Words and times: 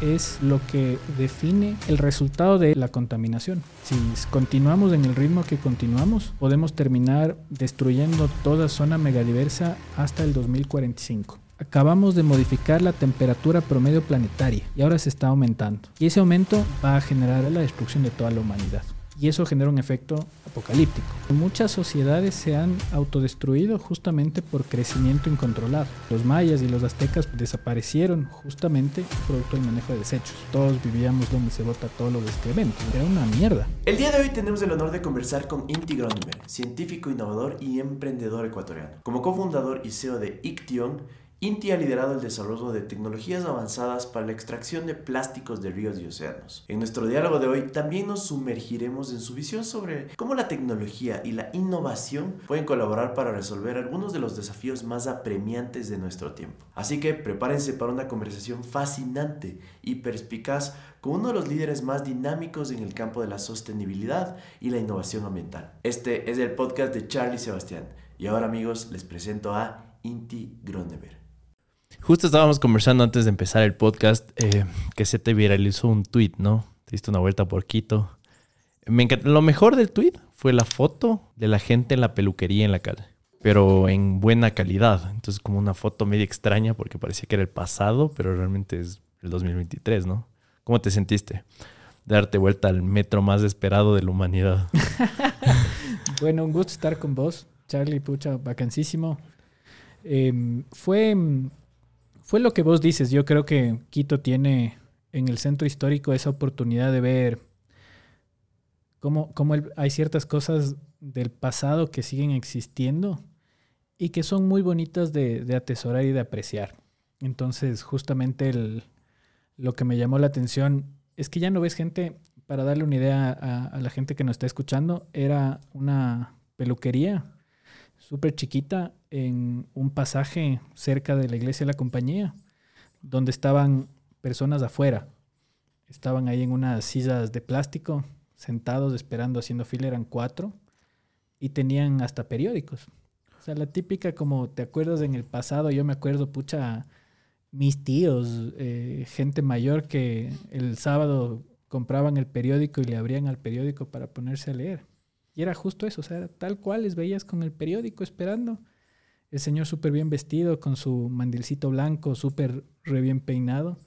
es 0.00 0.38
lo 0.42 0.60
que 0.66 0.98
define 1.18 1.76
el 1.88 1.98
resultado 1.98 2.58
de 2.58 2.74
la 2.74 2.88
contaminación. 2.88 3.62
Si 3.84 3.94
continuamos 4.30 4.92
en 4.92 5.04
el 5.04 5.14
ritmo 5.14 5.44
que 5.44 5.58
continuamos, 5.58 6.32
podemos 6.38 6.72
terminar 6.72 7.36
destruyendo 7.50 8.28
toda 8.42 8.68
zona 8.68 8.98
megadiversa 8.98 9.76
hasta 9.96 10.24
el 10.24 10.32
2045 10.32 11.38
acabamos 11.58 12.14
de 12.14 12.22
modificar 12.22 12.80
la 12.80 12.94
temperatura 12.94 13.60
promedio 13.60 14.00
planetaria 14.00 14.62
y 14.74 14.80
ahora 14.80 14.98
se 14.98 15.10
está 15.10 15.28
aumentando. 15.28 15.90
Y 15.98 16.06
ese 16.06 16.18
aumento 16.18 16.64
va 16.82 16.96
a 16.96 17.02
generar 17.02 17.44
la 17.52 17.60
destrucción 17.60 18.02
de 18.02 18.08
toda 18.08 18.30
la 18.30 18.40
humanidad 18.40 18.82
y 19.20 19.28
eso 19.28 19.44
genera 19.44 19.70
un 19.70 19.78
efecto 19.78 20.16
apocalíptico. 20.46 21.06
Muchas 21.28 21.70
sociedades 21.70 22.34
se 22.34 22.56
han 22.56 22.76
autodestruido 22.92 23.78
justamente 23.78 24.40
por 24.40 24.64
crecimiento 24.64 25.28
incontrolado. 25.28 25.86
Los 26.08 26.24
mayas 26.24 26.62
y 26.62 26.68
los 26.68 26.82
aztecas 26.82 27.28
desaparecieron 27.36 28.24
justamente 28.24 29.04
producto 29.26 29.56
del 29.56 29.66
manejo 29.66 29.92
de 29.92 29.98
desechos. 29.98 30.34
Todos 30.50 30.82
vivíamos 30.82 31.30
donde 31.30 31.50
se 31.50 31.62
bota 31.62 31.88
todo 31.98 32.10
lo 32.10 32.20
de 32.20 32.28
excrementos. 32.28 32.82
Era 32.94 33.04
una 33.04 33.26
mierda. 33.26 33.66
El 33.84 33.98
día 33.98 34.10
de 34.10 34.22
hoy 34.22 34.30
tenemos 34.30 34.62
el 34.62 34.72
honor 34.72 34.90
de 34.90 35.02
conversar 35.02 35.46
con 35.46 35.68
Inti 35.68 35.96
Gronenberg, 35.96 36.48
científico, 36.48 37.10
innovador 37.10 37.58
y 37.60 37.80
emprendedor 37.80 38.46
ecuatoriano. 38.46 39.02
Como 39.02 39.20
cofundador 39.20 39.82
y 39.84 39.90
CEO 39.90 40.18
de 40.18 40.40
Iction, 40.42 41.02
Inti 41.42 41.70
ha 41.70 41.78
liderado 41.78 42.12
el 42.12 42.20
desarrollo 42.20 42.70
de 42.70 42.82
tecnologías 42.82 43.46
avanzadas 43.46 44.04
para 44.04 44.26
la 44.26 44.32
extracción 44.32 44.84
de 44.84 44.94
plásticos 44.94 45.62
de 45.62 45.70
ríos 45.70 45.98
y 45.98 46.04
océanos. 46.04 46.66
En 46.68 46.80
nuestro 46.80 47.06
diálogo 47.06 47.38
de 47.38 47.48
hoy 47.48 47.62
también 47.68 48.08
nos 48.08 48.26
sumergiremos 48.26 49.10
en 49.10 49.20
su 49.20 49.32
visión 49.32 49.64
sobre 49.64 50.08
cómo 50.16 50.34
la 50.34 50.48
tecnología 50.48 51.22
y 51.24 51.32
la 51.32 51.48
innovación 51.54 52.34
pueden 52.46 52.66
colaborar 52.66 53.14
para 53.14 53.32
resolver 53.32 53.78
algunos 53.78 54.12
de 54.12 54.18
los 54.18 54.36
desafíos 54.36 54.84
más 54.84 55.06
apremiantes 55.06 55.88
de 55.88 55.96
nuestro 55.96 56.34
tiempo. 56.34 56.66
Así 56.74 57.00
que 57.00 57.14
prepárense 57.14 57.72
para 57.72 57.90
una 57.90 58.06
conversación 58.06 58.62
fascinante 58.62 59.60
y 59.80 59.94
perspicaz 59.94 60.74
con 61.00 61.14
uno 61.14 61.28
de 61.28 61.34
los 61.34 61.48
líderes 61.48 61.82
más 61.82 62.04
dinámicos 62.04 62.70
en 62.70 62.82
el 62.82 62.92
campo 62.92 63.22
de 63.22 63.28
la 63.28 63.38
sostenibilidad 63.38 64.36
y 64.60 64.68
la 64.68 64.76
innovación 64.76 65.24
ambiental. 65.24 65.72
Este 65.84 66.30
es 66.30 66.36
el 66.36 66.50
podcast 66.50 66.92
de 66.92 67.08
Charlie 67.08 67.38
Sebastián 67.38 67.88
y 68.18 68.26
ahora 68.26 68.44
amigos 68.44 68.90
les 68.92 69.04
presento 69.04 69.54
a 69.54 69.96
Inti 70.02 70.58
Groneberg. 70.62 71.19
Justo 72.02 72.26
estábamos 72.26 72.58
conversando 72.58 73.04
antes 73.04 73.24
de 73.24 73.30
empezar 73.30 73.62
el 73.62 73.74
podcast 73.74 74.30
eh, 74.36 74.64
que 74.96 75.04
se 75.04 75.18
te 75.18 75.34
viralizó 75.34 75.88
un 75.88 76.04
tweet, 76.04 76.32
¿no? 76.38 76.64
Te 76.84 76.92
diste 76.92 77.10
una 77.10 77.20
vuelta 77.20 77.46
por 77.46 77.66
Quito. 77.66 78.10
Me 78.86 79.06
Lo 79.22 79.42
mejor 79.42 79.76
del 79.76 79.92
tweet 79.92 80.12
fue 80.32 80.52
la 80.52 80.64
foto 80.64 81.32
de 81.36 81.48
la 81.48 81.58
gente 81.58 81.94
en 81.94 82.00
la 82.00 82.14
peluquería 82.14 82.64
en 82.64 82.72
la 82.72 82.80
calle, 82.80 83.04
pero 83.42 83.88
en 83.88 84.20
buena 84.20 84.52
calidad. 84.52 85.10
Entonces, 85.10 85.40
como 85.40 85.58
una 85.58 85.74
foto 85.74 86.06
medio 86.06 86.24
extraña 86.24 86.74
porque 86.74 86.98
parecía 86.98 87.26
que 87.28 87.36
era 87.36 87.42
el 87.42 87.48
pasado, 87.48 88.10
pero 88.10 88.34
realmente 88.34 88.80
es 88.80 89.00
el 89.22 89.30
2023, 89.30 90.06
¿no? 90.06 90.26
¿Cómo 90.64 90.80
te 90.80 90.90
sentiste? 90.90 91.44
darte 92.10 92.38
vuelta 92.38 92.68
al 92.68 92.82
metro 92.82 93.22
más 93.22 93.42
esperado 93.42 93.94
de 93.94 94.02
la 94.02 94.10
humanidad. 94.10 94.68
bueno, 96.20 96.44
un 96.44 96.52
gusto 96.52 96.72
estar 96.72 96.98
con 96.98 97.14
vos, 97.14 97.46
Charlie, 97.68 98.00
pucha, 98.00 98.36
vacancísimo. 98.36 99.18
Em, 100.02 100.64
fue 100.72 101.14
fue 102.30 102.38
lo 102.38 102.52
que 102.52 102.62
vos 102.62 102.80
dices. 102.80 103.10
Yo 103.10 103.24
creo 103.24 103.44
que 103.44 103.80
Quito 103.90 104.20
tiene 104.20 104.78
en 105.10 105.26
el 105.26 105.38
centro 105.38 105.66
histórico 105.66 106.12
esa 106.12 106.30
oportunidad 106.30 106.92
de 106.92 107.00
ver 107.00 107.40
cómo, 109.00 109.32
hay 109.74 109.90
ciertas 109.90 110.26
cosas 110.26 110.76
del 111.00 111.32
pasado 111.32 111.90
que 111.90 112.04
siguen 112.04 112.30
existiendo 112.30 113.18
y 113.98 114.10
que 114.10 114.22
son 114.22 114.46
muy 114.46 114.62
bonitas 114.62 115.12
de, 115.12 115.44
atesorar 115.56 116.04
y 116.04 116.12
de 116.12 116.20
apreciar. 116.20 116.76
Entonces, 117.18 117.82
justamente 117.82 118.52
lo 119.56 119.72
que 119.72 119.84
me 119.84 119.96
llamó 119.96 120.20
la 120.20 120.28
atención 120.28 120.86
es 121.16 121.30
que 121.30 121.40
ya 121.40 121.50
no 121.50 121.60
ves 121.60 121.74
gente, 121.74 122.20
para 122.46 122.62
darle 122.62 122.84
una 122.84 122.94
idea 122.94 123.32
a, 123.32 123.64
a 123.66 123.80
la 123.80 123.90
gente 123.90 124.14
que 124.14 124.22
nos 124.22 124.34
está 124.34 124.46
escuchando, 124.46 125.08
era 125.12 125.60
una 125.72 126.36
peluquería 126.54 127.39
súper 128.10 128.34
chiquita 128.34 128.92
en 129.10 129.68
un 129.72 129.90
pasaje 129.90 130.60
cerca 130.74 131.14
de 131.14 131.28
la 131.28 131.36
iglesia 131.36 131.64
de 131.64 131.72
la 131.72 131.76
compañía, 131.76 132.34
donde 133.02 133.30
estaban 133.30 133.88
personas 134.20 134.62
afuera. 134.62 135.06
Estaban 135.86 136.26
ahí 136.26 136.42
en 136.42 136.50
unas 136.50 136.84
sillas 136.84 137.30
de 137.30 137.40
plástico, 137.40 138.04
sentados 138.34 138.94
esperando, 138.94 139.38
haciendo 139.38 139.64
fila, 139.64 139.86
eran 139.86 140.04
cuatro, 140.04 140.52
y 141.38 141.50
tenían 141.50 142.02
hasta 142.02 142.28
periódicos. 142.28 142.88
O 143.38 143.42
sea, 143.42 143.54
la 143.54 143.66
típica, 143.66 144.12
como 144.12 144.50
te 144.50 144.62
acuerdas 144.62 145.02
en 145.02 145.14
el 145.14 145.24
pasado, 145.24 145.70
yo 145.70 145.84
me 145.84 145.92
acuerdo, 145.92 146.32
pucha, 146.32 146.86
mis 147.52 147.84
tíos, 147.84 148.52
eh, 148.58 149.04
gente 149.06 149.40
mayor 149.40 149.86
que 149.86 150.32
el 150.50 150.76
sábado 150.78 151.44
compraban 151.68 152.16
el 152.16 152.26
periódico 152.26 152.80
y 152.80 152.86
le 152.86 152.96
abrían 152.96 153.28
al 153.28 153.38
periódico 153.38 153.86
para 153.86 154.08
ponerse 154.08 154.50
a 154.50 154.54
leer. 154.54 154.89
Era 155.42 155.54
justo 155.54 155.86
eso, 155.86 156.00
o 156.00 156.04
sea, 156.04 156.28
tal 156.28 156.58
cual 156.58 156.82
les 156.82 156.94
veías 156.94 157.24
con 157.24 157.42
el 157.42 157.52
periódico 157.52 158.04
esperando. 158.04 158.60
El 159.30 159.40
señor 159.40 159.66
súper 159.66 159.92
bien 159.92 160.10
vestido, 160.10 160.60
con 160.60 160.76
su 160.76 161.08
mandilcito 161.08 161.70
blanco, 161.70 162.14
súper 162.14 162.64
re 162.82 163.00
bien 163.00 163.20
peinado 163.20 163.78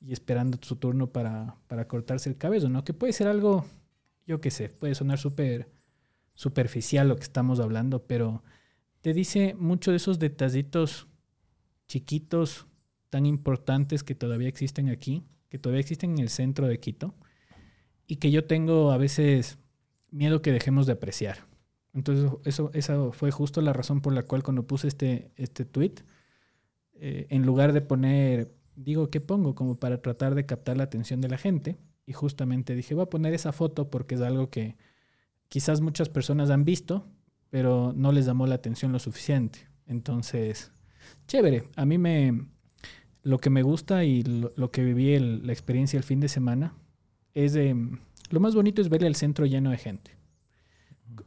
y 0.00 0.12
esperando 0.12 0.58
su 0.60 0.76
turno 0.76 1.08
para, 1.10 1.56
para, 1.66 1.88
cortarse 1.88 2.28
el 2.28 2.36
cabello, 2.36 2.68
¿no? 2.68 2.84
Que 2.84 2.94
puede 2.94 3.12
ser 3.12 3.26
algo, 3.26 3.66
yo 4.26 4.40
qué 4.40 4.50
sé, 4.50 4.68
puede 4.68 4.94
sonar 4.94 5.18
súper 5.18 5.70
superficial 6.34 7.08
lo 7.08 7.16
que 7.16 7.22
estamos 7.22 7.60
hablando, 7.60 8.06
pero 8.06 8.42
te 9.00 9.12
dice 9.12 9.54
mucho 9.54 9.90
de 9.90 9.98
esos 9.98 10.18
detallitos 10.18 11.08
chiquitos, 11.86 12.66
tan 13.10 13.26
importantes 13.26 14.02
que 14.02 14.14
todavía 14.14 14.48
existen 14.48 14.88
aquí, 14.88 15.22
que 15.48 15.58
todavía 15.58 15.80
existen 15.80 16.12
en 16.12 16.18
el 16.18 16.28
centro 16.28 16.66
de 16.66 16.80
Quito, 16.80 17.14
y 18.06 18.16
que 18.16 18.30
yo 18.30 18.44
tengo 18.44 18.90
a 18.90 18.98
veces 18.98 19.58
miedo 20.14 20.42
que 20.42 20.52
dejemos 20.52 20.86
de 20.86 20.92
apreciar. 20.92 21.46
Entonces, 21.92 22.30
eso, 22.44 22.70
esa 22.72 23.12
fue 23.12 23.30
justo 23.30 23.60
la 23.60 23.72
razón 23.72 24.00
por 24.00 24.12
la 24.12 24.22
cual 24.22 24.42
cuando 24.42 24.66
puse 24.66 24.88
este, 24.88 25.30
este 25.36 25.64
tweet, 25.64 25.94
eh, 26.94 27.26
en 27.30 27.44
lugar 27.44 27.72
de 27.72 27.80
poner, 27.80 28.50
digo, 28.76 29.10
¿qué 29.10 29.20
pongo? 29.20 29.54
Como 29.54 29.78
para 29.78 30.00
tratar 30.00 30.34
de 30.34 30.46
captar 30.46 30.76
la 30.76 30.84
atención 30.84 31.20
de 31.20 31.28
la 31.28 31.38
gente. 31.38 31.76
Y 32.06 32.12
justamente 32.12 32.74
dije, 32.74 32.94
voy 32.94 33.04
a 33.04 33.10
poner 33.10 33.34
esa 33.34 33.52
foto 33.52 33.90
porque 33.90 34.14
es 34.14 34.20
algo 34.20 34.50
que 34.50 34.76
quizás 35.48 35.80
muchas 35.80 36.08
personas 36.08 36.50
han 36.50 36.64
visto, 36.64 37.06
pero 37.50 37.92
no 37.94 38.12
les 38.12 38.26
llamó 38.26 38.46
la 38.46 38.56
atención 38.56 38.92
lo 38.92 38.98
suficiente. 38.98 39.60
Entonces, 39.86 40.72
chévere. 41.26 41.64
A 41.76 41.84
mí 41.84 41.98
me, 41.98 42.46
lo 43.22 43.38
que 43.38 43.50
me 43.50 43.62
gusta 43.62 44.04
y 44.04 44.22
lo, 44.22 44.70
que 44.70 44.84
viví 44.84 45.18
la 45.18 45.52
experiencia 45.52 45.96
el 45.96 46.04
fin 46.04 46.20
de 46.20 46.28
semana 46.28 46.74
es 47.32 47.52
de 47.52 47.74
lo 48.30 48.40
más 48.40 48.54
bonito 48.54 48.80
es 48.82 48.88
verle 48.88 49.06
al 49.06 49.14
centro 49.14 49.46
lleno 49.46 49.70
de 49.70 49.78
gente. 49.78 50.16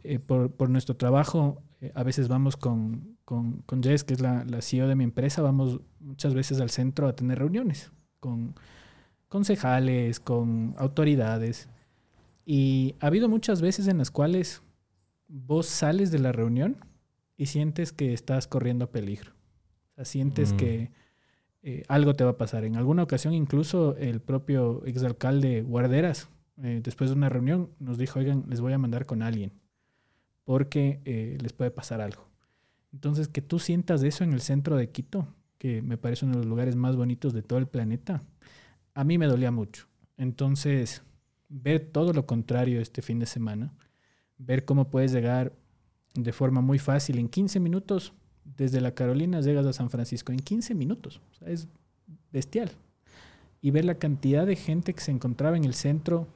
Eh, 0.03 0.19
por, 0.19 0.69
nuestro 0.69 0.95
trabajo, 0.95 1.61
eh, 1.81 1.91
a 1.95 2.03
veces 2.03 2.27
vamos 2.27 2.57
con, 2.57 3.17
con, 3.25 3.63
Jess, 3.81 4.03
que 4.03 4.13
es 4.13 4.21
la, 4.21 4.43
la, 4.45 4.61
CEO 4.61 4.87
de 4.87 4.95
mi 4.95 5.03
empresa, 5.03 5.41
vamos 5.41 5.79
muchas 5.99 6.33
veces 6.33 6.59
al 6.59 6.69
centro 6.69 7.07
a 7.07 7.15
tener 7.15 7.39
reuniones 7.39 7.91
con 8.19 8.55
concejales, 9.29 10.19
con 10.19 10.75
autoridades. 10.77 11.69
Y 12.45 12.95
ha 12.99 13.07
habido 13.07 13.29
muchas 13.29 13.61
veces 13.61 13.87
en 13.87 13.97
las 13.97 14.11
cuales 14.11 14.61
vos 15.27 15.67
sales 15.67 16.11
de 16.11 16.19
la 16.19 16.31
reunión 16.31 16.77
y 17.35 17.47
sientes 17.47 17.91
que 17.91 18.13
estás 18.13 18.47
corriendo 18.47 18.89
peligro. 18.89 19.33
O 19.91 19.95
sea, 19.95 20.05
sientes 20.05 20.53
mm. 20.53 20.57
que 20.57 20.91
eh, 21.63 21.83
algo 21.87 22.13
te 22.13 22.23
va 22.23 22.31
a 22.31 22.37
pasar. 22.37 22.63
En 22.63 22.77
alguna 22.77 23.03
ocasión 23.03 23.33
incluso 23.33 23.95
el 23.97 24.21
propio 24.21 24.85
exalcalde 24.85 25.61
Guarderas 25.61 26.29
eh, 26.61 26.81
después 26.83 27.09
de 27.09 27.15
una 27.15 27.29
reunión, 27.29 27.69
nos 27.79 27.97
dijo, 27.97 28.19
oigan, 28.19 28.45
les 28.47 28.61
voy 28.61 28.73
a 28.73 28.77
mandar 28.77 29.05
con 29.05 29.21
alguien, 29.21 29.51
porque 30.43 31.01
eh, 31.05 31.37
les 31.41 31.53
puede 31.53 31.71
pasar 31.71 32.01
algo. 32.01 32.27
Entonces, 32.93 33.27
que 33.27 33.41
tú 33.41 33.59
sientas 33.59 34.01
eso 34.03 34.23
en 34.23 34.33
el 34.33 34.41
centro 34.41 34.75
de 34.75 34.89
Quito, 34.89 35.27
que 35.57 35.81
me 35.81 35.97
parece 35.97 36.25
uno 36.25 36.35
de 36.35 36.39
los 36.39 36.47
lugares 36.47 36.75
más 36.75 36.95
bonitos 36.95 37.33
de 37.33 37.43
todo 37.43 37.59
el 37.59 37.67
planeta, 37.67 38.23
a 38.93 39.03
mí 39.03 39.17
me 39.17 39.27
dolía 39.27 39.51
mucho. 39.51 39.87
Entonces, 40.17 41.03
ver 41.49 41.79
todo 41.91 42.13
lo 42.13 42.25
contrario 42.25 42.81
este 42.81 43.01
fin 43.01 43.19
de 43.19 43.25
semana, 43.25 43.73
ver 44.37 44.65
cómo 44.65 44.89
puedes 44.89 45.11
llegar 45.11 45.53
de 46.13 46.33
forma 46.33 46.61
muy 46.61 46.79
fácil, 46.79 47.19
en 47.19 47.29
15 47.29 47.59
minutos, 47.59 48.13
desde 48.43 48.81
la 48.81 48.93
Carolina 48.93 49.41
llegas 49.41 49.65
a 49.65 49.73
San 49.73 49.89
Francisco, 49.89 50.31
en 50.31 50.39
15 50.39 50.73
minutos, 50.73 51.21
es 51.45 51.67
bestial. 52.31 52.71
Y 53.61 53.71
ver 53.71 53.85
la 53.85 53.95
cantidad 53.95 54.45
de 54.45 54.55
gente 54.55 54.93
que 54.93 55.01
se 55.01 55.11
encontraba 55.11 55.57
en 55.57 55.65
el 55.65 55.73
centro, 55.73 56.27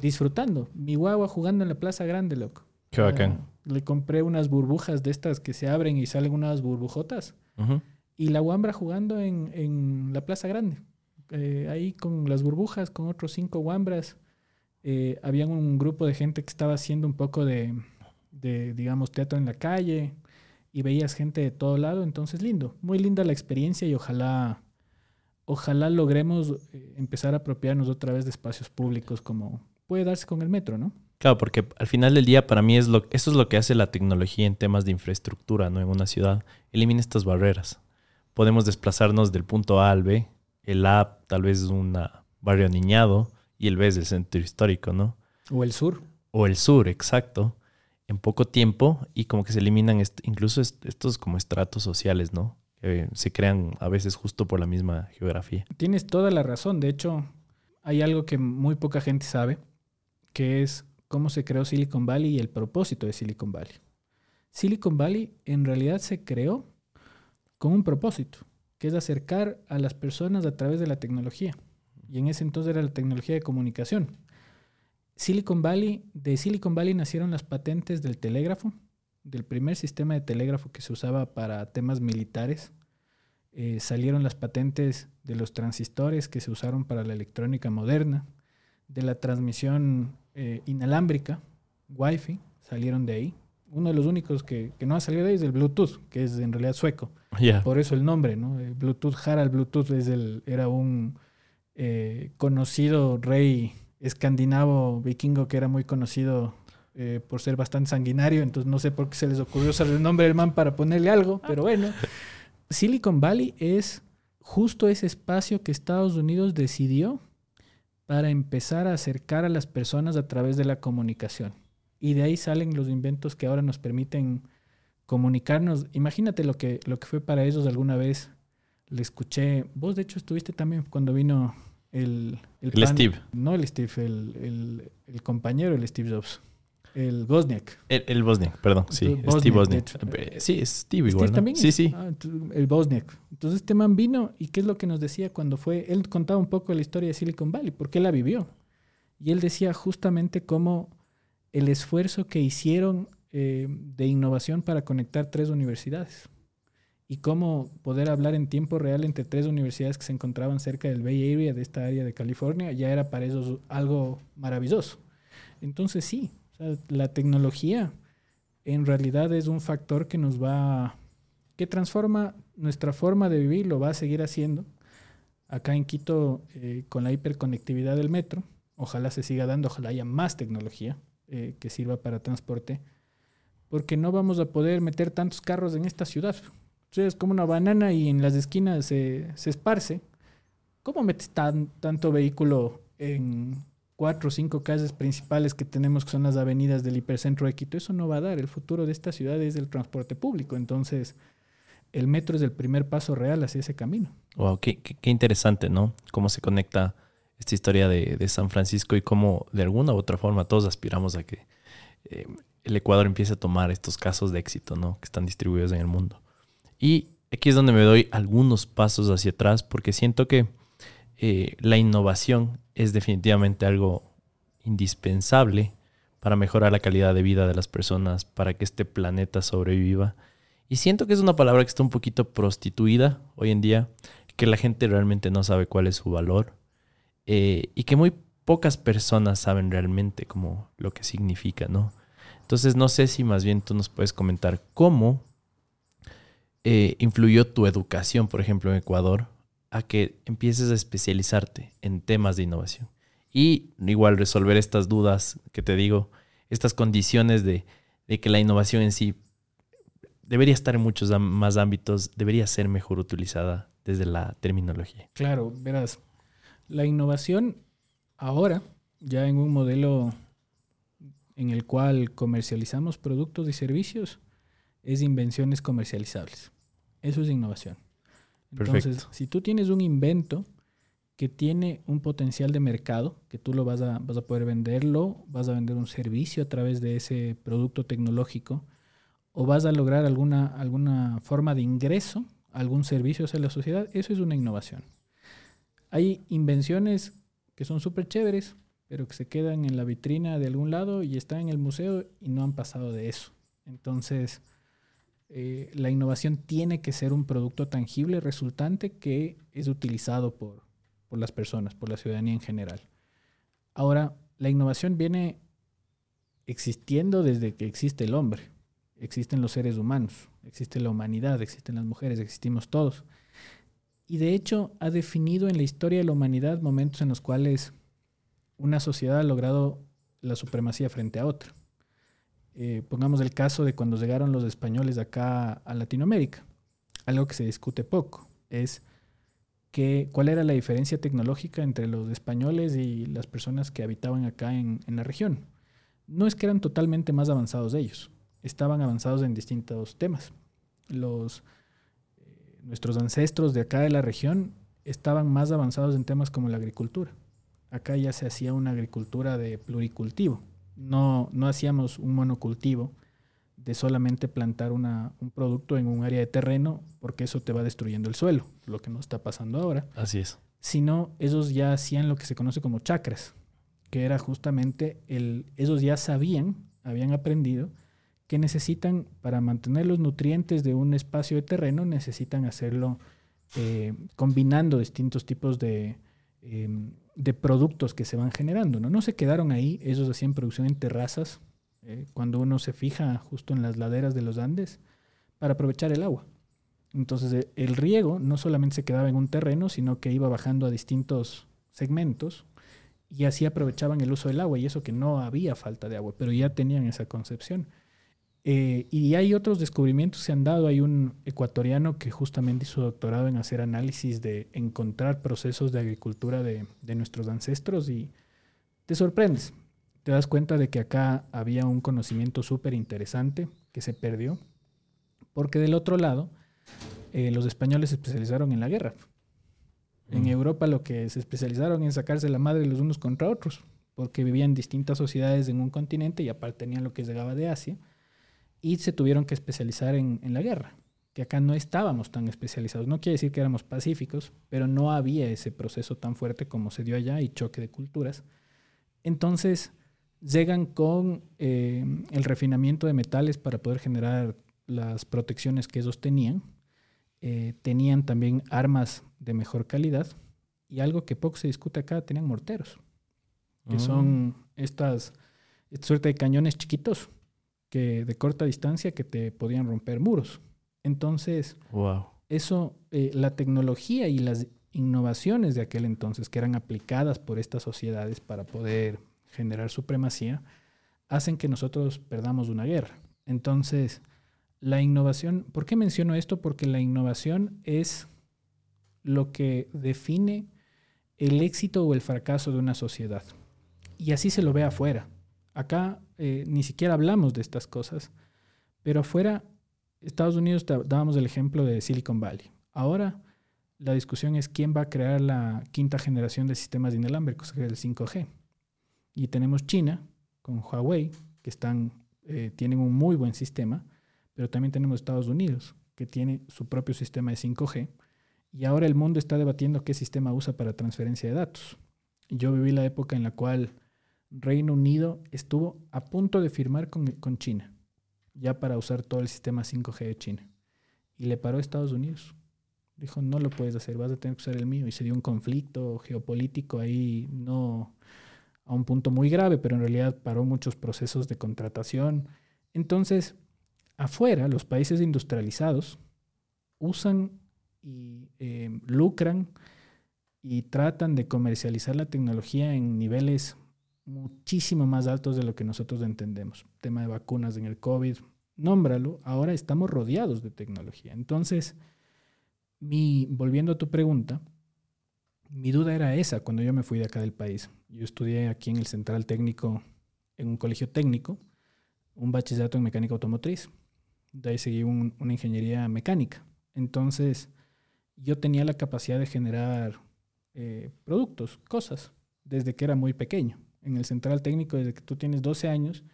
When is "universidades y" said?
155.50-157.18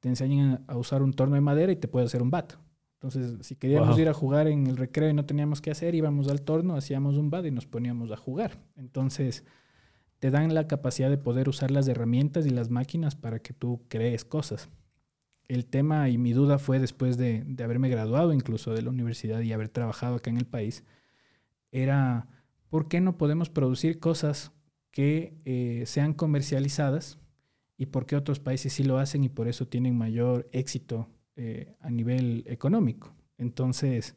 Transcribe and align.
te 0.00 0.08
enseñan 0.08 0.64
a, 0.66 0.76
usar 0.76 1.02
un 1.02 1.12
torno 1.12 1.34
de 1.34 1.40
madera 1.40 1.72
y 1.72 1.76
te 1.76 1.88
puedes 1.88 2.10
hacer 2.10 2.22
un 2.22 2.30
bat. 2.30 2.54
Entonces, 2.94 3.46
si 3.46 3.56
queríamos 3.56 3.90
Wow. 3.90 4.00
ir 4.00 4.08
a 4.08 4.14
jugar 4.14 4.48
en 4.48 4.66
el 4.66 4.76
recreo 4.76 5.10
y 5.10 5.14
no 5.14 5.26
teníamos 5.26 5.60
qué 5.60 5.70
hacer, 5.70 5.94
íbamos 5.94 6.28
al 6.28 6.42
torno, 6.42 6.76
hacíamos 6.76 7.16
un 7.16 7.30
bat 7.30 7.44
y 7.46 7.50
nos 7.50 7.66
poníamos 7.66 8.10
a 8.10 8.16
jugar. 8.16 8.58
Entonces, 8.76 9.44
te 10.18 10.30
dan 10.30 10.54
la 10.54 10.66
capacidad 10.66 11.10
de 11.10 11.18
poder 11.18 11.48
usar 11.48 11.70
las 11.70 11.86
herramientas 11.86 12.46
y 12.46 12.50
las 12.50 12.70
máquinas 12.70 13.14
para 13.14 13.40
que 13.40 13.52
tú 13.52 13.82
crees 13.88 14.24
cosas. 14.24 14.70
El 15.48 15.66
tema 15.66 16.08
y 16.08 16.16
mi 16.16 16.32
duda 16.32 16.58
fue 16.58 16.78
después 16.78 17.18
de, 17.18 17.44
de 17.46 17.64
haberme 17.64 17.90
graduado 17.90 18.32
incluso 18.32 18.72
de 18.72 18.80
la 18.80 18.88
universidad 18.90 19.40
y 19.40 19.52
haber 19.52 19.68
trabajado 19.68 20.16
acá 20.16 20.30
en 20.30 20.38
el 20.38 20.46
país, 20.46 20.84
era 21.70 22.26
¿por 22.70 22.88
qué 22.88 23.00
no 23.00 23.18
podemos 23.18 23.50
producir 23.50 23.98
cosas 24.00 24.52
que 24.94 25.34
eh, 25.44 25.82
sean 25.86 26.14
comercializadas 26.14 27.18
y 27.76 27.86
por 27.86 28.06
qué 28.06 28.14
otros 28.14 28.38
países 28.38 28.72
sí 28.72 28.84
lo 28.84 28.98
hacen 28.98 29.24
y 29.24 29.28
por 29.28 29.48
eso 29.48 29.66
tienen 29.66 29.98
mayor 29.98 30.48
éxito 30.52 31.08
eh, 31.34 31.74
a 31.80 31.90
nivel 31.90 32.44
económico? 32.46 33.12
Entonces, 33.36 34.14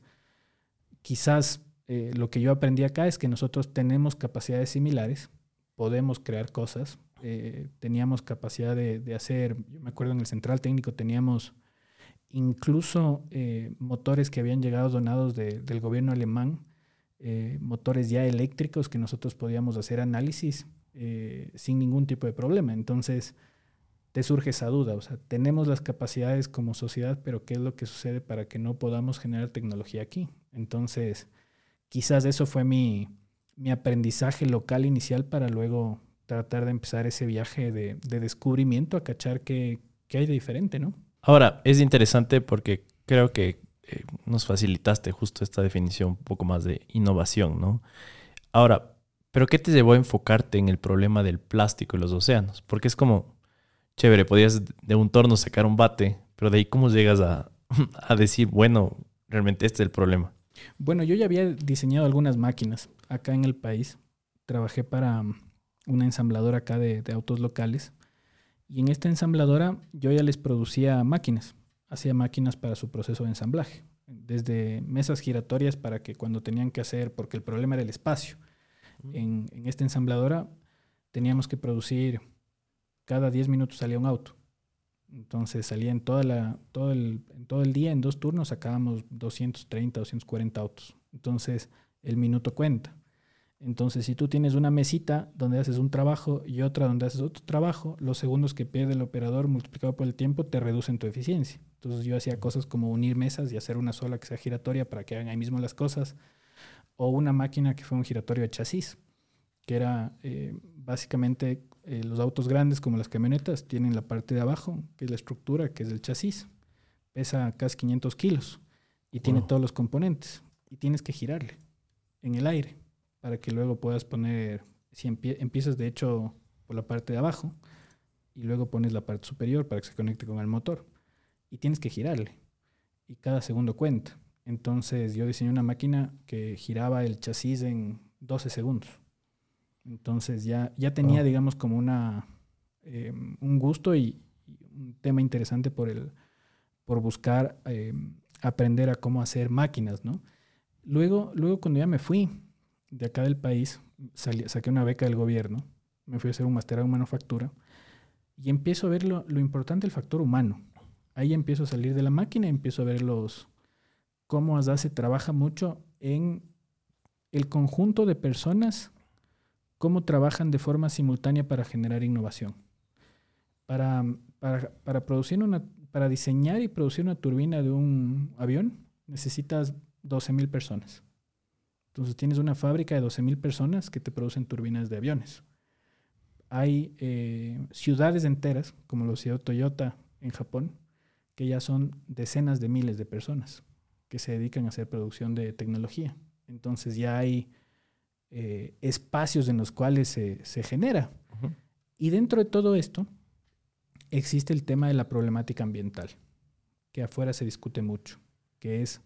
quizás 1.02 1.66
eh, 1.88 2.12
lo 2.16 2.30
que 2.30 2.42
yo 2.42 2.52
aprendí 2.52 2.84
acá 2.84 3.08
es 3.08 3.18
que 3.18 3.28
nosotros 3.28 3.74
tenemos 3.74 4.16
capacidades 4.16 4.70
similares, 4.70 5.32
podemos 5.76 6.20
crear 6.20 6.52
cosas, 6.52 7.00
teníamos 7.80 8.22
capacidad 8.22 8.76
de, 8.76 9.00
de, 9.00 9.16
hacer, 9.16 9.58
yo 9.72 9.80
me 9.80 9.90
acuerdo 9.90 10.14
en 10.14 10.20
el 10.20 10.28
central 10.28 10.62
técnico 10.62 10.94
teníamos 10.94 11.56
incluso 12.30 13.24
motores 13.80 14.30
que 14.30 14.40
habían 14.40 14.62
llegado 14.62 14.90
donados 14.90 15.34
de, 15.34 15.60
del 15.62 15.80
gobierno 15.80 16.12
alemán, 16.12 16.60
eh, 17.20 17.58
motores 17.62 18.10
ya 18.10 18.26
eléctricos 18.26 18.90
que 18.90 18.98
nosotros 18.98 19.36
podíamos 19.36 19.78
hacer 19.78 20.00
análisis 20.00 20.68
eh, 20.94 21.52
sin 21.56 21.80
ningún 21.80 22.06
tipo 22.06 22.28
de 22.28 22.34
problema. 22.34 22.74
Entonces, 22.74 23.36
te 24.12 24.24
surge 24.24 24.50
esa 24.50 24.68
duda, 24.68 24.96
o 24.96 25.02
sea, 25.02 25.18
tenemos 25.28 25.68
las 25.68 25.82
capacidades 25.82 26.48
como 26.48 26.74
sociedad, 26.74 27.20
pero 27.24 27.46
¿qué 27.46 27.54
es 27.54 27.60
lo 27.60 27.76
que 27.76 27.86
sucede 27.86 28.22
para 28.22 28.48
que 28.48 28.58
no 28.58 28.80
podamos 28.80 29.20
generar 29.20 29.50
tecnología 29.50 30.02
aquí? 30.02 30.28
Entonces, 30.52 31.28
quizás 31.90 32.26
eso 32.26 32.46
fue 32.46 32.64
mi, 32.64 33.10
mi 33.56 33.70
aprendizaje 33.70 34.46
local 34.46 34.86
inicial 34.86 35.26
para 35.26 35.50
luego 35.50 36.02
tratar 36.26 36.66
de 36.66 36.72
empezar 36.72 37.06
ese 37.06 37.26
viaje 37.26 37.72
de, 37.72 37.98
de 38.08 38.20
descubrimiento 38.20 38.98
a 38.98 39.04
cachar 39.04 39.42
qué, 39.42 39.80
qué 40.08 40.20
hay 40.20 40.26
de 40.26 40.34
diferente, 40.34 40.80
¿no? 40.80 40.94
Ahora, 41.22 41.62
es 41.64 41.80
interesante 41.80 42.42
porque 42.42 42.86
creo 43.06 43.32
que 43.32 43.60
eh, 43.88 44.04
nos 44.26 44.46
facilitaste 44.46 45.12
justo 45.12 45.44
esta 45.44 45.62
definición 45.62 46.10
un 46.10 46.18
poco 46.18 46.46
más 46.46 46.64
de 46.64 46.82
innovación, 46.90 47.60
¿no? 47.60 47.82
Ahora, 48.52 48.96
¿pero 49.32 49.48
qué 49.48 49.60
te 49.60 49.72
llevó 49.72 49.94
a 49.94 49.98
enfocarte 49.98 50.58
en 50.58 50.70
el 50.70 50.78
problema 50.78 51.24
del 51.24 51.40
plástico 51.40 51.98
y 51.98 52.00
los 52.00 52.12
océanos? 52.12 52.62
Porque 52.62 52.88
es 52.88 52.96
como, 52.96 53.36
chévere, 53.96 54.26
podías 54.26 54.62
de 54.82 54.96
un 54.96 55.10
torno 55.10 55.38
sacar 55.38 55.66
un 55.66 55.78
bate, 55.78 56.18
pero 56.36 56.50
de 56.50 56.58
ahí 56.58 56.66
cómo 56.66 56.90
llegas 56.90 57.20
a, 57.20 57.52
a 57.94 58.16
decir, 58.16 58.48
bueno, 58.48 58.98
realmente 59.30 59.66
este 59.66 59.84
es 59.84 59.88
el 59.88 59.92
problema. 59.92 60.34
Bueno, 60.78 61.04
yo 61.04 61.16
ya 61.16 61.26
había 61.26 61.46
diseñado 61.46 62.06
algunas 62.06 62.38
máquinas 62.38 62.90
acá 63.10 63.34
en 63.34 63.46
el 63.46 63.56
país. 63.56 63.98
Trabajé 64.46 64.84
para 64.84 65.22
um, 65.22 65.34
una 65.86 66.06
ensambladora 66.06 66.60
acá 66.60 66.80
de, 66.80 67.02
de 67.02 67.14
autos 67.14 67.40
locales 67.40 67.94
y 68.70 68.82
en 68.82 68.90
esta 68.90 69.08
ensambladora 69.08 69.78
yo 69.94 70.12
ya 70.12 70.24
les 70.24 70.38
producía 70.38 71.04
máquinas, 71.04 71.56
hacía 71.90 72.14
máquinas 72.14 72.58
para 72.58 72.76
su 72.76 72.90
proceso 72.90 73.24
de 73.24 73.30
ensamblaje, 73.30 73.84
desde 74.06 74.82
mesas 74.82 75.20
giratorias 75.20 75.78
para 75.78 76.02
que 76.02 76.16
cuando 76.16 76.42
tenían 76.42 76.72
que 76.72 76.82
hacer, 76.82 77.14
porque 77.14 77.38
el 77.38 77.44
problema 77.44 77.76
era 77.76 77.84
el 77.84 77.90
espacio. 77.90 78.38
En, 79.14 79.48
en 79.52 79.68
esta 79.68 79.84
ensambladora 79.84 80.50
teníamos 81.12 81.48
que 81.48 81.58
producir, 81.58 82.22
cada 83.06 83.32
10 83.32 83.48
minutos 83.48 83.78
salía 83.78 84.00
un 84.00 84.06
auto. 84.06 84.36
Entonces 85.12 85.66
salía 85.66 85.92
en, 85.92 86.02
toda 86.02 86.24
la, 86.24 86.60
todo, 86.72 86.92
el, 86.92 87.24
en 87.30 87.46
todo 87.46 87.62
el 87.62 87.72
día, 87.74 87.92
en 87.92 88.02
dos 88.02 88.20
turnos, 88.20 88.50
sacábamos 88.50 89.06
230, 89.10 90.02
240 90.02 90.60
autos. 90.60 90.96
Entonces 91.14 91.70
el 92.04 92.18
minuto 92.18 92.54
cuenta. 92.54 92.96
Entonces, 93.60 94.06
si 94.06 94.14
tú 94.14 94.28
tienes 94.28 94.54
una 94.54 94.70
mesita 94.70 95.32
donde 95.34 95.60
haces 95.60 95.80
un 95.80 95.90
trabajo 95.90 96.44
y 96.46 96.62
otra 96.62 96.88
donde 96.88 97.08
haces 97.08 97.22
otro 97.22 97.44
trabajo, 97.44 97.96
los 98.00 98.18
segundos 98.20 98.54
que 98.54 98.68
pierde 98.68 98.94
el 98.94 99.02
operador 99.02 99.48
multiplicado 99.48 99.96
por 99.96 100.06
el 100.06 100.14
tiempo 100.14 100.46
te 100.46 100.60
reducen 100.60 101.00
tu 101.00 101.08
eficiencia. 101.08 101.60
Entonces, 101.76 102.06
yo 102.06 102.16
hacía 102.16 102.40
cosas 102.40 102.68
como 102.68 102.92
unir 102.92 103.16
mesas 103.16 103.52
y 103.52 103.58
hacer 103.58 103.78
una 103.78 103.94
sola 103.94 104.20
que 104.20 104.28
sea 104.28 104.38
giratoria 104.38 104.88
para 104.88 105.04
que 105.04 105.16
hagan 105.16 105.30
ahí 105.30 105.38
mismo 105.38 105.60
las 105.60 105.74
cosas. 105.74 106.16
O 106.98 107.10
una 107.10 107.34
máquina 107.34 107.76
que 107.76 107.84
fue 107.84 107.98
un 107.98 108.04
giratorio 108.04 108.44
de 108.44 108.50
chasis, 108.50 108.98
que 109.66 109.76
era 109.76 110.16
eh, 110.24 110.56
básicamente 110.76 111.64
eh, 111.84 112.04
los 112.04 112.20
autos 112.20 112.48
grandes 112.48 112.80
como 112.80 112.98
las 112.98 113.10
camionetas 113.10 113.68
tienen 113.68 113.96
la 113.96 114.02
parte 114.02 114.36
de 114.36 114.42
abajo, 114.42 114.84
que 114.98 115.06
es 115.06 115.12
la 115.12 115.16
estructura, 115.16 115.74
que 115.74 115.84
es 115.84 115.92
el 115.92 116.02
chasis. 116.02 116.48
Pesa 117.14 117.52
casi 117.58 117.76
500 117.78 118.16
kilos 118.16 118.60
y 119.12 119.20
tiene 119.22 119.42
todos 119.42 119.60
los 119.60 119.72
componentes. 119.72 120.44
Y 120.70 120.78
tienes 120.78 121.02
que 121.02 121.12
girarle 121.12 121.58
en 122.22 122.36
el 122.36 122.46
aire 122.46 122.87
para 123.20 123.40
que 123.40 123.52
luego 123.52 123.80
puedas 123.80 124.06
poner, 124.06 124.64
si 124.92 125.08
empie- 125.08 125.38
empiezas 125.40 125.78
de 125.78 125.88
hecho 125.88 126.34
por 126.66 126.76
la 126.76 126.88
parte 126.88 127.14
de 127.14 127.20
abajo 127.20 127.54
y 128.36 128.44
luego 128.44 128.70
pones 128.70 128.94
la 128.94 129.06
parte 129.06 129.28
superior 129.28 129.68
para 129.68 129.82
que 129.82 129.88
se 129.88 129.96
conecte 129.96 130.26
con 130.26 130.40
el 130.40 130.48
motor 130.48 130.86
y 131.50 131.58
tienes 131.58 131.80
que 131.80 131.90
girarle 131.90 132.36
y 133.08 133.16
cada 133.16 133.42
segundo 133.42 133.76
cuenta. 133.76 134.20
Entonces 134.46 135.14
yo 135.16 135.26
diseñé 135.26 135.50
una 135.50 135.64
máquina 135.64 136.14
que 136.26 136.56
giraba 136.58 137.04
el 137.04 137.20
chasis 137.20 137.64
en 137.64 138.00
12 138.20 138.50
segundos. 138.50 138.90
Entonces 139.86 140.44
ya, 140.44 140.74
ya 140.78 140.94
tenía, 140.94 141.24
digamos, 141.24 141.56
como 141.56 141.78
una, 141.78 142.28
eh, 142.82 143.14
un 143.40 143.60
gusto 143.60 143.96
y, 143.96 144.22
y 144.48 144.76
un 144.76 144.94
tema 145.02 145.22
interesante 145.22 145.72
por, 145.72 145.90
el, 145.90 146.12
por 146.86 147.00
buscar 147.02 147.60
eh, 147.66 147.94
aprender 148.42 148.90
a 148.90 148.96
cómo 148.96 149.22
hacer 149.22 149.50
máquinas, 149.50 150.04
¿no? 150.04 150.22
Luego, 150.84 151.32
luego 151.36 151.60
cuando 151.60 151.80
ya 151.80 151.88
me 151.88 152.00
fui 152.00 152.30
de 152.90 153.06
acá 153.08 153.24
del 153.24 153.38
país, 153.38 153.82
salí- 154.14 154.48
saqué 154.48 154.70
una 154.70 154.84
beca 154.84 155.06
del 155.06 155.16
gobierno, 155.16 155.64
me 156.06 156.20
fui 156.20 156.30
a 156.30 156.32
hacer 156.32 156.46
un 156.46 156.54
masterado 156.54 156.86
en 156.86 156.92
manufactura 156.92 157.52
y 158.38 158.50
empiezo 158.50 158.88
a 158.88 158.90
ver 158.90 159.04
lo, 159.04 159.26
lo 159.28 159.40
importante 159.40 159.86
del 159.86 159.92
factor 159.92 160.22
humano. 160.22 160.62
Ahí 161.16 161.34
empiezo 161.34 161.64
a 161.64 161.68
salir 161.68 161.94
de 161.96 162.04
la 162.04 162.12
máquina 162.12 162.48
empiezo 162.48 162.84
a 162.84 162.86
ver 162.86 163.02
los 163.02 163.48
cómo 164.28 164.62
se 164.62 164.90
trabaja 164.90 165.32
mucho 165.32 165.82
en 166.00 166.44
el 167.32 167.50
conjunto 167.50 168.06
de 168.06 168.16
personas, 168.16 168.92
cómo 169.78 170.04
trabajan 170.04 170.52
de 170.52 170.60
forma 170.60 170.90
simultánea 170.90 171.48
para 171.48 171.66
generar 171.66 172.04
innovación. 172.04 172.56
Para, 173.66 174.06
para, 174.40 174.70
para 174.84 175.06
producir 175.06 175.42
una, 175.44 175.64
para 175.92 176.08
diseñar 176.10 176.62
y 176.62 176.68
producir 176.68 177.04
una 177.04 177.16
turbina 177.16 177.62
de 177.62 177.72
un 177.72 178.34
avión 178.38 178.78
necesitas 179.08 179.74
12.000 180.04 180.48
personas. 180.50 181.04
Entonces 181.98 182.16
tienes 182.16 182.38
una 182.38 182.54
fábrica 182.54 182.94
de 182.94 183.02
12.000 183.02 183.42
personas 183.42 183.90
que 183.90 184.00
te 184.00 184.12
producen 184.12 184.46
turbinas 184.46 184.88
de 184.88 184.98
aviones. 184.98 185.42
Hay 186.48 186.94
eh, 187.00 187.60
ciudades 187.72 188.24
enteras, 188.24 188.76
como 188.86 189.06
lo 189.06 189.16
ciudad 189.16 189.42
Toyota 189.42 189.98
en 190.22 190.30
Japón, 190.30 190.78
que 191.34 191.48
ya 191.48 191.60
son 191.60 191.96
decenas 192.08 192.60
de 192.60 192.70
miles 192.70 193.00
de 193.00 193.08
personas 193.08 193.64
que 194.10 194.20
se 194.20 194.34
dedican 194.34 194.66
a 194.66 194.70
hacer 194.70 194.88
producción 194.88 195.34
de 195.34 195.54
tecnología. 195.54 196.16
Entonces 196.48 196.98
ya 196.98 197.18
hay 197.18 197.50
eh, 198.30 198.78
espacios 198.82 199.50
en 199.50 199.58
los 199.58 199.72
cuales 199.72 200.08
se, 200.08 200.46
se 200.46 200.62
genera. 200.62 201.12
Y 201.98 202.12
dentro 202.12 202.44
de 202.44 202.50
todo 202.50 202.76
esto 202.76 203.08
existe 204.12 204.54
el 204.54 204.66
tema 204.66 204.88
de 204.88 204.94
la 204.94 205.10
problemática 205.10 205.64
ambiental, 205.64 206.12
que 206.92 207.02
afuera 207.02 207.34
se 207.34 207.44
discute 207.44 207.82
mucho, 207.82 208.20
que 208.60 208.84
es, 208.84 209.02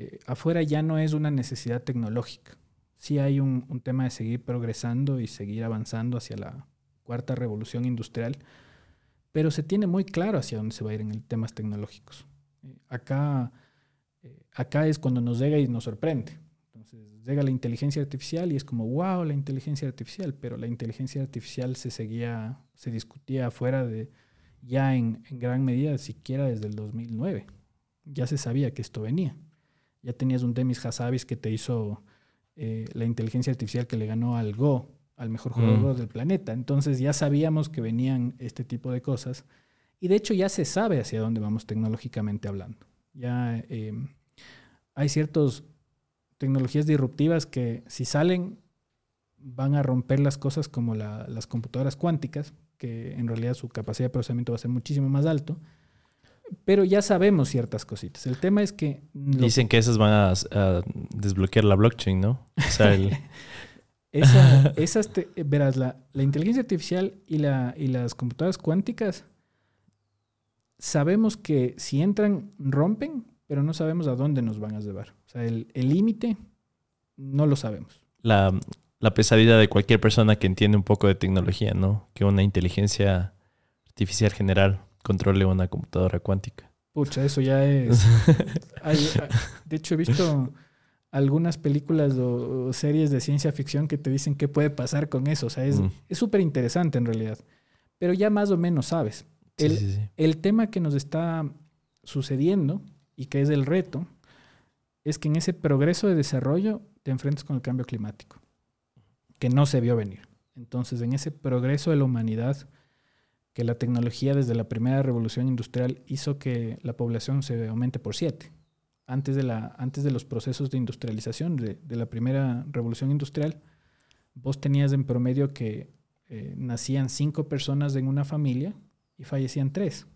eh, 0.00 0.20
afuera 0.26 0.62
ya 0.62 0.80
no 0.80 0.96
es 0.96 1.12
una 1.12 1.32
necesidad 1.32 1.82
tecnológica, 1.82 2.56
sí 2.94 3.18
hay 3.18 3.40
un, 3.40 3.80
tema 3.82 4.04
de 4.04 4.10
seguir 4.10 4.44
progresando 4.44 5.18
y 5.18 5.26
seguir 5.26 5.64
avanzando 5.64 6.16
hacia 6.16 6.36
la 6.36 6.68
cuarta 7.02 7.34
revolución 7.34 7.84
industrial, 7.84 8.36
pero 9.32 9.50
se 9.50 9.64
tiene 9.64 9.88
muy 9.88 10.04
claro 10.04 10.38
hacia 10.38 10.58
dónde 10.58 10.72
se 10.72 10.84
va 10.84 10.92
a 10.92 10.94
ir 10.94 11.00
en 11.00 11.10
el 11.10 11.24
temas 11.24 11.52
tecnológicos. 11.52 12.26
Eh, 12.62 12.76
acá, 12.88 13.50
eh, 14.22 14.40
acá 14.52 14.86
es 14.86 15.00
cuando 15.00 15.20
nos 15.20 15.40
llega 15.40 15.58
y 15.58 15.66
nos 15.66 15.82
sorprende. 15.84 16.38
Llega 17.24 17.42
la 17.42 17.50
inteligencia 17.50 18.00
artificial 18.00 18.52
y 18.52 18.56
es 18.56 18.64
como, 18.64 18.86
wow, 18.86 19.24
la 19.24 19.34
inteligencia 19.34 19.88
artificial, 19.88 20.32
pero 20.32 20.56
la 20.56 20.68
inteligencia 20.68 21.20
artificial 21.20 21.74
se 21.74 21.90
seguía, 21.90 22.60
se 22.74 22.92
discutía 22.92 23.48
afuera 23.48 23.84
de, 23.84 24.10
ya 24.62 24.94
en 24.94 25.24
gran 25.32 25.64
medida, 25.64 25.98
siquiera 25.98 26.46
desde 26.46 26.68
el 26.68 26.76
2009. 26.76 27.46
Ya 28.04 28.28
se 28.28 28.38
sabía 28.38 28.72
que 28.72 28.80
esto 28.80 29.02
venía. 29.02 29.36
Ya 30.02 30.12
tenías 30.12 30.42
un 30.42 30.54
Demis 30.54 30.84
Hassabis 30.84 31.24
que 31.26 31.36
te 31.36 31.50
hizo 31.50 32.02
eh, 32.56 32.86
la 32.92 33.04
inteligencia 33.04 33.50
artificial 33.52 33.86
que 33.86 33.96
le 33.96 34.06
ganó 34.06 34.36
al 34.36 34.54
Go, 34.54 34.90
al 35.16 35.30
mejor 35.30 35.52
jugador 35.52 35.94
Mm. 35.94 35.98
del 35.98 36.08
planeta. 36.08 36.52
Entonces 36.52 36.98
ya 36.98 37.12
sabíamos 37.12 37.68
que 37.68 37.80
venían 37.80 38.34
este 38.38 38.64
tipo 38.64 38.90
de 38.90 39.00
cosas. 39.02 39.44
Y 40.00 40.08
de 40.08 40.16
hecho 40.16 40.34
ya 40.34 40.48
se 40.48 40.64
sabe 40.64 41.00
hacia 41.00 41.20
dónde 41.20 41.40
vamos 41.40 41.66
tecnológicamente 41.66 42.48
hablando. 42.48 42.78
Ya 43.14 43.58
eh, 43.68 43.92
hay 44.94 45.08
ciertas 45.08 45.64
tecnologías 46.36 46.86
disruptivas 46.86 47.46
que 47.46 47.82
si 47.88 48.04
salen 48.04 48.58
van 49.36 49.74
a 49.74 49.82
romper 49.82 50.20
las 50.20 50.38
cosas 50.38 50.68
como 50.68 50.94
la- 50.94 51.26
las 51.28 51.46
computadoras 51.46 51.96
cuánticas, 51.96 52.54
que 52.76 53.14
en 53.14 53.26
realidad 53.28 53.54
su 53.54 53.68
capacidad 53.68 54.06
de 54.08 54.12
procesamiento 54.12 54.52
va 54.52 54.56
a 54.56 54.60
ser 54.60 54.70
muchísimo 54.70 55.08
más 55.08 55.26
alto. 55.26 55.58
Pero 56.64 56.84
ya 56.84 57.02
sabemos 57.02 57.48
ciertas 57.50 57.84
cositas. 57.84 58.26
El 58.26 58.38
tema 58.38 58.62
es 58.62 58.72
que... 58.72 59.02
lo- 59.14 59.38
Dicen 59.44 59.68
que 59.68 59.78
esas 59.78 59.98
van 59.98 60.12
a, 60.12 60.32
a 60.32 60.82
desbloquear 61.14 61.64
la 61.64 61.74
blockchain, 61.74 62.20
¿no? 62.20 62.48
O 62.56 62.70
sea, 62.70 62.94
el- 62.94 63.10
Esa, 64.10 64.68
esas 64.76 65.10
te- 65.12 65.28
verás, 65.44 65.76
la, 65.76 65.96
la 66.14 66.22
inteligencia 66.22 66.62
artificial 66.62 67.14
y, 67.26 67.38
la, 67.38 67.74
y 67.76 67.88
las 67.88 68.14
computadoras 68.14 68.56
cuánticas, 68.56 69.26
sabemos 70.78 71.36
que 71.36 71.74
si 71.76 72.00
entran, 72.02 72.50
rompen, 72.58 73.26
pero 73.46 73.62
no 73.62 73.74
sabemos 73.74 74.06
a 74.06 74.14
dónde 74.16 74.42
nos 74.42 74.58
van 74.60 74.74
a 74.74 74.80
llevar. 74.80 75.14
O 75.26 75.28
sea, 75.30 75.44
el 75.44 75.68
el 75.74 75.88
límite 75.90 76.36
no 77.16 77.46
lo 77.46 77.56
sabemos. 77.56 78.00
la, 78.22 78.58
la 79.00 79.14
pesadilla 79.14 79.56
de 79.58 79.68
cualquier 79.68 80.00
persona 80.00 80.36
que 80.36 80.46
entiende 80.46 80.76
un 80.76 80.82
poco 80.84 81.06
de 81.06 81.14
tecnología, 81.14 81.72
¿no? 81.74 82.08
Que 82.14 82.24
una 82.24 82.42
inteligencia 82.42 83.34
artificial 83.86 84.32
general 84.32 84.80
controle 85.02 85.44
una 85.44 85.68
computadora 85.68 86.20
cuántica. 86.20 86.70
Pucha, 86.92 87.24
eso 87.24 87.40
ya 87.40 87.64
es... 87.64 88.04
hay- 88.82 88.96
hay- 88.96 89.28
de 89.66 89.76
hecho, 89.76 89.94
he 89.94 89.96
visto... 89.98 90.52
algunas 91.10 91.56
películas 91.56 92.14
o, 92.18 92.72
series 92.72 93.10
de 93.10 93.20
ciencia 93.20 93.50
ficción 93.52 93.88
que 93.88 93.96
te 93.98 94.10
dicen 94.10 94.34
qué 94.34 94.46
puede 94.48 94.68
pasar 94.70 95.08
con 95.08 95.26
eso. 95.26 95.46
O 95.46 95.50
sea, 95.50 95.64
es 95.64 95.80
Mm. 95.80 95.90
súper 96.10 96.40
interesante 96.40 96.98
en 96.98 97.06
realidad. 97.06 97.38
Pero 97.98 98.12
ya 98.12 98.28
más 98.30 98.50
o 98.50 98.56
menos 98.58 98.86
sabes. 98.86 99.24
Sí, 99.56 99.64
El, 99.66 99.78
sí, 99.78 99.92
sí. 99.92 100.00
el 100.16 100.36
tema 100.38 100.68
que 100.70 100.80
nos 100.80 100.94
está 100.94 101.48
sucediendo 102.04 102.80
y 103.16 103.26
que 103.26 103.40
es 103.40 103.48
el 103.50 103.64
reto 103.66 104.06
es 105.04 105.18
que 105.18 105.28
en 105.28 105.36
ese 105.36 105.52
progreso 105.52 106.06
de 106.08 106.14
desarrollo 106.14 106.82
te 107.02 107.10
enfrentas 107.10 107.42
con 107.44 107.56
el 107.56 107.62
cambio 107.62 107.86
climático, 107.86 108.40
que 109.38 109.48
no 109.48 109.64
se 109.66 109.80
vio 109.80 109.96
venir. 109.96 110.28
Entonces, 110.56 111.00
en 111.00 111.12
ese 111.14 111.30
progreso 111.30 111.90
de 111.90 111.96
la 111.96 112.04
humanidad, 112.04 112.68
que 113.58 113.64
la 113.64 113.74
tecnología 113.74 114.34
desde 114.34 114.54
la 114.54 114.68
primera 114.68 115.02
revolución 115.02 115.48
industrial 115.48 116.00
hizo 116.06 116.38
que 116.38 116.78
la 116.82 116.96
población 116.96 117.42
se 117.42 117.66
aumente 117.66 117.98
por 117.98 118.14
siete. 118.14 118.52
Antes 119.04 119.34
de, 119.34 119.42
la, 119.42 119.74
antes 119.78 120.04
de 120.04 120.12
los 120.12 120.24
procesos 120.24 120.70
de 120.70 120.78
industrialización 120.78 121.56
de, 121.56 121.74
de 121.74 121.96
la 121.96 122.06
primera 122.06 122.64
revolución 122.70 123.10
industrial, 123.10 123.60
vos 124.32 124.60
tenías 124.60 124.92
en 124.92 125.02
promedio 125.02 125.54
que 125.54 125.90
eh, 126.28 126.54
nacían 126.56 127.08
cinco 127.08 127.48
personas 127.48 127.96
en 127.96 128.06
una 128.06 128.24
familia 128.24 128.76
y 129.16 129.24
fallecían 129.24 129.72
tres. 129.72 130.06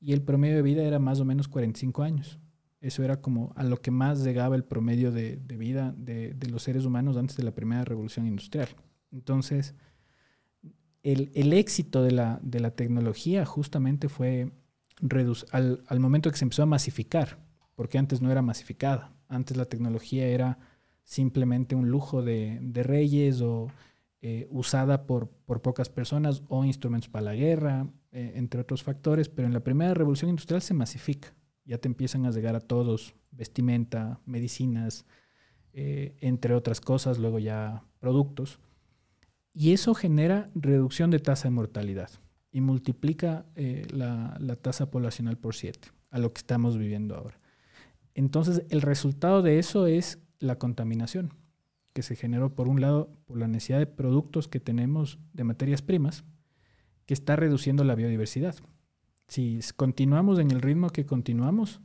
Y 0.00 0.12
el 0.12 0.22
promedio 0.22 0.56
de 0.56 0.62
vida 0.62 0.82
era 0.82 0.98
más 0.98 1.20
o 1.20 1.24
menos 1.24 1.46
45 1.46 2.02
años. 2.02 2.40
Eso 2.80 3.04
era 3.04 3.20
como 3.20 3.52
a 3.54 3.62
lo 3.62 3.80
que 3.80 3.92
más 3.92 4.24
llegaba 4.24 4.56
el 4.56 4.64
promedio 4.64 5.12
de, 5.12 5.36
de 5.36 5.56
vida 5.56 5.94
de, 5.96 6.34
de 6.34 6.48
los 6.48 6.64
seres 6.64 6.86
humanos 6.86 7.16
antes 7.16 7.36
de 7.36 7.44
la 7.44 7.54
primera 7.54 7.84
revolución 7.84 8.26
industrial. 8.26 8.70
Entonces, 9.12 9.76
el, 11.04 11.30
el 11.34 11.52
éxito 11.52 12.02
de 12.02 12.10
la, 12.10 12.40
de 12.42 12.58
la 12.58 12.72
tecnología 12.72 13.44
justamente 13.44 14.08
fue 14.08 14.50
al, 15.52 15.84
al 15.86 16.00
momento 16.00 16.30
que 16.30 16.36
se 16.36 16.44
empezó 16.44 16.64
a 16.64 16.66
masificar, 16.66 17.38
porque 17.76 17.98
antes 17.98 18.20
no 18.22 18.32
era 18.32 18.42
masificada. 18.42 19.12
Antes 19.28 19.56
la 19.56 19.66
tecnología 19.66 20.26
era 20.26 20.58
simplemente 21.04 21.74
un 21.74 21.90
lujo 21.90 22.22
de, 22.22 22.58
de 22.62 22.82
reyes 22.82 23.40
o 23.42 23.68
eh, 24.22 24.46
usada 24.50 25.06
por, 25.06 25.28
por 25.28 25.60
pocas 25.60 25.90
personas 25.90 26.42
o 26.48 26.64
instrumentos 26.64 27.10
para 27.10 27.26
la 27.26 27.34
guerra, 27.34 27.86
eh, 28.10 28.32
entre 28.36 28.60
otros 28.60 28.82
factores, 28.82 29.28
pero 29.28 29.46
en 29.46 29.52
la 29.52 29.60
primera 29.60 29.92
revolución 29.92 30.30
industrial 30.30 30.62
se 30.62 30.72
masifica. 30.72 31.34
Ya 31.66 31.78
te 31.78 31.88
empiezan 31.88 32.24
a 32.24 32.30
llegar 32.30 32.56
a 32.56 32.60
todos, 32.60 33.14
vestimenta, 33.30 34.20
medicinas, 34.24 35.04
eh, 35.74 36.16
entre 36.20 36.54
otras 36.54 36.80
cosas, 36.80 37.18
luego 37.18 37.38
ya 37.38 37.84
productos. 38.00 38.60
Y 39.54 39.72
eso 39.72 39.94
genera 39.94 40.50
reducción 40.54 41.10
de 41.10 41.20
tasa 41.20 41.48
de 41.48 41.52
mortalidad 41.52 42.10
y 42.50 42.60
multiplica 42.60 43.46
eh, 43.54 43.86
la, 43.90 44.36
la 44.40 44.56
tasa 44.56 44.90
poblacional 44.90 45.38
por 45.38 45.54
7 45.54 45.88
a 46.10 46.18
lo 46.18 46.32
que 46.32 46.38
estamos 46.38 46.76
viviendo 46.76 47.14
ahora. 47.14 47.38
Entonces, 48.14 48.64
el 48.68 48.82
resultado 48.82 49.42
de 49.42 49.58
eso 49.58 49.86
es 49.86 50.18
la 50.38 50.58
contaminación, 50.58 51.32
que 51.92 52.02
se 52.02 52.16
generó 52.16 52.54
por 52.54 52.68
un 52.68 52.80
lado 52.80 53.10
por 53.26 53.38
la 53.38 53.48
necesidad 53.48 53.78
de 53.78 53.86
productos 53.86 54.48
que 54.48 54.60
tenemos 54.60 55.18
de 55.32 55.44
materias 55.44 55.82
primas, 55.82 56.24
que 57.06 57.14
está 57.14 57.36
reduciendo 57.36 57.84
la 57.84 57.94
biodiversidad. 57.94 58.56
Si 59.28 59.60
continuamos 59.76 60.38
en 60.38 60.50
el 60.50 60.60
ritmo 60.60 60.90
que 60.90 61.06
continuamos, 61.06 61.80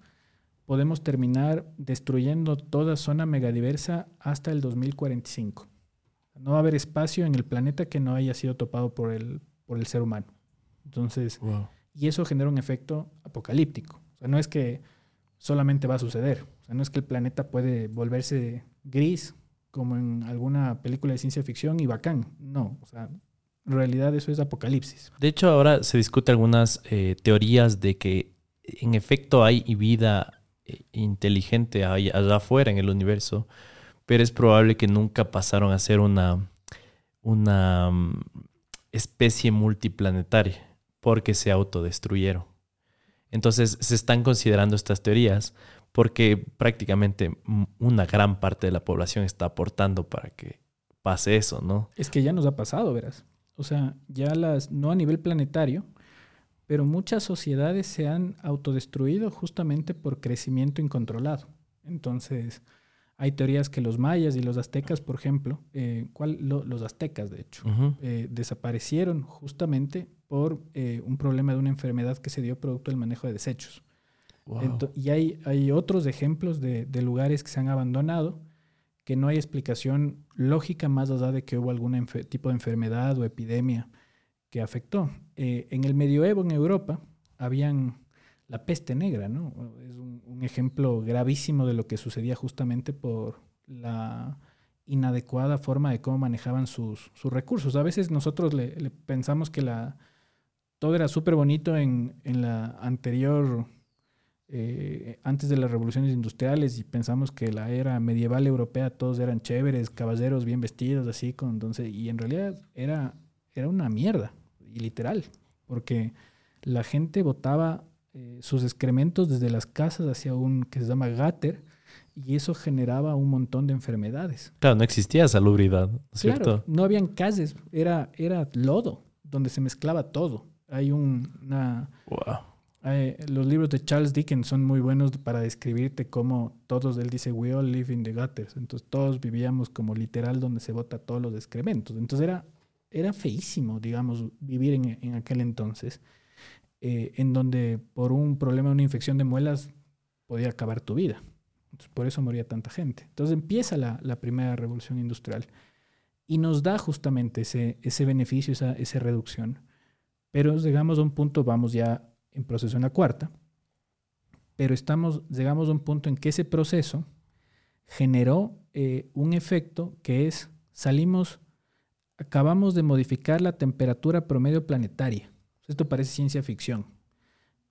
podemos 0.65 1.03
terminar 1.03 1.65
destruyendo 1.77 2.57
toda 2.57 2.95
zona 2.95 3.25
megadiversa 3.25 4.07
hasta 4.19 4.51
el 4.51 4.61
2045. 4.61 5.67
No 6.39 6.51
va 6.51 6.57
a 6.57 6.59
haber 6.61 6.75
espacio 6.75 7.25
en 7.25 7.35
el 7.35 7.43
planeta 7.45 7.85
que 7.85 7.99
no 7.99 8.15
haya 8.15 8.33
sido 8.33 8.55
topado 8.55 8.93
por 8.93 9.11
el, 9.13 9.41
por 9.65 9.77
el 9.77 9.85
ser 9.85 10.01
humano. 10.01 10.25
Entonces, 10.85 11.39
Wow. 11.39 11.67
y 11.93 12.07
eso 12.07 12.25
genera 12.25 12.49
un 12.49 12.57
efecto 12.57 13.11
apocalíptico. 13.23 14.01
O 14.15 14.17
sea, 14.17 14.27
no 14.27 14.39
es 14.39 14.47
que 14.47 14.81
solamente 15.37 15.87
va 15.87 15.95
a 15.95 15.99
suceder. 15.99 16.45
O 16.61 16.65
sea, 16.65 16.75
no 16.75 16.81
es 16.81 16.89
que 16.89 16.99
el 16.99 17.05
planeta 17.05 17.49
puede 17.49 17.87
volverse 17.87 18.63
gris 18.83 19.35
como 19.71 19.95
en 19.97 20.23
alguna 20.23 20.81
película 20.81 21.13
de 21.13 21.19
ciencia 21.19 21.43
ficción 21.43 21.79
y 21.79 21.85
bacán. 21.85 22.25
No, 22.39 22.77
o 22.81 22.85
sea, 22.85 23.09
en 23.65 23.71
realidad 23.73 24.15
eso 24.15 24.31
es 24.31 24.39
apocalipsis. 24.39 25.11
De 25.19 25.27
hecho, 25.27 25.49
ahora 25.49 25.83
se 25.83 25.97
discute 25.97 26.31
algunas 26.31 26.81
eh, 26.89 27.15
teorías 27.21 27.79
de 27.79 27.97
que 27.97 28.33
en 28.63 28.95
efecto 28.95 29.43
hay 29.43 29.63
vida 29.75 30.41
eh, 30.65 30.81
inteligente 30.91 31.85
allá 31.85 32.35
afuera 32.35 32.71
en 32.71 32.77
el 32.79 32.89
universo, 32.89 33.47
pero 34.09 34.23
es 34.23 34.31
probable 34.31 34.75
que 34.75 34.87
nunca 34.87 35.29
pasaron 35.29 35.71
a 35.71 35.77
ser 35.77 35.99
una, 35.99 36.49
una 37.21 37.91
mm, 37.91 38.19
especie 38.91 39.51
multiplanetaria 39.51 40.75
porque 40.99 41.35
se 41.35 41.51
autodestruyeron. 41.51 42.43
Entonces 43.29 43.77
se 43.79 43.93
están 43.93 44.23
considerando 44.23 44.75
estas 44.75 45.03
teorías 45.03 45.53
porque 45.91 46.43
prácticamente 46.57 47.37
mm, 47.43 47.65
una 47.77 48.07
gran 48.07 48.39
parte 48.39 48.65
de 48.65 48.71
la 48.71 48.83
población 48.83 49.25
está 49.25 49.45
aportando 49.45 50.09
para 50.09 50.31
que 50.31 50.59
pase 51.03 51.35
eso, 51.35 51.61
¿no? 51.61 51.91
Es 51.95 52.09
que 52.09 52.23
ya 52.23 52.33
nos 52.33 52.47
ha 52.47 52.55
pasado, 52.55 52.91
verás. 52.95 53.25
O 53.53 53.63
sea, 53.63 53.95
ya 54.07 54.33
las, 54.33 54.71
no 54.71 54.89
a 54.89 54.95
nivel 54.95 55.19
planetario, 55.19 55.85
pero 56.65 56.83
muchas 56.83 57.21
sociedades 57.21 57.85
se 57.85 58.07
han 58.07 58.37
autodestruido 58.41 59.29
justamente 59.29 59.93
por 59.93 60.19
crecimiento 60.19 60.81
incontrolado. 60.81 61.47
Entonces, 61.83 62.63
hay 63.21 63.33
teorías 63.33 63.69
que 63.69 63.81
los 63.81 63.97
mayas 63.99 64.35
y 64.35 64.41
los 64.41 64.57
aztecas, 64.57 65.01
por 65.01 65.15
ejemplo, 65.15 65.59
eh, 65.73 66.07
¿cuál? 66.13 66.37
Lo- 66.39 66.63
los 66.63 66.81
aztecas, 66.81 67.29
de 67.29 67.41
hecho, 67.41 67.63
eh, 68.01 68.27
desaparecieron 68.31 69.21
justamente 69.23 70.07
por 70.27 70.63
eh, 70.73 71.01
un 71.05 71.17
problema 71.17 71.51
de 71.53 71.59
una 71.59 71.69
enfermedad 71.69 72.17
que 72.17 72.29
se 72.29 72.41
dio 72.41 72.59
producto 72.59 72.89
del 72.91 72.97
manejo 72.97 73.27
de 73.27 73.33
desechos. 73.33 73.83
Wow. 74.45 74.61
Y 74.95 75.09
hay, 75.09 75.39
hay 75.45 75.69
otros 75.71 76.05
ejemplos 76.07 76.59
de, 76.59 76.85
de 76.85 77.01
lugares 77.01 77.43
que 77.43 77.51
se 77.51 77.59
han 77.59 77.67
abandonado 77.67 78.41
que 79.03 79.15
no 79.15 79.27
hay 79.27 79.35
explicación 79.37 80.25
lógica 80.35 80.87
más 80.87 81.09
allá 81.11 81.31
de 81.31 81.43
que 81.43 81.57
hubo 81.57 81.71
algún 81.71 82.05
tipo 82.29 82.49
de 82.49 82.53
enfermedad 82.53 83.17
o 83.17 83.25
epidemia 83.25 83.89
que 84.49 84.61
afectó. 84.61 85.09
Eh, 85.35 85.67
en 85.71 85.83
el 85.83 85.93
medioevo 85.93 86.41
en 86.41 86.51
Europa 86.51 87.01
habían 87.37 87.99
la 88.49 88.65
peste 88.65 88.95
negra, 88.95 89.29
¿no? 89.29 89.53
Es 89.81 89.95
un, 89.95 90.19
ejemplo 90.41 91.01
gravísimo 91.01 91.67
de 91.67 91.73
lo 91.73 91.85
que 91.85 91.97
sucedía 91.97 92.33
justamente 92.33 92.93
por 92.93 93.41
la 93.67 94.37
inadecuada 94.85 95.57
forma 95.57 95.91
de 95.91 95.99
cómo 95.99 96.17
manejaban 96.17 96.65
sus, 96.65 97.11
sus 97.13 97.31
recursos. 97.31 97.75
A 97.75 97.83
veces 97.83 98.09
nosotros 98.09 98.53
le, 98.53 98.89
pensamos 98.89 99.49
que 99.49 99.61
todo 100.79 100.95
era 100.95 101.09
súper 101.09 101.35
bonito 101.35 101.75
en, 101.75 102.15
en 102.23 102.41
la 102.41 102.77
anterior 102.79 103.67
eh, 104.51 105.19
antes 105.23 105.47
de 105.47 105.57
las 105.57 105.69
revoluciones 105.69 106.11
industriales 106.11 106.79
y 106.79 106.83
pensamos 106.83 107.31
que 107.31 107.51
la 107.51 107.69
era 107.69 107.99
medieval 107.99 108.47
europea 108.47 108.89
todos 108.89 109.19
eran 109.19 109.41
chéveres, 109.41 109.91
caballeros 109.91 110.43
bien 110.43 110.59
vestidos, 110.59 111.07
así, 111.07 111.33
con, 111.33 111.51
entonces, 111.51 111.93
y 111.93 112.09
en 112.09 112.17
realidad 112.17 112.59
era, 112.73 113.13
era 113.53 113.69
una 113.69 113.89
mierda, 113.89 114.33
y 114.59 114.79
literal, 114.79 115.25
porque 115.67 116.13
la 116.63 116.83
gente 116.83 117.21
botaba 117.21 117.83
eh, 118.13 118.39
sus 118.41 118.63
excrementos 118.63 119.29
desde 119.29 119.49
las 119.49 119.65
casas 119.65 120.07
hacia 120.07 120.33
un 120.33 120.63
que 120.63 120.79
se 120.79 120.85
llama 120.87 121.09
gutter 121.09 121.63
y 122.15 122.35
eso 122.35 122.53
generaba 122.53 123.15
un 123.15 123.29
montón 123.29 123.67
de 123.67 123.73
enfermedades. 123.73 124.53
Claro, 124.59 124.75
no 124.75 124.83
existía 124.83 125.27
salubridad, 125.27 125.89
¿no 125.91 125.99
es 126.11 126.21
Claro, 126.21 126.43
¿cierto? 126.43 126.63
no 126.67 126.83
habían 126.83 127.07
calles, 127.07 127.55
era, 127.71 128.09
era 128.15 128.49
lodo, 128.53 129.03
donde 129.23 129.49
se 129.49 129.61
mezclaba 129.61 130.11
todo. 130.11 130.47
Hay 130.67 130.91
un- 130.91 131.31
una, 131.41 131.89
Wow. 132.07 132.37
eh, 132.85 133.17
los 133.29 133.45
libros 133.45 133.69
de 133.69 133.79
Charles 133.83 134.13
Dickens 134.13 134.47
son 134.47 134.63
muy 134.65 134.79
buenos 134.79 135.11
para 135.17 135.39
describirte 135.41 136.07
cómo 136.09 136.57
todos, 136.67 136.97
él 136.97 137.09
dice, 137.09 137.31
we 137.31 137.53
all 137.53 137.71
live 137.71 137.93
in 137.93 138.03
the 138.03 138.13
gutters. 138.13 138.55
Entonces 138.57 138.87
todos 138.89 139.19
vivíamos 139.19 139.69
como 139.69 139.95
literal 139.95 140.39
donde 140.39 140.59
se 140.59 140.71
bota 140.71 140.97
todos 140.99 141.21
los 141.21 141.33
excrementos. 141.33 141.95
Entonces 141.97 142.23
era, 142.27 142.45
era 142.91 143.13
feísimo, 143.13 143.79
digamos, 143.79 144.25
vivir 144.39 144.73
en, 144.73 144.97
en 145.01 145.15
aquel 145.15 145.41
entonces, 145.41 146.01
eh, 146.81 147.11
en 147.15 147.33
donde 147.33 147.79
por 147.93 148.11
un 148.11 148.37
problema, 148.37 148.71
una 148.71 148.83
infección 148.83 149.17
de 149.17 149.23
muelas, 149.23 149.69
podía 150.25 150.49
acabar 150.49 150.81
tu 150.81 150.95
vida. 150.95 151.23
Entonces, 151.71 151.91
por 151.93 152.07
eso 152.07 152.21
moría 152.21 152.47
tanta 152.47 152.69
gente. 152.69 153.03
Entonces 153.03 153.33
empieza 153.33 153.77
la, 153.77 153.99
la 154.01 154.19
primera 154.19 154.55
revolución 154.55 154.99
industrial 154.99 155.47
y 156.29 156.37
nos 156.37 156.61
da 156.61 156.77
justamente 156.77 157.41
ese, 157.41 157.79
ese 157.81 158.05
beneficio, 158.05 158.53
esa, 158.53 158.73
esa 158.73 158.99
reducción. 158.99 159.59
Pero 160.29 160.55
llegamos 160.57 160.99
a 160.99 161.01
un 161.01 161.11
punto, 161.11 161.43
vamos 161.43 161.73
ya 161.73 162.07
en 162.31 162.43
proceso 162.43 162.75
en 162.75 162.83
la 162.83 162.91
cuarta, 162.91 163.31
pero 164.55 164.75
estamos, 164.75 165.27
llegamos 165.29 165.69
a 165.69 165.71
un 165.71 165.79
punto 165.79 166.07
en 166.07 166.15
que 166.15 166.29
ese 166.29 166.45
proceso 166.45 167.03
generó 167.87 168.59
eh, 168.73 169.09
un 169.13 169.33
efecto 169.33 169.97
que 170.03 170.27
es, 170.27 170.51
salimos, 170.71 171.39
acabamos 172.17 172.75
de 172.75 172.83
modificar 172.83 173.41
la 173.41 173.53
temperatura 173.53 174.27
promedio 174.27 174.67
planetaria. 174.67 175.31
Esto 175.69 175.87
parece 175.87 176.11
ciencia 176.11 176.41
ficción, 176.41 176.87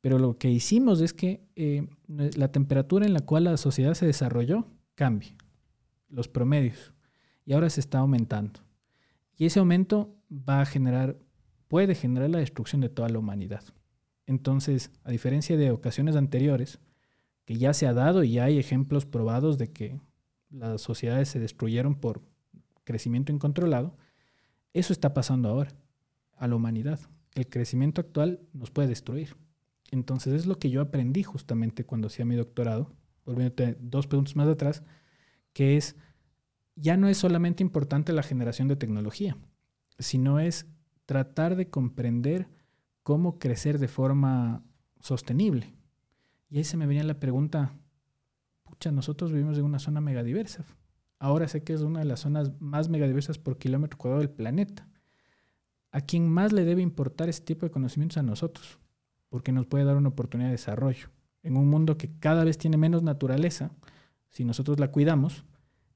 pero 0.00 0.20
lo 0.20 0.38
que 0.38 0.48
hicimos 0.48 1.00
es 1.00 1.12
que 1.12 1.42
eh, 1.56 1.88
la 2.06 2.52
temperatura 2.52 3.04
en 3.04 3.12
la 3.12 3.20
cual 3.20 3.44
la 3.44 3.56
sociedad 3.56 3.94
se 3.94 4.06
desarrolló 4.06 4.68
cambie, 4.94 5.36
los 6.08 6.28
promedios, 6.28 6.94
y 7.44 7.54
ahora 7.54 7.68
se 7.70 7.80
está 7.80 7.98
aumentando. 7.98 8.60
Y 9.36 9.46
ese 9.46 9.58
aumento 9.58 10.14
va 10.30 10.60
a 10.60 10.64
generar, 10.64 11.18
puede 11.66 11.96
generar 11.96 12.30
la 12.30 12.38
destrucción 12.38 12.80
de 12.80 12.88
toda 12.88 13.08
la 13.08 13.18
humanidad. 13.18 13.64
Entonces, 14.26 14.92
a 15.02 15.10
diferencia 15.10 15.56
de 15.56 15.72
ocasiones 15.72 16.14
anteriores, 16.14 16.78
que 17.46 17.56
ya 17.56 17.74
se 17.74 17.88
ha 17.88 17.94
dado 17.94 18.22
y 18.22 18.38
hay 18.38 18.58
ejemplos 18.58 19.06
probados 19.06 19.58
de 19.58 19.72
que 19.72 20.00
las 20.50 20.82
sociedades 20.82 21.30
se 21.30 21.40
destruyeron 21.40 21.96
por 21.96 22.22
crecimiento 22.84 23.32
incontrolado, 23.32 23.96
eso 24.72 24.92
está 24.92 25.14
pasando 25.14 25.48
ahora 25.48 25.72
a 26.36 26.46
la 26.46 26.54
humanidad. 26.54 27.00
El 27.34 27.48
crecimiento 27.48 28.00
actual 28.00 28.40
nos 28.52 28.70
puede 28.70 28.88
destruir. 28.88 29.36
Entonces 29.90 30.34
es 30.34 30.46
lo 30.46 30.58
que 30.58 30.70
yo 30.70 30.80
aprendí 30.80 31.22
justamente 31.22 31.84
cuando 31.84 32.08
hacía 32.08 32.24
mi 32.24 32.36
doctorado, 32.36 32.94
volviéndote 33.24 33.76
dos 33.80 34.06
puntos 34.06 34.36
más 34.36 34.48
atrás, 34.48 34.82
que 35.52 35.76
es, 35.76 35.96
ya 36.76 36.96
no 36.96 37.08
es 37.08 37.18
solamente 37.18 37.62
importante 37.62 38.12
la 38.12 38.22
generación 38.22 38.68
de 38.68 38.76
tecnología, 38.76 39.36
sino 39.98 40.40
es 40.40 40.66
tratar 41.06 41.56
de 41.56 41.68
comprender 41.70 42.48
cómo 43.02 43.38
crecer 43.38 43.78
de 43.78 43.88
forma 43.88 44.62
sostenible. 45.00 45.74
Y 46.50 46.58
ahí 46.58 46.64
se 46.64 46.76
me 46.76 46.86
venía 46.86 47.04
la 47.04 47.20
pregunta, 47.20 47.74
pucha, 48.64 48.92
nosotros 48.92 49.32
vivimos 49.32 49.58
en 49.58 49.64
una 49.64 49.78
zona 49.78 50.00
megadiversa. 50.00 50.64
Ahora 51.18 51.48
sé 51.48 51.64
que 51.64 51.72
es 51.72 51.80
una 51.80 52.00
de 52.00 52.04
las 52.04 52.20
zonas 52.20 52.52
más 52.60 52.88
megadiversas 52.88 53.38
por 53.38 53.58
kilómetro 53.58 53.98
cuadrado 53.98 54.20
del 54.20 54.30
planeta. 54.30 54.88
¿A 55.90 56.00
quién 56.00 56.28
más 56.28 56.52
le 56.52 56.64
debe 56.64 56.82
importar 56.82 57.28
este 57.28 57.46
tipo 57.46 57.66
de 57.66 57.70
conocimientos 57.70 58.18
a 58.18 58.22
nosotros? 58.22 58.78
Porque 59.28 59.52
nos 59.52 59.66
puede 59.66 59.84
dar 59.84 59.96
una 59.96 60.10
oportunidad 60.10 60.48
de 60.48 60.56
desarrollo. 60.56 61.08
En 61.42 61.56
un 61.56 61.68
mundo 61.68 61.96
que 61.96 62.10
cada 62.18 62.44
vez 62.44 62.58
tiene 62.58 62.76
menos 62.76 63.02
naturaleza, 63.02 63.70
si 64.28 64.44
nosotros 64.44 64.78
la 64.78 64.90
cuidamos 64.90 65.44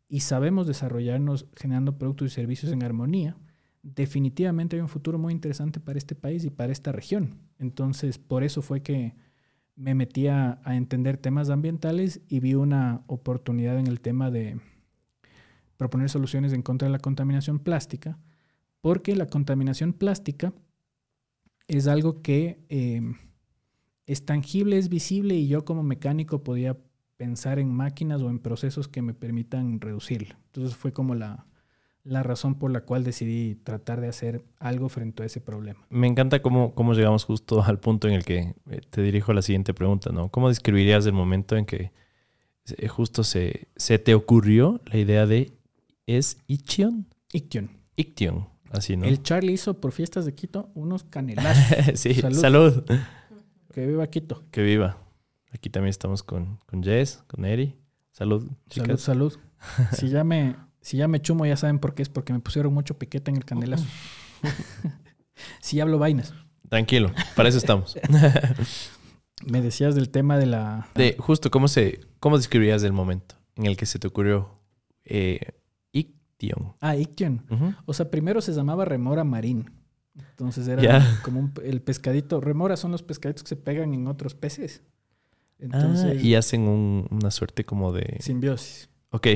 y 0.09 0.20
sabemos 0.20 0.66
desarrollarnos 0.66 1.46
generando 1.57 1.98
productos 1.98 2.28
y 2.28 2.35
servicios 2.35 2.72
en 2.72 2.83
armonía, 2.83 3.37
definitivamente 3.83 4.76
hay 4.76 4.83
un 4.83 4.88
futuro 4.88 5.18
muy 5.18 5.33
interesante 5.33 5.81
para 5.81 5.98
este 5.98 6.14
país 6.14 6.44
y 6.44 6.50
para 6.50 6.72
esta 6.72 6.92
región. 6.92 7.38
Entonces, 7.59 8.18
por 8.18 8.44
eso 8.44 8.62
fue 8.62 8.83
que 8.83 9.14
me 9.74 9.94
metí 9.94 10.28
a, 10.28 10.61
entender 10.66 11.16
temas 11.16 11.50
ambientales 11.50 12.20
y 12.28 12.40
vi 12.40 12.55
una 12.55 13.02
oportunidad 13.07 13.78
en 13.78 13.87
el 13.87 14.00
tema 14.00 14.31
de 14.31 14.61
proponer 15.76 16.11
soluciones 16.11 16.52
en 16.52 16.62
contra 16.62 16.87
de 16.87 16.92
la 16.92 16.98
contaminación 16.98 17.59
plástica, 17.59 18.18
porque 18.83 19.16
la 19.16 19.27
contaminación 19.27 19.95
plástica 19.95 20.53
es 21.68 21.87
algo 21.87 22.21
que 22.21 22.59
em, 22.68 23.16
es 24.07 24.27
tangible, 24.27 24.77
es 24.77 24.90
visible 24.90 25.35
y 25.35 25.49
yo 25.49 25.64
como 25.64 25.83
mecánico 25.83 26.42
podía 26.42 26.77
pensar 27.16 27.59
en 27.59 27.73
máquinas 27.73 28.21
o 28.21 28.29
en 28.29 28.40
procesos 28.40 28.88
que 28.88 29.01
me 29.01 29.14
permitan 29.14 29.81
reducirlo. 29.81 30.35
Entonces 30.47 30.77
fue 30.77 30.92
como 30.92 31.14
la, 31.14 31.47
la 32.05 32.23
razón 32.23 32.57
por 32.57 32.73
la 32.73 32.81
cual 32.81 33.05
decidí 33.05 33.55
tratar 33.55 34.01
de 34.01 34.09
hacer 34.09 34.45
algo 34.59 34.88
frente 34.88 35.23
a 35.23 35.27
ese 35.27 35.40
problema. 35.40 35.87
Me 35.88 36.09
encanta 36.09 36.42
cómo, 36.42 36.75
cómo 36.75 36.95
llegamos 36.95 37.25
justo 37.25 37.62
al 37.62 37.79
punto 37.79 38.09
en 38.09 38.14
el 38.14 38.25
que 38.25 38.55
eh, 38.71 38.81
te 38.90 39.03
dirijo 39.03 39.31
a 39.31 39.37
la 39.37 39.42
siguiente 39.42 39.73
pregunta, 39.73 40.11
¿no? 40.11 40.29
¿Cómo 40.29 40.49
describirías 40.49 41.07
el 41.07 41.12
momento 41.12 41.57
en 41.57 41.64
que 41.64 41.92
eh, 42.77 42.88
justo 42.88 43.23
se, 43.23 43.68
se 43.77 43.99
te 44.01 44.14
ocurrió 44.14 44.81
la 44.87 44.99
idea 44.99 45.27
de 45.27 45.53
¿es 46.07 46.38
Ichion? 46.49 47.07
Ichion. 47.33 47.71
Ichion, 47.97 48.49
así, 48.73 48.97
¿no? 48.97 49.07
El 49.07 49.23
Charlie 49.23 49.53
hizo 49.53 49.81
por 49.81 49.93
fiestas 49.93 50.25
de 50.25 50.35
Quito 50.35 50.71
unos 50.75 51.05
canelazos. 51.05 51.65
sí, 52.01 52.15
salud. 52.15 52.85
Que 53.73 53.87
viva 53.87 54.07
Quito. 54.09 54.45
Que 54.51 54.63
viva. 54.63 54.99
Aquí 55.53 55.71
también 55.71 55.91
estamos 55.91 56.23
con, 56.23 56.59
con 56.67 56.83
Jess, 56.83 57.23
con 57.27 57.45
Eri. 57.45 57.77
Salud, 58.11 58.51
chicas. 58.69 59.01
Salud, 59.01 59.33
salud. 59.33 59.89
si 59.93 60.09
ya 60.09 60.25
me 60.25 60.57
si 60.83 60.97
ya 60.97 61.09
me 61.09 61.23
chumo, 61.23 61.47
ya 61.47 61.57
saben 61.57 61.79
por 61.79 61.95
qué 61.95 62.03
es, 62.03 62.09
porque 62.09 62.33
me 62.33 62.41
pusieron 62.41 62.75
mucho 62.75 62.99
piquete 62.99 63.31
en 63.31 63.37
el 63.37 63.45
candelazo. 63.45 63.87
si 65.61 65.81
hablo 65.81 65.99
vainas. 65.99 66.35
Tranquilo, 66.69 67.13
para 67.37 67.49
eso 67.49 67.59
estamos. 67.59 67.97
me 69.47 69.63
decías 69.63 69.95
del 69.95 70.11
tema 70.11 70.39
de 70.39 70.47
la... 70.47 70.89
De 70.95 71.17
justo, 71.19 71.51
¿cómo, 71.51 71.69
se, 71.69 72.01
cómo 72.19 72.37
describirías 72.37 72.83
el 72.83 72.93
momento 72.93 73.37
en 73.57 73.67
el 73.67 73.77
que 73.77 73.87
se 73.87 73.99
te 73.99 74.09
ocurrió 74.09 74.59
eh, 75.05 75.53
Iction? 76.42 76.74
Ah, 76.81 76.96
Iction. 76.96 77.42
O 77.87 77.94
sea, 77.94 78.11
primero 78.11 78.40
se 78.40 78.52
llamaba 78.52 78.85
remora 78.85 79.24
marín. 79.24 79.70
Entonces 80.14 80.68
era 80.68 81.20
como 81.24 81.50
el 81.64 81.81
pescadito. 81.81 82.40
Remora 82.40 82.76
son 82.76 82.92
los 82.92 83.02
pescaditos 83.02 83.42
que 83.42 83.48
se 83.50 83.57
pegan 83.57 83.94
en 83.94 84.07
otros 84.07 84.35
peces. 84.35 84.83
Ah, 84.85 85.64
Entonces, 85.64 86.22
y 86.22 86.35
hacen 86.35 86.62
una 87.11 87.31
suerte 87.31 87.64
como 87.64 87.92
de... 87.92 88.16
Simbiosis. 88.20 88.88
Ok, 89.11 89.26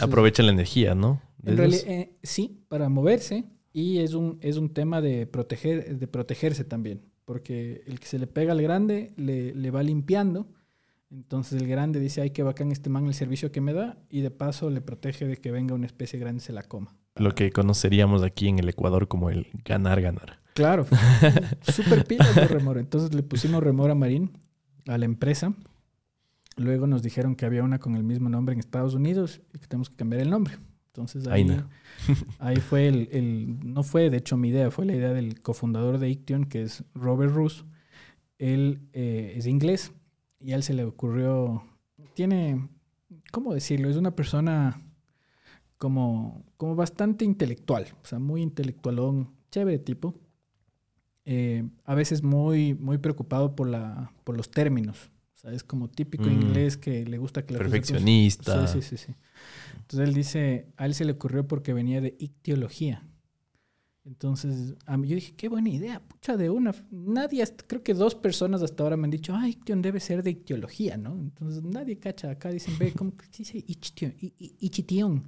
aprovechan 0.00 0.46
la 0.46 0.52
energía, 0.52 0.94
¿no? 0.94 1.22
En 1.44 1.56
realidad, 1.56 1.84
eh, 1.86 2.16
sí, 2.22 2.64
para 2.68 2.88
moverse 2.88 3.44
y 3.72 3.98
es 3.98 4.14
un, 4.14 4.38
es 4.40 4.56
un 4.56 4.72
tema 4.72 5.00
de, 5.00 5.26
proteger, 5.26 5.98
de 5.98 6.06
protegerse 6.06 6.64
también, 6.64 7.02
porque 7.24 7.82
el 7.86 8.00
que 8.00 8.06
se 8.06 8.18
le 8.18 8.26
pega 8.26 8.52
al 8.52 8.62
grande 8.62 9.12
le, 9.16 9.54
le 9.54 9.70
va 9.70 9.82
limpiando, 9.82 10.46
entonces 11.14 11.60
el 11.60 11.68
grande 11.68 12.00
dice, 12.00 12.20
ay, 12.20 12.30
qué 12.30 12.42
bacán 12.42 12.72
este 12.72 12.90
man 12.90 13.06
el 13.06 13.14
servicio 13.14 13.52
que 13.52 13.60
me 13.60 13.72
da 13.72 13.96
y 14.10 14.20
de 14.20 14.30
paso 14.30 14.70
le 14.70 14.80
protege 14.80 15.26
de 15.26 15.36
que 15.36 15.50
venga 15.50 15.74
una 15.74 15.86
especie 15.86 16.18
grande 16.18 16.38
y 16.38 16.44
se 16.44 16.52
la 16.52 16.62
coma. 16.62 16.96
Lo 17.16 17.34
que 17.34 17.50
conoceríamos 17.50 18.22
aquí 18.22 18.48
en 18.48 18.58
el 18.58 18.68
Ecuador 18.68 19.08
como 19.08 19.30
el 19.30 19.46
ganar, 19.64 20.00
ganar. 20.00 20.40
Claro, 20.54 20.86
súper 21.62 22.04
pila 22.04 22.30
de 22.32 22.46
remora. 22.46 22.80
Entonces 22.80 23.14
le 23.14 23.22
pusimos 23.22 23.62
remora 23.62 23.94
marín 23.94 24.32
a 24.86 24.98
la 24.98 25.04
empresa 25.04 25.54
Luego 26.56 26.86
nos 26.86 27.02
dijeron 27.02 27.34
que 27.34 27.46
había 27.46 27.62
una 27.64 27.78
con 27.78 27.96
el 27.96 28.04
mismo 28.04 28.28
nombre 28.28 28.52
en 28.52 28.60
Estados 28.60 28.94
Unidos 28.94 29.40
y 29.52 29.58
que 29.58 29.66
tenemos 29.66 29.90
que 29.90 29.96
cambiar 29.96 30.22
el 30.22 30.30
nombre. 30.30 30.56
Entonces 30.88 31.26
ahí, 31.26 31.46
ahí 32.38 32.56
fue 32.56 32.86
el, 32.86 33.58
no 33.64 33.82
fue 33.82 34.10
de 34.10 34.18
hecho 34.18 34.36
mi 34.36 34.50
idea, 34.50 34.70
fue 34.70 34.86
la 34.86 34.94
idea 34.94 35.12
del 35.12 35.40
cofundador 35.42 35.98
de 35.98 36.10
Iction, 36.10 36.44
que 36.44 36.62
es 36.62 36.84
Robert 36.94 37.32
Roos. 37.32 37.64
Él 38.38 38.82
eh, 38.92 39.34
es 39.36 39.46
inglés 39.46 39.92
y 40.44 40.52
a 40.52 40.56
él 40.56 40.62
se 40.62 40.74
le 40.74 40.84
ocurrió, 40.84 41.64
tiene, 42.14 42.68
¿cómo 43.32 43.54
decirlo? 43.54 43.88
Es 43.88 43.96
una 43.96 44.14
persona 44.14 44.82
como, 45.78 46.44
como 46.56 46.76
bastante 46.76 47.24
intelectual, 47.24 47.86
o 48.02 48.06
sea, 48.06 48.18
muy 48.18 48.42
intelectualón, 48.42 49.30
chévere 49.50 49.78
tipo. 49.78 50.14
Eh, 51.26 51.66
a 51.84 51.94
veces 51.94 52.22
muy, 52.22 52.74
muy 52.74 52.98
preocupado 52.98 53.56
por, 53.56 53.68
la, 53.68 54.12
por 54.24 54.36
los 54.36 54.50
términos 54.50 55.10
es 55.52 55.64
como 55.64 55.88
típico 55.88 56.24
mm. 56.24 56.32
inglés 56.32 56.76
que 56.76 57.04
le 57.04 57.18
gusta 57.18 57.44
que 57.44 57.54
la 57.54 57.58
Perfeccionista. 57.58 58.66
Sí, 58.66 58.80
sí, 58.80 58.88
sí, 58.88 58.96
sí. 58.96 59.14
Entonces 59.76 60.08
él 60.08 60.14
dice, 60.14 60.72
a 60.76 60.86
él 60.86 60.94
se 60.94 61.04
le 61.04 61.12
ocurrió 61.12 61.46
porque 61.46 61.72
venía 61.72 62.00
de 62.00 62.16
ictiología. 62.18 63.06
Entonces, 64.06 64.74
a 64.84 64.98
mí 64.98 65.08
yo 65.08 65.14
dije, 65.14 65.32
qué 65.34 65.48
buena 65.48 65.70
idea, 65.70 66.00
pucha 66.00 66.36
de 66.36 66.50
una. 66.50 66.74
Nadie, 66.90 67.42
creo 67.66 67.82
que 67.82 67.94
dos 67.94 68.14
personas 68.14 68.62
hasta 68.62 68.82
ahora 68.82 68.98
me 68.98 69.04
han 69.04 69.10
dicho, 69.10 69.34
ah, 69.34 69.48
Iction 69.48 69.80
debe 69.80 69.98
ser 69.98 70.22
de 70.22 70.30
ictiología, 70.30 70.98
¿no? 70.98 71.14
Entonces 71.14 71.62
nadie 71.62 71.98
cacha 71.98 72.30
acá, 72.30 72.50
dicen, 72.50 72.76
ve, 72.78 72.92
¿cómo 72.92 73.12
se 73.30 73.38
dice 73.38 73.64
Ichition? 73.66 75.24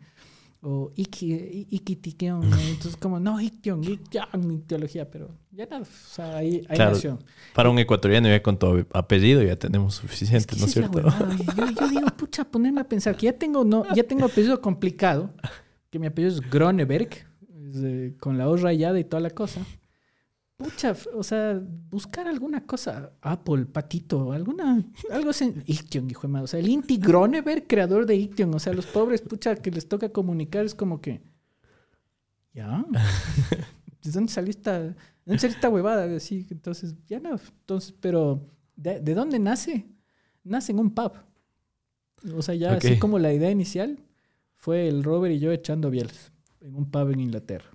o 0.60 0.92
Ikitikion. 0.96 2.42
Entonces, 2.68 2.96
como, 2.96 3.20
no, 3.20 3.40
Iktion, 3.40 3.82
Iktion, 3.84 4.62
teología, 4.66 5.10
pero 5.10 5.30
ya 5.52 5.64
nada, 5.66 5.82
o 5.82 6.14
sea, 6.14 6.36
ahí, 6.36 6.66
ahí 6.68 6.78
nació. 6.78 7.18
Para 7.54 7.70
un 7.70 7.78
ecuatoriano 7.78 8.28
ya 8.28 8.42
con 8.42 8.58
tu 8.58 8.84
apellido 8.92 9.42
ya 9.42 9.56
tenemos 9.56 9.94
suficiente, 9.94 10.56
¿no 10.58 10.66
es 10.66 10.72
cierto? 10.72 11.00
yo, 11.00 11.70
yo, 11.80 11.88
digo, 11.88 12.06
pucha, 12.16 12.44
ponerme 12.44 12.80
a 12.80 12.88
pensar 12.88 13.16
que 13.16 13.26
ya 13.26 13.32
tengo, 13.32 13.64
no, 13.64 13.84
ya 13.94 14.02
tengo 14.02 14.26
apellido 14.26 14.60
complicado, 14.60 15.32
que 15.90 15.98
mi 15.98 16.08
apellido 16.08 16.34
es 16.34 16.40
Groneberg, 16.50 17.26
con 18.18 18.38
la 18.38 18.48
O 18.48 18.56
rayada 18.56 18.98
y 18.98 19.04
toda 19.04 19.20
la 19.20 19.30
cosa. 19.30 19.64
Pucha, 20.56 20.96
o 21.12 21.22
sea, 21.22 21.60
buscar 21.90 22.26
alguna 22.28 22.64
cosa, 22.64 23.12
Apple, 23.20 23.66
Patito, 23.66 24.32
alguna, 24.32 24.82
algo 25.10 25.30
así. 25.30 25.52
Iction, 25.66 26.08
hijo 26.08 26.22
de 26.22 26.28
madre. 26.28 26.44
O 26.44 26.46
sea, 26.46 26.60
el 26.60 26.68
Inti 26.68 26.96
Groneberg, 26.96 27.66
creador 27.66 28.06
de 28.06 28.16
Iction. 28.16 28.54
O 28.54 28.58
sea, 28.58 28.72
los 28.72 28.86
pobres, 28.86 29.20
pucha, 29.20 29.56
que 29.56 29.70
les 29.70 29.86
toca 29.86 30.08
comunicar 30.08 30.64
es 30.64 30.74
como 30.74 31.02
que. 31.02 31.20
Ya. 32.54 32.86
¿De 34.02 34.10
dónde 34.10 34.32
salió 34.32 34.50
esta, 34.50 34.80
de 34.80 34.94
dónde 35.26 35.40
salió 35.40 35.56
esta 35.56 35.68
huevada? 35.68 36.16
Así, 36.16 36.46
entonces, 36.50 36.94
ya 37.06 37.20
no. 37.20 37.38
Entonces, 37.60 37.94
pero, 38.00 38.48
¿de, 38.76 39.00
dónde 39.14 39.38
nace? 39.38 39.86
Nace 40.42 40.72
en 40.72 40.78
un 40.78 40.94
pub. 40.94 41.12
O 42.34 42.40
sea, 42.40 42.54
ya 42.54 42.72
así 42.72 42.98
como 42.98 43.18
la 43.18 43.30
idea 43.30 43.50
inicial 43.50 43.98
fue 44.54 44.88
el 44.88 45.04
Robert 45.04 45.34
y 45.34 45.38
yo 45.38 45.52
echando 45.52 45.90
bieles 45.90 46.32
en 46.66 46.74
un 46.74 46.90
pub 46.90 47.10
en 47.10 47.20
Inglaterra 47.20 47.70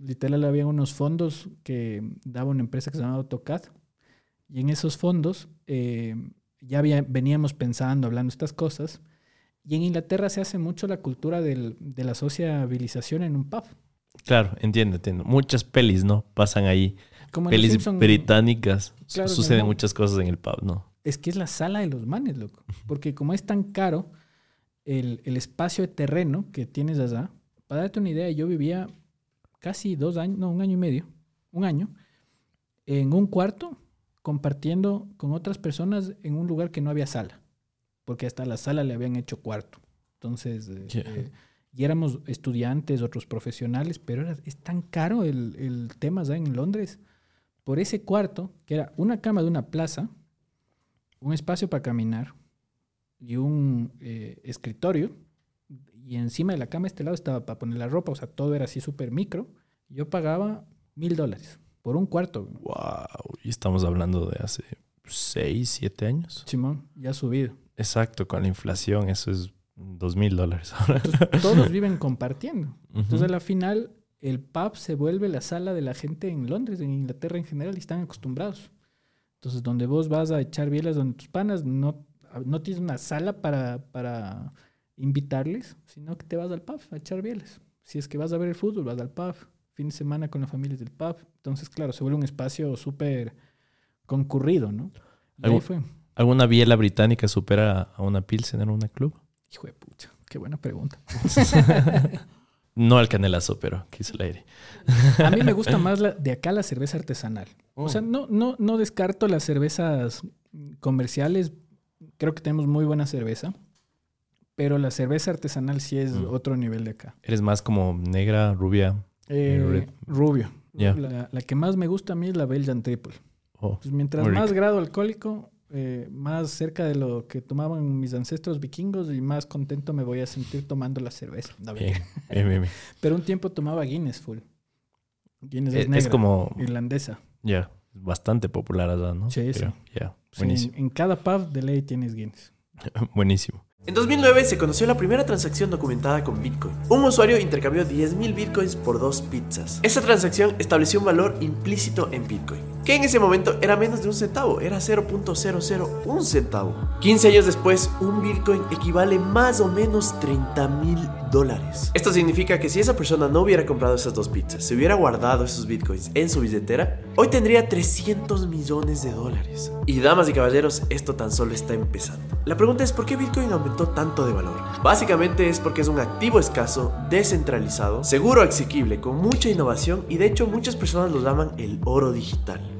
literal 0.00 0.44
había 0.44 0.66
unos 0.66 0.94
fondos 0.94 1.48
que 1.62 2.02
daba 2.24 2.50
una 2.50 2.60
empresa 2.60 2.90
que 2.90 2.96
se 2.96 3.02
llamaba 3.02 3.18
AutoCAD. 3.18 3.62
Y 4.48 4.60
en 4.60 4.70
esos 4.70 4.96
fondos 4.96 5.48
eh, 5.66 6.16
ya 6.60 6.82
veníamos 6.82 7.54
pensando, 7.54 8.06
hablando 8.08 8.30
estas 8.30 8.52
cosas. 8.52 9.00
Y 9.62 9.76
en 9.76 9.82
Inglaterra 9.82 10.28
se 10.30 10.40
hace 10.40 10.58
mucho 10.58 10.86
la 10.86 10.98
cultura 10.98 11.40
de 11.40 12.04
la 12.04 12.14
sociabilización 12.14 13.22
en 13.22 13.36
un 13.36 13.48
pub. 13.48 13.64
Claro, 14.24 14.56
entiendo, 14.60 14.96
entiendo. 14.96 15.24
Muchas 15.24 15.62
pelis, 15.64 16.02
¿no? 16.02 16.24
Pasan 16.34 16.64
ahí. 16.64 16.96
Como 17.30 17.50
pelis 17.50 17.78
británicas. 17.98 18.94
Suceden 19.06 19.66
muchas 19.66 19.94
cosas 19.94 20.18
en 20.18 20.26
el 20.26 20.38
pub, 20.38 20.62
¿no? 20.62 20.90
Es 21.04 21.16
que 21.16 21.30
es 21.30 21.36
la 21.36 21.46
sala 21.46 21.80
de 21.80 21.86
los 21.86 22.06
manes, 22.06 22.36
loco. 22.36 22.64
Porque 22.86 23.14
como 23.14 23.32
es 23.32 23.44
tan 23.44 23.62
caro 23.64 24.10
el, 24.84 25.20
el 25.24 25.36
espacio 25.36 25.82
de 25.82 25.88
terreno 25.88 26.46
que 26.52 26.66
tienes 26.66 26.98
allá, 26.98 27.30
para 27.70 27.82
darte 27.82 28.00
una 28.00 28.10
idea, 28.10 28.28
yo 28.32 28.48
vivía 28.48 28.88
casi 29.60 29.94
dos 29.94 30.16
años, 30.16 30.36
no, 30.38 30.50
un 30.50 30.60
año 30.60 30.72
y 30.72 30.76
medio, 30.76 31.06
un 31.52 31.62
año, 31.62 31.94
en 32.84 33.12
un 33.12 33.28
cuarto 33.28 33.78
compartiendo 34.22 35.06
con 35.16 35.30
otras 35.30 35.56
personas 35.56 36.16
en 36.24 36.34
un 36.34 36.48
lugar 36.48 36.72
que 36.72 36.80
no 36.80 36.90
había 36.90 37.06
sala, 37.06 37.40
porque 38.04 38.26
hasta 38.26 38.44
la 38.44 38.56
sala 38.56 38.82
le 38.82 38.92
habían 38.94 39.14
hecho 39.14 39.40
cuarto. 39.40 39.78
Entonces, 40.14 40.68
Ya. 40.88 41.02
eh, 41.02 41.30
y 41.72 41.84
éramos 41.84 42.18
estudiantes, 42.26 43.02
otros 43.02 43.24
profesionales, 43.24 44.00
pero 44.00 44.22
era, 44.22 44.36
es 44.44 44.56
tan 44.56 44.82
caro 44.82 45.22
el, 45.22 45.54
el 45.56 45.92
tema 45.96 46.24
¿sabes? 46.24 46.42
en 46.44 46.56
Londres. 46.56 46.98
Por 47.62 47.78
ese 47.78 48.02
cuarto, 48.02 48.52
que 48.66 48.74
era 48.74 48.92
una 48.96 49.20
cama 49.20 49.42
de 49.42 49.48
una 49.48 49.68
plaza, 49.68 50.10
un 51.20 51.32
espacio 51.32 51.70
para 51.70 51.84
caminar 51.84 52.34
y 53.20 53.36
un 53.36 53.92
eh, 54.00 54.40
escritorio, 54.42 55.14
y 56.10 56.16
encima 56.16 56.52
de 56.52 56.58
la 56.58 56.66
cama 56.66 56.88
este 56.88 57.04
lado 57.04 57.14
estaba 57.14 57.46
para 57.46 57.60
poner 57.60 57.78
la 57.78 57.86
ropa, 57.86 58.10
o 58.10 58.16
sea, 58.16 58.26
todo 58.26 58.56
era 58.56 58.64
así 58.64 58.80
súper 58.80 59.12
micro. 59.12 59.46
Yo 59.88 60.10
pagaba 60.10 60.66
mil 60.96 61.14
dólares 61.14 61.60
por 61.82 61.94
un 61.94 62.06
cuarto. 62.06 62.46
Wow. 62.46 63.36
Y 63.44 63.48
estamos 63.48 63.84
hablando 63.84 64.26
de 64.28 64.36
hace 64.42 64.64
6, 65.04 65.70
7 65.70 66.06
años. 66.06 66.42
Simón, 66.48 66.88
ya 66.96 67.10
ha 67.10 67.14
subido. 67.14 67.54
Exacto, 67.76 68.26
con 68.26 68.42
la 68.42 68.48
inflación, 68.48 69.08
eso 69.08 69.30
es 69.30 69.52
dos 69.76 70.16
mil 70.16 70.34
dólares. 70.34 70.74
Entonces, 70.88 71.42
todos 71.42 71.70
viven 71.70 71.96
compartiendo. 71.96 72.76
Entonces, 72.88 73.20
Ujú. 73.20 73.24
a 73.26 73.28
la 73.28 73.38
final, 73.38 73.92
el 74.20 74.40
pub 74.40 74.74
se 74.74 74.96
vuelve 74.96 75.28
la 75.28 75.40
sala 75.40 75.74
de 75.74 75.82
la 75.82 75.94
gente 75.94 76.28
en 76.28 76.50
Londres, 76.50 76.80
en 76.80 76.90
Inglaterra 76.90 77.38
en 77.38 77.44
general, 77.44 77.76
y 77.76 77.78
están 77.78 78.00
acostumbrados. 78.00 78.72
Entonces, 79.36 79.62
donde 79.62 79.86
vos 79.86 80.08
vas 80.08 80.32
a 80.32 80.40
echar 80.40 80.70
bielas, 80.70 80.96
donde 80.96 81.14
tus 81.14 81.28
panas, 81.28 81.64
no, 81.64 82.04
no 82.44 82.62
tienes 82.62 82.82
una 82.82 82.98
sala 82.98 83.40
para, 83.40 83.84
para 83.92 84.52
invitarles, 85.00 85.76
sino 85.86 86.16
que 86.16 86.26
te 86.26 86.36
vas 86.36 86.50
al 86.50 86.62
pub 86.62 86.80
a 86.90 86.96
echar 86.96 87.22
bielas. 87.22 87.60
Si 87.82 87.98
es 87.98 88.06
que 88.06 88.18
vas 88.18 88.32
a 88.32 88.38
ver 88.38 88.48
el 88.48 88.54
fútbol, 88.54 88.84
vas 88.84 89.00
al 89.00 89.10
pub. 89.10 89.34
Fin 89.72 89.88
de 89.88 89.94
semana 89.94 90.28
con 90.28 90.40
las 90.40 90.50
familias 90.50 90.78
del 90.78 90.90
pub. 90.90 91.16
Entonces, 91.36 91.68
claro, 91.68 91.92
se 91.92 92.02
vuelve 92.04 92.18
un 92.18 92.24
espacio 92.24 92.76
súper 92.76 93.34
concurrido, 94.06 94.72
¿no? 94.72 94.90
Y 95.38 95.48
ahí 95.48 95.60
fue. 95.60 95.80
¿Alguna 96.14 96.46
biela 96.46 96.76
británica 96.76 97.28
supera 97.28 97.82
a 97.94 98.02
una 98.02 98.20
Pilsen 98.20 98.60
en 98.60 98.68
una 98.68 98.88
club? 98.88 99.14
Hijo 99.50 99.66
de 99.66 99.72
pucha, 99.72 100.10
qué 100.28 100.38
buena 100.38 100.56
pregunta. 100.56 101.00
No 102.74 102.98
al 102.98 103.08
canelazo, 103.08 103.58
pero 103.58 103.86
quise 103.90 104.14
el 104.14 104.22
aire. 104.22 104.44
A 105.18 105.30
mí 105.30 105.42
me 105.42 105.52
gusta 105.52 105.76
más 105.76 105.98
la, 105.98 106.12
de 106.12 106.30
acá 106.30 106.52
la 106.52 106.62
cerveza 106.62 106.96
artesanal. 106.96 107.48
O 107.74 107.88
sea, 107.88 108.00
no, 108.00 108.26
no, 108.28 108.54
no 108.58 108.78
descarto 108.78 109.26
las 109.26 109.42
cervezas 109.42 110.22
comerciales. 110.78 111.52
Creo 112.16 112.34
que 112.34 112.40
tenemos 112.40 112.68
muy 112.68 112.84
buena 112.84 113.06
cerveza. 113.06 113.52
Pero 114.60 114.76
la 114.76 114.90
cerveza 114.90 115.30
artesanal 115.30 115.80
sí 115.80 115.96
es 115.96 116.12
Mm. 116.12 116.26
otro 116.28 116.54
nivel 116.54 116.84
de 116.84 116.90
acá. 116.90 117.14
Eres 117.22 117.40
más 117.40 117.62
como 117.62 117.94
negra, 117.98 118.52
rubia. 118.52 119.02
Eh, 119.26 119.64
red. 119.66 119.88
rubio. 120.06 120.50
La, 120.74 121.30
la 121.32 121.40
que 121.40 121.54
más 121.54 121.76
me 121.78 121.86
gusta 121.86 122.12
a 122.12 122.16
mí 122.16 122.28
es 122.28 122.36
la 122.36 122.44
Belgian 122.44 122.82
Triple. 122.82 123.14
Oh, 123.58 123.78
Pues 123.80 123.90
mientras 123.90 124.26
más 124.28 124.50
rica. 124.50 124.54
grado 124.60 124.76
alcohólico, 124.78 125.50
eh, 125.70 126.08
más 126.10 126.50
cerca 126.50 126.84
de 126.84 126.94
lo 126.94 127.26
que 127.26 127.40
tomaban 127.40 127.98
mis 128.00 128.12
ancestros 128.12 128.60
vikingos 128.60 129.10
y 129.10 129.22
más 129.22 129.46
contento 129.46 129.94
me 129.94 130.02
voy 130.02 130.20
a 130.20 130.26
sentir 130.26 130.68
tomando 130.68 131.00
la 131.00 131.10
cerveza. 131.10 131.54
No, 131.58 131.72
bien. 131.72 131.94
Pero 133.00 133.14
un 133.14 133.22
tiempo 133.22 133.50
tomaba 133.50 133.82
Guinness 133.84 134.20
full. 134.20 134.40
Guinness 135.40 135.72
es, 135.72 135.78
Eh, 135.78 135.82
Es, 135.84 135.88
negra, 135.88 136.10
como, 136.10 136.54
irlandesa. 136.58 137.18
ya, 137.42 137.70
bastante 137.94 138.50
popular 138.50 138.90
allá, 138.90 139.14
¿no? 139.14 139.30
Sí, 139.30 139.52
sí. 139.54 139.64
En, 140.38 140.74
en 140.74 140.90
cada 140.90 141.16
pub 141.16 141.48
de 141.50 141.62
ley 141.62 141.80
tienes 141.80 142.14
Guinness. 142.14 142.52
buenísimo. 143.14 143.64
En 143.86 143.94
2009 143.94 144.44
se 144.44 144.58
conoció 144.58 144.86
la 144.86 144.98
primera 144.98 145.24
transacción 145.24 145.70
documentada 145.70 146.22
con 146.22 146.42
Bitcoin. 146.42 146.74
Un 146.90 147.02
usuario 147.02 147.38
intercambió 147.40 147.82
10.000 147.82 148.34
Bitcoins 148.34 148.76
por 148.76 149.00
dos 149.00 149.22
pizzas. 149.22 149.80
Esta 149.82 150.02
transacción 150.02 150.54
estableció 150.58 151.00
un 151.00 151.06
valor 151.06 151.34
implícito 151.40 152.10
en 152.12 152.28
Bitcoin, 152.28 152.60
que 152.84 152.94
en 152.94 153.04
ese 153.04 153.18
momento 153.18 153.56
era 153.62 153.76
menos 153.76 154.02
de 154.02 154.08
un 154.08 154.14
centavo, 154.14 154.60
era 154.60 154.80
0.001 154.80 156.22
centavo. 156.22 156.74
15 157.00 157.28
años 157.28 157.46
después, 157.46 157.88
un 158.02 158.20
Bitcoin 158.20 158.60
equivale 158.70 159.18
más 159.18 159.60
o 159.60 159.68
menos 159.68 160.18
30 160.20 160.68
mil 160.68 160.98
dólares. 161.32 161.90
Esto 161.94 162.12
significa 162.12 162.60
que 162.60 162.68
si 162.68 162.80
esa 162.80 162.94
persona 162.94 163.28
no 163.28 163.40
hubiera 163.40 163.64
comprado 163.64 163.94
esas 163.94 164.12
dos 164.12 164.28
pizzas, 164.28 164.62
se 164.62 164.74
hubiera 164.74 164.94
guardado 164.94 165.44
esos 165.44 165.66
Bitcoins 165.66 166.10
en 166.12 166.28
su 166.28 166.40
billetera, 166.40 167.00
hoy 167.16 167.28
tendría 167.28 167.66
300 167.66 168.46
millones 168.46 169.02
de 169.04 169.12
dólares. 169.12 169.72
Y 169.86 170.00
damas 170.00 170.28
y 170.28 170.34
caballeros, 170.34 170.82
esto 170.90 171.14
tan 171.14 171.32
solo 171.32 171.54
está 171.54 171.72
empezando. 171.72 172.36
La 172.44 172.56
pregunta 172.56 172.84
es 172.84 172.92
por 172.92 173.06
qué 173.06 173.16
Bitcoin 173.16 173.52
aumentó 173.52 173.69
tanto 173.76 174.26
de 174.26 174.32
valor. 174.32 174.56
Básicamente 174.82 175.48
es 175.48 175.60
porque 175.60 175.82
es 175.82 175.88
un 175.88 176.00
activo 176.00 176.38
escaso, 176.38 176.92
descentralizado, 177.08 178.04
seguro, 178.04 178.42
asequible, 178.42 179.00
con 179.00 179.16
mucha 179.16 179.48
innovación 179.48 180.04
y 180.08 180.16
de 180.16 180.26
hecho 180.26 180.46
muchas 180.46 180.76
personas 180.76 181.12
lo 181.12 181.20
llaman 181.20 181.52
el 181.58 181.80
oro 181.84 182.12
digital. 182.12 182.79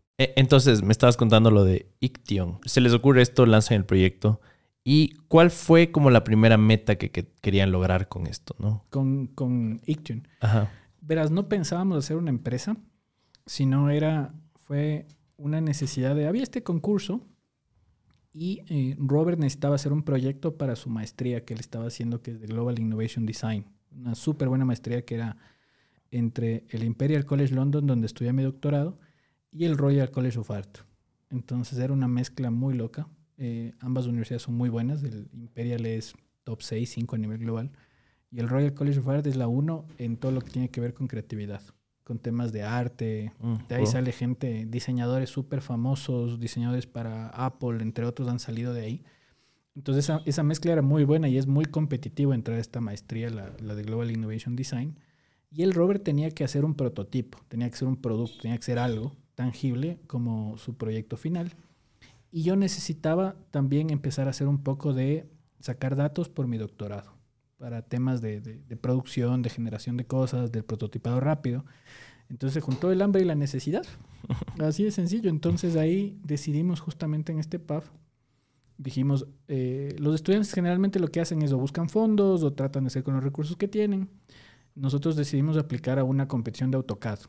Eh, 0.21 0.33
Entonces, 0.35 0.83
me 0.83 0.91
estabas 0.91 1.17
contando 1.17 1.49
lo 1.49 1.63
de 1.63 1.87
Iction. 1.99 2.59
Se 2.65 2.79
les 2.79 2.93
ocurre 2.93 3.23
esto, 3.23 3.47
lanzan 3.47 3.77
el 3.77 3.85
proyecto. 3.85 4.39
¿Y 4.83 5.15
cuál 5.27 5.49
fue 5.49 5.91
como 5.91 6.11
la 6.11 6.23
primera 6.23 6.57
meta 6.57 6.95
que, 6.95 7.09
que 7.09 7.27
querían 7.41 7.71
lograr 7.71 8.07
con 8.07 8.27
esto, 8.27 8.55
no? 8.59 8.85
Con, 8.91 9.27
con 9.27 9.81
Ictune. 9.85 10.23
Ajá. 10.39 10.69
Verás, 11.01 11.31
no 11.31 11.47
pensábamos 11.49 11.97
hacer 11.97 12.17
una 12.17 12.29
empresa, 12.29 12.77
sino 13.47 13.89
era, 13.89 14.33
fue 14.53 15.07
una 15.37 15.59
necesidad 15.59 16.15
de, 16.15 16.27
había 16.27 16.43
este 16.43 16.61
concurso 16.61 17.27
y 18.31 18.61
eh, 18.69 18.95
Robert 18.99 19.39
necesitaba 19.39 19.75
hacer 19.75 19.91
un 19.91 20.03
proyecto 20.03 20.55
para 20.55 20.75
su 20.75 20.89
maestría 20.89 21.45
que 21.45 21.55
él 21.55 21.59
estaba 21.59 21.87
haciendo, 21.87 22.21
que 22.21 22.31
es 22.31 22.39
de 22.39 22.47
Global 22.47 22.79
Innovation 22.79 23.25
Design. 23.25 23.65
Una 23.91 24.13
súper 24.13 24.49
buena 24.49 24.65
maestría 24.65 25.03
que 25.03 25.15
era 25.15 25.37
entre 26.11 26.65
el 26.69 26.83
Imperial 26.83 27.25
College 27.25 27.55
London, 27.55 27.87
donde 27.87 28.05
estudié 28.05 28.33
mi 28.33 28.43
doctorado, 28.43 28.99
y 29.51 29.65
el 29.65 29.77
Royal 29.77 30.09
College 30.11 30.39
of 30.39 30.51
Art. 30.51 30.79
Entonces 31.29 31.79
era 31.79 31.93
una 31.93 32.07
mezcla 32.07 32.51
muy 32.51 32.73
loca. 32.73 33.07
Eh, 33.37 33.73
ambas 33.79 34.05
universidades 34.05 34.43
son 34.43 34.55
muy 34.55 34.69
buenas. 34.69 35.03
El 35.03 35.29
Imperial 35.33 35.85
es 35.85 36.13
top 36.43 36.61
6, 36.61 36.89
5 36.89 37.15
a 37.15 37.19
nivel 37.19 37.39
global. 37.39 37.71
Y 38.31 38.39
el 38.39 38.49
Royal 38.49 38.73
College 38.73 38.99
of 38.99 39.07
Art 39.09 39.27
es 39.27 39.35
la 39.35 39.47
1 39.47 39.85
en 39.97 40.17
todo 40.17 40.31
lo 40.31 40.41
que 40.41 40.51
tiene 40.51 40.69
que 40.69 40.79
ver 40.79 40.93
con 40.93 41.07
creatividad, 41.07 41.61
con 42.03 42.19
temas 42.19 42.51
de 42.53 42.63
arte. 42.63 43.33
Mm, 43.39 43.55
De 43.67 43.75
ahí 43.75 43.83
cool. 43.83 43.91
sale 43.91 44.11
gente, 44.11 44.65
diseñadores 44.69 45.29
súper 45.29 45.61
famosos, 45.61 46.39
diseñadores 46.39 46.87
para 46.87 47.27
Apple, 47.29 47.81
entre 47.81 48.05
otros, 48.05 48.29
han 48.29 48.39
salido 48.39 48.73
de 48.73 48.81
ahí. 48.81 49.03
Entonces 49.75 50.05
esa, 50.05 50.21
esa 50.25 50.43
mezcla 50.43 50.73
era 50.73 50.81
muy 50.81 51.03
buena 51.05 51.29
y 51.29 51.37
es 51.37 51.47
muy 51.47 51.65
competitivo 51.65 52.33
entrar 52.33 52.57
a 52.57 52.61
esta 52.61 52.81
maestría, 52.81 53.29
la, 53.29 53.51
la 53.61 53.75
de 53.75 53.83
Global 53.83 54.11
Innovation 54.11 54.55
Design. 54.55 54.97
Y 55.49 55.63
el 55.63 55.73
Robert 55.73 56.03
tenía 56.03 56.31
que 56.31 56.43
hacer 56.43 56.63
un 56.63 56.75
prototipo, 56.75 57.37
tenía 57.49 57.69
que 57.69 57.75
ser 57.77 57.87
un 57.87 57.97
producto, 57.97 58.41
tenía 58.41 58.57
que 58.57 58.63
ser 58.63 58.79
algo 58.79 59.13
tangible 59.41 59.97
como 60.07 60.57
su 60.57 60.75
proyecto 60.75 61.17
final. 61.17 61.53
Y 62.31 62.43
yo 62.43 62.55
necesitaba 62.55 63.35
también 63.49 63.89
empezar 63.89 64.27
a 64.27 64.29
hacer 64.31 64.47
un 64.47 64.59
poco 64.63 64.93
de 64.93 65.25
sacar 65.59 65.95
datos 65.95 66.29
por 66.29 66.47
mi 66.47 66.57
doctorado 66.57 67.11
para 67.57 67.81
temas 67.81 68.21
de, 68.21 68.39
de- 68.41 68.61
de 68.69 68.75
producción, 68.77 69.41
de 69.41 69.49
generación 69.49 69.97
de 69.97 70.05
cosas, 70.05 70.51
del 70.51 70.63
prototipado 70.63 71.19
rápido. 71.19 71.65
Entonces 72.29 72.53
se 72.53 72.61
juntó 72.61 72.91
el 72.91 73.01
hambre 73.01 73.21
y 73.23 73.25
la 73.25 73.35
necesidad. 73.35 73.83
Así 74.59 74.83
de 74.83 74.91
sencillo. 74.91 75.29
Entonces 75.29 75.75
ahí 75.75 76.17
decidimos 76.23 76.79
justamente 76.79 77.31
en 77.31 77.39
este 77.39 77.57
PAF, 77.59 77.85
dijimos, 78.77 79.25
eh, 79.47 79.95
los 79.99 80.15
estudiantes 80.15 80.53
generalmente 80.53 80.99
lo 80.99 81.07
que 81.09 81.19
hacen 81.21 81.41
es 81.41 81.51
o 81.51 81.57
buscan 81.57 81.89
fondos 81.89 82.43
o 82.43 82.53
tratan 82.53 82.83
de 82.83 82.87
hacer 82.87 83.03
con 83.03 83.15
los 83.15 83.23
recursos 83.23 83.57
que 83.57 83.67
tienen. 83.67 84.07
Nosotros 84.75 85.15
decidimos 85.15 85.57
aplicar 85.57 85.99
a 85.99 86.03
una 86.03 86.27
competición 86.27 86.71
de 86.71 86.77
AutoCAD, 86.77 87.19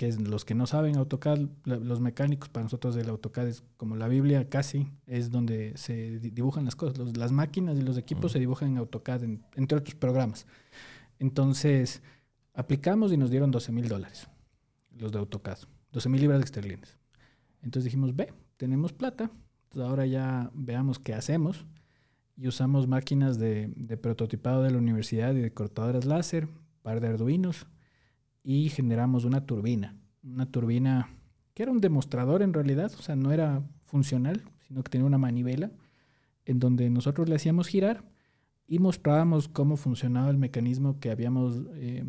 que 0.00 0.08
es 0.08 0.18
los 0.18 0.46
que 0.46 0.54
no 0.54 0.66
saben 0.66 0.96
AutoCAD, 0.96 1.40
la- 1.66 1.76
los 1.76 2.00
mecánicos, 2.00 2.48
para 2.48 2.64
nosotros 2.64 2.96
el 2.96 3.10
AutoCAD 3.10 3.48
es 3.48 3.62
como 3.76 3.96
la 3.96 4.08
Biblia 4.08 4.48
casi, 4.48 4.88
es 5.06 5.30
donde 5.30 5.74
se 5.76 6.18
di- 6.20 6.30
dibujan 6.30 6.64
las 6.64 6.74
cosas. 6.74 6.96
Los- 6.96 7.18
las 7.18 7.32
máquinas 7.32 7.76
y 7.78 7.82
los 7.82 7.98
equipos 7.98 8.32
se 8.32 8.38
dibujan 8.38 8.70
en 8.70 8.78
AutoCAD, 8.78 9.24
en- 9.24 9.42
entre 9.56 9.76
otros 9.76 9.94
programas. 9.96 10.46
Entonces, 11.18 12.02
aplicamos 12.54 13.12
y 13.12 13.16
nos 13.16 13.30
dieron 13.30 13.50
12 13.50 13.72
mil 13.72 13.88
dólares, 13.88 14.28
los 14.96 15.12
de 15.12 15.18
AutoCAD, 15.18 15.58
12 15.92 16.08
mil 16.08 16.20
libras 16.22 16.42
esterlinas. 16.42 16.96
Entonces 17.62 17.84
dijimos, 17.84 18.16
ve, 18.16 18.32
tenemos 18.56 18.92
plata, 18.94 19.30
entonces 19.64 19.88
ahora 19.88 20.06
ya 20.06 20.50
veamos 20.54 20.98
qué 20.98 21.14
hacemos. 21.14 21.66
Y 22.38 22.48
usamos 22.48 22.88
máquinas 22.88 23.38
de, 23.38 23.70
de 23.76 23.98
prototipado 23.98 24.62
de 24.62 24.70
la 24.70 24.78
universidad 24.78 25.34
y 25.34 25.40
de 25.40 25.52
cortadoras 25.52 26.06
láser, 26.06 26.48
par 26.80 27.00
de 27.00 27.08
arduinos, 27.08 27.66
y 28.42 28.68
generamos 28.68 29.24
una 29.24 29.46
turbina. 29.46 29.96
Una 30.22 30.46
turbina 30.46 31.08
que 31.54 31.62
era 31.62 31.72
un 31.72 31.80
demostrador 31.80 32.42
en 32.42 32.52
realidad, 32.52 32.92
o 32.98 33.02
sea, 33.02 33.16
no 33.16 33.32
era 33.32 33.62
funcional, 33.84 34.42
sino 34.66 34.82
que 34.82 34.90
tenía 34.90 35.06
una 35.06 35.18
manivela 35.18 35.70
en 36.44 36.58
donde 36.58 36.88
nosotros 36.90 37.28
le 37.28 37.36
hacíamos 37.36 37.68
girar 37.68 38.04
y 38.66 38.78
mostrábamos 38.78 39.48
cómo 39.48 39.76
funcionaba 39.76 40.30
el 40.30 40.36
mecanismo 40.36 41.00
que 41.00 41.10
habíamos 41.10 41.60
eh, 41.74 42.04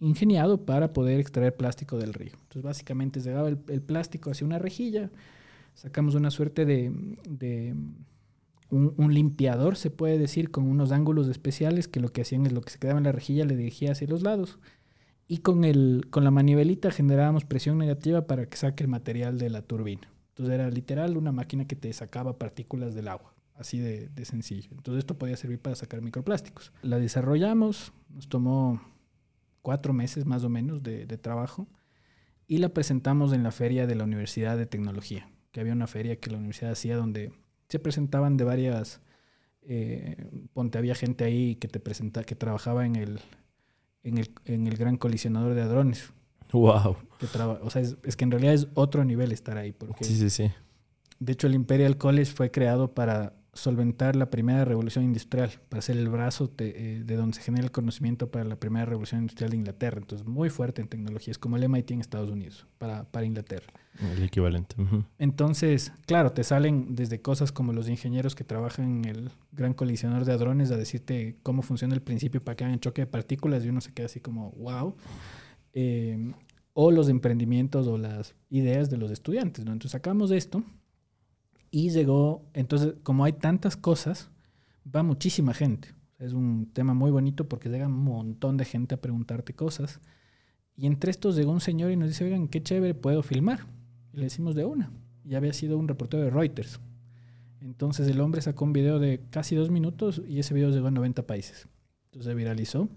ingeniado 0.00 0.64
para 0.64 0.92
poder 0.92 1.20
extraer 1.20 1.56
plástico 1.56 1.98
del 1.98 2.14
río. 2.14 2.32
Entonces, 2.34 2.62
básicamente, 2.62 3.20
se 3.20 3.30
daba 3.30 3.48
el, 3.48 3.82
plástico 3.82 4.30
hacia 4.30 4.46
una 4.46 4.58
rejilla, 4.58 5.10
sacamos 5.74 6.14
una 6.14 6.30
suerte 6.30 6.64
de, 6.64 7.74
un, 8.70 9.14
limpiador, 9.14 9.76
se 9.76 9.90
puede 9.90 10.18
decir, 10.18 10.50
con 10.50 10.64
unos 10.64 10.90
ángulos 10.90 11.28
especiales 11.28 11.86
que 11.86 12.00
lo 12.00 12.08
que 12.08 12.22
hacían 12.22 12.46
es 12.46 12.52
lo 12.52 12.60
que 12.60 12.70
se 12.70 12.78
quedaba 12.78 12.98
en 12.98 13.04
la 13.04 13.12
rejilla 13.12 13.44
le 13.44 13.56
dirigía 13.56 13.92
hacia 13.92 14.08
los 14.08 14.22
lados. 14.22 14.58
Y 15.30 15.38
con, 15.38 15.64
el, 15.64 16.06
con 16.10 16.24
la 16.24 16.30
manivelita 16.30 16.90
generábamos 16.90 17.44
presión 17.44 17.76
negativa 17.76 18.26
para 18.26 18.46
que 18.46 18.56
saque 18.56 18.82
el 18.82 18.88
material 18.88 19.38
de 19.38 19.50
la 19.50 19.62
turbina. 19.62 20.10
Entonces 20.30 20.54
era 20.54 20.70
literal 20.70 21.16
una 21.18 21.32
máquina 21.32 21.66
que 21.66 21.76
te 21.76 21.92
sacaba 21.92 22.38
partículas 22.38 22.94
del 22.94 23.08
agua. 23.08 23.34
Así 23.54 23.80
de, 23.80 24.08
sencillo. 24.24 24.70
Entonces 24.70 25.00
esto 25.00 25.18
podía 25.18 25.36
servir 25.36 25.58
para 25.58 25.74
sacar 25.74 26.00
microplásticos. 26.00 26.72
La 26.82 26.98
desarrollamos, 26.98 27.92
nos 28.08 28.28
tomó 28.28 28.80
cuatro 29.62 29.92
meses 29.92 30.26
más 30.26 30.44
o 30.44 30.48
menos 30.48 30.84
de, 30.84 31.06
trabajo 31.18 31.66
y 32.46 32.58
la 32.58 32.68
presentamos 32.68 33.32
en 33.32 33.42
la 33.42 33.50
feria 33.50 33.88
de 33.88 33.96
la 33.96 34.04
Universidad 34.04 34.56
de 34.56 34.66
Tecnología, 34.66 35.28
que 35.50 35.60
había 35.60 35.72
una 35.72 35.88
feria 35.88 36.20
que 36.20 36.30
la 36.30 36.38
universidad 36.38 36.70
hacía 36.70 36.96
donde 36.96 37.32
se 37.68 37.80
presentaban 37.80 38.36
de 38.36 38.44
varias, 38.44 39.00
eh, 39.62 40.30
ponte, 40.54 40.78
había 40.78 40.94
gente 40.94 41.24
ahí 41.24 41.56
que 41.56 41.66
te 41.66 41.80
presenta, 41.80 42.22
que 42.22 42.36
trabajaba 42.36 42.86
en 42.86 42.94
el, 42.94 43.18
en 44.02 44.18
el, 44.18 44.30
en 44.44 44.66
el 44.66 44.76
gran 44.76 44.96
colisionador 44.96 45.54
de 45.54 45.62
hadrones. 45.62 46.12
Wow. 46.52 46.96
Que 47.18 47.26
o 47.26 47.70
sea, 47.70 47.82
es, 47.82 47.96
es, 48.04 48.16
que 48.16 48.24
en 48.24 48.30
realidad 48.30 48.54
es 48.54 48.68
otro 48.74 49.04
nivel 49.04 49.32
estar 49.32 49.56
ahí. 49.58 49.72
Porque, 49.72 50.04
sí, 50.04 50.16
sí, 50.16 50.30
sí. 50.30 50.50
De 51.18 51.32
hecho, 51.32 51.46
el 51.46 51.54
Imperial 51.54 51.98
College 51.98 52.32
fue 52.32 52.50
creado 52.50 52.94
para 52.94 53.34
solventar 53.52 54.14
la 54.16 54.30
primera 54.30 54.64
revolución 54.64 55.04
industrial, 55.04 55.50
para 55.68 55.82
ser 55.82 55.96
el 55.96 56.08
brazo 56.08 56.52
eh, 56.58 57.02
de, 57.04 57.16
donde 57.16 57.36
se 57.36 57.42
genera 57.42 57.64
el 57.64 57.70
conocimiento 57.70 58.30
para 58.30 58.44
la 58.44 58.56
primera 58.56 58.84
revolución 58.84 59.22
industrial 59.22 59.50
de 59.50 59.56
Inglaterra. 59.56 59.98
Entonces, 59.98 60.26
muy 60.26 60.50
fuerte 60.50 60.80
en 60.80 60.88
tecnología. 60.88 61.32
Es 61.32 61.38
como 61.38 61.56
el 61.56 61.68
MIT 61.68 61.90
en 61.90 62.00
Estados 62.00 62.30
Unidos, 62.30 62.66
para, 62.78 63.04
para 63.04 63.26
Inglaterra. 63.26 63.72
El 64.00 64.22
equivalente. 64.22 64.76
Entonces, 65.18 65.92
claro, 66.06 66.30
te 66.30 66.44
salen 66.44 66.94
desde 66.94 67.20
cosas 67.20 67.50
como 67.50 67.72
los 67.72 67.88
ingenieros 67.88 68.36
que 68.36 68.44
trabajan 68.44 68.98
en 68.98 69.04
el 69.06 69.30
gran 69.50 69.74
colisionador 69.74 70.24
de 70.24 70.32
hadrones 70.32 70.70
a 70.70 70.76
decirte 70.76 71.36
cómo 71.42 71.62
funciona 71.62 71.94
el 71.94 72.02
principio 72.02 72.42
para 72.42 72.54
que 72.54 72.64
hagan 72.64 72.78
choque 72.78 73.02
de 73.02 73.06
partículas 73.06 73.64
y 73.64 73.70
uno 73.70 73.80
se 73.80 73.92
queda 73.92 74.06
así 74.06 74.20
como, 74.20 74.52
wow. 74.52 74.94
Eh, 75.72 76.32
o 76.74 76.92
los 76.92 77.08
emprendimientos 77.08 77.88
o 77.88 77.98
las 77.98 78.36
ideas 78.50 78.88
de 78.88 78.98
los 78.98 79.10
estudiantes. 79.10 79.64
¿no? 79.64 79.72
Entonces, 79.72 79.92
sacamos 79.92 80.30
esto 80.30 80.62
y 81.70 81.90
llegó, 81.90 82.44
entonces, 82.54 82.94
como 83.02 83.24
hay 83.24 83.32
tantas 83.32 83.76
cosas, 83.76 84.30
va 84.94 85.02
muchísima 85.02 85.54
gente. 85.54 85.94
Es 86.18 86.32
un 86.32 86.70
tema 86.72 86.94
muy 86.94 87.10
bonito 87.10 87.48
porque 87.48 87.68
llega 87.68 87.86
un 87.86 88.04
montón 88.04 88.56
de 88.56 88.64
gente 88.64 88.94
a 88.94 89.00
preguntarte 89.00 89.54
cosas. 89.54 90.00
Y 90.76 90.86
entre 90.86 91.10
estos 91.10 91.36
llegó 91.36 91.52
un 91.52 91.60
señor 91.60 91.90
y 91.90 91.96
nos 91.96 92.08
dice, 92.08 92.24
oigan, 92.24 92.48
qué 92.48 92.62
chévere, 92.62 92.94
puedo 92.94 93.22
filmar. 93.22 93.66
Y 94.12 94.18
le 94.18 94.24
decimos 94.24 94.54
de 94.54 94.64
una. 94.64 94.90
Y 95.24 95.34
había 95.34 95.52
sido 95.52 95.78
un 95.78 95.86
reportero 95.88 96.22
de 96.22 96.30
Reuters. 96.30 96.80
Entonces 97.60 98.08
el 98.08 98.20
hombre 98.20 98.40
sacó 98.40 98.64
un 98.64 98.72
video 98.72 98.98
de 98.98 99.20
casi 99.30 99.54
dos 99.54 99.70
minutos 99.70 100.22
y 100.26 100.38
ese 100.38 100.54
video 100.54 100.70
llegó 100.70 100.88
a 100.88 100.92
90 100.92 101.26
países. 101.26 101.68
Entonces 102.06 102.30
se 102.30 102.34
viralizó. 102.34 102.88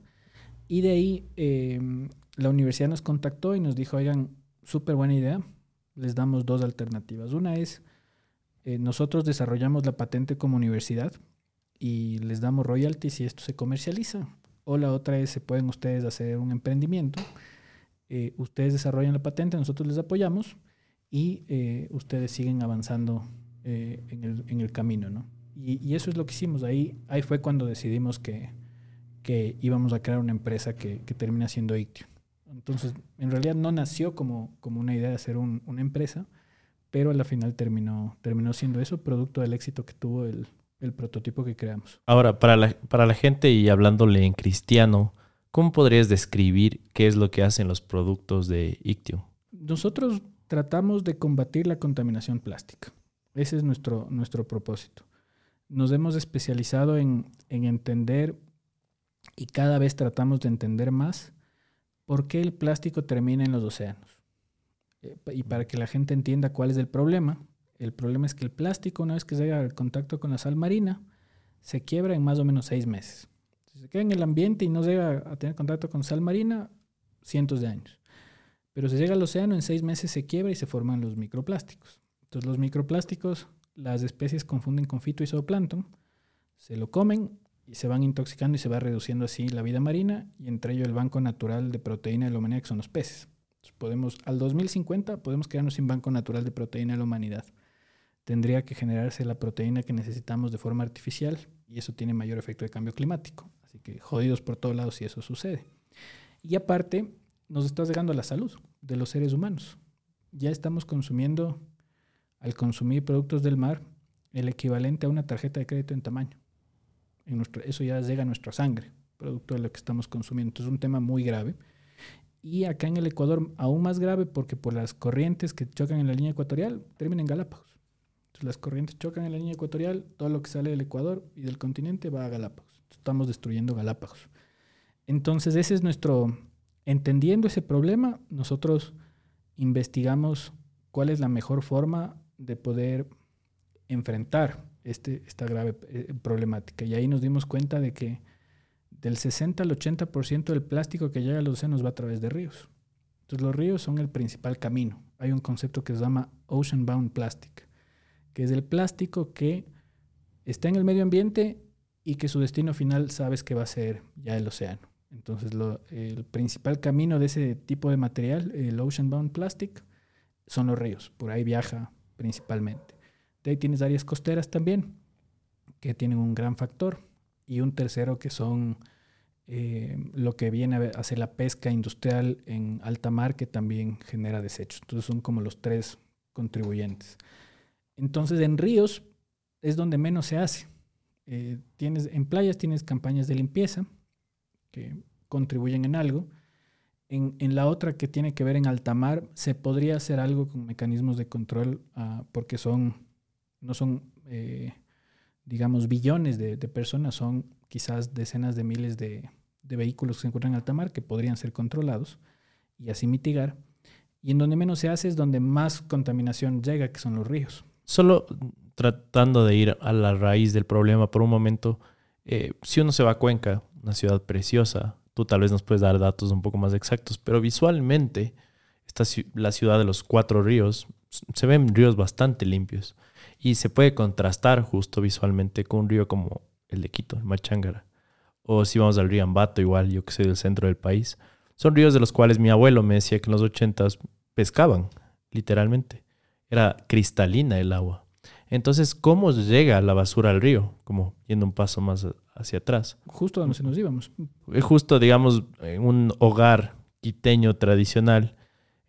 Y 0.67 0.82
de 0.82 0.91
ahí 0.91 1.30
em, 1.36 2.09
la 2.38 2.49
universidad 2.49 2.88
nos 2.88 3.01
contactó 3.01 3.55
y 3.55 3.59
nos 3.59 3.76
dijo, 3.76 3.97
oigan, 3.97 4.30
súper 4.63 4.95
buena 4.95 5.13
idea. 5.13 5.41
Les 5.95 6.15
damos 6.15 6.45
dos 6.45 6.63
alternativas. 6.63 7.34
Una 7.34 7.55
es 7.55 7.82
eh, 8.64 8.78
nosotros 8.78 9.26
desarrollamos 9.26 9.86
la 9.86 9.97
patente 9.97 10.38
como 10.38 10.55
universidad 10.55 11.14
y 11.80 12.20
les 12.20 12.41
damos 12.41 12.66
royalties 12.66 13.22
y 13.22 13.26
esto 13.26 13.43
se 13.43 13.55
comercializa. 13.55 14.28
O 14.64 14.78
la 14.78 14.93
otra 14.93 15.18
es, 15.20 15.32
se 15.32 15.41
pueden 15.41 15.68
ustedes 15.68 16.03
hacer 16.03 16.38
un 16.38 16.51
emprendimiento, 16.51 17.22
eh, 18.09 18.34
ustedes 18.38 18.74
desarrollan 18.74 19.14
la 19.14 19.24
patente, 19.24 19.57
nosotros 19.57 19.88
les 19.88 19.97
apoyamos 19.97 20.57
y 21.09 21.43
eh, 21.47 21.88
ustedes 21.91 22.32
siguen 22.32 22.62
avanzando 22.62 23.28
en 23.64 24.59
el, 24.59 24.72
camino, 24.72 25.12
¿no? 25.12 25.28
Y, 25.55 25.93
eso 25.93 26.09
es 26.09 26.18
lo 26.18 26.26
que 26.26 26.34
hicimos. 26.34 26.64
Ahí, 26.64 26.97
ahí 27.07 27.22
fue 27.22 27.41
cuando 27.41 27.68
decidimos 27.68 28.18
que, 28.18 28.49
que 29.22 29.55
íbamos 29.62 29.93
a 29.93 30.01
crear 30.01 30.18
una 30.18 30.32
empresa 30.32 30.76
que, 30.76 31.01
que 31.03 31.14
termina 31.14 31.47
siendo 31.47 31.78
Ictio. 31.78 32.07
Entonces, 32.47 32.93
en 33.18 33.30
realidad 33.30 33.55
no 33.55 33.72
nació 33.72 34.16
como, 34.16 34.55
como 34.59 34.80
una 34.80 34.95
idea 34.95 35.09
de 35.09 35.16
hacer 35.16 35.38
un, 35.38 35.62
una 35.66 35.82
empresa, 35.82 36.28
pero 36.92 37.10
a 37.10 37.14
la 37.14 37.24
final 37.24 37.56
terminó, 37.56 38.18
terminó 38.22 38.54
siendo 38.54 38.82
eso, 38.82 39.02
producto 39.02 39.42
del 39.42 39.54
éxito 39.54 39.86
que 39.86 39.94
tuvo 39.94 40.26
el, 40.26 40.48
prototipo 40.96 41.44
que 41.44 41.56
creamos. 41.56 42.02
Ahora, 42.08 42.39
para 42.39 42.58
la, 42.58 42.76
para 42.89 43.06
la 43.06 43.14
gente 43.14 43.52
y 43.52 43.70
hablándole 43.70 44.26
en 44.26 44.34
cristiano, 44.34 45.14
¿cómo 45.52 45.72
podrías 45.72 46.10
describir 46.10 46.82
qué 46.94 47.08
es 47.08 47.16
lo 47.16 47.30
que 47.30 47.44
hacen 47.44 47.68
los 47.68 47.82
productos 47.82 48.48
de 48.48 48.80
Ictio? 48.84 49.24
Nosotros 49.52 50.22
tratamos 50.48 51.04
de 51.04 51.18
combatir 51.18 51.68
la 51.68 51.78
contaminación 51.78 52.39
plástica. 52.39 52.92
Ese 53.36 53.58
es 53.58 53.64
nuestro, 53.64 54.08
nuestro 54.10 54.48
propósito. 54.48 55.04
Nos 55.70 55.92
hemos 55.92 56.16
especializado 56.16 56.98
en, 56.98 57.28
en 57.48 57.66
entender 57.66 58.36
y 59.36 59.46
cada 59.46 59.78
vez 59.78 59.96
tratamos 59.96 60.39
de 60.39 60.50
entender 60.50 60.92
más 60.92 61.32
por 62.06 62.28
qué 62.28 62.42
el 62.42 62.54
plástico 62.54 63.04
termina 63.04 63.44
en 63.44 63.52
los 63.52 63.64
océanos. 63.64 64.20
Eh, 65.02 65.18
y 65.34 65.43
para 65.43 65.66
que 65.66 65.78
la 65.78 65.88
gente 65.88 66.14
entienda 66.14 66.54
cuál 66.54 66.72
es 66.72 66.78
el 66.78 66.88
problema, 66.88 67.39
el 67.78 67.93
problema 67.93 68.26
es 68.26 68.36
que 68.36 68.43
el 68.43 68.52
plástico, 68.52 69.04
una 69.04 69.16
vez 69.16 69.26
que 69.26 69.36
llega 69.36 69.60
al 69.60 69.74
contacto 69.74 70.20
con 70.20 70.32
la 70.32 70.38
sal 70.38 70.56
marina, 70.56 71.02
se 71.62 71.82
quiebra 71.82 72.16
en 72.16 72.24
más 72.24 72.39
o 72.39 72.45
menos 72.45 72.68
seis 72.68 72.86
meses. 72.86 73.28
Si 73.66 73.80
se 73.80 73.89
queda 73.89 74.04
en 74.04 74.12
el 74.12 74.22
ambiente 74.22 74.66
y 74.66 74.70
no 74.70 74.84
llega 74.84 75.24
a 75.26 75.36
tener 75.38 75.56
contacto 75.56 75.89
con 75.89 76.04
sal 76.04 76.22
marina, 76.22 76.70
cientos 77.24 77.62
de 77.62 77.68
años. 77.68 77.99
Pero 78.74 78.88
si 78.88 78.97
llega 78.97 79.14
al 79.14 79.24
océano, 79.24 79.56
en 79.56 79.62
seis 79.62 79.84
meses 79.84 80.12
se 80.12 80.26
quiebra 80.26 80.52
y 80.52 80.56
se 80.56 80.66
forman 80.66 81.02
los 81.02 81.18
microplásticos. 81.18 81.99
Entonces 82.24 82.47
los 82.47 82.58
microplásticos, 82.58 83.47
las 83.76 84.04
especies 84.04 84.45
confunden 84.45 84.86
con 84.86 85.02
fito 85.02 85.24
y 85.24 85.28
zooplancton, 85.28 85.88
se 86.58 86.78
lo 86.78 86.91
comen 86.91 87.39
y 87.66 87.76
se 87.76 87.88
van 87.88 88.04
intoxicando 88.04 88.56
y 88.56 88.60
se 88.60 88.70
va 88.70 88.80
reduciendo 88.80 89.26
así 89.26 89.49
la 89.49 89.62
vida 89.62 89.80
marina 89.80 90.30
y 90.38 90.47
entre 90.47 90.74
ello 90.74 90.86
el 90.86 90.93
banco 90.93 91.20
natural 91.20 91.72
de 91.72 91.80
proteína 91.80 92.28
de 92.28 92.32
la 92.32 92.38
humanidad 92.38 92.62
que 92.62 92.68
son 92.68 92.78
los 92.78 92.89
peces 92.89 93.30
podemos, 93.78 94.17
al 94.26 94.39
2050 94.39 95.24
podemos 95.24 95.47
quedarnos 95.47 95.76
sin 95.76 95.88
banco 95.88 96.11
natural 96.11 96.43
de 96.43 96.51
proteína 96.51 96.93
en 96.93 96.99
la 96.99 97.03
humanidad. 97.05 97.45
Tendría 98.24 98.63
que 98.63 98.76
generarse 98.76 99.26
la 99.26 99.36
proteína 99.36 99.84
que 99.84 99.93
necesitamos 99.93 100.51
de 100.51 100.57
forma 100.57 100.84
artificial 100.84 101.39
y 101.67 101.80
eso 101.80 101.93
tiene 101.93 102.13
mayor 102.13 102.38
efecto 102.38 102.65
de 102.65 102.69
cambio 102.69 102.93
climático. 102.93 103.49
Así 103.63 103.80
que 103.80 103.99
jodidos 103.99 104.41
por 104.41 104.57
todos 104.57 104.76
lados 104.76 104.95
si 104.95 105.05
eso 105.05 105.22
sucede. 105.22 105.65
Y 106.43 106.55
aparte, 106.55 107.11
nos 107.47 107.65
está 107.65 107.84
llegando 107.84 108.13
a 108.13 108.15
la 108.15 108.24
salud 108.24 108.51
de 108.82 108.95
los 108.95 109.09
seres 109.09 109.34
humanos. 109.34 109.78
Ya 110.32 110.49
estamos 110.49 110.86
consumiendo, 110.86 111.59
al 112.39 112.53
consumir 112.53 113.03
productos 113.03 113.43
del 113.43 113.57
mar, 113.57 113.82
el 114.34 114.47
equivalente 114.47 115.05
a 115.05 115.09
una 115.09 115.26
tarjeta 115.26 115.59
de 115.59 115.65
crédito 115.65 115.93
en 115.93 116.01
tamaño. 116.01 116.38
En 117.26 117.38
nuestro, 117.38 117.61
eso 117.63 117.84
ya 117.84 117.99
llega 118.01 118.24
a 118.24 118.26
nuestra 118.26 118.51
sangre, 118.51 118.91
producto 119.17 119.55
de 119.55 119.61
lo 119.61 119.72
que 119.72 119.78
estamos 119.78 120.07
consumiendo. 120.07 120.49
Entonces 120.49 120.67
es 120.67 120.72
un 120.72 120.80
tema 120.80 120.99
muy 120.99 121.24
grave 121.24 121.55
y 122.42 122.66
acá 122.66 122.88
en 122.88 122.98
el 122.98 123.08
Ecuador 123.08 123.52
aún 123.58 123.82
más 123.82 124.00
grave 124.00 124.26
porque 124.26 124.56
por 124.56 124.74
las 124.74 124.94
corrientes 124.94 125.54
que 125.54 125.70
chocan 125.70 126.00
en 126.00 126.08
la 126.08 126.14
línea 126.14 126.32
ecuatorial 126.32 126.86
terminan 126.98 127.22
en 127.22 127.28
Galápagos. 127.28 127.72
Las 128.42 128.58
corrientes 128.58 128.98
chocan 128.98 129.26
en 129.26 129.34
la 129.34 129.38
línea 129.38 129.54
ecuatorial, 129.54 130.04
todo 130.18 130.30
lo 130.30 130.42
que 130.42 130.50
sale 130.50 130.72
del 130.72 130.82
Ecuador 130.82 131.24
y 131.36 131.42
del 131.42 131.60
continente 131.60 132.10
va 132.10 132.26
a 132.26 132.30
Galápagos. 132.30 132.84
Estamos 132.89 133.28
destruyendo 133.28 133.76
Galápagos. 133.76 134.30
Entonces 135.06 135.56
ese 135.56 135.76
es 135.76 135.84
nuestro, 135.84 136.38
entendiendo 136.86 137.48
ese 137.48 137.62
problema, 137.62 138.20
nosotros 138.30 138.94
investigamos 139.58 140.54
cuál 140.89 141.10
es 141.10 141.20
la 141.20 141.30
mejor 141.30 141.62
forma 141.62 142.20
de 142.38 142.56
poder 142.56 143.08
enfrentar 143.88 144.66
este, 144.84 145.22
esta 145.28 145.46
grave 145.46 145.78
eh, 145.89 146.14
problemática. 146.22 146.86
Y 146.86 146.96
ahí 146.96 147.08
nos 147.08 147.22
dimos 147.22 147.46
cuenta 147.46 147.80
de 147.80 147.94
que 147.94 148.22
del 149.02 149.18
60 149.18 149.64
al 149.64 149.78
80% 149.78 150.45
del 150.45 150.62
plástico 150.62 151.12
que 151.12 151.22
llega 151.22 151.39
a 151.39 151.41
los 151.41 151.54
océanos 151.54 151.84
va 151.84 151.89
a 151.89 151.95
través 151.95 152.22
de 152.22 152.30
ríos. 152.30 152.70
Entonces 153.22 153.41
los 153.41 153.56
ríos 153.56 153.82
son 153.82 153.97
el 153.97 154.10
principal 154.10 154.60
camino. 154.60 155.04
Hay 155.18 155.32
un 155.32 155.39
concepto 155.39 155.84
que 155.84 155.93
se 155.93 155.99
llama 155.99 156.30
ocean 156.45 156.86
bound 156.86 157.12
plastic, 157.12 157.68
que 158.34 158.43
es 158.43 158.52
el 158.52 158.64
plástico 158.64 159.34
que 159.34 159.66
está 160.45 160.70
en 160.70 160.76
el 160.76 160.84
medio 160.84 161.04
ambiente 161.04 161.62
y 162.04 162.16
que 162.16 162.28
su 162.28 162.39
destino 162.39 162.74
final 162.74 163.10
sabes 163.12 163.43
que 163.43 163.56
va 163.56 163.64
a 163.64 163.68
ser 163.68 164.04
ya 164.16 164.38
el 164.38 164.47
océano. 164.47 164.89
Entonces 165.12 165.52
el 165.89 166.24
principal 166.26 166.80
camino 166.80 167.20
de 167.20 167.26
ese 167.26 167.56
tipo 167.56 167.89
de 167.89 167.97
material, 167.97 168.52
el 168.54 168.80
ocean 168.80 169.10
bound 169.10 169.32
plastic, 169.32 169.84
son 170.47 170.68
los 170.68 170.78
ríos. 170.78 171.12
Por 171.18 171.32
ahí 171.32 171.43
viaja 171.43 171.91
principalmente. 172.18 172.95
De 173.43 173.52
ahí 173.52 173.58
tienes 173.58 173.82
áreas 173.82 174.06
costeras 174.06 174.49
también, 174.49 174.95
que 175.80 175.95
tienen 175.95 176.20
un 176.20 176.36
gran 176.36 176.56
factor 176.56 177.11
y 177.52 177.60
un 177.60 177.74
tercero 177.74 178.18
que 178.18 178.30
son 178.30 178.78
eh, 179.45 179.97
lo 180.14 180.38
que 180.38 180.49
viene 180.49 180.91
a 180.95 181.04
ser 181.04 181.20
la 181.20 181.34
pesca 181.34 181.70
industrial 181.70 182.38
en 182.45 182.80
alta 182.82 183.12
mar 183.12 183.36
que 183.36 183.45
también 183.45 183.99
genera 184.06 184.41
desechos. 184.41 184.80
Entonces 184.84 185.06
son 185.06 185.20
como 185.20 185.41
los 185.41 185.60
tres 185.60 185.97
contribuyentes. 186.32 187.18
Entonces 187.97 188.39
en 188.39 188.58
ríos 188.58 189.04
es 189.62 189.76
donde 189.76 189.97
menos 189.97 190.28
se 190.28 190.38
hace. 190.38 190.68
eh, 191.28 191.58
tienes, 191.76 192.06
en 192.14 192.26
playas 192.26 192.58
tienes 192.58 192.84
campañas 192.84 193.28
de 193.28 193.36
limpieza 193.36 193.86
que 194.72 194.95
contribuyen 195.28 195.84
en 195.84 195.97
algo. 195.97 196.30
En, 197.10 197.36
en, 197.39 197.54
la 197.54 197.68
otra 197.68 197.97
que 197.97 198.08
tiene 198.08 198.34
que 198.34 198.45
ver 198.45 198.56
en 198.56 198.66
alta 198.66 198.93
mar, 198.93 199.30
se 199.34 199.56
podría 199.56 199.97
hacer 199.97 200.22
algo 200.22 200.47
con 200.47 200.66
mecanismos 200.66 201.18
de 201.18 201.28
control 201.28 201.82
uh, 201.97 202.24
porque 202.32 202.58
son, 202.58 202.95
no 203.60 203.74
son, 203.74 204.04
eh, 204.28 204.74
digamos, 205.46 205.88
billones 205.88 206.38
de, 206.38 206.58
personas, 206.68 207.16
son 207.16 207.46
quizás 207.68 208.14
decenas 208.14 208.56
de 208.56 208.64
miles 208.64 208.98
de, 208.98 209.30
de, 209.64 209.76
vehículos 209.76 210.18
que 210.18 210.22
se 210.22 210.28
encuentran 210.28 210.54
en 210.54 210.58
alta 210.58 210.74
mar 210.74 210.92
que 210.92 211.02
podrían 211.02 211.38
ser 211.38 211.52
controlados 211.52 212.20
y 212.78 212.89
así 212.89 213.08
mitigar. 213.08 213.58
Y 214.22 214.32
en 214.32 214.38
donde 214.38 214.56
menos 214.56 214.80
se 214.80 214.89
hace 214.89 215.08
es 215.08 215.16
donde 215.16 215.39
más 215.39 215.82
contaminación 215.82 216.62
llega, 216.62 216.92
que 216.92 217.00
son 217.00 217.16
los 217.16 217.28
ríos. 217.28 217.66
Solo 217.86 218.26
tratando 218.76 219.46
de 219.46 219.56
ir 219.56 219.78
a 219.82 219.94
la 219.94 220.14
raíz 220.14 220.54
del 220.54 220.66
problema 220.66 221.10
por 221.10 221.22
un 221.22 221.30
momento, 221.30 221.80
eh, 222.26 222.54
si 222.62 222.82
uno 222.82 222.92
se 222.92 223.04
va 223.04 223.12
a 223.12 223.18
Cuenca, 223.18 223.64
una 223.82 223.94
ciudad 223.94 224.22
preciosa, 224.24 224.96
tú 225.14 225.26
tal 225.26 225.42
vez 225.42 225.52
nos 225.52 225.64
puedes 225.64 225.82
dar 225.82 226.00
datos 226.00 226.32
un 226.32 226.42
poco 226.42 226.58
más 226.58 226.74
exactos, 226.74 227.18
pero 227.18 227.42
visualmente 227.42 228.34
esta, 228.88 229.04
la 229.34 229.52
ciudad 229.52 229.78
de 229.78 229.86
los 229.86 230.04
cuatro 230.04 230.44
ríos 230.44 230.88
se 231.10 231.48
ven 231.48 231.74
ríos 231.74 231.96
bastante 231.96 232.46
limpios 232.46 232.96
y 233.42 233.56
se 233.56 233.72
puede 233.72 233.96
contrastar 233.96 234.62
justo 234.62 235.02
visualmente 235.02 235.64
con 235.64 235.82
un 235.82 235.89
río 235.89 236.08
como 236.08 236.42
el 236.70 236.82
de 236.82 236.89
Quito, 236.89 237.18
el 237.18 237.24
Machangara. 237.24 237.86
O 238.44 238.66
si 238.66 238.78
vamos 238.78 239.00
al 239.00 239.10
río 239.10 239.24
Ambato, 239.24 239.62
igual, 239.62 239.89
yo 239.89 240.06
que 240.06 240.14
soy 240.14 240.26
del 240.26 240.38
centro 240.38 240.68
del 240.68 240.78
país. 240.78 241.18
Son 241.56 241.76
ríos 241.76 241.94
de 241.96 242.00
los 242.00 242.12
cuales 242.12 242.38
mi 242.38 242.52
abuelo 242.52 242.84
me 242.84 242.96
decía 242.96 243.20
que 243.20 243.30
en 243.30 243.32
los 243.32 243.42
ochentas 243.42 243.98
pescaban, 244.36 244.89
literalmente. 245.32 246.04
Era 246.50 246.78
cristalina 246.88 247.60
el 247.60 247.74
agua. 247.74 248.06
Entonces, 248.48 248.94
¿cómo 248.94 249.32
llega 249.32 249.82
la 249.82 249.94
basura 249.94 250.30
al 250.30 250.42
río? 250.42 250.76
Como 250.84 251.16
yendo 251.26 251.46
un 251.46 251.54
paso 251.54 251.82
más 251.82 252.06
hacia 252.36 252.60
atrás. 252.60 252.98
Justo 253.08 253.39
donde 253.39 253.56
se 253.56 253.64
nos 253.64 253.78
íbamos. 253.78 254.12
Justo, 254.62 255.00
digamos, 255.00 255.44
en 255.62 255.82
un 255.82 256.14
hogar 256.20 256.76
quiteño 257.00 257.56
tradicional 257.56 258.36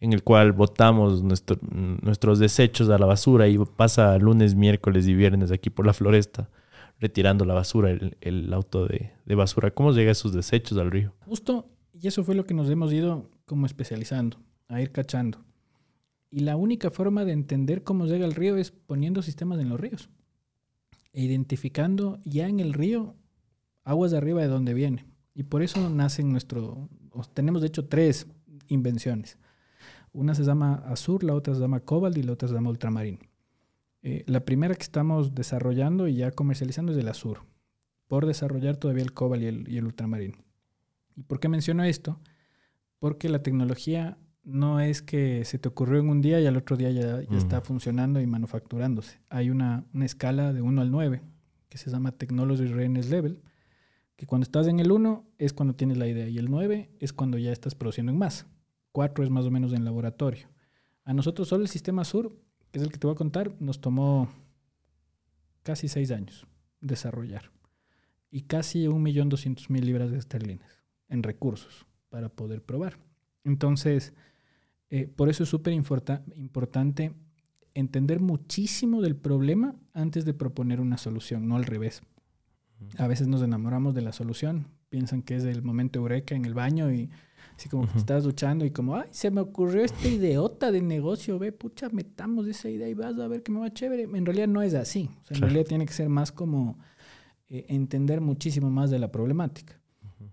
en 0.03 0.13
el 0.13 0.25
cual 0.25 0.51
botamos 0.51 1.23
nuestro, 1.23 1.59
nuestros 1.71 2.41
desechos 2.41 2.91
a 2.91 2.99
la 2.99 3.07
basura 3.07 3.47
y 3.47 3.57
pasa 3.57 4.19
lunes, 4.19 4.57
miércoles 4.57 5.07
y 5.07 5.15
viernes 5.15 5.53
aquí 5.53 5.71
por 5.71 5.87
la 5.87 5.93
floresta 5.93 6.51
retirando 6.99 7.45
la 7.45 7.55
basura, 7.55 7.91
el, 7.91 8.17
el 8.21 8.53
auto 8.53 8.87
de, 8.87 9.13
de, 9.25 9.35
basura. 9.37 9.71
¿Cómo 9.71 9.93
llega 9.93 10.11
esos 10.11 10.33
desechos 10.33 10.77
al 10.79 10.91
río? 10.91 11.13
Justo, 11.25 11.69
y 11.93 12.09
eso 12.09 12.25
fue 12.25 12.35
lo 12.35 12.47
que 12.47 12.55
nos 12.55 12.69
hemos 12.69 12.93
ido 12.93 13.31
como 13.47 13.65
especializando, 13.65 14.39
a 14.67 14.81
ir 14.81 14.91
cachando. 14.91 15.39
Y 16.31 16.41
la 16.41 16.57
única 16.57 16.91
forma 16.91 17.25
de 17.25 17.33
entender 17.33 17.85
cómo 17.85 18.07
llega 18.07 18.25
al 18.25 18.35
río 18.35 18.57
es 18.57 18.73
poniendo 18.73 19.23
sistemas 19.23 19.61
en 19.61 19.69
los 19.69 19.79
ríos. 19.79 20.11
E 21.13 21.23
identificando 21.23 22.19
ya 22.25 22.49
en 22.49 22.59
el 22.59 22.73
río 22.73 23.15
aguas 23.85 24.11
de 24.11 24.17
arriba 24.17 24.43
de 24.43 24.49
donde 24.49 24.75
viene. 24.75 25.07
Y 25.33 25.45
por 25.45 25.63
eso 25.63 25.91
nacen 25.91 26.31
nuestro... 26.33 26.89
Tenemos 27.35 27.63
de 27.63 27.69
hecho 27.69 27.87
tres 27.87 28.27
invenciones. 28.67 29.39
Una 30.13 30.35
se 30.35 30.45
llama 30.45 30.83
Azur, 30.87 31.25
la 31.25 31.35
otra 31.35 31.55
se 31.55 31.61
llama 31.61 31.81
Cobalt 31.81 32.17
y 32.19 32.23
la 32.23 32.33
otra 32.33 32.49
se 32.49 32.55
llama 32.55 32.71
Ultramarín. 32.71 33.19
Eh, 34.03 34.25
la 34.27 34.45
primera 34.45 34.75
que 34.75 34.83
estamos 34.83 35.35
desarrollando 35.35 36.09
y 36.09 36.17
ya 36.17 36.31
comercializando 36.33 36.93
es 36.93 36.99
el 36.99 37.09
Azur. 37.09 37.41
Por 38.09 38.27
desarrollar 38.27 38.77
todavía 38.77 39.03
el 39.03 39.13
Cobalt 39.13 39.43
y 39.43 39.47
el, 39.47 39.69
y 39.69 39.79
el 39.79 39.87
Ultramarín. 39.87 40.37
¿Y 41.17 41.23
por 41.23 41.41
qué 41.41 41.49
menciono 41.49 41.85
esto? 41.85 42.21
Porque 42.99 43.29
la 43.29 43.43
tecnología 43.43 44.19
no 44.45 44.81
es 44.81 45.03
que 45.03 45.45
se 45.45 45.59
te 45.59 45.69
ocurrió 45.69 46.01
en 46.01 46.09
un 46.09 46.21
día 46.21 46.41
y 46.41 46.47
al 46.47 46.57
otro 46.57 46.77
día 46.77 46.91
ya, 46.91 47.23
ya 47.23 47.39
está 47.39 47.61
funcionando 47.61 48.21
y 48.21 48.27
manufacturándose. 48.27 49.21
Hay 49.29 49.51
una, 49.51 49.85
una, 49.95 50.05
escala 50.05 50.53
de 50.53 50.63
1 50.63 50.81
al 50.81 50.91
9 50.91 51.23
que 51.69 51.79
se 51.79 51.91
llama 51.91 52.13
Technology 52.13 52.67
Readiness 52.67 53.09
Level, 53.09 53.41
que 54.17 54.27
cuando 54.27 54.43
estás 54.43 54.67
en 54.67 54.81
el 54.81 54.91
1 54.91 55.25
es 55.39 55.53
cuando 55.53 55.75
tienes 55.75 55.97
la 55.97 56.07
idea 56.07 56.29
y 56.29 56.39
el 56.39 56.51
9 56.51 56.91
es 56.99 57.13
cuando 57.13 57.39
ya 57.39 57.53
estás 57.53 57.75
produciendo 57.75 58.13
en 58.13 58.19
masa. 58.19 58.47
4 58.93 59.25
es 59.25 59.31
más 59.31 59.45
o 59.45 59.51
menos 59.51 59.73
en 59.73 59.85
laboratorio. 59.85 60.49
A 61.05 61.13
nosotros 61.13 61.49
solo 61.49 61.63
el 61.63 61.69
sistema 61.69 62.05
Sur, 62.05 62.37
que 62.71 62.79
es 62.79 62.85
el 62.85 62.93
que 62.93 62.99
te 62.99 63.07
voy 63.07 63.15
a 63.15 63.19
contar, 63.19 63.55
nos 63.61 63.81
tomó 63.81 64.29
casi 65.63 65.89
6 65.89 66.11
años 66.13 66.47
desarrollar 66.81 67.51
y 68.31 68.43
casi 68.43 68.87
1.200.000 68.87 69.81
libras 69.81 70.11
de 70.11 70.19
esterlinas 70.19 70.83
en 71.09 71.23
recursos 71.23 71.87
para 72.09 72.29
poder 72.29 72.63
probar. 72.63 72.99
Entonces, 73.45 74.15
eh, 74.91 75.07
por 75.07 75.29
eso 75.29 75.43
es 75.43 75.49
súper 75.49 75.73
importante 75.73 77.13
entender 77.75 78.21
muchísimo 78.21 79.01
del 79.01 79.17
problema 79.17 79.75
antes 79.93 80.25
de 80.25 80.35
proponer 80.35 80.81
una 80.81 80.99
solución, 80.99 81.49
no 81.49 81.57
al 81.57 81.65
revés. 81.65 82.03
A 82.99 83.07
veces 83.07 83.29
nos 83.29 83.43
enamoramos 83.43 83.95
de 83.95 84.03
la 84.03 84.13
solución, 84.13 84.67
piensan 84.89 85.23
que 85.23 85.37
es 85.37 85.45
el 85.45 85.63
momento 85.63 85.99
eureka 85.99 86.35
en 86.35 86.45
el 86.45 86.55
baño 86.55 86.93
y 86.93 87.11
así 87.63 87.69
como 87.69 87.91
que 87.91 87.97
estás 87.97 88.25
duchando 88.25 88.65
y 88.65 88.73
como, 88.73 88.97
ay, 88.97 89.07
se 89.13 89.31
me 89.31 89.41
ocurrió 89.41 89.85
esta 89.85 90.09
idiota 90.09 90.73
de 90.73 90.83
negocio, 90.83 91.39
ve, 91.39 91.53
pucha, 91.53 91.89
metamos 91.91 92.49
esa 92.49 92.69
idea 92.69 92.89
y 92.89 92.95
vas 92.95 93.17
a 93.21 93.29
ver 93.29 93.45
que 93.45 93.53
me 93.53 93.61
va 93.61 93.73
chévere. 93.73 94.03
En 94.03 94.27
realidad 94.27 94.49
no 94.49 94.63
es 94.63 94.75
así. 94.75 95.09
O 95.23 95.27
sea, 95.27 95.37
en 95.37 95.43
realidad 95.43 95.67
tiene 95.67 95.87
que 95.87 95.93
ser 95.93 96.09
más 96.09 96.33
como 96.33 96.77
eh, 97.49 97.67
entender 97.69 98.21
muchísimo 98.21 98.69
más 98.69 98.91
de 98.91 98.99
la 98.99 99.13
problemática. 99.13 99.79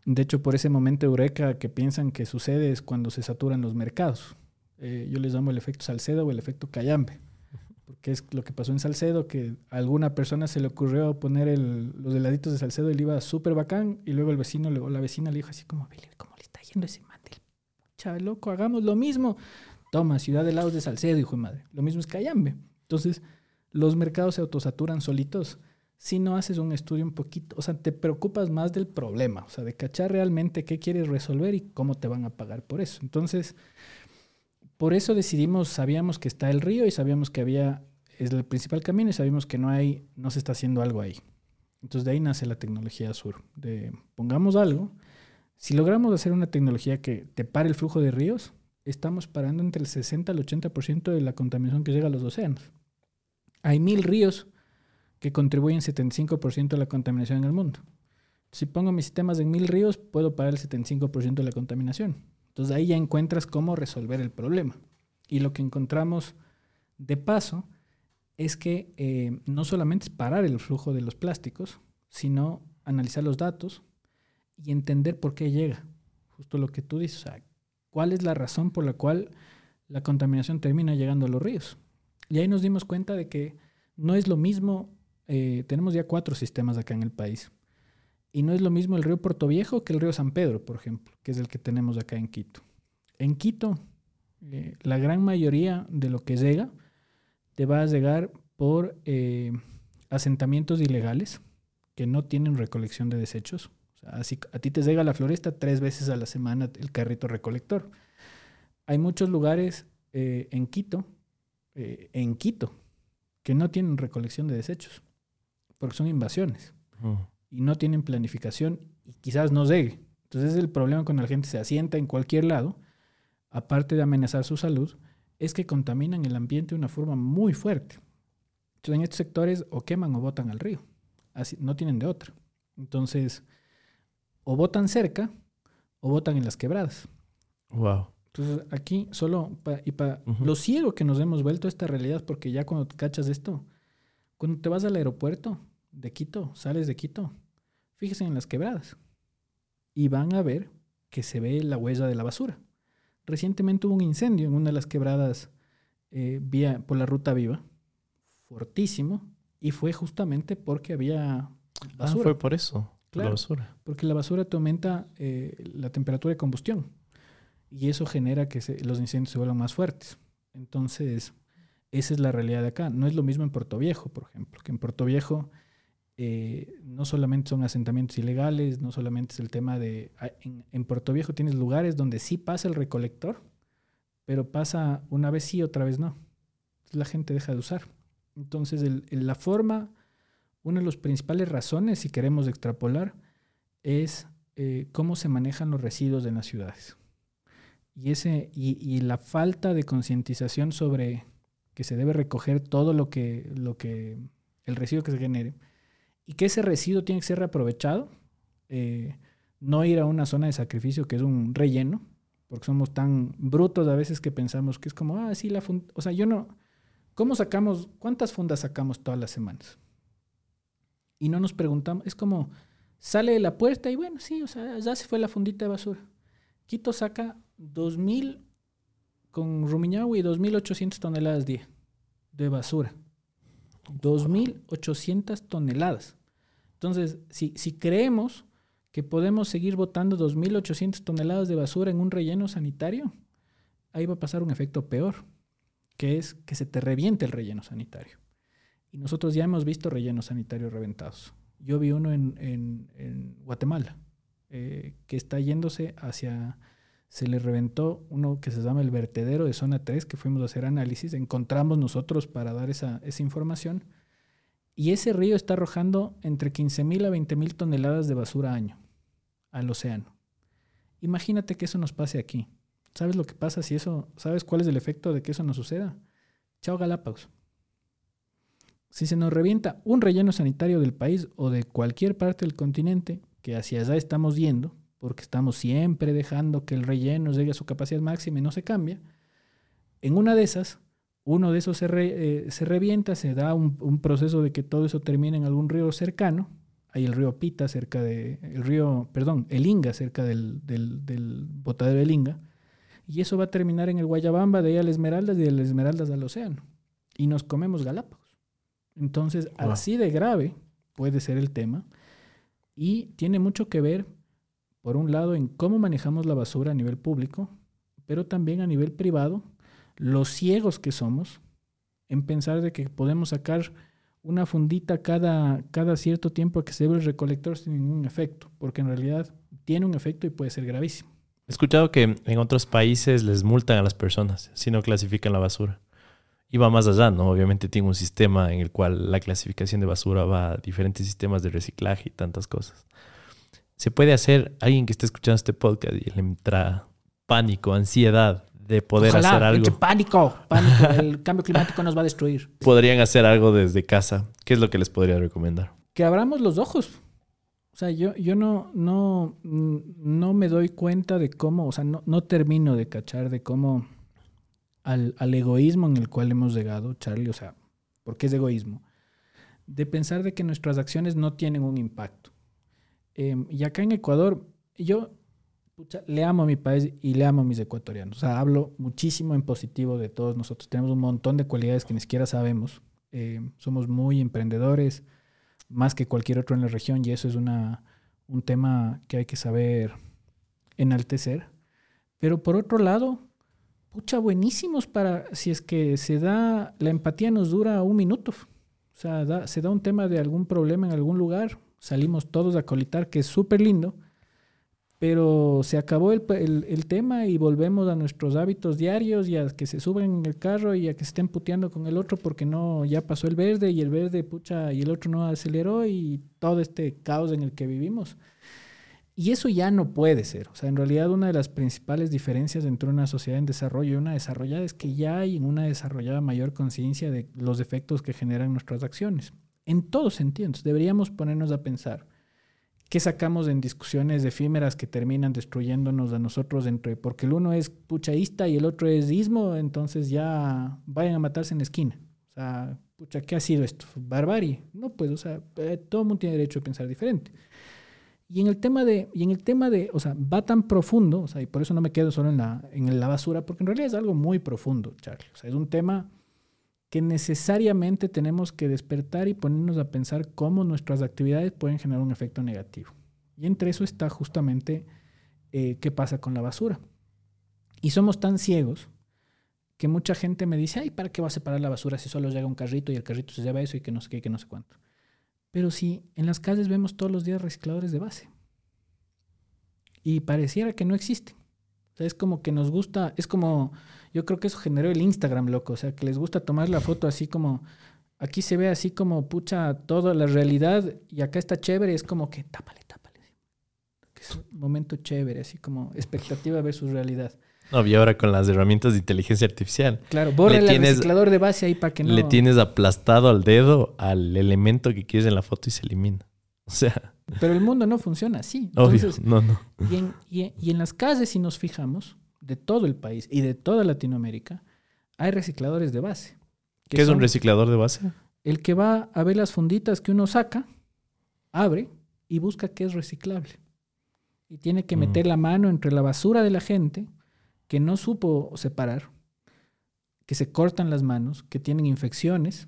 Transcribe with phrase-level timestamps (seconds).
[0.05, 3.75] De hecho, por ese momento eureka que piensan que sucede es cuando se saturan los
[3.75, 4.35] mercados.
[4.79, 7.19] Eh, yo les llamo el efecto Salcedo o el efecto Cayambe,
[7.85, 11.47] porque es lo que pasó en Salcedo, que a alguna persona se le ocurrió poner
[11.47, 14.89] el, los heladitos de Salcedo y le iba súper bacán, y luego el vecino o
[14.89, 17.01] la vecina le dijo así como, ¿cómo le está yendo ese
[18.19, 19.37] loco, hagamos lo mismo.
[19.91, 21.63] Toma, ciudad de helados de Salcedo, hijo de madre.
[21.73, 22.55] Lo mismo es Cayambe.
[22.83, 23.21] Entonces,
[23.71, 25.59] los mercados se autosaturan solitos
[25.99, 29.49] si no haces un estudio un poquito, o sea, te preocupas más del problema, o
[29.49, 32.99] sea, de cachar realmente qué quieres resolver y cómo te van a pagar por eso.
[33.03, 33.53] Entonces,
[34.77, 37.83] por eso decidimos, sabíamos que está el río y sabíamos que había,
[38.17, 41.19] es el principal camino y sabíamos que no hay, no se está haciendo algo ahí.
[41.81, 44.93] Entonces de ahí nace la tecnología sur, de pongamos algo,
[45.59, 48.53] si logramos hacer una tecnología que te pare el flujo de ríos,
[48.85, 52.71] estamos parando entre el 60 al 80% de la contaminación que llega a los océanos.
[53.61, 54.47] Hay mil ríos
[55.19, 57.81] que contribuyen 75% de la contaminación en el mundo.
[58.53, 62.23] Si pongo mis sistemas en mil ríos, puedo parar el 75% de la contaminación.
[62.47, 64.77] Entonces ahí ya encuentras cómo resolver el problema.
[65.27, 66.35] Y lo que encontramos
[66.97, 67.67] de paso
[68.37, 73.35] es que eh, no solamente es parar el flujo de los plásticos, sino analizar los
[73.35, 73.83] datos
[74.63, 75.85] y entender por qué llega.
[76.29, 77.25] Justo lo que tú dices,
[77.89, 79.31] cuál es la razón por la cual
[79.87, 81.77] la contaminación termina llegando a los ríos.
[82.29, 83.57] Y ahí nos dimos cuenta de que
[83.95, 84.95] no es lo mismo,
[85.27, 87.51] eh, tenemos ya cuatro sistemas acá en el país.
[88.31, 90.75] Y no es lo mismo el río Puerto Viejo que el río San Pedro, por
[90.75, 92.61] ejemplo, que es el que tenemos acá en Quito.
[93.17, 93.75] En Quito,
[94.41, 96.69] eh, la gran mayoría de lo que llega
[97.55, 99.51] te va a llegar por eh,
[100.09, 101.41] asentamientos ilegales
[101.95, 103.71] que no tienen recolección de desechos.
[103.99, 107.27] Sea, así, a ti te llega la floresta tres veces a la semana el carrito
[107.27, 107.91] recolector.
[108.85, 111.05] Hay muchos lugares eh, en Quito,
[111.75, 112.73] en Quito,
[113.43, 115.01] que no tienen recolección de desechos,
[115.77, 116.73] porque son invasiones
[117.49, 119.99] y no tienen planificación y quizás no llegue.
[120.23, 122.77] Entonces el problema cuando la gente se asienta en cualquier lado,
[123.49, 124.95] aparte de amenazar su salud,
[125.39, 127.99] es que contaminan el ambiente de una forma muy fuerte.
[128.75, 130.83] Entonces en estos sectores o queman o botan al río.
[131.33, 132.33] así, no tienen de otra.
[132.77, 133.43] Entonces,
[134.51, 135.29] o votan cerca
[135.99, 137.07] o votan en las quebradas.
[137.69, 138.07] Wow.
[138.33, 140.43] Entonces, aquí solo, pa- y para Ujú.
[140.43, 143.63] lo ciego que nos hemos vuelto a esta realidad, porque ya cuando te cachas esto,
[144.37, 145.59] cuando te vas al aeropuerto
[145.91, 147.31] de Quito, sales de Quito,
[147.97, 148.97] fíjense en las quebradas
[149.93, 150.69] y van a ver
[151.11, 152.57] que se ve la huella de la basura.
[153.27, 155.51] Recientemente hubo un incendio en una de las quebradas
[156.11, 157.61] eh, vía, por la ruta viva,
[158.47, 159.21] fortísimo,
[159.59, 161.51] y fue justamente porque había Ah,
[161.97, 162.23] basura.
[162.23, 162.91] fue por eso.
[163.11, 163.29] Claro.
[163.29, 163.75] La basura.
[163.83, 166.91] Porque la basura te aumenta eh, la temperatura de combustión
[167.71, 170.17] y eso genera que se- los incendios se vuelvan más fuertes.
[170.53, 171.33] Entonces,
[171.91, 172.89] esa es la realidad de acá.
[172.89, 175.49] No es lo mismo en Puerto Viejo, por ejemplo, que en Puerto Viejo
[176.17, 180.11] eh, no solamente son asentamientos ilegales, no solamente es el tema de...
[180.19, 183.41] ah, En, en Puerto Viejo tienes lugares donde sí pasa el recolector,
[184.25, 186.17] pero pasa una vez sí, otra vez no.
[186.91, 187.83] La gente deja de usar.
[188.35, 189.89] Entonces, el- el- la forma,
[190.63, 193.15] una de las principales razones, si queremos extrapolar,
[193.83, 196.97] es eh, cómo se manejan los residuos en las ciudades.
[197.95, 201.25] Y, ese, y, la falta de concientización sobre
[201.73, 204.17] que se debe recoger todo lo que, lo que,
[204.65, 205.55] el residuo que se genere,
[206.25, 208.09] y que ese residuo tiene que ser reaprovechado,
[208.69, 209.17] eh,
[209.59, 212.01] no ir a una zona de sacrificio que es un relleno,
[212.47, 215.91] porque somos tan brutos a veces que pensamos que es como, ah, sí, la funda,
[215.93, 216.47] o sea, yo no,
[217.15, 219.77] ¿cómo sacamos, cuántas fundas sacamos todas las semanas?
[221.19, 222.49] Y no nos preguntamos, es como,
[222.97, 225.69] sale de la puerta y bueno, sí, o sea, ya se fue la fundita de
[225.69, 226.05] basura.
[226.65, 228.39] Quito saca 2.000
[229.31, 231.67] con Rumiñahui, 2.800 toneladas día
[232.31, 232.95] de basura.
[233.85, 236.15] 2.800 toneladas.
[236.73, 238.45] Entonces, si, si creemos
[238.91, 243.13] que podemos seguir botando 2.800 toneladas de basura en un relleno sanitario,
[243.91, 245.25] ahí va a pasar un efecto peor,
[245.97, 248.17] que es que se te reviente el relleno sanitario.
[248.91, 251.33] Y nosotros ya hemos visto rellenos sanitarios reventados.
[251.59, 253.97] Yo vi uno en, en- Guatemala,
[254.49, 256.57] eh, que está yéndose hacia...
[257.09, 260.45] Se le reventó uno que se llama el vertedero de zona 3, que fuimos a
[260.45, 261.13] hacer análisis.
[261.15, 263.83] Encontramos nosotros para dar esa, esa información.
[264.75, 268.77] Y ese río está arrojando entre 15.000 a 20.000 toneladas de basura año
[269.51, 270.15] al océano.
[271.01, 272.47] Imagínate que eso nos pase aquí.
[272.93, 275.55] ¿Sabes lo que pasa si eso, sabes cuál es el efecto de que eso nos
[275.55, 275.97] suceda?
[276.61, 277.27] Chao Galápagos.
[278.89, 283.21] Si se nos revienta un relleno sanitario del país o de cualquier parte del continente,
[283.41, 287.65] que hacia allá estamos yendo, porque estamos siempre dejando que el relleno llegue a su
[287.65, 288.99] capacidad máxima y no se cambia,
[290.01, 290.79] en una de esas,
[291.23, 294.99] uno de esos se, eh, se revienta, se da un, proceso de que todo eso
[294.99, 296.49] termine en algún río cercano.
[296.91, 301.45] Hay el río Pita cerca de, el río, perdón, el Inga cerca del, del, del
[301.47, 302.39] botadero del Inga.
[303.07, 306.09] Y eso va a terminar en el Guayabamba, de ahí al Esmeraldas y del Esmeraldas
[306.09, 306.63] al océano.
[307.17, 308.18] Y nos comemos Galápagos.
[308.99, 309.71] Entonces, Wow.
[309.71, 310.55] así de grave
[310.93, 311.85] puede ser el tema.
[312.75, 314.05] Y tiene mucho que ver,
[314.81, 317.49] por un lado, en cómo manejamos la basura a nivel público,
[318.05, 319.43] pero también a nivel privado,
[319.97, 321.41] los ciegos que somos,
[322.07, 323.71] en pensar de que podemos sacar
[324.21, 328.81] una fundita cada, cada cierto tiempo que se ve el recolector sin ningún efecto, porque
[328.81, 329.33] en realidad
[329.65, 331.09] tiene un efecto y puede ser gravísimo.
[331.47, 335.39] He escuchado que en otros países les multan a las personas si no clasifican la
[335.39, 335.79] basura.
[336.49, 337.29] Y va más allá, ¿no?
[337.29, 341.43] Obviamente tiene un sistema en el cual la clasificación de basura va a diferentes sistemas
[341.43, 342.85] de reciclaje y tantas cosas.
[343.75, 346.87] Se puede hacer, alguien que esté escuchando este podcast y le entra
[347.27, 352.03] pánico, ansiedad de poder Ojalá, hacer algo, pánico, pánico, el cambio climático nos va a
[352.03, 352.49] destruir.
[352.59, 354.25] podrían hacer algo desde casa.
[354.43, 355.79] ¿Qué es lo que les podría recomendar?
[355.99, 357.01] que abramos los ojos.
[357.73, 362.03] O sea, yo, yo no, no, no me doy cuenta de cómo, o sea, no,
[362.05, 363.85] no termino de cachar de cómo
[364.89, 367.53] al, al egoísmo en el cual hemos llegado, Charlie, o sea,
[368.01, 368.81] ¿por qué es egoísmo?
[369.67, 372.31] De pensar de que nuestras acciones no tienen un impacto.
[373.13, 375.11] Em, y acá en Ecuador, yo
[376.07, 378.17] le amo a mi país y le amo a mis ecuatorianos.
[378.17, 380.69] O sea, hablo muchísimo en positivo de todos nosotros.
[380.69, 382.81] Tenemos un montón de cualidades que ni siquiera sabemos.
[383.11, 385.03] Em, somos muy emprendedores,
[385.67, 387.83] más que cualquier otro en la región, y eso es una,
[388.27, 389.93] un tema que hay que saber
[390.77, 391.45] enaltecer.
[392.17, 393.28] Pero por otro lado,
[393.91, 398.31] pucha, buenísimos para si es que se da, la empatía nos dura un minuto.
[398.31, 402.63] O sea, se da un tema de algún problema en algún lugar, salimos todos a
[402.63, 403.95] colitar, que es súper lindo,
[404.97, 409.47] pero se acabó el, el- el tema y volvemos a nuestros hábitos diarios y a
[409.47, 412.17] que se suben en el carro y a que se estén puteando con el otro
[412.17, 415.85] porque no, ya pasó el verde y el verde, pucha, y el otro no aceleró
[415.85, 418.17] y todo este caos en el que vivimos.
[419.21, 420.47] Y eso ya no puede ser.
[420.47, 423.95] O sea, en realidad una de las principales diferencias entre una sociedad en desarrollo y
[423.97, 428.13] una desarrollada es que ya hay en una desarrollada mayor conciencia de los efectos que
[428.13, 429.33] generan nuestras acciones.
[429.65, 430.63] en todos sentidos.
[430.63, 432.07] Deberíamos ponernos a pensar
[432.89, 437.69] qué sacamos en discusiones efímeras que terminan destruyéndonos a nosotros entre, porque el uno es
[437.69, 441.99] puchaísta y el otro es ismo, entonces ya vayan a matarse en la esquina.
[442.29, 443.85] O sea, pucha, ¿qué ha sido esto?
[443.97, 444.61] ¿Barbarie?
[444.71, 447.33] No, pues, o sea, eh, todo el mundo tiene derecho a pensar diferente.
[448.31, 451.21] Y en el tema de, y en el tema de, o sea, va tan profundo,
[451.21, 453.63] o sea, y por eso no me quedo solo en la, en la basura, porque
[453.63, 455.29] en realidad es algo muy profundo, Charlie.
[455.33, 456.11] O sea, es un tema
[456.89, 462.11] que necesariamente tenemos que despertar y ponernos a pensar cómo nuestras actividades pueden generar un
[462.11, 462.91] efecto negativo.
[463.35, 464.85] Y entre eso está justamente
[465.51, 466.79] eh, qué pasa con la basura.
[467.81, 468.89] Y somos tan ciegos
[469.77, 472.29] que mucha gente me dice, ay, ¿para qué va a separar la basura si solo
[472.29, 474.21] llega un carrito y el carrito se lleva eso y que no sé qué, y
[474.21, 474.75] que no sé cuánto?
[475.51, 478.29] Pero si en las calles vemos todos los días recicladores de base
[480.03, 481.35] y pareciera que no existen.
[481.93, 483.73] O sea, es como que nos gusta, es como,
[484.13, 486.79] yo creo que eso generó el Instagram, loco, o sea, que les gusta tomar la
[486.79, 487.63] foto así como,
[488.19, 492.29] aquí se ve así como, pucha, toda la realidad y acá está chévere, es como
[492.29, 493.19] que tápale, tápale.
[494.13, 497.37] Que es un momento chévere, así como expectativa versus realidad.
[497.71, 499.99] No, y ahora con las herramientas de inteligencia artificial.
[500.09, 502.13] Claro, borra el reciclador de base ahí para que no.
[502.13, 506.19] Le tienes aplastado al dedo al elemento que quieres en la foto y se elimina.
[506.65, 507.15] O sea.
[507.39, 508.71] Pero el mundo no funciona así.
[508.75, 509.59] Obvio, no, no.
[509.89, 513.53] Y en, y en las calles, si nos fijamos, de todo el país y de
[513.53, 514.63] toda Latinoamérica,
[515.17, 516.37] hay recicladores de base.
[516.89, 518.11] ¿Qué es un reciclador de base?
[518.43, 520.67] El que va a ver las funditas que uno saca,
[521.51, 521.89] abre
[522.27, 523.59] y busca qué es reciclable.
[524.47, 525.29] Y tiene que meter mm.
[525.29, 527.07] la mano entre la basura de la gente
[527.69, 529.11] que no supo separar,
[530.25, 532.67] que se cortan las manos, que tienen infecciones,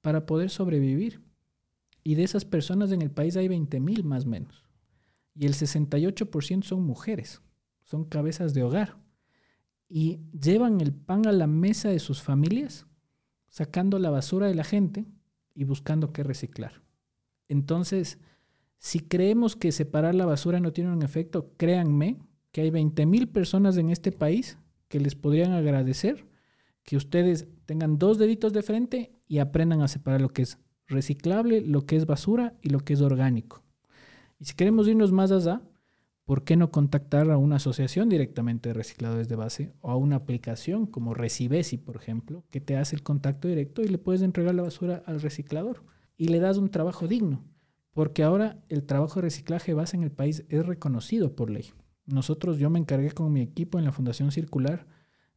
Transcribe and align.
para 0.00 0.24
poder 0.24 0.48
sobrevivir. 0.48 1.20
Y 2.02 2.14
de 2.14 2.24
esas 2.24 2.46
personas 2.46 2.90
en 2.90 3.02
el 3.02 3.10
país 3.10 3.36
hay 3.36 3.48
20 3.48 3.78
mil 3.80 4.02
más 4.02 4.24
o 4.24 4.30
menos. 4.30 4.64
Y 5.34 5.44
el 5.44 5.52
68% 5.52 6.64
son 6.64 6.82
mujeres, 6.84 7.42
son 7.84 8.06
cabezas 8.06 8.54
de 8.54 8.62
hogar. 8.62 8.96
Y 9.90 10.20
llevan 10.32 10.80
el 10.80 10.94
pan 10.94 11.26
a 11.26 11.32
la 11.32 11.46
mesa 11.46 11.90
de 11.90 11.98
sus 11.98 12.22
familias, 12.22 12.86
sacando 13.48 13.98
la 13.98 14.08
basura 14.08 14.46
de 14.46 14.54
la 14.54 14.64
gente 14.64 15.04
y 15.54 15.64
buscando 15.64 16.14
qué 16.14 16.22
reciclar. 16.22 16.82
Entonces, 17.46 18.18
si 18.78 19.00
creemos 19.00 19.54
que 19.54 19.70
separar 19.70 20.14
la 20.14 20.24
basura 20.24 20.60
no 20.60 20.72
tiene 20.72 20.92
un 20.92 21.02
efecto, 21.02 21.52
créanme 21.58 22.16
que 22.52 22.62
hay 22.62 22.70
20 22.70 23.06
mil 23.06 23.28
personas 23.28 23.76
en 23.76 23.90
este 23.90 24.12
país 24.12 24.58
que 24.88 25.00
les 25.00 25.14
podrían 25.14 25.52
agradecer 25.52 26.26
que 26.84 26.96
ustedes 26.96 27.46
tengan 27.66 27.98
dos 27.98 28.18
deditos 28.18 28.52
de 28.52 28.62
frente 28.62 29.12
y 29.28 29.38
aprendan 29.38 29.82
a 29.82 29.88
separar 29.88 30.20
lo 30.20 30.30
que 30.30 30.42
es 30.42 30.58
reciclable, 30.88 31.60
lo 31.60 31.86
que 31.86 31.96
es 31.96 32.06
basura 32.06 32.54
y 32.62 32.70
lo 32.70 32.80
que 32.80 32.94
es 32.94 33.00
orgánico. 33.00 33.62
Y 34.38 34.46
si 34.46 34.54
queremos 34.54 34.88
irnos 34.88 35.12
más 35.12 35.30
allá, 35.30 35.62
¿por 36.24 36.44
qué 36.44 36.56
no 36.56 36.70
contactar 36.70 37.30
a 37.30 37.38
una 37.38 37.56
asociación 37.56 38.08
directamente 38.08 38.70
de 38.70 38.74
recicladores 38.74 39.28
de 39.28 39.36
base 39.36 39.72
o 39.80 39.90
a 39.90 39.96
una 39.96 40.16
aplicación 40.16 40.86
como 40.86 41.14
Recibesi, 41.14 41.76
por 41.76 41.96
ejemplo, 41.96 42.44
que 42.50 42.60
te 42.60 42.76
hace 42.76 42.96
el 42.96 43.02
contacto 43.02 43.46
directo 43.46 43.82
y 43.82 43.88
le 43.88 43.98
puedes 43.98 44.22
entregar 44.22 44.54
la 44.54 44.62
basura 44.62 45.02
al 45.06 45.20
reciclador 45.20 45.84
y 46.16 46.28
le 46.28 46.40
das 46.40 46.58
un 46.58 46.70
trabajo 46.70 47.06
digno? 47.06 47.44
Porque 47.92 48.22
ahora 48.22 48.62
el 48.68 48.84
trabajo 48.84 49.16
de 49.16 49.22
reciclaje 49.22 49.74
base 49.74 49.96
en 49.96 50.02
el 50.02 50.12
país 50.12 50.44
es 50.48 50.66
reconocido 50.66 51.36
por 51.36 51.50
ley. 51.50 51.66
Nosotros, 52.10 52.58
yo 52.58 52.70
me 52.70 52.78
encargué 52.78 53.12
con 53.12 53.32
mi 53.32 53.40
equipo 53.40 53.78
en 53.78 53.84
la 53.84 53.92
Fundación 53.92 54.32
Circular 54.32 54.86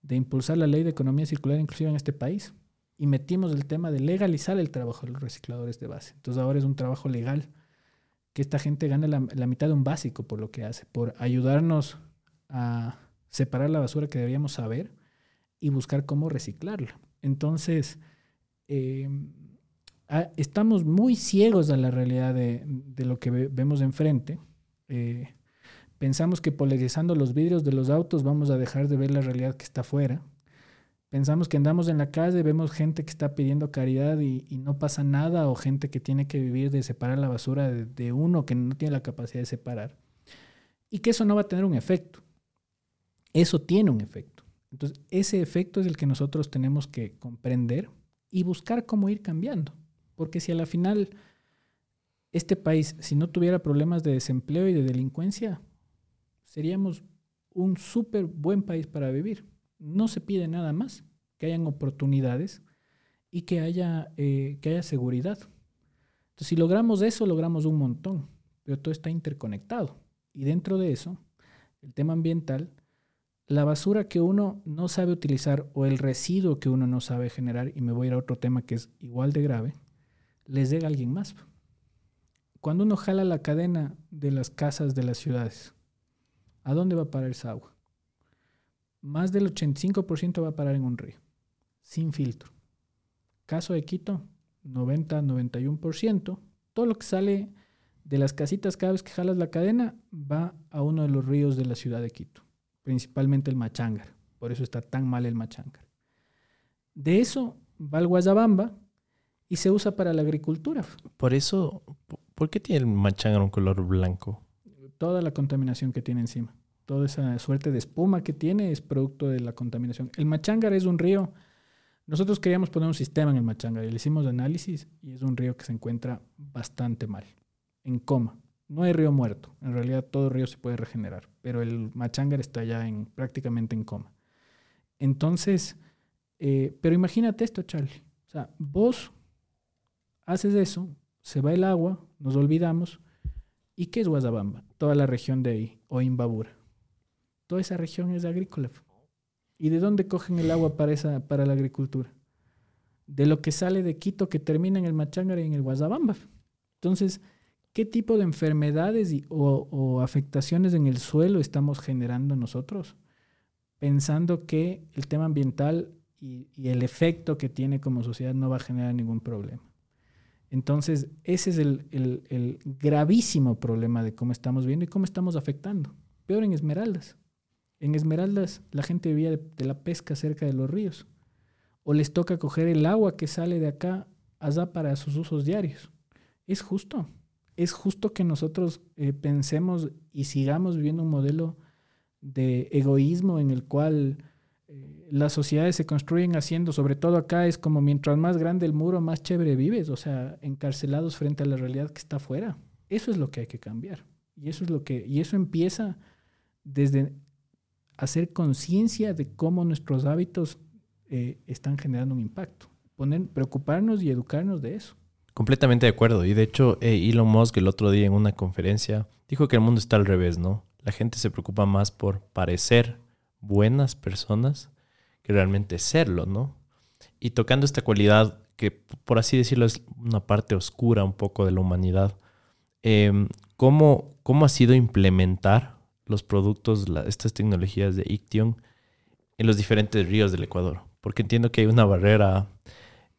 de 0.02 0.16
impulsar 0.16 0.58
la 0.58 0.68
ley 0.68 0.84
de 0.84 0.90
economía 0.90 1.26
circular 1.26 1.60
inclusiva 1.60 1.90
en 1.90 1.96
este 1.96 2.14
país 2.14 2.54
y 2.98 3.08
metimos 3.08 3.54
el 3.54 3.66
tema 3.66 3.92
de 3.92 4.00
legalizar 4.00 4.60
el 4.60 4.70
trabajo 4.70 5.06
de 5.06 5.14
los 5.14 5.22
recicladores 5.22 5.80
de 5.80 5.88
base. 5.88 6.14
Entonces 6.16 6.42
ahora 6.42 6.60
es 6.60 6.66
un 6.66 6.76
trabajo 6.76 7.10
legal 7.10 7.50
que 8.34 8.42
esta 8.42 8.60
gente 8.60 8.88
gana 8.88 9.08
la, 9.08 9.48
mitad 9.48 9.68
de 9.68 9.74
un 9.74 9.84
básico 9.84 10.24
por 10.24 10.40
lo 10.40 10.52
que 10.52 10.64
hace, 10.64 10.86
por 10.86 11.14
ayudarnos 11.20 11.98
a 12.50 13.00
separar 13.30 13.70
la 13.70 13.80
basura 13.80 14.10
que 14.10 14.20
debíamos 14.20 14.54
saber 14.54 14.92
y 15.60 15.70
buscar 15.70 16.06
cómo 16.06 16.30
reciclarla. 16.30 17.00
Entonces, 17.22 18.00
eh, 18.68 19.10
estamos 20.36 20.84
muy 20.84 21.16
ciegos 21.16 21.70
a 21.70 21.78
la 21.78 21.92
realidad 21.92 22.34
de, 22.34 22.66
lo 22.98 23.20
que 23.20 23.30
vemos 23.30 23.82
enfrente. 23.82 24.40
Eh, 24.88 25.34
Pensamos 25.98 26.42
que 26.42 26.52
polarizando 26.52 27.16
los 27.16 27.34
vidrios 27.34 27.64
de 27.64 27.72
los 27.72 27.90
autos 27.90 28.24
vamos 28.24 28.50
a 28.50 28.58
dejar 28.58 28.88
de 28.88 28.98
ver 28.98 29.12
la 29.12 29.22
realidad 29.22 29.56
que 29.56 29.64
está 29.64 29.82
afuera. 29.82 30.22
Pensamos 31.10 31.48
que 31.48 31.58
andamos 31.58 31.90
en 31.90 32.00
la 32.00 32.10
calle, 32.10 32.42
vemos 32.42 32.72
gente 32.72 33.06
que 33.06 33.12
está 33.12 33.36
pidiendo 33.36 33.72
caridad 33.72 34.20
y, 34.20 34.44
no 34.58 34.80
pasa 34.80 35.04
nada, 35.04 35.48
o 35.48 35.54
gente 35.54 35.92
que 35.92 36.00
tiene 36.00 36.26
que 36.26 36.40
vivir 36.40 36.72
de 36.72 36.82
separar 36.82 37.20
la 37.20 37.28
basura 37.28 37.72
de, 37.72 38.12
uno 38.12 38.46
que 38.46 38.56
no 38.56 38.76
tiene 38.76 38.94
la 38.94 39.04
capacidad 39.04 39.42
de 39.42 39.46
separar. 39.46 39.96
Y 40.90 41.00
que 41.00 41.12
eso 41.12 41.24
no 41.24 41.36
va 41.36 41.42
a 41.42 41.48
tener 41.48 41.66
un 41.66 41.76
efecto. 41.76 42.24
Eso 43.32 43.62
tiene 43.62 43.92
un 43.92 44.02
efecto. 44.02 44.44
Entonces, 44.72 45.00
ese 45.12 45.40
efecto 45.40 45.82
es 45.82 45.86
el 45.86 45.98
que 45.98 46.08
nosotros 46.08 46.50
tenemos 46.50 46.88
que 46.88 47.12
comprender 47.20 47.90
y 48.32 48.42
buscar 48.42 48.88
cómo 48.88 49.08
ir 49.08 49.22
cambiando. 49.22 49.72
Porque 50.16 50.40
si 50.40 50.52
a 50.52 50.56
la 50.56 50.66
final 50.66 51.10
este 52.32 52.56
país, 52.56 52.96
si 53.00 53.16
no 53.16 53.30
tuviera 53.30 53.60
problemas 53.60 54.02
de 54.02 54.14
desempleo 54.14 54.68
y 54.68 54.74
de 54.74 54.82
delincuencia, 54.82 55.62
seríamos 56.54 57.04
un 57.50 57.78
súper 57.78 58.26
buen 58.26 58.62
país 58.62 58.86
para 58.86 59.10
vivir. 59.10 59.50
No 59.80 60.08
se 60.08 60.22
pide 60.22 60.48
nada 60.48 60.72
más, 60.72 61.04
que 61.40 61.48
hayan 61.48 61.66
oportunidades 61.66 62.62
y 63.32 63.42
que 63.42 63.60
haya, 63.60 64.14
eh, 64.18 64.60
que 64.62 64.70
haya 64.70 64.84
seguridad. 64.84 65.40
Entonces, 65.40 66.48
si 66.48 66.56
logramos 66.56 67.02
eso, 67.02 67.26
logramos 67.26 67.66
un 67.66 67.80
montón, 67.80 68.30
pero 68.62 68.78
todo 68.78 68.92
está 68.92 69.10
interconectado. 69.10 70.00
Y 70.32 70.44
dentro 70.44 70.78
de 70.78 70.92
eso, 70.92 71.18
el 71.82 71.92
tema 71.92 72.14
ambiental, 72.14 72.70
la 73.48 73.66
basura 73.66 74.08
que 74.08 74.22
uno 74.22 74.62
no 74.64 74.88
sabe 74.90 75.12
utilizar 75.12 75.72
o 75.74 75.88
el 75.88 75.98
residuo 75.98 76.58
que 76.58 76.70
uno 76.70 76.86
no 76.86 77.02
sabe 77.02 77.32
generar, 77.32 77.72
y 77.76 77.82
me 77.82 77.94
voy 77.94 78.10
a 78.10 78.14
a 78.14 78.18
otro 78.18 78.38
tema 78.38 78.62
que 78.62 78.76
es 78.76 78.92
igual 79.00 79.34
de 79.34 79.42
grave, 79.42 79.74
les 80.46 80.70
llega 80.70 80.86
a 80.86 80.90
alguien 80.90 81.12
más. 81.12 81.36
Cuando 82.62 82.84
uno 82.84 82.96
jala 82.96 83.24
la 83.24 83.42
cadena 83.42 83.96
de 84.12 84.30
las 84.30 84.52
casas 84.52 84.94
de 84.94 85.02
las 85.02 85.18
ciudades, 85.18 85.74
¿A 86.64 86.74
dónde 86.74 86.96
va 86.96 87.04
a 87.04 87.12
parar 87.12 87.30
esa 87.30 87.52
agua? 87.52 87.76
Más 89.02 89.32
del 89.32 89.54
85% 89.54 90.42
va 90.42 90.50
a 90.50 90.56
parar 90.56 90.76
en 90.76 90.84
un 90.84 90.98
río, 90.98 91.18
sin 91.82 92.14
filtro. 92.14 92.52
Caso 93.46 93.74
de 93.74 93.84
Quito, 93.84 94.26
90-91%. 94.66 96.40
Todo 96.74 96.86
lo 96.86 96.96
que 96.96 97.06
sale 97.06 97.54
de 98.06 98.18
las 98.18 98.34
casitas 98.34 98.78
cada 98.78 98.94
vez 98.94 99.04
que 99.04 99.12
jalas 99.12 99.38
la 99.38 99.50
cadena 99.50 99.96
va 100.14 100.56
a 100.70 100.82
uno 100.82 101.04
de 101.04 101.10
los 101.10 101.26
ríos 101.26 101.58
de 101.58 101.66
la 101.66 101.76
ciudad 101.76 102.02
de 102.02 102.12
Quito, 102.12 102.44
principalmente 102.82 103.52
el 103.52 103.58
Machangar. 103.58 104.16
Por 104.40 104.52
eso 104.52 104.64
está 104.64 104.82
tan 104.82 105.08
mal 105.08 105.26
el 105.26 105.36
Machangar. 105.36 105.88
De 106.94 107.20
eso 107.20 107.58
va 107.80 107.98
al 107.98 108.08
Guayabamba 108.08 108.78
y 109.50 109.58
se 109.58 109.72
usa 109.72 109.96
para 109.96 110.14
la 110.14 110.22
agricultura. 110.22 110.86
Por 111.18 111.34
eso, 111.34 111.84
¿por 112.36 112.50
qué 112.50 112.60
tiene 112.60 112.80
el 112.80 112.88
Machangar 112.88 113.42
un 113.42 113.50
color 113.50 113.86
blanco? 113.86 114.42
Toda 115.04 115.22
la 115.22 115.34
contaminación 115.34 115.92
que 115.92 116.02
tiene 116.02 116.22
encima. 116.22 116.56
Toda 116.86 117.08
esa 117.08 117.38
suerte 117.38 117.72
de 117.72 117.78
espuma 117.78 118.24
que 118.24 118.32
tiene 118.32 118.72
es 118.72 118.80
producto 118.80 119.28
de 119.28 119.42
la 119.42 119.52
contaminación. 119.52 120.10
El 120.16 120.24
Machangar 120.24 120.72
es 120.72 120.86
un 120.86 120.98
río. 120.98 121.34
Nosotros 122.08 122.40
queríamos 122.40 122.70
poner 122.70 122.88
un 122.88 122.94
sistema 122.94 123.32
en 123.32 123.36
el 123.36 123.44
Machangar 123.44 123.84
y 123.84 123.90
le 123.90 123.98
hicimos 123.98 124.26
análisis 124.26 124.88
y 125.02 125.12
es 125.12 125.22
un 125.22 125.36
río 125.36 125.58
que 125.58 125.66
se 125.66 125.74
encuentra 125.74 126.22
bastante 126.38 127.06
mal, 127.06 127.26
en 127.84 128.00
coma. 128.00 128.40
No 128.70 128.84
hay 128.84 128.94
río 128.94 129.12
muerto. 129.12 129.54
En 129.60 129.74
realidad 129.74 130.06
todo 130.06 130.30
río 130.30 130.48
se 130.48 130.58
puede 130.58 130.78
regenerar, 130.78 131.28
pero 131.42 131.62
el 131.62 131.92
Machangar 131.96 132.40
está 132.40 132.64
ya 132.64 132.88
en, 132.88 133.08
prácticamente 133.08 133.76
en 133.76 133.84
coma. 133.84 134.10
Entonces, 135.00 135.76
eh, 136.40 136.78
pero 136.80 136.96
imagínate 136.96 137.44
esto, 137.44 137.62
Charlie. 137.64 138.06
O 138.28 138.30
sea, 138.30 138.50
vos 138.58 139.12
haces 140.26 140.56
eso, 140.56 140.88
se 141.20 141.42
va 141.42 141.52
el 141.52 141.66
agua, 141.66 142.00
nos 142.20 142.38
olvidamos. 142.38 143.02
¿Y 143.76 143.88
qué 143.88 144.00
es 144.00 144.08
Guazabamba? 144.08 144.64
Toda 144.84 144.96
la 144.96 145.06
región 145.06 145.44
de 145.44 145.52
ahí, 145.52 145.80
o 145.88 146.02
Imbabura. 146.02 146.50
Toda 147.48 147.62
esa 147.62 147.78
región 147.78 148.12
es 148.12 148.26
agrícola. 148.26 148.70
¿Y 149.58 149.70
de 149.70 149.80
dónde 149.80 150.10
cogen 150.10 150.40
el 150.40 150.52
agua 150.52 150.76
para, 150.76 150.92
esa, 150.92 151.26
para 151.26 151.46
la 151.46 151.54
agricultura? 151.54 152.14
De 153.08 153.26
lo 153.26 153.42
que 153.42 153.54
sale 153.54 153.82
de 153.82 153.98
Quito 153.98 154.28
que 154.28 154.40
termina 154.40 154.80
en 154.80 154.84
el 154.84 154.92
Machángara 154.92 155.40
y 155.40 155.46
en 155.46 155.54
el 155.54 155.62
Guazabamba. 155.62 156.18
Entonces, 156.82 157.22
¿qué 157.72 157.86
tipo 157.86 158.18
de 158.18 158.26
enfermedades 158.26 159.16
o, 159.30 160.02
afectaciones 160.02 160.74
en 160.74 160.88
el 160.88 160.98
suelo 160.98 161.40
estamos 161.40 161.80
generando 161.80 162.36
nosotros? 162.36 162.98
Pensando 163.80 164.46
que 164.46 164.84
el 164.92 165.08
tema 165.08 165.24
ambiental 165.24 165.94
y, 166.20 166.50
el 166.62 166.84
efecto 166.84 167.38
que 167.38 167.48
tiene 167.48 167.80
como 167.80 168.04
sociedad 168.04 168.34
no 168.34 168.50
va 168.50 168.58
a 168.58 168.60
generar 168.60 168.94
ningún 168.94 169.22
problema. 169.22 169.64
Entonces, 170.54 171.08
ese 171.24 171.50
es 171.50 171.58
el, 171.58 172.60
gravísimo 172.80 173.60
problema 173.60 174.04
de 174.04 174.14
cómo 174.14 174.32
estamos 174.32 174.68
viendo 174.68 174.86
y 174.86 174.88
cómo 174.88 175.04
estamos 175.04 175.36
afectando. 175.36 175.96
Peor 176.28 176.44
en 176.44 176.54
Esmeraldas. 176.54 177.18
En 177.80 177.96
Esmeraldas 177.96 178.62
la 178.70 178.84
gente 178.84 179.10
vivía 179.10 179.32
de, 179.32 179.66
la 179.66 179.80
pesca 179.80 180.16
cerca 180.16 180.46
de 180.46 180.54
los 180.54 180.70
ríos. 180.70 181.08
O 181.82 181.96
les 181.96 182.14
toca 182.14 182.38
coger 182.38 182.68
el 182.68 182.86
agua 182.86 183.18
que 183.18 183.26
sale 183.26 183.60
de 183.60 183.66
acá 183.66 184.06
allá 184.38 184.72
para 184.72 184.96
sus 184.96 185.16
usos 185.16 185.44
diarios. 185.44 185.90
Es 186.46 186.62
justo. 186.62 187.08
Es 187.56 187.72
justo 187.72 188.14
que 188.14 188.24
nosotros 188.24 188.80
eh, 188.96 189.12
pensemos 189.12 189.90
y 190.12 190.26
sigamos 190.26 190.76
viviendo 190.76 191.02
un 191.02 191.10
modelo 191.10 191.58
de 192.22 192.70
egoísmo 192.72 193.40
en 193.40 193.50
el 193.50 193.64
cual 193.64 194.24
eh, 194.68 195.03
las 195.14 195.32
sociedades 195.32 195.76
se 195.76 195.86
construyen 195.86 196.36
haciendo, 196.36 196.74
sobre 196.74 196.96
todo 196.96 197.18
acá, 197.18 197.46
es 197.46 197.60
como 197.60 197.82
mientras 197.82 198.18
más 198.18 198.36
grande 198.38 198.66
el 198.66 198.74
muro, 198.74 199.00
más 199.00 199.22
chévere 199.22 199.56
vives, 199.56 199.90
o 199.90 199.96
sea, 199.96 200.40
encarcelados 200.42 201.18
frente 201.18 201.44
a 201.44 201.46
la 201.46 201.56
realidad 201.56 201.92
que 201.92 202.00
está 202.00 202.16
afuera. 202.16 202.58
Eso 202.90 203.12
es 203.12 203.18
lo 203.18 203.30
que 203.30 203.42
hay 203.42 203.46
que 203.46 203.60
cambiar. 203.60 204.06
Y 204.36 204.50
eso 204.50 204.64
es 204.64 204.72
lo 204.72 204.84
que, 204.84 205.06
y 205.06 205.20
eso 205.20 205.36
empieza 205.36 206.00
desde 206.64 207.14
hacer 207.96 208.34
conciencia 208.34 209.14
de 209.14 209.36
cómo 209.36 209.64
nuestros 209.64 210.06
hábitos 210.06 210.58
eh, 211.12 211.38
están 211.46 211.78
generando 211.78 212.16
un 212.16 212.20
impacto. 212.20 212.66
Poner, 212.96 213.28
preocuparnos 213.28 214.02
y 214.02 214.10
educarnos 214.10 214.64
de 214.64 214.78
eso. 214.78 214.96
Completamente 215.36 215.86
de 215.86 215.92
acuerdo. 215.92 216.26
Y 216.26 216.34
de 216.34 216.42
hecho, 216.42 216.80
eh, 216.82 217.08
Elon 217.08 217.28
Musk 217.28 217.58
el 217.58 217.68
otro 217.68 217.92
día 217.92 218.08
en 218.08 218.14
una 218.14 218.32
conferencia 218.32 219.08
dijo 219.28 219.48
que 219.48 219.58
el 219.58 219.62
mundo 219.62 219.78
está 219.78 219.96
al 219.96 220.08
revés, 220.08 220.40
¿no? 220.40 220.66
La 220.80 220.92
gente 220.92 221.20
se 221.20 221.30
preocupa 221.30 221.68
más 221.68 221.92
por 221.92 222.22
parecer 222.34 222.98
buenas 223.42 223.96
personas 223.96 224.73
que 225.24 225.34
realmente 225.34 225.80
serlo, 225.80 226.26
¿no? 226.26 226.56
Y 227.20 227.32
tocando 227.32 227.66
esta 227.66 227.82
cualidad 227.82 228.40
que, 228.56 228.72
por 228.72 229.18
así 229.18 229.38
decirlo, 229.38 229.66
es 229.66 229.82
una 229.98 230.26
parte 230.26 230.56
oscura 230.56 231.04
un 231.04 231.14
poco 231.14 231.46
de 231.46 231.52
la 231.52 231.62
humanidad, 231.62 232.16
em, 232.84 233.28
¿cómo, 233.58 234.16
ha 234.44 234.50
sido 234.50 234.74
implementar 234.76 235.78
los 236.06 236.24
productos, 236.24 236.86
estas 237.08 237.34
tecnologías 237.34 237.96
de 237.96 238.04
Iction 238.06 238.62
en 239.38 239.48
los 239.48 239.58
diferentes 239.58 240.08
ríos 240.08 240.32
del 240.32 240.44
Ecuador? 240.44 240.82
Porque 241.02 241.22
entiendo 241.22 241.52
que 241.52 241.62
hay 241.62 241.68
una 241.68 241.86
barrera 241.86 242.48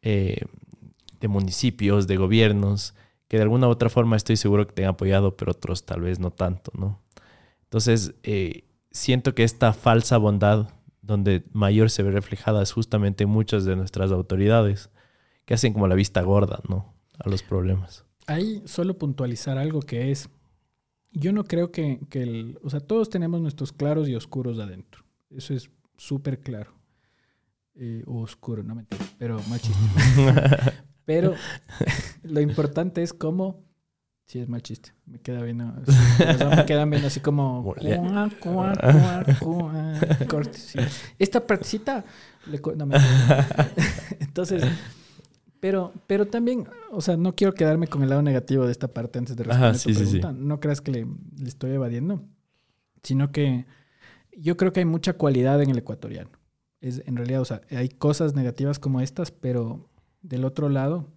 eh, 0.01 0.41
de 1.19 1.27
municipios, 1.27 2.07
de 2.07 2.17
gobiernos, 2.17 2.93
que 3.27 3.37
de 3.37 3.43
alguna 3.43 3.67
u 3.67 3.71
otra 3.71 3.89
forma 3.89 4.15
estoy 4.15 4.37
seguro 4.37 4.67
que 4.67 4.73
te 4.73 4.83
han 4.83 4.91
apoyado, 4.91 5.35
pero 5.35 5.51
otros 5.51 5.85
tal 5.85 6.01
vez 6.01 6.19
no 6.19 6.31
tanto, 6.31 6.71
¿no? 6.77 7.01
Entonces, 7.63 8.13
eh, 8.23 8.65
siento 8.91 9.33
que 9.33 9.43
esta 9.43 9.73
falsa 9.73 10.17
bondad 10.17 10.69
donde 11.05 11.43
mayor 11.53 11.89
se 11.89 12.03
ve 12.03 12.11
reflejada 12.11 12.63
es 12.63 12.71
justamente 12.71 13.25
muchas 13.25 13.65
de 13.65 13.75
nuestras 13.75 14.11
autoridades 14.11 14.89
que 15.45 15.53
hacen 15.53 15.73
como 15.73 15.87
la 15.87 15.95
vista 15.95 16.21
gorda, 16.21 16.61
¿no? 16.67 16.93
A 17.19 17.29
los 17.29 17.43
problemas. 17.43 18.05
Ahí 18.27 18.63
solo 18.65 18.97
puntualizar 18.97 19.57
algo 19.57 19.81
que 19.81 20.11
es, 20.11 20.29
yo 21.11 21.31
no 21.31 21.43
creo 21.43 21.71
que, 21.71 21.99
el, 22.11 22.59
o 22.63 22.69
sea, 22.69 22.79
todos 22.79 23.09
tenemos 23.09 23.39
nuestros 23.39 23.71
claros 23.71 24.09
y 24.09 24.15
oscuros 24.15 24.59
adentro. 24.59 25.03
Eso 25.29 25.53
es 25.53 25.69
súper 25.97 26.39
claro. 26.39 26.73
Eh, 27.75 28.03
oscuro, 28.07 28.63
no 28.63 28.73
me 28.73 28.85
pero 29.19 29.35
más 29.49 29.61
pero 31.05 31.35
lo 32.23 32.39
importante 32.39 33.03
es 33.03 33.11
cómo 33.11 33.65
Sí, 34.25 34.39
es 34.39 34.49
mal 34.49 34.63
chiste. 34.63 34.91
Me 35.05 35.19
queda 35.19 35.43
bien. 35.43 35.57
me 35.57 36.65
quedan 36.65 36.89
bien 36.89 37.05
así 37.05 37.19
como. 37.19 37.75
Esta 41.19 41.45
partecita. 41.45 42.03
no, 42.75 42.85
me 42.85 42.97
Entonces. 44.19 44.63
Pero, 45.59 45.93
pero 46.05 46.27
también, 46.27 46.67
o 46.91 47.01
sea, 47.01 47.17
no 47.17 47.33
quiero 47.33 47.53
quedarme 47.53 47.87
con 47.87 48.03
el 48.03 48.09
lado 48.09 48.21
negativo 48.21 48.65
de 48.65 48.71
esta 48.71 48.87
parte 48.87 49.17
antes 49.17 49.35
de 49.35 49.45
responder 49.45 49.81
tu 49.81 49.93
pregunta. 49.93 50.33
No 50.33 50.59
creas 50.59 50.81
que 50.81 50.91
le, 50.91 51.07
le, 51.39 51.47
estoy 51.47 51.71
evadiendo, 51.71 52.21
sino 53.01 53.31
que 53.31 53.65
yo 54.37 54.57
creo 54.57 54.73
que 54.73 54.81
hay 54.81 54.85
mucha 54.85 55.13
cualidad 55.13 55.63
en 55.63 55.71
el 55.71 55.79
ecuatoriano. 55.79 56.29
Es, 56.81 57.01
en 57.07 57.15
realidad, 57.15 57.41
o 57.41 57.45
sea, 57.45 57.61
hay 57.71 57.89
cosas 57.89 58.35
negativas 58.35 58.77
como 58.77 59.01
estas, 59.01 59.31
pero 59.31 59.89
del 60.21 60.45
otro 60.45 60.69
lado, 60.69 61.07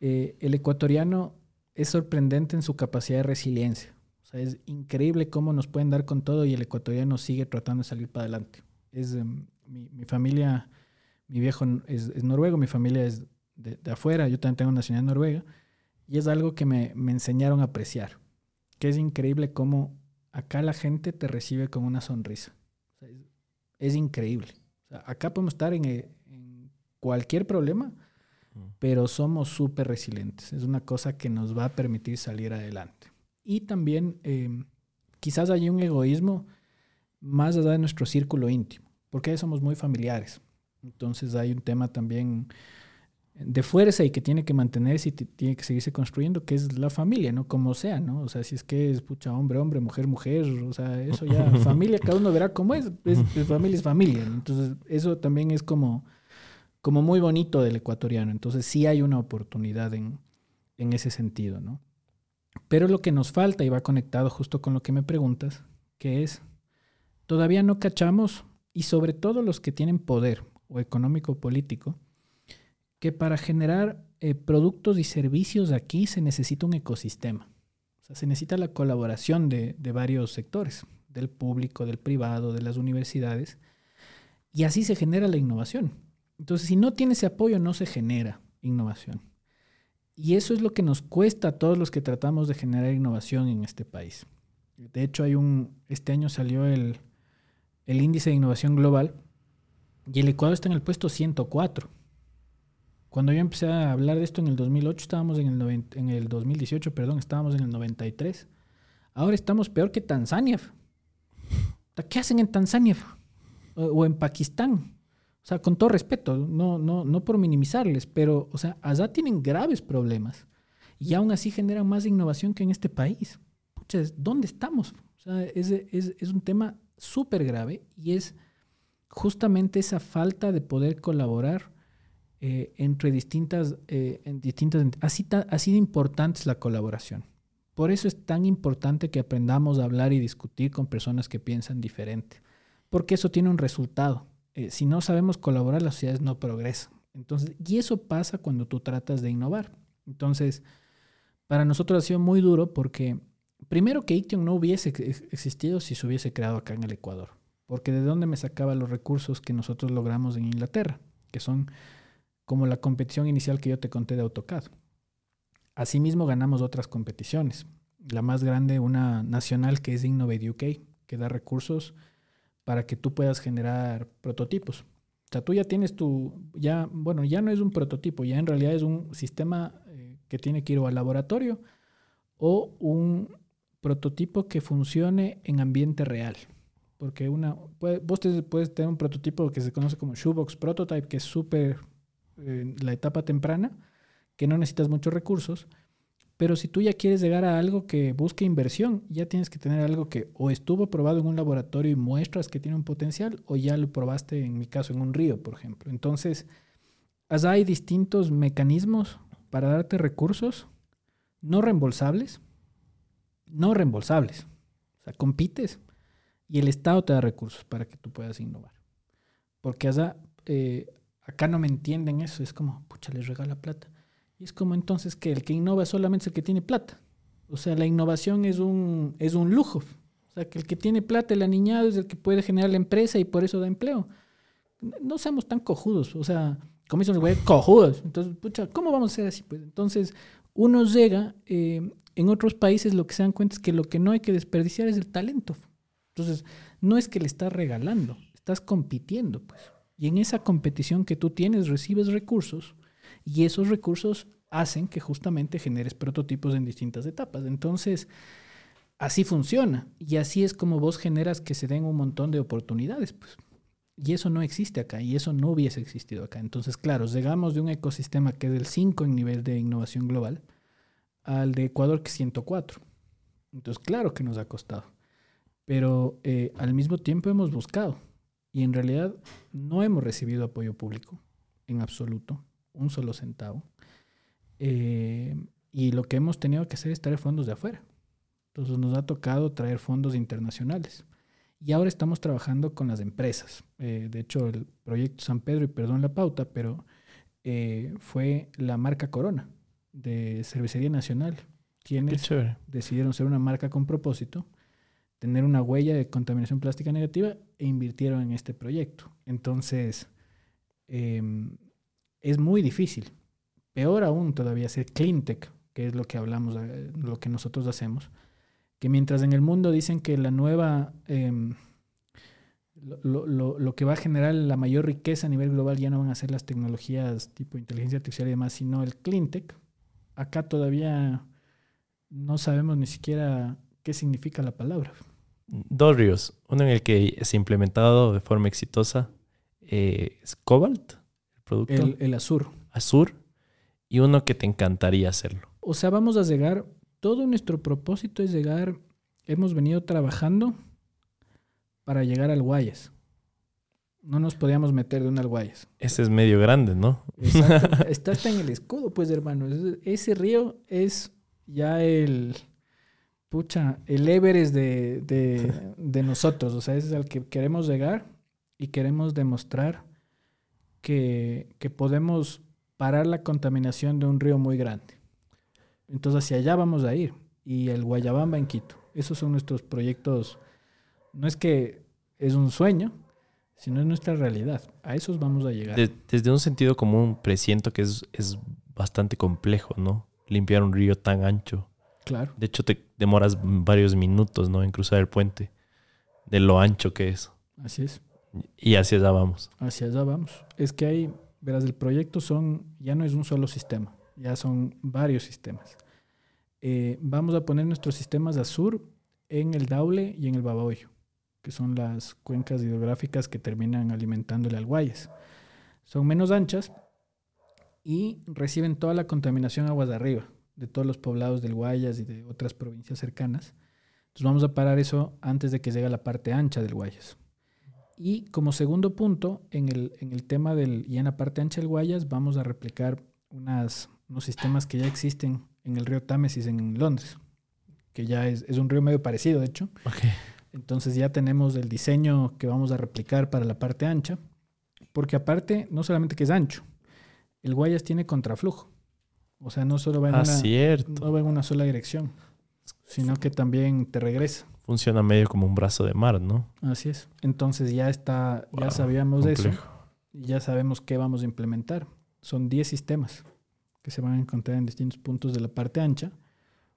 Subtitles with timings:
[0.00, 1.34] eh, el ecuatoriano
[1.74, 3.94] es sorprendente en su capacidad de resiliencia.
[4.22, 7.82] O sea, es increíble cómo nos pueden dar con todo y el ecuatoriano sigue tratando
[7.82, 8.62] de salir para adelante.
[8.90, 10.68] Es, em, mi, familia,
[11.28, 13.24] mi viejo es, noruego, mi familia es
[13.56, 15.44] de, afuera, yo también tengo nacionalidad noruega,
[16.06, 18.18] y es algo que me, enseñaron a apreciar,
[18.78, 19.96] que es increíble cómo
[20.32, 22.54] acá la gente te recibe con una sonrisa.
[23.78, 24.48] es, increíble.
[24.90, 26.70] acá podemos estar en
[27.00, 27.92] cualquier problema
[28.78, 30.52] pero somos súper resilientes.
[30.52, 33.08] Es una cosa que nos va a permitir salir adelante.
[33.44, 34.64] Y también em,
[35.20, 36.46] quizás hay un egoísmo
[37.20, 40.40] más allá de nuestro círculo íntimo, porque somos muy familiares.
[40.82, 42.48] Entonces hay un tema también
[43.34, 46.90] de fuerza y que tiene que mantenerse y tiene que seguirse construyendo, que es la
[46.90, 47.46] familia, ¿no?
[47.48, 48.20] Como sea, ¿no?
[48.20, 51.50] O sea, si es que es pucha hombre, hombre, mujer, mujer, o sea, eso ya,
[51.64, 54.22] familia, cada uno verá cómo es, es, es familia es familia.
[54.22, 56.04] Entonces, eso también es como
[56.82, 58.30] como muy bonito del ecuatoriano.
[58.30, 60.18] Entonces sí hay una oportunidad en,
[60.76, 61.80] ese sentido, ¿no?
[62.68, 65.62] Pero lo que nos falta, y va conectado justo con lo que me preguntas,
[65.96, 66.42] que es,
[67.26, 71.98] todavía no cachamos, y sobre todo los que tienen poder, o económico o político,
[72.98, 77.48] que para generar eh, productos y servicios aquí se necesita un ecosistema.
[78.02, 82.62] O sea, se necesita la colaboración de, de varios sectores, del público, del privado, de
[82.62, 83.58] las universidades,
[84.52, 85.92] y así se genera la innovación.
[86.38, 89.22] Entonces, si no tiene ese apoyo, no se genera innovación.
[90.14, 93.48] Y eso es lo que nos cuesta a todos los que tratamos de generar innovación
[93.48, 94.26] en este país.
[94.76, 96.98] De hecho, hay un, este año salió el,
[97.86, 99.14] índice de innovación global
[100.12, 101.88] y el Ecuador está en el puesto 104.
[103.08, 106.28] Cuando yo empecé a hablar de esto en el 2008, estábamos en el, en el
[106.28, 108.48] 2018, perdón, estábamos en el 93.
[109.14, 110.58] Ahora estamos peor que Tanzania.
[112.08, 112.96] ¿Qué hacen en Tanzania?
[113.74, 114.94] o en Pakistán.
[115.42, 119.42] O sea, con todo respeto, no, no, no por minimizarles, pero, o sea, allá tienen
[119.42, 120.46] graves problemas
[120.98, 123.40] y aún así generan más innovación que en este país.
[123.74, 124.94] Pucha, ¿dónde estamos?
[125.18, 128.36] O sea, es, es, es un tema súper grave y es
[129.08, 131.72] justamente esa falta de poder colaborar
[132.44, 134.84] eh, entre distintas, eh, en distintas...
[135.00, 137.24] Así ha sido importante la colaboración.
[137.74, 141.80] Por eso es tan importante que aprendamos a hablar y discutir con personas que piensan
[141.80, 142.42] diferente,
[142.90, 144.26] porque eso tiene un resultado.
[144.54, 146.92] Eh, si no sabemos colaborar, las sociedades no progresan.
[147.14, 149.72] Entonces, y eso pasa cuando tú tratas de innovar.
[150.06, 150.62] Entonces,
[151.46, 153.18] para nosotros ha sido muy duro porque,
[153.68, 154.90] primero que Iction no hubiese
[155.30, 157.30] existido si se hubiese creado acá en el Ecuador,
[157.66, 161.00] porque de dónde me sacaba los recursos que nosotros logramos en Inglaterra,
[161.30, 161.70] que son
[162.44, 164.64] como la competición inicial que yo te conté de AutoCAD.
[165.74, 167.66] Asimismo ganamos otras competiciones.
[168.10, 170.64] La más grande, una nacional que es Innovate UK,
[171.06, 171.94] que da recursos
[172.64, 174.82] para que tú puedas generar prototipos.
[174.82, 178.46] O sea, tú ya tienes tu, ya, bueno, ya no es un prototipo, ya en
[178.46, 181.60] realidad es un sistema eh, que tiene que ir al laboratorio
[182.36, 183.36] o un
[183.80, 186.36] prototipo que funcione en ambiente real.
[186.98, 191.24] Porque una, vos puedes tener un prototipo que se conoce como Shoebox Prototype, que es
[191.24, 191.78] súper
[192.36, 193.76] en la etapa temprana,
[194.36, 195.66] que no necesitas muchos recursos,
[196.42, 199.80] pero si tú ya quieres llegar a algo que busque inversión, ya tienes que tener
[199.80, 203.54] algo que o estuvo probado en un laboratorio y muestras que tiene un potencial, o
[203.54, 205.92] ya lo probaste, en mi caso, en un río, por ejemplo.
[205.92, 206.48] Entonces,
[207.28, 209.20] hay distintos mecanismos
[209.50, 210.66] para darte recursos
[211.42, 212.40] no reembolsables,
[213.46, 214.48] no reembolsables.
[215.00, 215.78] O sea, compites
[216.48, 218.72] y el Estado te da recursos para que tú puedas innovar.
[219.60, 220.16] Porque allá,
[220.46, 223.91] eh, acá no me entienden eso, es como, pucha, les regala plata.
[224.42, 227.00] Es como entonces que el que innova solamente es el que tiene plata.
[227.48, 229.78] O sea, la innovación es un, es un lujo.
[229.78, 232.76] O sea, que el que tiene plata, el aniñado, es el que puede generar la
[232.76, 234.08] empresa y por eso da empleo.
[235.00, 236.16] No seamos tan cojudos.
[236.16, 238.02] O sea, como dicen los güeyes, cojudos.
[238.04, 239.42] Entonces, pucha, ¿cómo vamos a ser así?
[239.42, 240.14] Pues entonces,
[240.54, 243.98] uno llega, eh, en otros países lo que se dan cuenta es que lo que
[243.98, 245.56] no hay que desperdiciar es el talento.
[246.08, 246.44] Entonces,
[246.80, 249.60] no es que le estás regalando, estás compitiendo, pues.
[249.96, 252.74] Y en esa competición que tú tienes, recibes recursos
[253.24, 257.44] y esos recursos hacen que justamente generes prototipos en distintas etapas.
[257.46, 258.08] Entonces,
[258.98, 263.12] así funciona y así es como vos generas que se den un montón de oportunidades.
[263.12, 263.36] Pues.
[263.96, 266.38] Y eso no existe acá y eso no hubiese existido acá.
[266.38, 270.42] Entonces, claro, llegamos de un ecosistema que es del 5 en nivel de innovación global
[271.22, 272.80] al de Ecuador que es 104.
[273.52, 274.84] Entonces, claro que nos ha costado.
[275.64, 277.96] Pero eh, al mismo tiempo hemos buscado
[278.52, 279.14] y en realidad
[279.52, 281.18] no hemos recibido apoyo público
[281.66, 283.62] en absoluto un solo centavo.
[284.58, 285.36] Eh,
[285.72, 287.82] y lo que hemos tenido que hacer es traer fondos de afuera.
[288.48, 291.04] Entonces nos ha tocado traer fondos internacionales.
[291.64, 293.64] Y ahora estamos trabajando con las empresas.
[293.78, 296.84] Eh, de hecho, el proyecto San Pedro, y perdón la pauta, pero
[297.44, 299.48] eh, fue la marca Corona
[299.92, 301.36] de Cervecería Nacional,
[301.82, 302.28] quienes
[302.66, 304.46] decidieron ser una marca con propósito,
[305.18, 309.10] tener una huella de contaminación plástica negativa e invirtieron en este proyecto.
[309.24, 310.08] Entonces,
[310.88, 311.56] em,
[312.22, 313.12] es muy difícil.
[313.72, 318.10] Peor aún todavía ser cleantech, que es lo que hablamos, eh, lo que nosotros hacemos,
[318.78, 321.54] que mientras en el mundo dicen que la nueva, em,
[322.74, 326.14] lo, que va a generar la mayor riqueza a nivel global ya no van a
[326.14, 329.54] ser las tecnologías tipo inteligencia artificial y demás, sino el cleantech,
[330.14, 331.24] acá todavía
[332.10, 334.92] no sabemos ni siquiera qué significa la palabra.
[335.46, 336.34] Dos ríos.
[336.48, 339.10] Uno en el que se ha implementado de forma exitosa
[339.60, 341.01] eh, es Cobalt
[341.68, 342.50] el, Azur.
[342.70, 343.14] Azur.
[343.88, 345.48] Y uno que te encantaría hacerlo.
[345.60, 346.64] O sea, vamos a llegar,
[347.00, 348.76] todo nuestro propósito es llegar,
[349.26, 350.54] hemos venido trabajando
[351.84, 352.92] para llegar al Guayas.
[354.02, 355.68] No nos podíamos meter de un al Guayas.
[355.78, 357.04] Ese es medio grande, ¿no?
[357.18, 357.84] Exacto.
[357.88, 359.46] Está hasta en el escudo, pues, hermano.
[359.82, 361.12] Ese río es
[361.46, 362.34] ya el,
[363.28, 366.54] pucha, el Everest de, de, de nosotros.
[366.54, 368.06] O sea, ese es al que queremos llegar
[368.58, 369.84] y queremos demostrar
[370.82, 372.42] que, podemos
[372.76, 374.98] parar la contaminación de un río muy grande.
[375.88, 377.14] Entonces hacia allá vamos a ir.
[377.44, 378.76] Y el Guayabamba en Quito.
[378.94, 380.38] Esos son nuestros proyectos.
[381.12, 381.82] No es que
[382.18, 382.92] es un sueño,
[383.56, 384.62] sino es nuestra realidad.
[384.82, 385.76] A esos vamos a llegar.
[386.08, 388.38] desde un sentido común, presiento que es, es
[388.74, 390.06] bastante complejo, ¿no?
[390.28, 391.68] Limpiar un río tan ancho.
[392.04, 392.32] Claro.
[392.36, 394.62] De hecho, te demoras varios minutos, ¿no?
[394.62, 395.50] En cruzar el puente.
[396.26, 397.30] De lo ancho que es.
[397.62, 398.00] Así es.
[398.56, 399.50] Y hacia allá vamos.
[399.58, 400.44] Hacia allá vamos.
[400.56, 404.74] Es que hay, verás, el proyecto son, ya no es un solo sistema, ya son
[404.82, 405.76] varios sistemas.
[406.60, 408.82] Eh, vamos a poner nuestros sistemas Azur
[409.28, 410.90] en el Daule y en el Babahoyo,
[411.42, 415.10] que son las cuencas hidrográficas que terminan alimentándole al Guayas.
[415.84, 416.72] Son menos anchas
[417.82, 422.04] y reciben toda la contaminación aguas de arriba, de todos los poblados del Guayas y
[422.04, 423.54] de otras provincias cercanas.
[424.08, 427.16] Entonces vamos a parar eso antes de que llegue a la parte ancha del Guayas.
[427.96, 431.60] Y como segundo punto, en el, en el tema del, y en la parte ancha
[431.60, 436.46] del Guayas, vamos a replicar unas, unos sistemas que ya existen en el río Támesis
[436.46, 437.18] en Londres,
[437.92, 439.68] que ya es, es un río medio parecido, de hecho.
[440.52, 444.18] Entonces ya tenemos el diseño que vamos a replicar para la parte ancha,
[444.92, 446.64] porque aparte, no solamente que es ancho,
[447.42, 448.70] el Guayas tiene contraflujo.
[449.38, 450.26] O sea, no solo va en, Ah, una,
[451.00, 452.12] no va en una sola dirección,
[452.84, 454.46] sino que también te regresa.
[454.64, 456.46] Funciona medio como un brazo de mar, ¿no?
[456.60, 457.08] Así es.
[457.20, 459.50] Entonces ya está, ya sabíamos de eso
[460.12, 461.86] ya sabemos qué vamos a implementar.
[462.20, 463.24] Son 10 sistemas
[463.82, 466.12] que se van a encontrar en distintos puntos de la parte ancha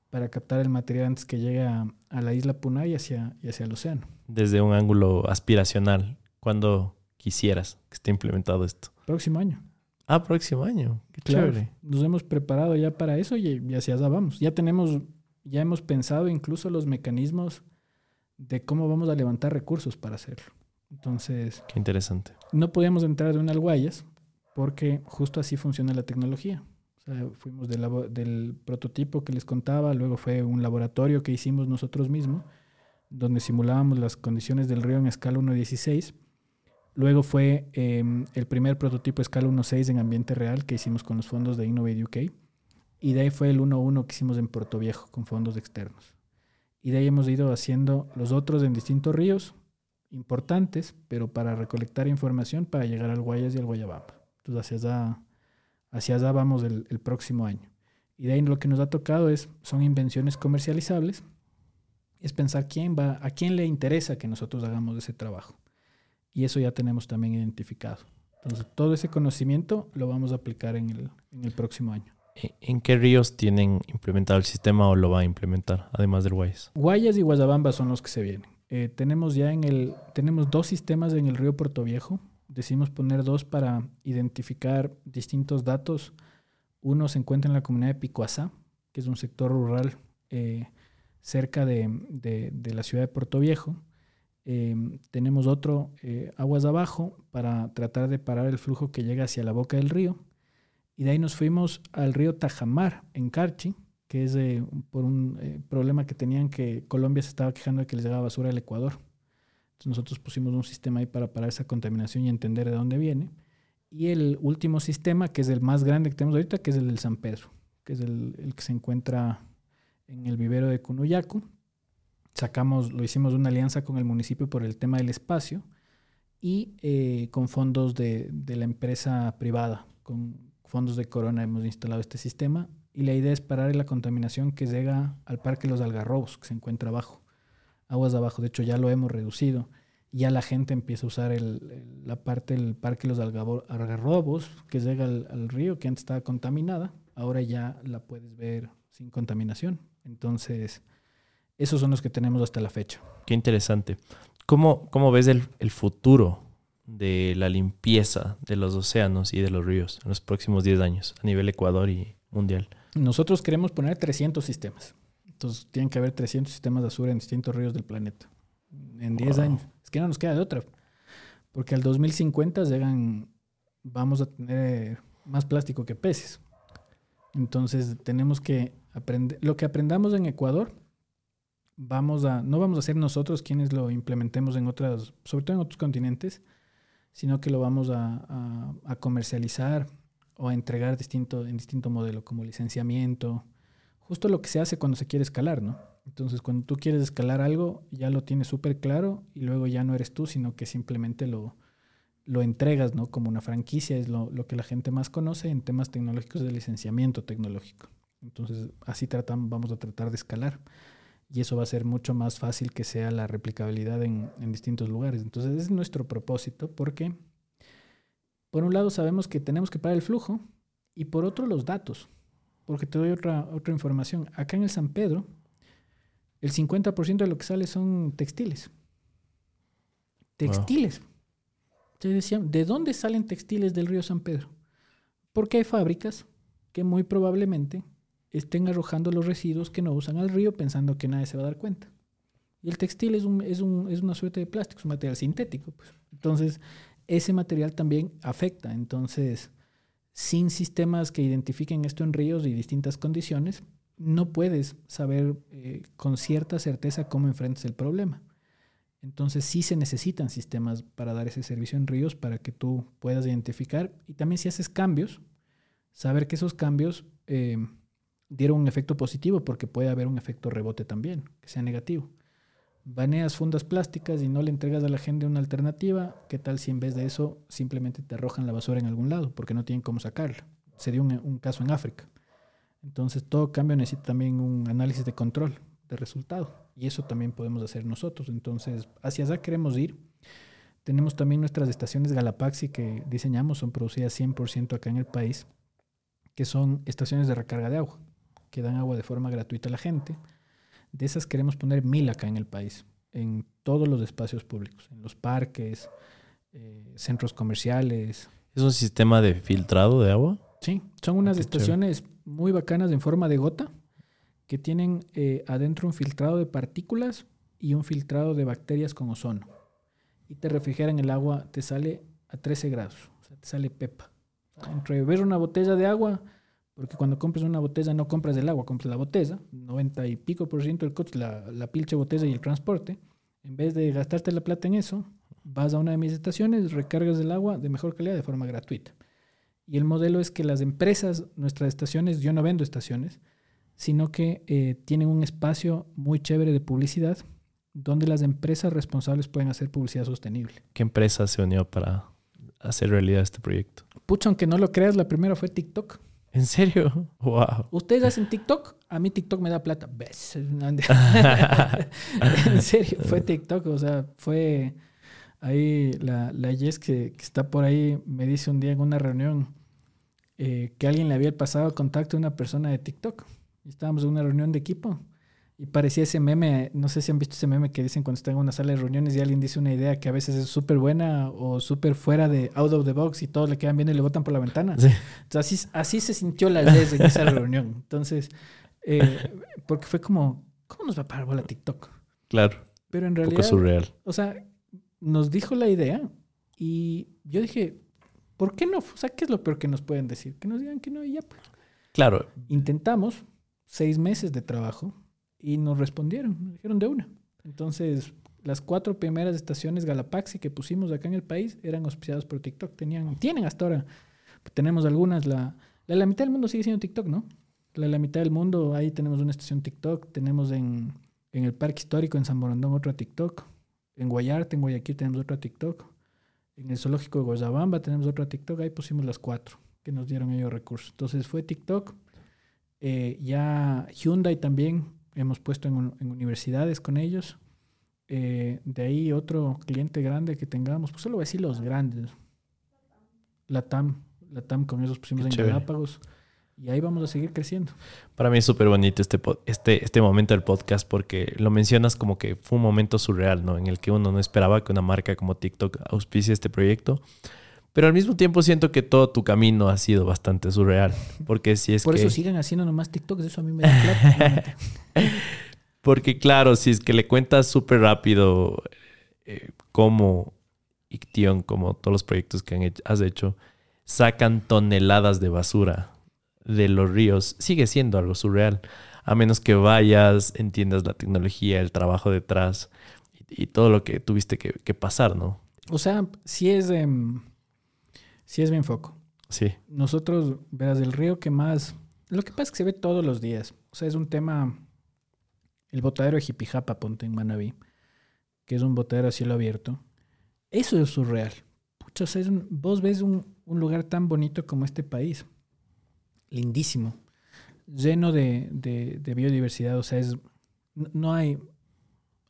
[0.09, 3.49] para captar el material antes que llegue a, a la isla Puna y hacia, y
[3.49, 4.07] hacia el océano.
[4.27, 8.89] Desde un ángulo aspiracional, cuando quisieras que esté implementado esto.
[9.05, 9.61] Próximo año.
[10.07, 11.01] Ah, próximo año.
[11.11, 11.71] Qué Claro, chévere.
[11.81, 14.39] Nos hemos preparado ya para eso y, y hacia allá vamos.
[14.39, 15.01] Ya tenemos,
[15.43, 17.63] ya hemos pensado incluso los mecanismos
[18.37, 20.53] de cómo vamos a levantar recursos para hacerlo.
[20.91, 22.33] Entonces, Qué interesante.
[22.51, 24.05] no podíamos entrar de una al Guayas
[24.53, 26.63] porque justo así funciona la tecnología.
[26.97, 32.09] O sea, fuimos del, prototipo que les contaba, luego fue un laboratorio que hicimos nosotros
[32.09, 32.43] mismos,
[33.09, 36.13] donde simulábamos las condiciones del río en escala 1.16.
[36.95, 41.27] Luego fue eh, el primer prototipo escala 1.6 en ambiente real que hicimos con los
[41.27, 42.17] fondos de Innovate UK.
[43.01, 46.14] Y de ahí fue el 1.1 que hicimos en Puerto Viejo con fondos externos.
[46.85, 49.55] Y de ahí hemos ido haciendo los otros en distintos ríos
[50.11, 54.13] importantes, pero para recolectar información para llegar al Guayas y al Guayabamba.
[54.43, 54.85] Entonces
[55.89, 57.71] hacia allá, vamos el, próximo año.
[58.19, 61.23] Y de ahí lo que nos ha tocado es, son invenciones comercializables,
[62.19, 65.57] es pensar quién va, a quién le interesa que nosotros hagamos ese trabajo.
[66.33, 68.05] Y eso ya tenemos también identificado.
[68.43, 71.09] Entonces todo ese conocimiento lo vamos a aplicar en
[71.41, 72.14] el próximo año.
[72.35, 76.33] ¿En- ¿En qué ríos tienen implementado el sistema o lo va a implementar, además del
[76.33, 76.71] Guayas?
[76.75, 78.49] Guayas y Guayabamba son los que se vienen.
[78.69, 82.19] Eh, tenemos ya en el, tenemos dos sistemas en el río Puerto Viejo.
[82.47, 86.13] Decidimos poner dos para identificar distintos datos.
[86.81, 88.51] Uno se encuentra en la comunidad de Picoazá,
[88.91, 89.97] que es un sector rural
[90.29, 90.67] eh,
[91.21, 91.89] cerca de,
[92.73, 93.75] la ciudad de Puerto Viejo.
[94.45, 94.75] Eh,
[95.09, 95.91] tenemos otro
[96.37, 100.17] aguas abajo para tratar de parar el flujo que llega hacia la boca del río.
[100.97, 103.75] Y de ahí nos fuimos al río Tajamar, en Carchi,
[104.07, 107.87] que es eh, por un eh, problema que tenían que Colombia se estaba quejando de
[107.87, 108.93] que les llegaba basura al Ecuador.
[109.73, 113.29] Entonces nosotros pusimos un sistema ahí para parar esa contaminación y entender de dónde viene.
[113.89, 116.87] Y el último sistema, que es el más grande que tenemos ahorita, que es el
[116.87, 117.49] del San Pedro,
[117.83, 119.45] que es el, el que se encuentra
[120.07, 121.43] en el vivero de Cunuyacu.
[122.33, 125.63] Sacamos, lo hicimos una alianza con el municipio por el tema del espacio
[126.41, 132.01] y eh, con fondos de, de la empresa privada, con fondos de Corona hemos instalado
[132.01, 136.37] este sistema y la idea es parar la contaminación que llega al Parque Los Algarrobos,
[136.37, 137.21] que se encuentra abajo,
[137.87, 138.41] aguas abajo.
[138.41, 139.69] De hecho, ya lo hemos reducido.
[140.11, 145.05] Ya la gente empieza a usar el- la parte del Parque Los Algarrobos, que llega
[145.05, 146.93] al, al río, que antes estaba contaminada.
[147.15, 149.79] Ahora ya la puedes ver sin contaminación.
[150.03, 150.81] Entonces,
[151.57, 152.99] esos son los que tenemos hasta la fecha.
[153.25, 153.95] Qué interesante.
[154.45, 156.44] ¿Cómo, cómo ves el, el futuro
[156.85, 161.15] de la limpieza de los océanos y de los ríos en los próximos 10 años
[161.21, 162.69] a nivel Ecuador y mundial?
[162.95, 164.95] Nosotros queremos poner 300 sistemas.
[165.27, 168.29] Entonces, tienen que haber 300 sistemas de basura en distintos ríos del planeta.
[168.99, 169.45] En 10 Wow.
[169.45, 169.61] años.
[169.83, 170.63] Es que no nos queda de otra.
[171.51, 173.27] Porque al 2050 llegan,
[173.83, 176.39] vamos a tener más plástico que peces.
[177.33, 179.39] Entonces, tenemos que aprender.
[179.41, 180.73] Lo que aprendamos en Ecuador,
[181.75, 185.61] vamos a, no vamos a ser nosotros quienes lo implementemos en otras, sobre todo en
[185.61, 186.41] otros continentes,
[187.15, 188.25] sino que lo vamos a,
[188.83, 189.87] a- comercializar
[190.35, 193.45] o a entregar distinto, en distinto modelo, como licenciamiento,
[193.99, 195.77] justo lo que se hace cuando se quiere escalar, ¿no?
[196.05, 199.95] Entonces, cuando tú quieres escalar algo, ya lo tienes súper claro y luego ya no
[199.95, 201.55] eres tú, sino que simplemente lo,
[202.25, 203.07] lo entregas, ¿no?
[203.07, 206.51] Como una franquicia, es lo, lo que la gente más conoce en temas tecnológicos de
[206.51, 207.87] licenciamiento tecnológico.
[208.21, 210.59] Entonces, así tratamos, vamos a tratar de escalar
[211.29, 214.89] y eso va a ser mucho más fácil que sea la replicabilidad en, en distintos
[214.89, 215.21] lugares.
[215.21, 217.15] Entonces, es nuestro propósito porque,
[218.51, 220.39] por un lado, sabemos que tenemos que parar el flujo
[220.95, 222.09] y por otro, los datos.
[222.65, 224.29] Porque te doy otra, otra información.
[224.33, 225.27] Acá en el San Pedro,
[226.41, 228.71] el 50% de lo que sale son textiles.
[230.37, 231.01] Textiles.
[231.99, 234.49] Te decían, ¿de dónde salen textiles del río San Pedro?
[235.33, 236.25] Porque hay fábricas
[236.71, 237.83] que muy probablemente
[238.37, 241.47] estén arrojando los residuos que no usan al río pensando que nadie se va a
[241.47, 241.91] dar cuenta.
[242.61, 245.15] Y el textil es, un, es, un, es una suerte de plástico, es un material
[245.15, 245.71] sintético.
[245.71, 245.93] Pues.
[246.11, 246.59] Entonces,
[247.07, 248.73] ese material también afecta.
[248.73, 249.51] Entonces,
[250.13, 253.63] sin sistemas que identifiquen esto en ríos y distintas condiciones,
[253.97, 258.21] no puedes saber eh, con cierta certeza cómo enfrentas el problema.
[259.01, 263.25] Entonces sí se necesitan sistemas para dar ese servicio en ríos para que tú puedas
[263.27, 265.21] identificar y también si haces cambios,
[265.91, 267.57] saber que esos cambios eh,
[268.35, 272.09] dieron un efecto positivo porque puede haber un efecto rebote también, que sea negativo.
[272.83, 276.69] Baneas fundas plásticas y no le entregas a la gente una alternativa, ¿qué tal si
[276.69, 279.81] en vez de eso simplemente te arrojan la basura en algún lado porque no tienen
[279.81, 280.45] cómo sacarla?
[280.77, 282.07] Se dio un, un caso en África.
[282.83, 285.59] Entonces todo cambio necesita también un análisis de control
[285.89, 286.65] de resultado.
[286.75, 288.29] Y eso también podemos hacer nosotros.
[288.29, 289.97] Entonces, hacia allá queremos ir.
[290.83, 295.47] Tenemos también nuestras estaciones Galapaxi que diseñamos, son producidas 100% acá en el país,
[296.35, 297.97] que son estaciones de recarga de agua,
[298.55, 300.15] que dan agua de forma gratuita a la gente.
[300.93, 305.01] De esas queremos poner mil acá en el país, en todos los espacios públicos, en
[305.01, 305.89] los parques,
[306.53, 308.29] eh, centros comerciales.
[308.53, 310.37] ¿Es un sistema de filtrado de agua?
[310.61, 313.73] Sí, son unas estaciones muy bacanas en forma de gota
[314.47, 317.25] que tienen eh, adentro un filtrado de partículas
[317.59, 319.49] y un filtrado de bacterias con ozono.
[320.29, 324.13] Y te refrigeran el agua, te sale a 13 grados, o sea, te sale pepa.
[324.71, 326.21] Entre ver una botella de agua,
[326.75, 330.47] porque cuando compras una botella no compras el agua, compras la botella, 90 y pico
[330.47, 332.99] por ciento del costo, la, la pilche botella y el transporte.
[333.43, 335.05] En vez de gastarte la plata en eso,
[335.43, 338.93] vas a una de mis estaciones, recargas el agua de mejor calidad de forma gratuita.
[339.67, 343.19] Y el modelo es que las empresas, nuestras estaciones, yo no vendo estaciones,
[343.75, 347.17] sino que eh, tienen un espacio muy chévere de publicidad
[347.73, 350.63] donde las empresas responsables pueden hacer publicidad sostenible.
[350.73, 352.05] ¿Qué empresa se unió para
[352.59, 353.83] hacer realidad este proyecto?
[354.05, 355.99] Pucha, aunque no lo creas, la primera fue TikTok.
[356.35, 357.07] ¿En serio?
[357.21, 357.69] ¡Wow!
[357.71, 358.75] ¿Ustedes hacen TikTok?
[358.89, 359.87] A mí TikTok me da plata.
[359.89, 360.35] ¿Ves?
[360.35, 360.81] en
[362.61, 363.65] serio, fue TikTok.
[363.67, 364.75] O sea, fue
[365.39, 369.55] ahí la, la que, que, está por ahí, me dice un día en una reunión
[370.37, 373.23] eh, que alguien le había pasado contacto a una persona de TikTok.
[373.65, 374.99] Estábamos en una reunión de equipo
[375.57, 378.33] y parecía ese meme, no sé si han visto ese meme que dicen cuando están
[378.33, 380.77] en una sala de reuniones y alguien dice una idea que a veces es súper
[380.77, 383.93] buena o súper fuera de out of the box y todos le quedan bien y
[383.93, 384.77] le botan por la ventana.
[384.77, 384.87] Sí.
[385.23, 387.67] Entonces así, así se sintió la vez en esa reunión.
[387.75, 388.29] Entonces,
[388.83, 389.17] eh,
[389.65, 391.89] porque fue como, ¿cómo nos va a parar bola TikTok?
[392.27, 392.65] Claro.
[392.89, 393.93] Pero en Un realidad, poco surreal.
[394.03, 394.45] o sea,
[394.99, 396.01] nos dijo la idea
[396.57, 397.79] y yo dije,
[398.35, 398.79] ¿por qué no?
[398.79, 400.35] O sea, ¿qué es lo peor que nos pueden decir?
[400.37, 401.21] Que nos digan que no y ya.
[401.21, 401.41] Pues.
[401.93, 402.27] Claro.
[402.49, 403.23] Intentamos
[403.65, 404.93] seis meses de trabajo
[405.45, 407.07] y nos respondieron, nos dijeron de una.
[407.43, 408.11] Entonces,
[408.43, 412.75] las cuatro primeras estaciones Galapaxi que pusimos acá en el país eran auspiciadas por TikTok.
[412.75, 413.85] Tenían, tienen hasta ahora.
[414.55, 415.55] Tenemos algunas, la,
[415.85, 417.25] la, la mitad del mundo sigue siendo TikTok, ¿no?
[417.75, 420.93] La, la mitad del mundo, ahí tenemos una estación TikTok, tenemos en,
[421.31, 423.43] en el Parque Histórico en San Borondón otra TikTok,
[423.97, 425.85] en Guayarte, en Guayaquil tenemos otra TikTok,
[426.55, 430.31] en el Zoológico de Guayabamba tenemos otra TikTok, ahí pusimos las cuatro que nos dieron
[430.31, 430.89] ellos recursos.
[430.91, 431.93] Entonces fue TikTok,
[432.79, 437.37] eh, ya Hyundai también hemos puesto en, en universidades con ellos.
[438.07, 442.11] Eh, de ahí otro cliente grande que tengamos, pues solo voy a decir los grandes.
[443.47, 445.53] La TAM, la TAM con esos pusimos Qué en chévere.
[445.53, 445.99] Galápagos.
[446.57, 447.73] Y ahí vamos a seguir creciendo.
[448.15, 452.17] Para mí es súper bonito este, este, este momento del podcast porque lo mencionas como
[452.17, 453.57] que fue un momento surreal, ¿no?
[453.57, 457.01] En el que uno no esperaba que una marca como TikTok auspicie este proyecto.
[457.75, 460.93] Pero al mismo tiempo siento que todo tu camino ha sido bastante surreal.
[461.27, 462.01] Porque si es Por que...
[462.01, 464.55] eso sigan haciendo nomás TikToks, eso a mí me da plata.
[465.81, 468.63] Porque claro, si es que le cuentas súper rápido
[469.25, 470.31] eh, cómo
[470.87, 473.35] Iction, como todos los proyectos que han hecho- has hecho,
[473.83, 475.91] sacan toneladas de basura
[476.45, 478.61] de los ríos, sigue siendo algo surreal.
[479.03, 482.69] A menos que vayas, entiendas la tecnología, el trabajo detrás
[483.13, 485.41] y, y todo lo que tuviste que, que pasar, ¿no?
[485.69, 487.21] o sea, sí es, em,
[488.35, 488.97] sí es bien foco.
[489.29, 491.73] Sí, Nosotros, verás, el río que más...
[492.09, 493.53] Lo que pasa es que se ve todos los días.
[493.71, 494.59] O sea, es un tema...
[495.69, 497.53] El botadero de Jipijapa, ponte en Manabí,
[498.45, 499.79] que es un botadero a cielo abierto.
[500.51, 501.31] Eso es surreal.
[501.77, 505.25] Pucha, o sea, es un- vos ves un, un lugar tan bonito como este país.
[506.29, 506.95] Lindísimo.
[507.67, 509.77] Lleno de, de- de biodiversidad.
[509.77, 510.15] O sea, es...
[510.75, 511.39] No, no hay...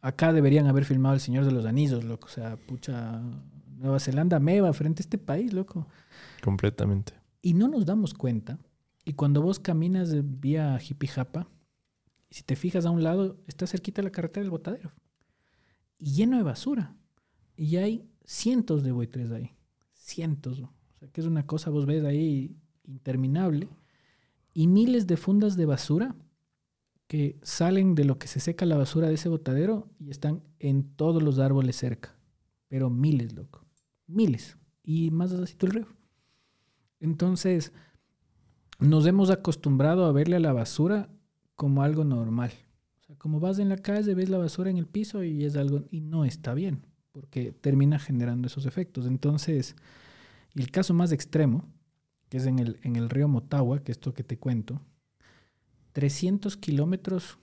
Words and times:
Acá 0.01 0.31
deberían 0.33 0.67
haber 0.67 0.85
filmado 0.85 1.15
El 1.15 1.21
Señor 1.21 1.45
de 1.45 1.51
los 1.51 1.65
Anillos, 1.65 2.03
loco. 2.03 2.27
O 2.27 2.31
sea, 2.31 2.57
pucha... 2.57 3.21
Nueva 3.85 3.99
Zelanda 3.99 4.39
meva 4.39 4.73
frente 4.73 5.01
a 5.01 5.05
este 5.05 5.17
país, 5.17 5.53
loco 5.53 5.87
completamente. 6.41 7.13
y 7.41 7.53
no 7.53 7.67
nos 7.67 7.85
damos 7.85 8.13
cuenta. 8.13 8.59
Y 9.05 9.13
cuando 9.13 9.41
vos 9.41 9.59
caminas 9.59 10.09
de 10.09 10.21
vía 10.23 10.77
Jipijapa, 10.79 11.47
si 12.29 12.43
te 12.43 12.55
fijas 12.55 12.85
a 12.85 12.89
un 12.89 13.03
lado, 13.03 13.37
está 13.47 13.67
cerquita 13.67 14.01
la 14.01 14.09
carretera 14.09 14.41
del 14.41 14.51
botadero. 14.51 14.91
Y 15.99 16.11
lleno 16.13 16.37
de 16.37 16.43
basura. 16.43 16.95
Y 17.55 17.77
hay 17.77 18.09
cientos 18.25 18.83
de 18.83 18.91
buitres 18.91 19.31
ahí. 19.31 19.51
Cientos. 19.93 20.59
O 20.59 20.69
sea, 20.99 21.07
que 21.09 21.21
es 21.21 21.27
una 21.27 21.45
cosa, 21.45 21.69
vos 21.69 21.85
ves 21.85 22.03
ahí 22.03 22.57
interminable. 22.83 23.69
Y 24.53 24.67
miles 24.67 25.05
de 25.05 25.17
fundas 25.17 25.55
de 25.55 25.65
basura 25.65 26.15
que 27.07 27.37
salen 27.43 27.93
de 27.93 28.05
lo 28.05 28.17
que 28.17 28.27
se 28.27 28.39
seca 28.39 28.65
la 28.65 28.77
basura 28.77 29.07
de 29.07 29.13
ese 29.13 29.29
botadero 29.29 29.87
y 29.99 30.09
están 30.09 30.41
en 30.59 30.83
todos 30.95 31.21
los 31.21 31.37
árboles 31.37 31.75
cerca. 31.75 32.15
Pero 32.67 32.89
miles, 32.89 33.33
loco. 33.33 33.64
Miles. 34.07 34.57
Y 34.83 35.11
más 35.11 35.31
así 35.31 35.55
el 35.61 35.69
río. 35.69 35.87
Entonces, 36.99 37.71
nos 38.79 39.05
hemos 39.05 39.29
acostumbrado 39.29 40.05
a 40.05 40.11
verle 40.11 40.37
a 40.37 40.39
la 40.39 40.53
basura 40.53 41.09
como 41.55 41.83
algo 41.83 42.03
normal. 42.03 42.51
Como 43.17 43.39
vas 43.39 43.59
en 43.59 43.69
la 43.69 43.77
calle, 43.77 44.13
ves 44.13 44.29
la 44.29 44.37
basura 44.37 44.69
en 44.69 44.77
el 44.77 44.87
piso 44.87 45.23
y 45.23 45.45
es 45.45 45.55
algo, 45.55 45.85
y 45.89 46.01
no 46.01 46.25
está 46.25 46.53
bien, 46.53 46.85
porque 47.11 47.51
termina 47.51 47.99
generando 47.99 48.47
esos 48.47 48.65
efectos. 48.65 49.05
Entonces, 49.05 49.75
el 50.53 50.71
caso 50.71 50.93
más 50.93 51.11
extremo, 51.11 51.67
que 52.29 52.37
es 52.37 52.45
en 52.45 52.59
el, 52.59 52.79
en 52.83 52.95
el 52.95 53.09
río 53.09 53.27
Motagua, 53.27 53.83
que 53.83 53.91
es 53.91 53.97
esto 53.97 54.13
que 54.13 54.23
te 54.23 54.37
cuento, 54.37 54.81
300 55.93 56.57
kilómetros 56.57 57.37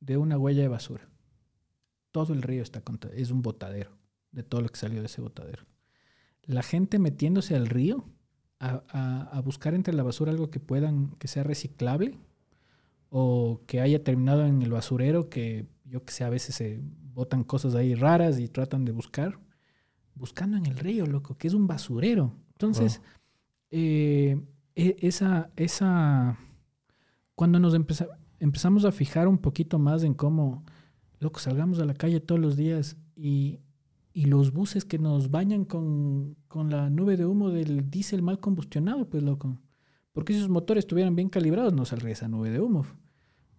de 0.00 0.16
una 0.16 0.36
huella 0.36 0.62
de 0.62 0.68
basura. 0.68 1.08
Todo 2.10 2.32
el 2.32 2.42
río 2.42 2.62
está 2.62 2.82
es 3.14 3.30
un 3.30 3.42
botadero 3.42 4.03
de 4.34 4.42
todo 4.42 4.60
lo 4.60 4.68
que 4.68 4.78
salió 4.78 5.00
de 5.00 5.06
ese 5.06 5.20
botadero. 5.20 5.64
La 6.44 6.62
gente 6.62 6.98
metiéndose 6.98 7.54
al 7.56 7.66
río 7.66 8.04
a, 8.58 8.82
a- 8.88 9.22
a 9.32 9.40
buscar 9.40 9.74
entre 9.74 9.94
la 9.94 10.02
basura 10.02 10.30
algo 10.32 10.50
que 10.50 10.60
puedan, 10.60 11.10
que 11.18 11.28
sea 11.28 11.42
reciclable 11.42 12.18
o 13.10 13.62
que 13.66 13.80
haya 13.80 14.02
terminado 14.02 14.44
en 14.46 14.62
el 14.62 14.70
basurero, 14.70 15.28
que 15.30 15.66
yo 15.84 16.04
que 16.04 16.12
sé, 16.12 16.24
a 16.24 16.30
veces 16.30 16.54
se 16.56 16.80
botan 17.12 17.44
cosas 17.44 17.74
ahí 17.74 17.94
raras 17.94 18.38
y 18.40 18.48
tratan 18.48 18.84
de 18.84 18.92
buscar, 18.92 19.38
buscando 20.14 20.56
en 20.56 20.66
el 20.66 20.76
río, 20.76 21.06
loco, 21.06 21.36
que 21.36 21.46
es 21.48 21.54
un 21.54 21.66
basurero. 21.66 22.34
Entonces, 22.52 23.00
eh, 23.70 24.40
e- 24.74 24.96
esa, 25.00 25.50
esa, 25.56 26.38
cuando 27.34 27.58
nos 27.60 27.74
empeza- 27.74 28.18
empezamos 28.40 28.84
a 28.84 28.92
fijar 28.92 29.28
un 29.28 29.38
poquito 29.38 29.78
más 29.78 30.02
en 30.02 30.14
cómo, 30.14 30.64
loco, 31.20 31.38
salgamos 31.40 31.78
a 31.78 31.84
la 31.84 31.94
calle 31.94 32.20
todos 32.20 32.40
los 32.40 32.56
días 32.56 32.96
y, 33.16 33.60
y 34.14 34.26
los 34.26 34.52
buses 34.52 34.86
que 34.86 34.98
nos 34.98 35.30
bañan 35.30 35.66
con, 35.66 36.36
con 36.48 36.70
la 36.70 36.88
nube 36.88 37.16
de 37.18 37.26
humo 37.26 37.50
del 37.50 37.90
diésel 37.90 38.22
mal 38.22 38.40
combustionado, 38.40 39.10
pues 39.10 39.22
loco. 39.22 39.60
Porque 40.12 40.32
si 40.32 40.38
esos 40.38 40.50
motores 40.50 40.84
estuvieran 40.84 41.16
bien 41.16 41.28
calibrados, 41.28 41.74
no 41.74 41.84
saldría 41.84 42.12
esa 42.12 42.28
nube 42.28 42.50
de 42.50 42.60
humo. 42.60 42.86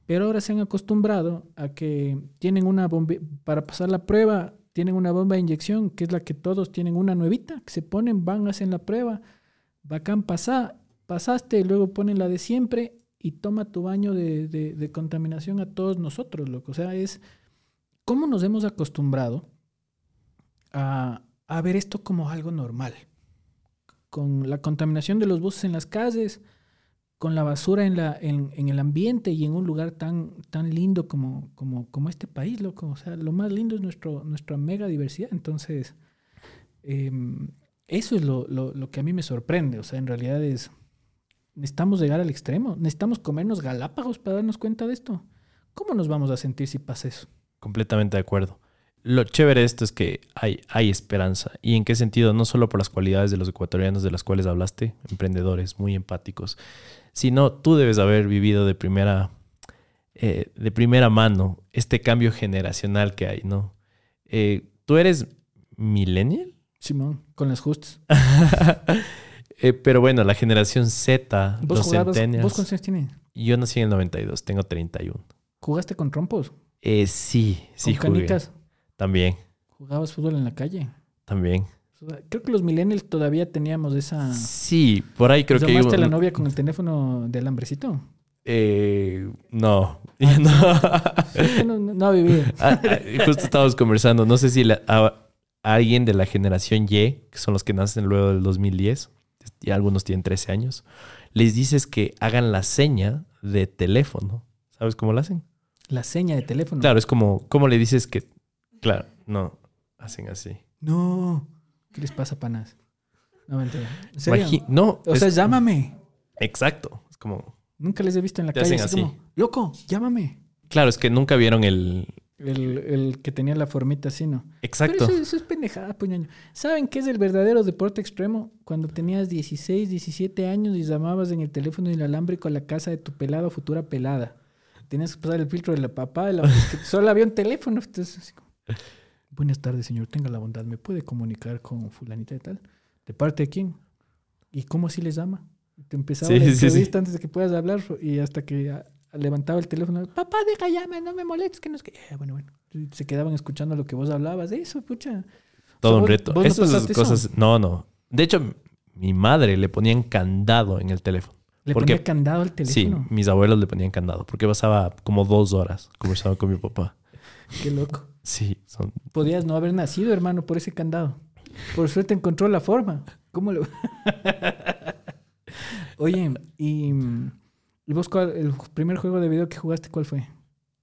Pero 0.08 0.26
ahora 0.26 0.40
se 0.42 0.54
han 0.54 0.62
acostumbrado 0.62 1.44
a 1.58 1.70
que 1.70 2.18
tienen 2.40 2.66
una 2.66 2.88
bomba, 2.88 3.16
para 3.44 3.64
pasar 3.66 3.92
la 3.92 4.06
prueba, 4.06 4.56
tienen 4.72 4.96
una 4.96 5.12
bomba 5.12 5.36
de 5.36 5.42
inyección, 5.42 5.90
que 5.90 6.06
es 6.06 6.12
la 6.14 6.22
que 6.22 6.34
todos 6.34 6.72
tienen 6.72 6.96
una 6.96 7.16
nuevita, 7.16 7.62
que 7.66 7.74
se 7.74 7.82
ponen, 7.82 8.24
van, 8.24 8.48
hacen 8.48 8.70
la 8.72 8.80
prueba, 8.80 9.22
bacán, 9.84 10.24
pasa, 10.24 10.76
pasaste, 11.06 11.64
luego 11.66 11.94
ponen 11.94 12.18
la 12.18 12.30
de 12.30 12.38
siempre 12.38 12.96
y 13.20 13.34
toma 13.34 13.66
tu 13.66 13.84
baño 13.84 14.14
de, 14.14 14.48
de- 14.48 14.74
de 14.74 14.92
contaminación 14.92 15.60
a 15.60 15.66
todos 15.74 15.98
nosotros, 16.00 16.48
loco. 16.50 16.72
O 16.72 16.76
sea, 16.76 16.96
es 16.96 17.20
cómo 18.06 18.28
nos 18.28 18.44
hemos 18.44 18.64
acostumbrado 18.64 19.50
a, 20.76 21.62
ver 21.62 21.76
esto 21.76 22.04
como 22.04 22.30
algo 22.30 22.52
normal. 22.52 22.94
Con 24.10 24.50
la 24.50 24.60
contaminación 24.60 25.20
de 25.20 25.26
los 25.26 25.40
buses 25.40 25.64
en 25.64 25.72
las 25.72 25.86
calles, 25.86 26.42
con 27.18 27.34
la 27.34 27.44
basura 27.44 27.86
en, 27.86 27.96
la, 27.96 28.18
en 28.20 28.70
el 28.70 28.80
ambiente 28.80 29.32
y 29.32 29.46
en 29.46 29.54
un 29.54 29.66
lugar 29.66 29.92
tan, 29.92 30.42
tan 30.50 30.70
lindo 30.70 31.08
como, 31.08 31.50
como, 31.56 31.90
como 31.90 32.10
este 32.10 32.28
país, 32.28 32.62
loco. 32.62 32.88
O 32.88 32.96
sea, 32.96 33.16
lo 33.16 33.32
más 33.32 33.52
lindo 33.52 33.76
es 33.76 33.82
nuestro, 33.82 34.24
nuestra 34.24 34.58
mega 34.58 34.88
diversidad. 34.88 35.30
Entonces, 35.32 35.96
em, 36.84 37.50
eso 37.88 38.16
es 38.16 38.24
lo, 38.24 38.46
lo, 38.48 38.74
lo 38.74 38.92
que 38.92 39.00
a 39.00 39.04
mí 39.04 39.14
me 39.14 39.24
sorprende. 39.24 39.80
O 39.80 39.84
sea, 39.84 39.98
en 39.98 40.08
realidad 40.08 40.44
es, 40.44 40.72
necesitamos 41.56 42.02
llegar 42.02 42.20
al 42.20 42.30
extremo. 42.30 42.76
Necesitamos 42.76 43.20
comernos 43.20 43.62
galápagos 43.62 44.20
para 44.20 44.36
darnos 44.36 44.58
cuenta 44.58 44.88
de 44.88 44.94
esto. 44.94 45.26
¿Cómo 45.74 45.94
nos 45.94 46.08
vamos 46.08 46.32
a 46.32 46.38
sentir 46.38 46.68
si 46.68 46.80
pasa 46.80 47.08
eso? 47.08 47.28
Completamente 47.60 48.18
de 48.18 48.22
acuerdo. 48.22 48.60
Lo 49.08 49.24
chévere 49.24 49.60
de 49.60 49.68
esto 49.68 49.84
es 49.84 49.92
que 49.92 50.22
hay, 50.34 50.62
hay 50.68 50.90
esperanza. 50.90 51.52
¿Y 51.62 51.76
en 51.76 51.86
qué 51.86 51.94
sentido? 51.94 52.34
No 52.34 52.44
solo 52.44 52.70
por 52.70 52.80
las 52.80 52.90
cualidades 52.90 53.30
de 53.30 53.38
los 53.38 53.48
ecuatorianos 53.48 54.02
de 54.02 54.10
las 54.10 54.24
cuales 54.24 54.48
hablaste, 54.48 54.96
emprendedores 55.12 55.78
muy 55.78 55.94
empáticos, 55.94 56.58
sino 57.14 57.52
tú 57.52 57.76
debes 57.76 58.00
haber 58.00 58.28
vivido 58.28 58.66
de 58.66 58.74
primera, 58.74 59.30
eh, 60.16 60.52
de 60.56 60.72
primera 60.72 61.12
mano 61.12 61.60
este 61.72 62.02
cambio 62.02 62.32
generacional 62.32 63.14
que 63.14 63.28
hay, 63.28 63.42
¿no? 63.44 63.76
Eh, 64.26 64.72
¿Tú 64.86 64.98
eres 64.98 65.28
millennial? 65.78 66.56
Simón, 66.80 67.22
con 67.36 67.48
las 67.50 67.60
justas. 67.60 68.02
Eh, 69.60 69.72
pero 69.72 70.02
bueno, 70.02 70.22
la 70.26 70.34
generación 70.34 70.90
Z, 70.90 71.60
¿Vos, 71.62 71.78
los 71.78 71.88
jugabas, 71.88 72.18
centennials. 72.18 72.44
¿Vos 72.44 72.54
cuántos 72.56 72.74
años 72.74 72.82
tienes? 72.82 73.10
Yo 73.34 73.56
nací 73.56 73.80
en 73.80 73.86
el 73.86 73.90
92, 73.92 74.44
tengo 74.44 74.64
31. 74.64 75.18
¿Jugaste 75.62 75.96
con 75.96 76.12
trompos? 76.12 76.52
Sí, 76.82 77.66
sí 77.74 77.96
¿Con 77.96 78.16
jugué. 78.16 78.28
También, 78.96 79.36
¿Jugabas 79.70 80.14
fútbol 80.14 80.36
en 80.36 80.44
la 80.46 80.56
calle? 80.56 80.90
también. 81.26 81.66
Creo 82.30 82.44
que 82.44 82.52
los 82.52 82.62
millennials 82.62 83.10
todavía 83.10 83.52
teníamos 83.52 83.96
esa... 83.96 84.32
Sí, 84.34 85.04
por 85.18 85.32
ahí 85.32 85.44
creo 85.44 85.60
que... 85.60 85.68
¿Llamaste 85.68 85.96
a 85.96 86.00
la 86.00 86.08
novia 86.08 86.32
con 86.32 86.46
el 86.46 86.54
teléfono 86.54 87.26
del 87.30 87.48
hambrecito? 87.48 88.00
Eh, 88.44 89.28
no. 89.50 90.02
Ah, 90.22 90.38
no. 91.64 91.64
no, 91.66 91.80
no, 91.80 91.94
no 91.94 92.12
viví. 92.12 92.44
Ah, 92.60 92.80
ah, 92.84 93.00
justo 93.26 93.44
estábamos 93.44 93.76
conversando. 93.76 94.26
No 94.26 94.38
sé 94.38 94.50
si 94.50 94.64
la- 94.64 94.82
a, 94.88 95.06
a 95.64 95.74
alguien 95.74 96.06
de 96.06 96.14
la 96.14 96.26
generación 96.28 96.84
Y, 96.84 96.88
que 97.32 97.38
son 97.38 97.54
los 97.54 97.64
que 97.64 97.74
nacen 97.74 98.06
luego 98.06 98.30
del 98.30 98.44
2010, 98.44 99.10
y 99.62 99.72
algunos 99.72 100.04
tienen 100.04 100.22
13 100.22 100.52
años, 100.52 100.84
les 101.34 101.56
dices 101.56 101.88
que 101.88 102.14
hagan 102.20 102.52
la 102.52 102.62
seña 102.62 103.26
de 103.42 103.66
teléfono. 103.68 104.44
¿Sabes 104.78 104.96
cómo 104.96 105.12
la 105.12 105.22
hacen? 105.22 105.44
La 105.88 106.04
seña 106.04 106.36
de 106.36 106.44
teléfono. 106.44 106.82
Claro, 106.82 107.00
es 107.00 107.06
como, 107.08 107.48
¿cómo 107.48 107.68
le 107.68 107.78
dices 107.80 108.06
que? 108.06 108.24
Claro, 108.82 109.08
no, 109.26 109.60
hacen 109.98 110.30
así. 110.30 110.58
No. 110.80 111.48
¿Qué 111.92 112.02
les 112.02 112.12
pasa, 112.12 112.40
panas? 112.40 112.76
No, 113.48 113.58
mentira. 113.58 113.88
¿En 114.14 114.20
serio? 114.20 114.46
Imagi- 114.48 114.66
no, 114.68 115.02
O 115.06 115.14
es- 115.14 115.20
sea, 115.20 115.30
llámame. 115.30 115.96
exacto. 116.40 117.04
Es 117.10 117.18
como, 117.18 117.56
Nunca 117.78 118.04
les 118.04 118.16
he 118.16 118.22
visto 118.22 118.42
en 118.42 118.48
la 118.48 118.54
Te 118.54 118.62
calle 118.62 118.76
hacen 118.76 118.86
así, 118.86 119.00
así. 119.02 119.10
como, 119.12 119.24
loco, 119.36 119.72
llámame. 119.88 120.40
claro, 120.70 120.90
es 120.90 120.98
que 120.98 121.10
nunca 121.10 121.36
vieron 121.36 121.64
el... 121.64 122.08
El, 122.38 122.78
el 122.80 123.22
que 123.22 123.32
tenía 123.32 123.56
la 123.56 123.66
formita 123.66 124.10
así, 124.10 124.28
¿no? 124.28 124.44
Exacto. 124.62 124.98
Pero 125.00 125.12
eso, 125.14 125.22
eso 125.22 125.36
es 125.38 125.44
pendejada, 125.44 125.94
puñaño. 125.98 126.28
¿Saben 126.52 126.88
qué 126.90 127.00
es 127.00 127.08
el 127.08 127.18
verdadero 127.18 127.64
deporte 127.64 128.02
extremo? 128.02 128.52
Cuando 128.66 128.90
tenías 128.90 129.30
16, 129.30 129.90
17 129.90 130.46
años 130.48 130.76
y 130.76 130.84
llamabas 130.84 131.32
en 131.32 131.40
el 131.40 131.50
teléfono 131.50 131.90
inalámbrico 131.90 132.50
a 132.50 132.52
la 132.52 132.66
casa 132.66 132.92
de 132.92 132.98
tu 132.98 133.14
pelado 133.14 133.48
o 133.48 133.50
futura 133.52 133.84
pelada. 133.84 134.36
Tenías 134.90 135.16
que 135.16 135.22
pasar 135.22 135.40
el 135.40 135.48
filtro 135.48 135.74
de 135.74 135.80
la 135.80 135.88
papá, 135.96 136.28
de 136.28 136.34
la... 136.34 136.44
es 136.44 136.66
que 136.72 136.78
solo 136.86 137.10
había 137.10 137.24
un 137.24 137.32
teléfono. 137.32 137.80
Entonces, 137.82 138.18
así 138.18 138.34
como, 138.34 138.45
Buenas 139.30 139.60
tardes, 139.60 139.86
señor. 139.86 140.08
Tenga 140.08 140.30
la 140.30 140.40
bondad. 140.40 140.64
¿Me 140.66 140.78
puede 140.78 141.02
comunicar 141.02 141.62
con 141.62 141.90
fulanita 141.92 142.34
de 142.36 142.40
tal? 142.40 142.62
¿De 143.06 143.14
parte 143.14 143.44
de 143.44 143.50
quién? 143.50 143.76
¿Y 144.52 144.64
cómo 144.64 144.88
así 144.88 145.02
les 145.02 145.16
llama? 145.16 145.46
Te 145.90 145.98
empezaba 145.98 146.30
Sí, 146.32 146.40
la 146.40 146.46
sí, 146.46 146.56
sí. 146.56 146.66
entrevista 146.66 146.98
antes 147.00 147.14
de 147.14 147.20
que 147.20 147.28
puedas 147.28 147.52
hablar 147.52 147.82
y 148.02 148.20
hasta 148.20 148.46
que 148.46 148.72
ah, 148.72 148.86
levantaba 149.14 149.60
el 149.60 149.68
teléfono. 149.68 150.06
Papá, 150.08 150.38
deja 150.48 150.70
llama, 150.70 151.02
no 151.02 151.14
me 151.14 151.26
molestes, 151.26 151.60
que 151.60 151.68
no 151.70 151.76
es 151.76 151.84
que... 151.84 151.92
Eh, 151.92 152.16
bueno, 152.18 152.34
bueno. 152.34 152.52
Se 152.92 153.06
quedaban 153.06 153.34
escuchando 153.34 153.76
lo 153.76 153.86
que 153.86 153.96
vos 153.96 154.10
hablabas. 154.10 154.52
Eso, 154.54 154.82
pucha. 154.82 155.24
Todo 155.82 155.96
un 155.96 156.02
¿Vos- 156.02 156.10
reto. 156.10 156.34
vos 156.34 156.44
no 156.44 156.50
Esas 156.66 156.90
eso? 156.90 156.94
cosas, 156.94 157.38
no, 157.38 157.60
no. 157.60 157.88
De 158.10 158.24
hecho, 158.24 158.42
mi 158.94 159.14
madre 159.14 159.58
le 159.58 159.68
ponían 159.68 160.04
candado 160.04 160.80
en 160.80 160.90
el 160.90 161.02
teléfono. 161.02 161.38
Le 161.66 161.74
ponía 161.74 162.04
candado 162.04 162.42
al 162.44 162.50
Sí, 162.50 162.56
teléfono. 162.86 163.08
mis 163.10 163.28
abuelos 163.28 163.58
le 163.60 163.66
ponían 163.68 163.90
candado 163.92 164.26
porque 164.26 164.46
pasaba 164.48 164.96
como 165.04 165.26
dos 165.26 165.52
horas 165.54 165.90
conversando 165.98 166.38
con 166.38 166.52
mi 166.52 166.58
papá. 166.58 166.96
Qué 167.64 167.72
loco. 167.72 168.08
Sí, 168.26 168.58
son... 168.66 168.92
Podías 169.12 169.46
no 169.46 169.56
haber 169.56 169.74
nacido, 169.74 170.12
hermano, 170.12 170.46
por 170.46 170.58
ese 170.58 170.72
candado. 170.72 171.20
Por 171.76 171.88
suerte 171.90 172.14
encontró 172.16 172.48
la 172.48 172.60
forma. 172.60 173.04
¿Cómo 173.32 173.54
lo...? 173.54 173.62
Oye, 175.98 176.32
y, 176.58 176.92
y 177.86 177.94
vos, 177.94 178.10
cuál- 178.10 178.36
el 178.36 178.54
primer 178.74 178.98
juego 178.98 179.20
de 179.20 179.30
video 179.30 179.48
que 179.48 179.58
jugaste, 179.58 179.90
¿cuál 179.90 180.06
fue? 180.06 180.26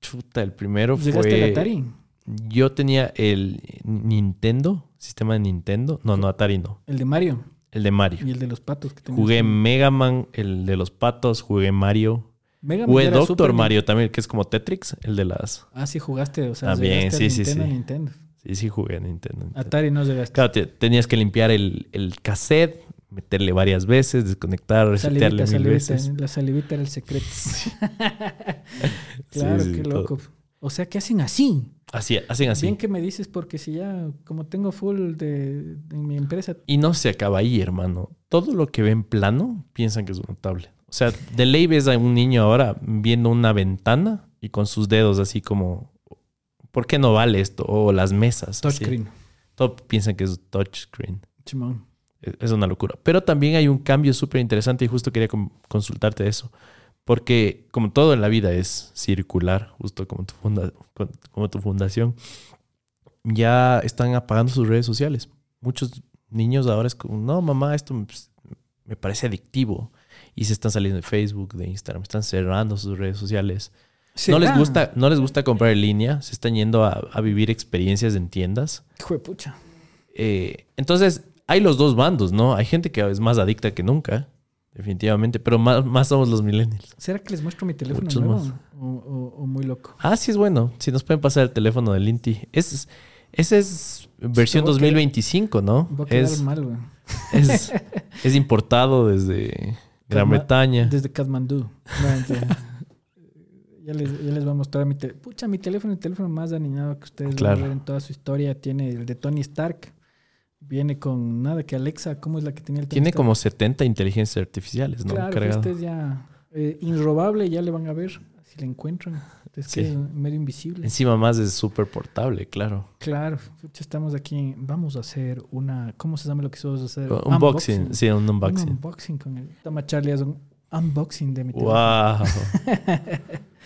Chuta, 0.00 0.42
el 0.42 0.52
primero 0.52 0.96
¿Llegaste 0.96 1.34
al 1.34 1.40
fue... 1.40 1.50
Atari? 1.50 1.84
Yo 2.24 2.72
tenía 2.72 3.12
el 3.16 3.60
Nintendo, 3.84 4.88
sistema 4.96 5.34
de 5.34 5.40
Nintendo. 5.40 6.00
No, 6.04 6.16
no, 6.16 6.28
Atari 6.28 6.58
no. 6.58 6.80
El 6.86 6.96
de 6.98 7.04
Mario 7.04 7.44
El 7.72 7.82
de 7.82 7.90
Mario. 7.90 8.26
y 8.26 8.30
el 8.30 8.38
de 8.38 8.46
los 8.46 8.60
patos. 8.60 8.94
Que 8.94 9.02
tenías 9.02 9.20
Jugué 9.20 9.42
Mega 9.42 9.90
Man, 9.90 10.28
el 10.32 10.64
de 10.64 10.76
los 10.76 10.90
patos, 10.92 11.42
jugué 11.42 11.72
Mario. 11.72 12.31
Mega 12.62 12.86
Man 12.86 12.96
era 13.00 13.10
Doctor 13.18 13.26
Super 13.36 13.52
Mario 13.52 13.84
también, 13.84 14.08
que 14.10 14.20
es 14.20 14.28
como 14.28 14.44
Tetrix, 14.44 14.96
el 15.02 15.16
de 15.16 15.24
las... 15.26 15.66
Ah, 15.72 15.86
sí, 15.86 15.98
jugaste. 15.98 16.48
O 16.48 16.54
sea, 16.54 16.70
También, 16.70 17.10
sí, 17.12 17.28
sí, 17.28 17.38
Nintendo, 17.42 17.64
sí. 17.64 17.70
Nintendo. 17.72 18.12
Sí, 18.44 18.54
sí, 18.54 18.68
jugué 18.68 19.00
Nintendo. 19.00 19.44
Nintendo. 19.44 19.60
Atari 19.60 19.90
no 19.90 20.04
llegaste. 20.04 20.32
Claro, 20.32 20.50
te- 20.52 20.66
tenías 20.66 21.06
que 21.06 21.16
limpiar 21.16 21.50
el, 21.50 21.88
el 21.92 22.20
cassette, 22.22 22.82
meterle 23.10 23.52
varias 23.52 23.84
veces, 23.86 24.24
desconectar, 24.26 24.88
resetearle 24.88 25.46
mil 25.46 25.64
veces. 25.64 26.12
La 26.16 26.28
salivita 26.28 26.74
era 26.74 26.82
el 26.82 26.88
secreto. 26.88 27.26
claro, 29.30 29.62
Sí, 29.62 29.70
sí, 29.70 29.76
qué 29.76 29.82
todo. 29.82 29.94
loco. 30.00 30.18
O 30.60 30.70
sea, 30.70 30.86
que 30.88 30.98
hacen 30.98 31.20
así. 31.20 31.64
Así, 31.92 32.18
hacen 32.28 32.50
así. 32.50 32.66
Bien 32.66 32.76
que 32.76 32.88
me 32.88 33.00
dices, 33.00 33.26
porque 33.28 33.58
si 33.58 33.72
ya, 33.72 34.08
como 34.24 34.46
tengo 34.46 34.70
full 34.72 35.14
de, 35.16 35.74
de 35.76 35.96
mi 35.96 36.16
empresa, 36.16 36.56
Y 36.66 36.78
no 36.78 36.94
se 36.94 37.08
acaba 37.08 37.38
ahí, 37.38 37.60
hermano. 37.60 38.10
Todo 38.28 38.54
lo 38.54 38.68
que 38.68 38.82
ven 38.82 39.02
plano 39.02 39.66
piensan 39.72 40.04
que 40.06 40.12
es 40.12 40.18
una 40.18 40.34
tablet. 40.40 40.70
O 40.92 40.94
sea, 40.94 41.10
de 41.10 41.46
ley 41.46 41.66
ves 41.66 41.88
a 41.88 41.96
un 41.96 42.12
niño 42.12 42.42
ahora 42.42 42.76
viendo 42.82 43.30
una 43.30 43.54
ventana 43.54 44.28
y 44.42 44.50
con 44.50 44.66
sus 44.66 44.90
dedos 44.90 45.18
así 45.18 45.40
como, 45.40 45.90
¿por 46.70 46.86
qué 46.86 46.98
no 46.98 47.14
vale 47.14 47.40
esto? 47.40 47.64
O 47.66 47.92
las 47.92 48.12
mesas. 48.12 48.60
touchscreen. 48.60 49.08
Todo 49.54 49.74
piensan 49.74 50.16
que 50.16 50.24
es 50.24 50.38
touchscreen. 50.50 51.20
Chimón. 51.46 51.86
Es 52.20 52.34
es 52.40 52.52
una 52.52 52.66
locura. 52.66 52.98
Pero 53.02 53.22
también 53.22 53.56
hay 53.56 53.68
un 53.68 53.78
cambio 53.78 54.12
súper 54.12 54.42
interesante 54.42 54.84
y 54.84 54.88
justo 54.88 55.10
quería 55.10 55.28
con- 55.28 55.50
consultarte 55.66 56.28
eso. 56.28 56.52
Porque 57.04 57.66
como 57.72 57.90
todo 57.90 58.12
en 58.12 58.20
la 58.20 58.28
vida 58.28 58.52
es 58.52 58.92
circular, 58.94 59.70
justo 59.78 60.06
como 60.06 60.24
tu, 60.26 60.34
funda- 60.34 60.72
como 61.32 61.48
tu 61.48 61.58
fundación, 61.58 62.14
ya 63.24 63.78
están 63.80 64.14
apagando 64.14 64.52
sus 64.52 64.68
redes 64.68 64.86
sociales. 64.86 65.28
Muchos 65.60 66.02
niños 66.28 66.66
ahora 66.66 66.86
es 66.86 66.94
como, 66.94 67.16
no, 67.18 67.40
mamá, 67.40 67.74
esto 67.74 67.94
pues, 68.06 68.30
me 68.84 68.94
parece 68.96 69.26
adictivo. 69.26 69.90
Y 70.34 70.44
se 70.46 70.52
están 70.52 70.70
saliendo 70.70 70.96
de 70.96 71.02
Facebook, 71.02 71.54
de 71.54 71.68
Instagram, 71.68 72.02
están 72.02 72.22
cerrando 72.22 72.76
sus 72.76 72.98
redes 72.98 73.18
sociales. 73.18 73.70
No 74.28 74.38
les, 74.38 74.48
¿Será? 74.48 74.58
gusta, 74.58 74.92
no 74.94 75.08
les 75.10 75.20
gusta 75.20 75.42
comprar 75.42 75.70
en 75.72 75.80
línea, 75.80 76.20
se 76.22 76.32
están 76.32 76.54
yendo 76.54 76.84
a, 76.84 77.08
a 77.12 77.20
vivir 77.20 77.50
experiencias 77.50 78.14
en 78.14 78.28
tiendas. 78.28 78.84
Hijo 79.00 79.14
de 79.14 79.20
pucha. 79.20 79.54
Eh, 80.14 80.66
entonces, 80.76 81.22
hay 81.46 81.60
los 81.60 81.76
dos 81.78 81.96
bandos, 81.96 82.32
¿no? 82.32 82.54
Hay 82.54 82.64
gente 82.66 82.90
que 82.92 83.08
es 83.10 83.20
más 83.20 83.38
adicta 83.38 83.72
que 83.72 83.82
nunca, 83.82 84.28
definitivamente, 84.74 85.38
pero 85.40 85.58
más, 85.58 85.84
más 85.84 86.08
somos 86.08 86.28
los 86.28 86.42
millennials. 86.42 86.94
¿Será 86.98 87.18
que 87.18 87.30
les 87.30 87.42
muestro 87.42 87.66
mi 87.66 87.74
teléfono 87.74 88.04
Muchos 88.04 88.22
nuevo? 88.22 88.38
más. 88.44 88.54
O, 88.78 88.86
o- 88.86 89.42
o 89.42 89.46
muy 89.46 89.64
loco. 89.64 89.94
Ah, 89.98 90.16
sí 90.16 90.30
es 90.30 90.36
bueno. 90.36 90.72
Si 90.78 90.90
nos 90.92 91.04
pueden 91.04 91.20
pasar 91.20 91.44
el 91.44 91.50
teléfono 91.50 91.92
del 91.92 92.08
Inti. 92.08 92.40
Es, 92.52 92.88
ese 93.32 93.58
es 93.58 94.08
versión 94.18 94.64
voy 94.64 94.72
a 94.72 94.76
quedar- 94.76 94.80
2025, 94.92 95.62
¿no? 95.62 95.88
Voy 95.90 96.04
a 96.06 96.08
quedar 96.08 96.24
Es, 96.24 96.42
mal, 96.42 96.62
güey. 96.64 96.76
es, 97.32 97.72
es 98.24 98.34
importado 98.34 99.08
desde 99.08 99.76
Gran 100.12 100.30
Bretaña. 100.30 100.86
Desde. 100.86 101.10
No, 101.16 102.08
mentira. 102.08 102.46
ya, 103.84 103.94
les, 103.94 104.10
ya 104.24 104.32
les 104.32 104.44
voy 104.44 104.52
a 104.52 104.54
mostrar 104.54 104.86
mi 104.86 104.94
teléfono. 104.94 105.22
Pucha, 105.22 105.48
mi 105.48 105.58
teléfono, 105.58 105.92
el 105.92 105.98
teléfono 105.98 106.28
más 106.28 106.52
aniñado 106.52 106.98
que 106.98 107.04
ustedes 107.04 107.30
van 107.30 107.36
Claro. 107.36 107.58
a 107.58 107.62
ver 107.62 107.72
en 107.72 107.80
toda 107.80 108.00
su 108.00 108.12
historia. 108.12 108.60
Tiene 108.60 108.90
el 108.90 109.06
de 109.06 109.14
Tony 109.14 109.40
Stark. 109.40 109.92
Viene 110.60 110.98
con 110.98 111.42
nada 111.42 111.64
que 111.64 111.74
Alexa. 111.76 112.20
¿Cómo 112.20 112.38
es 112.38 112.44
la 112.44 112.52
que 112.54 112.62
tenía 112.62 112.82
el 112.82 112.86
Tony 112.88 112.94
Tiene 112.96 113.08
Stark? 113.08 113.16
como 113.16 113.34
70 113.34 113.84
inteligencias 113.84 114.40
artificiales, 114.40 115.04
¿no? 115.04 115.14
Claro, 115.14 115.44
este 115.44 115.72
es 115.72 115.80
ya 115.80 116.26
eh, 116.52 116.78
inrobable. 116.80 117.50
Ya 117.50 117.60
le 117.62 117.70
van 117.70 117.88
a 117.88 117.92
ver 117.92 118.10
si 118.44 118.58
le 118.60 118.66
encuentran. 118.66 119.20
Es 119.54 119.68
que 119.74 119.82
es 119.82 119.94
medio 119.96 120.36
invisible. 120.36 120.84
Encima 120.84 121.16
más 121.18 121.38
es 121.38 121.52
súper 121.52 121.86
portable, 121.86 122.46
claro. 122.46 122.88
Claro, 122.98 123.36
estamos 123.78 124.14
aquí. 124.14 124.54
Vamos 124.56 124.96
a 124.96 125.00
hacer 125.00 125.42
una. 125.50 125.92
¿Cómo 125.98 126.16
se 126.16 126.26
llama 126.28 126.42
lo 126.42 126.50
que 126.50 126.58
vamos 126.64 126.80
a 126.80 126.84
hacer? 126.86 127.12
Un 127.12 127.34
unboxing, 127.34 127.94
sí, 127.94 128.08
un 128.08 128.24
Un 128.24 128.30
unboxing. 128.30 128.68
unboxing 128.70 129.18
con 129.18 129.36
el. 129.38 129.48
Toma 129.62 129.84
Charlie, 129.84 130.12
haz 130.12 130.22
un 130.22 130.38
unboxing 130.72 131.34
de 131.34 131.44
mi 131.44 131.52
teléfono. 131.52 131.74
Wow. 132.18 132.26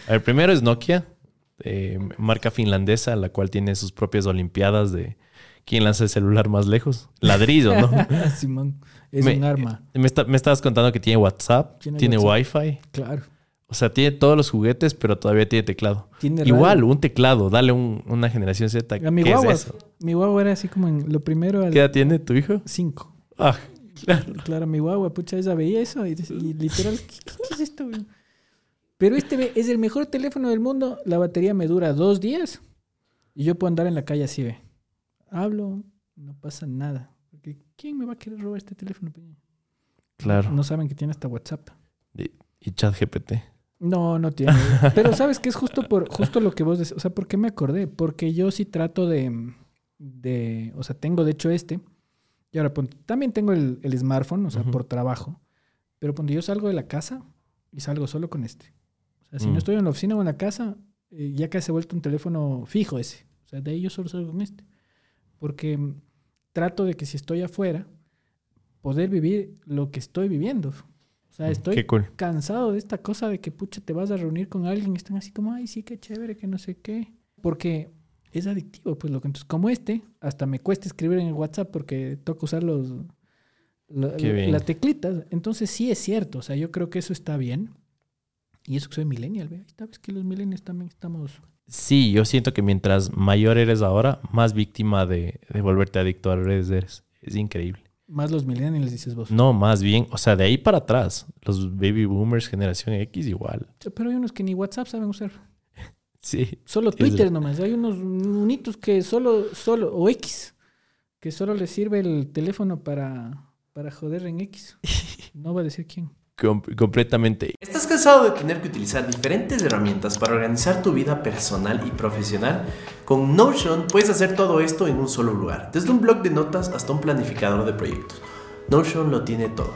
El 0.09 0.23
primero 0.23 0.53
es 0.53 0.63
Nokia, 0.63 1.07
eh, 1.61 1.99
marca 2.19 2.51
finlandesa, 2.51 3.15
la 3.17 3.29
cual 3.31 3.51
tiene 3.51 3.75
sus 3.77 3.93
propias 3.93 4.27
olimpiadas 4.27 4.93
de 4.93 5.17
quién 5.65 5.85
lanza 5.85 6.05
el 6.05 6.11
celular 6.11 6.49
más 6.49 6.67
lejos. 6.67 7.09
Ladrillo, 7.21 7.81
¿no? 7.81 7.91
Simón, 8.37 8.81
es 9.13 9.25
Me- 9.25 9.37
un 9.37 9.45
arma. 9.45 9.83
Me, 9.95 10.07
está- 10.07 10.25
me 10.25 10.37
estabas 10.37 10.61
contando 10.61 10.93
que 10.93 11.01
tiene 11.01 11.17
WhatsApp, 11.17 11.81
Tiene 11.81 11.99
tiene, 11.99 12.19
WhatsApp. 12.19 12.57
Wi-Fi. 12.65 12.79
Claro. 12.93 13.23
O 13.69 13.75
sea, 13.75 13.93
tiene 13.93 14.17
todos 14.17 14.37
los 14.37 14.51
juguetes, 14.51 14.95
pero 14.95 15.19
todavía 15.19 15.49
tiene 15.49 15.65
teclado. 15.65 16.09
Tiene 16.21 16.43
Igual, 16.45 16.79
radio. 16.79 16.87
un 16.87 17.01
teclado, 17.01 17.51
dale 17.51 17.73
un- 17.73 18.03
una 18.07 18.31
generación 18.31 18.71
Z. 18.71 18.95
A 19.05 19.11
mi 19.11 19.25
¿Qué 19.25 19.33
guagua, 19.33 19.53
es 19.53 19.65
eso? 19.65 19.77
mi 20.01 20.13
guagua 20.15 20.43
era 20.43 20.53
así 20.53 20.69
como 20.69 20.87
en 20.89 21.13
lo 21.13 21.21
primero 21.21 21.65
al 21.65 21.73
¿Qué 21.73 21.81
edad 21.81 21.91
tiene 21.91 22.19
tu 22.21 22.35
hijo? 22.35 22.63
5. 22.65 23.13
Ah, 23.39 23.57
Claro, 24.45 24.67
mi 24.67 24.79
guagua, 24.79 25.13
pucha, 25.15 25.39
ella 25.39 25.55
veía 25.55 25.81
eso 25.81 26.07
y, 26.07 26.11
y 26.13 26.53
literal, 26.55 26.99
¿qué, 26.99 27.55
es 27.55 27.61
esto? 27.61 27.89
güey? 27.89 28.05
Pero 28.99 29.17
este 29.17 29.59
es 29.59 29.69
el 29.71 29.79
mejor 29.79 30.07
teléfono 30.07 30.51
del 30.51 30.61
mundo. 30.61 30.99
La 31.07 31.17
batería 31.19 31.55
me 31.55 31.67
dura 31.67 31.93
dos 31.95 32.21
días 32.21 32.61
y 33.35 33.45
yo 33.45 33.55
puedo 33.57 33.69
andar 33.69 33.87
en 33.87 33.95
la 33.95 34.05
calle 34.05 34.25
así, 34.25 34.43
ve. 34.43 34.59
Hablo, 35.31 35.83
no 36.15 36.35
pasa 36.41 36.67
nada. 36.67 37.11
Porque 37.31 37.59
¿quién 37.77 37.97
me 37.99 38.05
va 38.07 38.13
a 38.13 38.17
querer 38.19 38.39
robar 38.41 38.59
este 38.59 38.75
teléfono? 38.75 39.13
claro. 40.19 40.51
No 40.53 40.63
saben 40.63 40.89
que 40.89 40.95
tiene 40.95 41.11
hasta 41.11 41.27
WhatsApp. 41.27 41.69
Y 42.61 42.71
chat 42.73 42.95
GPT. 42.99 43.33
No, 43.79 44.19
no 44.19 44.33
tiene. 44.33 44.53
Pero 44.95 45.13
sabes 45.17 45.39
que 45.39 45.49
es 45.49 45.55
justo 45.57 45.83
por 45.89 46.09
justo 46.09 46.41
lo 46.41 46.53
que 46.53 46.63
vos 46.63 46.79
decís. 46.79 46.93
O 46.93 47.01
sea, 47.01 47.11
¿por 47.15 47.27
qué 47.27 47.37
me 47.37 47.49
acordé? 47.49 47.87
Porque 47.87 48.33
yo 48.33 48.51
sí 48.51 48.65
trato 48.65 49.07
de, 49.09 49.53
de 49.99 50.73
o 50.77 50.83
sea, 50.83 50.97
tengo 50.99 51.25
de 51.25 51.33
hecho 51.33 51.51
este. 51.51 51.81
Y 52.53 52.59
ahora 52.59 52.73
ponte, 52.73 52.97
también 53.05 53.33
tengo 53.33 53.53
el, 53.53 53.79
el 53.83 53.99
smartphone, 53.99 54.47
o 54.47 54.51
sea, 54.51 54.63
por 54.65 54.85
trabajo. 54.85 55.41
Pero 55.99 56.15
cuando 56.15 56.33
yo 56.33 56.41
salgo 56.43 56.69
de 56.69 56.75
la 56.75 56.87
casa 56.87 57.23
y 57.71 57.81
salgo 57.81 58.07
solo 58.07 58.31
con 58.31 58.45
este. 58.45 58.73
O 59.27 59.31
sea, 59.31 59.39
si 59.41 59.49
Mm. 59.49 59.53
no 59.53 59.59
estoy 59.59 59.75
en 59.77 59.85
la 59.85 59.91
oficina 59.91 60.17
o 60.17 60.21
en 60.21 60.27
la 60.27 60.37
casa, 60.37 60.77
eh, 61.11 61.33
ya 61.35 61.51
que 61.51 61.61
se 61.61 61.71
ha 61.71 61.75
vuelto 61.75 61.95
un 61.97 62.03
teléfono 62.03 62.65
fijo 62.67 62.99
ese. 62.99 63.27
O 63.45 63.49
sea, 63.49 63.61
de 63.61 63.73
ahí 63.73 63.81
yo 63.83 63.91
solo 63.91 64.09
salgo 64.09 64.31
con 64.33 64.41
este. 64.41 64.65
Porque 65.39 65.77
mm, 65.77 66.01
trato 66.53 66.85
de 66.85 66.95
que 66.95 67.05
si 67.05 67.17
estoy 67.17 67.43
afuera, 67.43 67.87
poder 68.81 69.11
vivir 69.11 69.59
lo 69.67 69.91
que 69.91 69.99
estoy 69.99 70.29
viviendo. 70.29 70.73
O 71.37 71.39
sea, 71.39 71.51
estoy 71.51 71.85
cool. 71.85 72.07
cansado 72.17 72.73
de 72.73 72.79
esta 72.79 72.97
cosa 72.99 73.29
de 73.29 73.41
que 73.41 73.51
pucha 73.51 73.83
te 73.83 73.93
vas 73.93 74.11
a 74.11 74.17
reunir 74.17 74.49
con 74.49 74.65
alguien 74.65 74.93
y 74.93 74.97
están 74.97 75.19
así 75.19 75.33
como, 75.33 75.53
ay, 75.53 75.67
sí, 75.67 75.83
qué 75.83 75.99
chévere, 76.01 76.35
que 76.37 76.47
no 76.47 76.57
sé 76.57 76.77
qué. 76.79 77.13
Porque 77.43 77.91
es 78.33 78.47
adictivo, 78.47 78.97
pues 78.99 79.13
lo 79.13 79.21
que 79.21 79.29
entonces, 79.29 79.45
como 79.45 79.69
este, 79.69 80.03
hasta 80.21 80.47
me 80.47 80.61
cuesta 80.61 80.89
escribir 80.89 81.19
en 81.19 81.27
el 81.27 81.35
WhatsApp 81.35 81.71
porque 81.71 82.17
toca 82.23 82.45
usar 82.47 82.63
los 82.63 82.91
la- 83.89 84.17
las 84.49 84.65
teclitas. 84.65 85.27
Entonces 85.31 85.69
sí 85.71 85.91
es 85.91 85.99
cierto, 85.99 86.39
o 86.39 86.43
sea, 86.43 86.57
yo 86.57 86.71
creo 86.71 86.89
que 86.89 86.99
eso 87.01 87.13
está 87.13 87.37
bien. 87.37 87.71
Y 88.67 88.77
eso 88.77 88.89
que 88.89 88.95
soy 88.97 89.05
millennial, 89.05 89.49
¿ve? 89.49 89.65
Ves 89.79 89.99
que 89.99 90.13
los 90.13 90.25
millennials 90.25 90.63
también 90.63 90.89
estamos. 90.89 91.41
Sí, 91.69 92.13
yo 92.13 92.25
siento 92.25 92.53
que 92.55 92.63
mientras 92.63 93.15
mayor 93.17 93.59
eres 93.59 93.83
ahora, 93.83 94.21
más 94.33 94.55
víctima 94.55 95.05
de, 95.07 95.39
de 95.53 95.61
volverte 95.61 95.99
adicto 95.99 96.31
a 96.31 96.37
redes 96.37 96.71
eres. 96.71 97.05
Es 97.21 97.37
increíble. 97.37 97.83
Más 98.09 98.31
los 98.31 98.47
millennials, 98.47 98.91
dices 98.93 99.15
vos. 99.15 99.31
No, 99.31 99.53
más 99.53 99.83
bien, 99.83 100.07
o 100.11 100.19
sea, 100.19 100.37
de 100.37 100.45
ahí 100.45 100.59
para 100.59 100.79
atrás, 100.79 101.27
los 101.43 101.75
baby 101.77 102.05
boomers, 102.05 102.47
generación 102.49 102.95
X, 102.95 103.27
igual. 103.27 103.67
Pero 103.95 104.11
hay 104.11 104.17
unos 104.17 104.33
que 104.33 104.43
ni 104.45 104.55
WhatsApp 104.55 104.87
saben 104.87 105.09
usar. 105.09 105.31
Sí. 106.21 106.59
Solo 106.65 106.91
Es 106.91 106.97
Twitter 106.97 107.27
de- 107.27 107.31
nomás. 107.31 107.61
Hay 107.61 107.73
unos 107.73 107.97
unitos 107.99 108.77
que 108.77 109.03
solo, 109.03 109.55
solo, 109.55 109.95
o 109.95 110.09
X, 110.09 110.57
que 111.21 111.31
solo 111.31 111.55
les 111.55 111.71
sirve 111.71 112.01
el 112.01 112.33
teléfono 112.33 112.83
para, 112.83 113.53
para 113.73 113.91
joder 113.93 114.27
en 114.27 114.41
X. 114.41 114.77
No 115.35 115.53
va 115.55 115.61
a 115.61 115.65
decir 115.65 115.87
quién. 115.87 116.11
Com- 116.39 116.61
completamente. 116.77 117.55
¿Estás 117.61 117.87
cansado 117.87 118.25
de 118.25 118.31
tener 118.33 118.61
que 118.61 118.69
utilizar 118.69 119.07
diferentes 119.07 119.63
herramientas 119.63 120.19
para 120.19 120.35
organizar 120.35 120.83
tu 120.83 120.93
vida 120.93 121.23
personal 121.23 121.83
y 121.87 121.91
profesional? 121.91 122.67
Con 123.07 123.35
Notion 123.35 123.87
puedes 123.91 124.11
hacer 124.11 124.37
todo 124.37 124.61
esto 124.61 124.87
en 124.87 124.99
un 124.99 125.09
solo 125.09 125.33
lugar, 125.33 125.71
desde 125.73 125.91
un 125.91 126.03
blog 126.03 126.21
de 126.23 126.29
notas 126.29 126.69
hasta 126.69 126.93
un 126.93 127.01
planificador 127.01 127.65
de 127.65 127.73
proyectos. 127.73 128.21
Notion 128.69 129.11
lo 129.11 129.25
tiene 129.25 129.49
todo. 129.49 129.75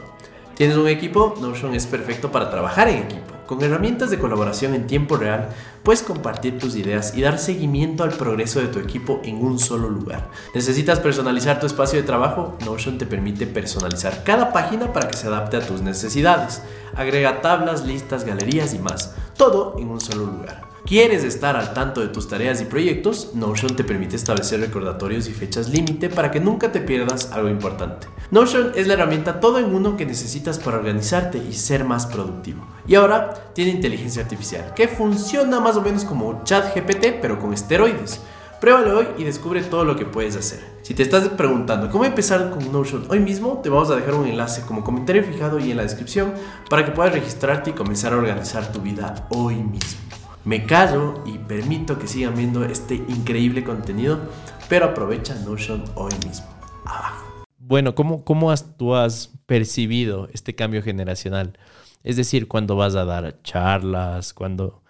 ¿Tienes 0.53 0.77
un 0.77 0.87
equipo? 0.87 1.33
Notion 1.41 1.73
es 1.73 1.87
perfecto 1.87 2.31
para 2.31 2.51
trabajar 2.51 2.89
en 2.89 2.99
equipo. 3.05 3.33
Con 3.51 3.61
herramientas 3.61 4.09
de 4.09 4.17
colaboración 4.17 4.73
en 4.75 4.87
tiempo 4.87 5.17
real, 5.17 5.49
puedes 5.83 6.03
compartir 6.03 6.57
tus 6.57 6.77
ideas 6.77 7.17
y 7.17 7.21
dar 7.21 7.37
seguimiento 7.37 8.05
al 8.05 8.11
progreso 8.11 8.61
de 8.61 8.69
tu 8.69 8.79
equipo 8.79 9.19
en 9.25 9.43
un 9.43 9.59
solo 9.59 9.89
lugar. 9.89 10.29
¿Necesitas 10.55 11.01
personalizar 11.01 11.59
tu 11.59 11.65
espacio 11.65 11.99
de 11.99 12.07
trabajo? 12.07 12.57
Notion 12.63 12.97
te 12.97 13.05
permite 13.05 13.47
personalizar 13.47 14.23
cada 14.23 14.53
página 14.53 14.93
para 14.93 15.09
que 15.09 15.17
se 15.17 15.27
adapte 15.27 15.57
a 15.57 15.67
tus 15.67 15.81
necesidades. 15.81 16.61
Agrega 16.95 17.41
tablas, 17.41 17.85
listas, 17.85 18.23
galerías 18.23 18.73
y 18.73 18.79
más. 18.79 19.15
Todo 19.35 19.75
en 19.77 19.89
un 19.89 19.99
solo 19.99 20.27
lugar. 20.27 20.70
¿Quieres 20.85 21.23
estar 21.23 21.55
al 21.55 21.73
tanto 21.73 22.01
de 22.01 22.07
tus 22.07 22.27
tareas 22.27 22.59
y 22.59 22.65
proyectos? 22.65 23.35
Notion 23.35 23.75
te 23.75 23.83
permite 23.83 24.15
establecer 24.15 24.59
recordatorios 24.59 25.27
y 25.27 25.31
fechas 25.31 25.69
límite 25.69 26.09
para 26.09 26.31
que 26.31 26.39
nunca 26.39 26.71
te 26.71 26.81
pierdas 26.81 27.31
algo 27.31 27.49
importante. 27.49 28.07
Notion 28.31 28.71
es 28.75 28.87
la 28.87 28.95
herramienta 28.95 29.39
todo 29.39 29.59
en 29.59 29.73
uno 29.73 29.95
que 29.95 30.07
necesitas 30.07 30.57
para 30.57 30.77
organizarte 30.77 31.37
y 31.37 31.53
ser 31.53 31.85
más 31.85 32.07
productivo. 32.07 32.65
Y 32.87 32.95
ahora 32.95 33.53
tiene 33.53 33.71
inteligencia 33.71 34.23
artificial, 34.23 34.73
que 34.73 34.87
funciona 34.87 35.59
más 35.59 35.77
o 35.77 35.81
menos 35.81 36.03
como 36.03 36.43
ChatGPT, 36.43 37.21
pero 37.21 37.39
con 37.39 37.53
esteroides. 37.53 38.19
Pruébalo 38.59 38.99
hoy 38.99 39.07
y 39.19 39.23
descubre 39.23 39.61
todo 39.61 39.85
lo 39.85 39.95
que 39.95 40.05
puedes 40.05 40.35
hacer. 40.35 40.59
Si 40.81 40.95
te 40.95 41.03
estás 41.03 41.29
preguntando 41.29 41.89
cómo 41.89 42.05
empezar 42.05 42.49
con 42.49 42.71
Notion 42.71 43.05
hoy 43.09 43.19
mismo, 43.19 43.59
te 43.63 43.69
vamos 43.69 43.91
a 43.91 43.95
dejar 43.95 44.15
un 44.15 44.27
enlace 44.27 44.63
como 44.63 44.83
comentario 44.83 45.23
fijado 45.23 45.59
y 45.59 45.71
en 45.71 45.77
la 45.77 45.83
descripción 45.83 46.33
para 46.69 46.85
que 46.85 46.91
puedas 46.91 47.13
registrarte 47.13 47.69
y 47.69 47.73
comenzar 47.73 48.13
a 48.13 48.17
organizar 48.17 48.71
tu 48.71 48.81
vida 48.81 49.27
hoy 49.29 49.55
mismo. 49.55 50.10
Me 50.43 50.65
callo 50.65 51.23
y 51.25 51.37
permito 51.37 51.99
que 51.99 52.07
sigan 52.07 52.35
viendo 52.35 52.63
este 52.63 52.95
increíble 52.95 53.63
contenido, 53.63 54.19
pero 54.67 54.85
aprovecha 54.85 55.35
Notion 55.45 55.83
hoy 55.95 56.11
mismo. 56.25 56.47
Abajo. 56.85 57.43
Bueno, 57.57 57.93
¿cómo, 57.95 58.23
cómo 58.23 58.51
has, 58.51 58.75
tú 58.75 58.95
has 58.95 59.31
percibido 59.45 60.27
este 60.33 60.55
cambio 60.55 60.81
generacional? 60.81 61.57
Es 62.03 62.15
decir, 62.15 62.47
cuando 62.47 62.75
vas 62.75 62.95
a 62.95 63.05
dar 63.05 63.41
charlas, 63.43 64.33
cuando... 64.33 64.81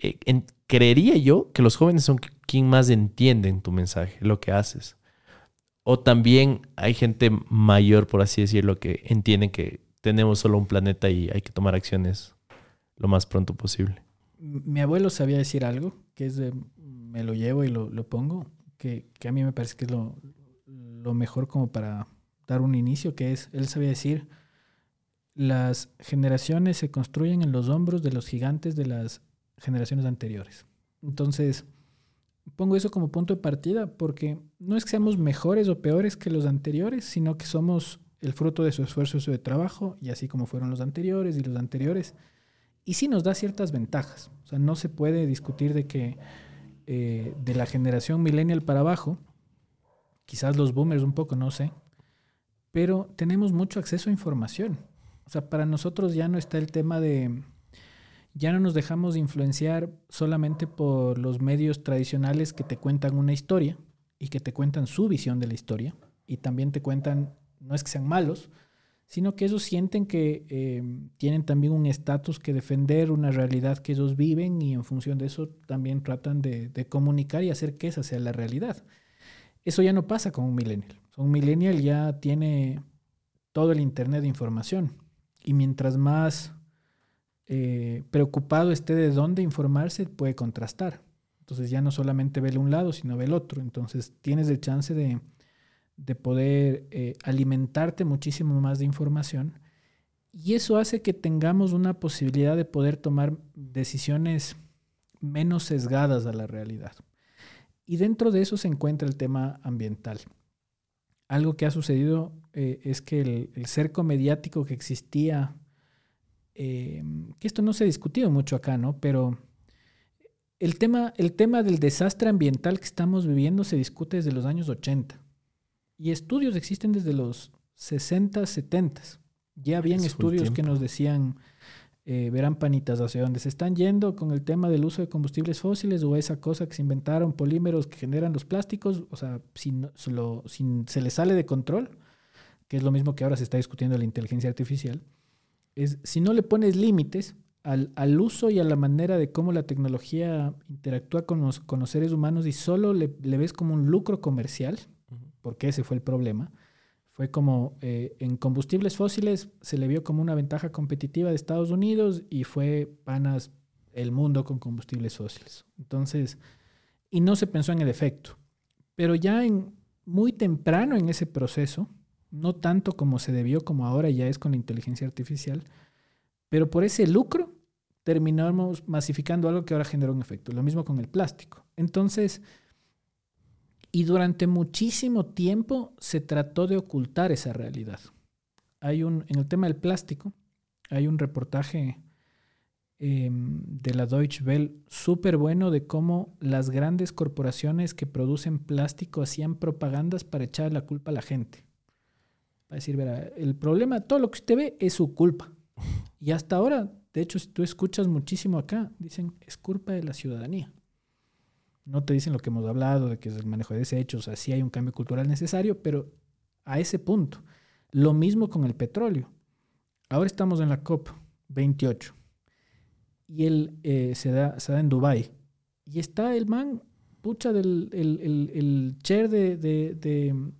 eh, 0.00 0.18
creería 0.66 1.16
yo 1.16 1.52
que 1.52 1.60
los 1.60 1.76
jóvenes 1.76 2.04
son 2.04 2.18
quien 2.46 2.68
más 2.68 2.88
entienden 2.88 3.60
tu 3.60 3.72
mensaje, 3.72 4.16
lo 4.20 4.40
que 4.40 4.52
haces. 4.52 4.96
O 5.82 5.98
también 5.98 6.68
hay 6.76 6.94
gente 6.94 7.30
mayor, 7.50 8.06
por 8.06 8.22
así 8.22 8.40
decirlo, 8.40 8.78
que 8.78 9.02
entienden 9.04 9.50
que 9.50 9.80
tenemos 10.00 10.38
solo 10.38 10.56
un 10.56 10.66
planeta 10.66 11.10
y 11.10 11.28
hay 11.28 11.42
que 11.42 11.52
tomar 11.52 11.74
acciones 11.74 12.34
lo 12.96 13.08
más 13.08 13.26
pronto 13.26 13.54
posible. 13.54 14.02
Mi 14.42 14.80
abuelo 14.80 15.08
sabía 15.08 15.38
decir 15.38 15.64
algo, 15.64 15.94
que 16.14 16.26
es 16.26 16.36
de, 16.36 16.52
me 16.76 17.22
lo 17.22 17.32
llevo 17.32 17.62
y 17.62 17.68
lo, 17.68 17.88
lo 17.88 18.08
pongo, 18.08 18.50
que, 18.76 19.08
que 19.20 19.28
a 19.28 19.32
mí 19.32 19.44
me 19.44 19.52
parece 19.52 19.76
que 19.76 19.84
es 19.84 19.90
lo, 19.90 20.16
lo 20.66 21.14
mejor 21.14 21.46
como 21.46 21.70
para 21.70 22.08
dar 22.46 22.60
un 22.60 22.74
inicio, 22.74 23.14
que 23.14 23.32
es, 23.32 23.48
él 23.52 23.68
sabía 23.68 23.88
decir, 23.88 24.28
las 25.34 25.90
generaciones 26.00 26.76
se 26.76 26.90
construyen 26.90 27.42
en 27.42 27.52
los 27.52 27.68
hombros 27.68 28.02
de 28.02 28.12
los 28.12 28.26
gigantes 28.26 28.76
de 28.76 28.86
las 28.86 29.22
generaciones 29.58 30.04
anteriores. 30.06 30.66
Entonces, 31.02 31.64
pongo 32.56 32.76
eso 32.76 32.90
como 32.90 33.10
punto 33.10 33.34
de 33.34 33.40
partida 33.40 33.86
porque 33.86 34.38
no 34.58 34.76
es 34.76 34.84
que 34.84 34.90
seamos 34.90 35.18
mejores 35.18 35.68
o 35.68 35.80
peores 35.80 36.16
que 36.16 36.30
los 36.30 36.46
anteriores, 36.46 37.04
sino 37.04 37.38
que 37.38 37.46
somos 37.46 38.00
el 38.20 38.32
fruto 38.32 38.62
de 38.62 38.72
su 38.72 38.82
esfuerzo 38.82 39.16
y 39.16 39.20
su 39.20 39.36
trabajo, 39.38 39.96
y 40.00 40.10
así 40.10 40.28
como 40.28 40.46
fueron 40.46 40.70
los 40.70 40.80
anteriores 40.80 41.36
y 41.36 41.40
los 41.40 41.56
anteriores. 41.56 42.14
Y 42.84 42.94
sí 42.94 43.08
nos 43.08 43.22
da 43.22 43.34
ciertas 43.34 43.72
ventajas. 43.72 44.30
O 44.44 44.46
sea, 44.46 44.58
no 44.58 44.74
se 44.74 44.88
puede 44.88 45.26
discutir 45.26 45.74
de 45.74 45.86
que 45.86 46.18
eh, 46.86 47.34
de 47.40 47.54
la 47.54 47.66
generación 47.66 48.22
millennial 48.22 48.62
para 48.62 48.80
abajo, 48.80 49.18
quizás 50.24 50.56
los 50.56 50.74
boomers 50.74 51.02
un 51.02 51.12
poco, 51.12 51.36
no 51.36 51.50
sé, 51.50 51.72
pero 52.72 53.12
tenemos 53.16 53.52
mucho 53.52 53.78
acceso 53.78 54.10
a 54.10 54.12
información. 54.12 54.78
O 55.24 55.30
sea, 55.30 55.48
para 55.48 55.64
nosotros 55.66 56.14
ya 56.14 56.26
no 56.26 56.38
está 56.38 56.58
el 56.58 56.72
tema 56.72 56.98
de, 57.00 57.44
ya 58.34 58.52
no 58.52 58.60
nos 58.60 58.74
dejamos 58.74 59.16
influenciar 59.16 59.90
solamente 60.08 60.66
por 60.66 61.18
los 61.18 61.40
medios 61.40 61.84
tradicionales 61.84 62.52
que 62.52 62.64
te 62.64 62.76
cuentan 62.76 63.16
una 63.16 63.32
historia 63.32 63.78
y 64.18 64.28
que 64.28 64.40
te 64.40 64.52
cuentan 64.52 64.86
su 64.86 65.08
visión 65.08 65.38
de 65.38 65.46
la 65.46 65.54
historia 65.54 65.94
y 66.26 66.38
también 66.38 66.72
te 66.72 66.82
cuentan, 66.82 67.34
no 67.60 67.74
es 67.74 67.84
que 67.84 67.90
sean 67.90 68.06
malos, 68.06 68.50
sino 69.12 69.36
que 69.36 69.44
ellos 69.44 69.62
sienten 69.62 70.06
que 70.06 70.46
eh, 70.48 70.82
tienen 71.18 71.44
también 71.44 71.74
un 71.74 71.84
estatus 71.84 72.38
que 72.38 72.54
defender, 72.54 73.10
una 73.10 73.30
realidad 73.30 73.76
que 73.76 73.92
ellos 73.92 74.16
viven 74.16 74.62
y 74.62 74.72
en 74.72 74.84
función 74.84 75.18
de 75.18 75.26
eso 75.26 75.50
también 75.66 76.02
tratan 76.02 76.40
de, 76.40 76.70
de, 76.70 76.86
comunicar 76.86 77.44
y 77.44 77.50
hacer 77.50 77.76
que 77.76 77.88
esa 77.88 78.02
sea 78.02 78.18
la 78.20 78.32
realidad. 78.32 78.82
Eso 79.66 79.82
ya 79.82 79.92
no 79.92 80.06
pasa 80.06 80.32
con 80.32 80.46
un 80.46 80.54
millennial. 80.54 80.98
Un 81.18 81.30
millennial 81.30 81.82
ya 81.82 82.20
tiene 82.20 82.82
todo 83.52 83.72
el 83.72 83.80
Internet 83.80 84.22
de 84.22 84.28
información 84.28 84.94
y 85.44 85.52
mientras 85.52 85.98
más 85.98 86.54
eh, 87.48 88.04
preocupado 88.10 88.72
esté 88.72 88.94
de 88.94 89.10
dónde 89.10 89.42
informarse, 89.42 90.06
puede 90.06 90.34
contrastar. 90.34 91.02
Entonces 91.40 91.68
ya 91.68 91.82
no 91.82 91.90
solamente 91.90 92.40
ve 92.40 92.48
el 92.48 92.56
un 92.56 92.70
lado, 92.70 92.94
sino 92.94 93.18
ve 93.18 93.26
el 93.26 93.34
otro. 93.34 93.60
Entonces 93.60 94.14
tienes 94.22 94.48
el 94.48 94.58
chance 94.58 94.94
de, 94.94 95.20
de 95.96 96.14
poder 96.14 96.86
eh, 96.90 97.14
alimentarte 97.22 98.04
muchísimo 98.04 98.60
más 98.60 98.78
de 98.78 98.84
información. 98.84 99.58
Y 100.32 100.54
eso 100.54 100.76
hace 100.76 101.02
que 101.02 101.12
tengamos 101.12 101.72
una 101.72 102.00
posibilidad 102.00 102.56
de 102.56 102.64
poder 102.64 102.96
tomar 102.96 103.36
decisiones 103.54 104.56
menos 105.20 105.64
sesgadas 105.64 106.26
a 106.26 106.32
la 106.32 106.46
realidad. 106.46 106.92
Y 107.86 107.96
dentro 107.96 108.30
de 108.30 108.40
eso 108.40 108.56
se 108.56 108.68
encuentra 108.68 109.06
el 109.06 109.16
tema 109.16 109.60
ambiental. 109.62 110.20
Algo 111.28 111.56
que 111.56 111.66
ha 111.66 111.70
sucedido 111.70 112.32
eh, 112.52 112.80
es 112.84 113.02
que 113.02 113.50
el, 113.54 113.66
cerco 113.66 114.02
mediático 114.02 114.64
que 114.64 114.74
existía 114.74 115.54
eh, 116.54 117.02
que 117.38 117.46
esto 117.46 117.62
no 117.62 117.72
se 117.72 117.84
ha 117.84 117.86
discutido 117.86 118.30
mucho 118.30 118.56
acá, 118.56 118.76
¿no? 118.76 118.98
Pero 118.98 119.38
el 120.58 120.78
tema, 120.78 121.12
el 121.16 121.32
tema 121.32 121.62
del 121.62 121.78
desastre 121.78 122.28
ambiental 122.28 122.78
que 122.78 122.84
estamos 122.84 123.26
viviendo 123.26 123.64
se 123.64 123.76
discute 123.76 124.18
desde 124.18 124.32
los 124.32 124.44
años 124.44 124.68
80. 124.68 125.20
Y 126.02 126.10
estudios 126.10 126.56
existen 126.56 126.90
desde 126.90 127.12
los 127.12 127.52
60, 127.76 128.44
70. 128.44 129.02
Ya 129.54 129.78
habían 129.78 130.02
estudios 130.02 130.50
que 130.50 130.64
nos 130.64 130.80
decían, 130.80 131.36
eh, 132.06 132.28
verán 132.32 132.56
panitas, 132.56 133.00
hacia 133.00 133.22
dónde 133.22 133.38
se 133.38 133.48
están 133.48 133.76
yendo 133.76 134.16
con 134.16 134.32
el 134.32 134.42
tema 134.42 134.68
del 134.68 134.84
uso 134.84 135.00
de 135.00 135.08
combustibles 135.08 135.60
fósiles 135.60 136.02
o 136.02 136.16
esa 136.16 136.40
cosa 136.40 136.68
que 136.68 136.74
se 136.74 136.82
inventaron, 136.82 137.32
polímeros 137.32 137.86
que 137.86 137.98
generan 137.98 138.32
los 138.32 138.44
plásticos, 138.44 139.04
o 139.10 139.16
sea, 139.16 139.40
si, 139.54 139.72
si 139.94 140.82
se 140.88 141.00
les 141.02 141.12
sale 141.14 141.34
de 141.34 141.46
control, 141.46 141.90
que 142.66 142.78
es 142.78 142.82
lo 142.82 142.90
mismo 142.90 143.14
que 143.14 143.22
ahora 143.22 143.36
se 143.36 143.44
está 143.44 143.58
discutiendo 143.58 143.96
la 143.96 144.02
inteligencia 144.02 144.50
artificial, 144.50 145.04
es 145.76 146.00
si 146.02 146.20
no 146.20 146.32
le 146.32 146.42
pones 146.42 146.74
límites 146.74 147.36
al, 147.62 147.92
al, 147.94 148.20
uso 148.20 148.50
y 148.50 148.58
a 148.58 148.64
la 148.64 148.74
manera 148.74 149.18
de 149.18 149.30
cómo 149.30 149.52
la 149.52 149.62
tecnología 149.68 150.52
interactúa 150.68 151.26
con 151.26 151.42
los, 151.42 151.60
con 151.60 151.78
los 151.78 151.90
seres 151.90 152.10
humanos 152.10 152.44
y 152.48 152.52
solo 152.52 152.92
le, 152.92 153.14
le, 153.22 153.36
ves 153.38 153.52
como 153.52 153.74
un 153.74 153.86
lucro 153.86 154.20
comercial, 154.20 154.80
porque 155.42 155.68
ese 155.68 155.84
fue 155.84 155.96
el 155.96 156.02
problema, 156.02 156.52
fue 157.12 157.30
como 157.30 157.76
eh, 157.82 158.16
en 158.20 158.36
combustibles 158.36 158.96
fósiles 158.96 159.50
se 159.60 159.76
le 159.76 159.86
vio 159.86 160.02
como 160.02 160.22
una 160.22 160.34
ventaja 160.34 160.72
competitiva 160.72 161.28
de 161.28 161.36
Estados 161.36 161.70
Unidos 161.70 162.24
y 162.30 162.44
fue 162.44 162.90
panas 163.04 163.52
el 163.92 164.12
mundo 164.12 164.44
con 164.44 164.58
combustibles 164.58 165.18
fósiles. 165.18 165.66
Entonces, 165.78 166.38
y 167.10 167.20
no 167.20 167.36
se 167.36 167.46
pensó 167.46 167.72
en 167.72 167.82
el 167.82 167.88
efecto. 167.88 168.38
Pero 168.94 169.14
ya 169.14 169.44
en, 169.44 169.74
muy 170.06 170.32
temprano 170.32 170.96
en 170.96 171.10
ese 171.10 171.26
proceso, 171.26 171.88
no 172.30 172.54
tanto 172.54 172.92
como 172.92 173.18
se 173.18 173.32
debió 173.32 173.60
como 173.60 173.86
ahora 173.86 174.08
ya 174.08 174.26
es 174.26 174.38
con 174.38 174.52
la 174.52 174.56
inteligencia 174.56 175.06
artificial, 175.06 175.64
pero 176.48 176.70
por 176.70 176.82
ese 176.82 177.06
lucro 177.06 177.52
terminamos 178.04 178.88
masificando 178.88 179.48
algo 179.48 179.64
que 179.64 179.74
ahora 179.74 179.84
genera 179.84 180.12
un 180.12 180.22
efecto. 180.22 180.52
Lo 180.52 180.62
mismo 180.62 180.84
con 180.84 180.98
el 180.98 181.08
plástico. 181.08 181.66
Entonces, 181.76 182.40
y 183.92 184.04
durante 184.04 184.46
muchísimo 184.46 185.26
tiempo 185.26 185.94
se 185.98 186.20
trató 186.20 186.66
de 186.66 186.78
ocultar 186.78 187.30
esa 187.30 187.52
realidad. 187.52 188.00
Hay 188.80 189.02
un, 189.02 189.24
en 189.28 189.38
el 189.38 189.46
tema 189.46 189.66
del 189.66 189.76
plástico, 189.76 190.32
hay 190.88 191.06
un 191.06 191.18
reportaje 191.18 192.02
eh, 192.98 193.28
de 193.30 193.94
la 193.94 194.06
Deutsche 194.06 194.42
Welle 194.42 194.74
súper 194.88 195.36
bueno 195.36 195.70
de 195.70 195.86
cómo 195.86 196.36
las 196.40 196.70
grandes 196.70 197.12
corporaciones 197.12 197.94
que 197.94 198.06
producen 198.06 198.58
plástico 198.58 199.22
hacían 199.22 199.56
propagandas 199.56 200.24
para 200.24 200.44
echar 200.44 200.72
la 200.72 200.82
culpa 200.82 201.10
a 201.10 201.14
la 201.14 201.22
gente. 201.22 201.64
Para 202.66 202.76
decir, 202.76 202.96
verá, 202.96 203.18
el 203.36 203.54
problema, 203.54 204.00
todo 204.00 204.18
lo 204.18 204.30
que 204.30 204.38
usted 204.38 204.56
ve 204.56 204.76
es 204.80 204.94
su 204.94 205.14
culpa. 205.14 205.52
Y 206.18 206.30
hasta 206.30 206.56
ahora, 206.56 206.90
de 207.12 207.20
hecho, 207.20 207.38
si 207.38 207.48
tú 207.48 207.62
escuchas 207.62 208.08
muchísimo 208.08 208.58
acá, 208.58 208.90
dicen, 208.98 209.34
es 209.40 209.58
culpa 209.58 209.92
de 209.92 210.02
la 210.02 210.14
ciudadanía. 210.14 210.72
No 211.84 212.04
te 212.04 212.14
dicen 212.14 212.32
lo 212.32 212.38
que 212.38 212.50
hemos 212.50 212.66
hablado, 212.66 213.08
de 213.08 213.18
que 213.18 213.28
es 213.28 213.36
el 213.36 213.46
manejo 213.46 213.74
de 213.74 213.80
desechos, 213.80 214.28
así 214.28 214.52
hay 214.52 214.62
un 214.62 214.70
cambio 214.70 214.92
cultural 214.92 215.28
necesario, 215.28 215.82
pero 215.82 216.12
a 216.64 216.78
ese 216.78 216.98
punto. 216.98 217.42
Lo 217.90 218.14
mismo 218.14 218.48
con 218.48 218.64
el 218.64 218.74
petróleo. 218.74 219.28
Ahora 220.08 220.26
estamos 220.26 220.60
en 220.60 220.68
la 220.68 220.82
COP 220.82 221.08
28 221.48 222.14
y 223.28 223.46
él 223.46 223.78
eh, 223.82 224.12
se, 224.14 224.30
da, 224.30 224.58
se 224.60 224.72
da 224.72 224.80
en 224.80 224.88
Dubai 224.88 225.30
y 225.86 225.98
está 225.98 226.36
el 226.36 226.46
man, 226.46 226.82
pucha, 227.20 227.52
del 227.52 227.88
el, 227.92 228.20
el, 228.20 228.50
el 228.54 228.98
chair 229.02 229.28
de, 229.28 229.56
de, 229.56 229.94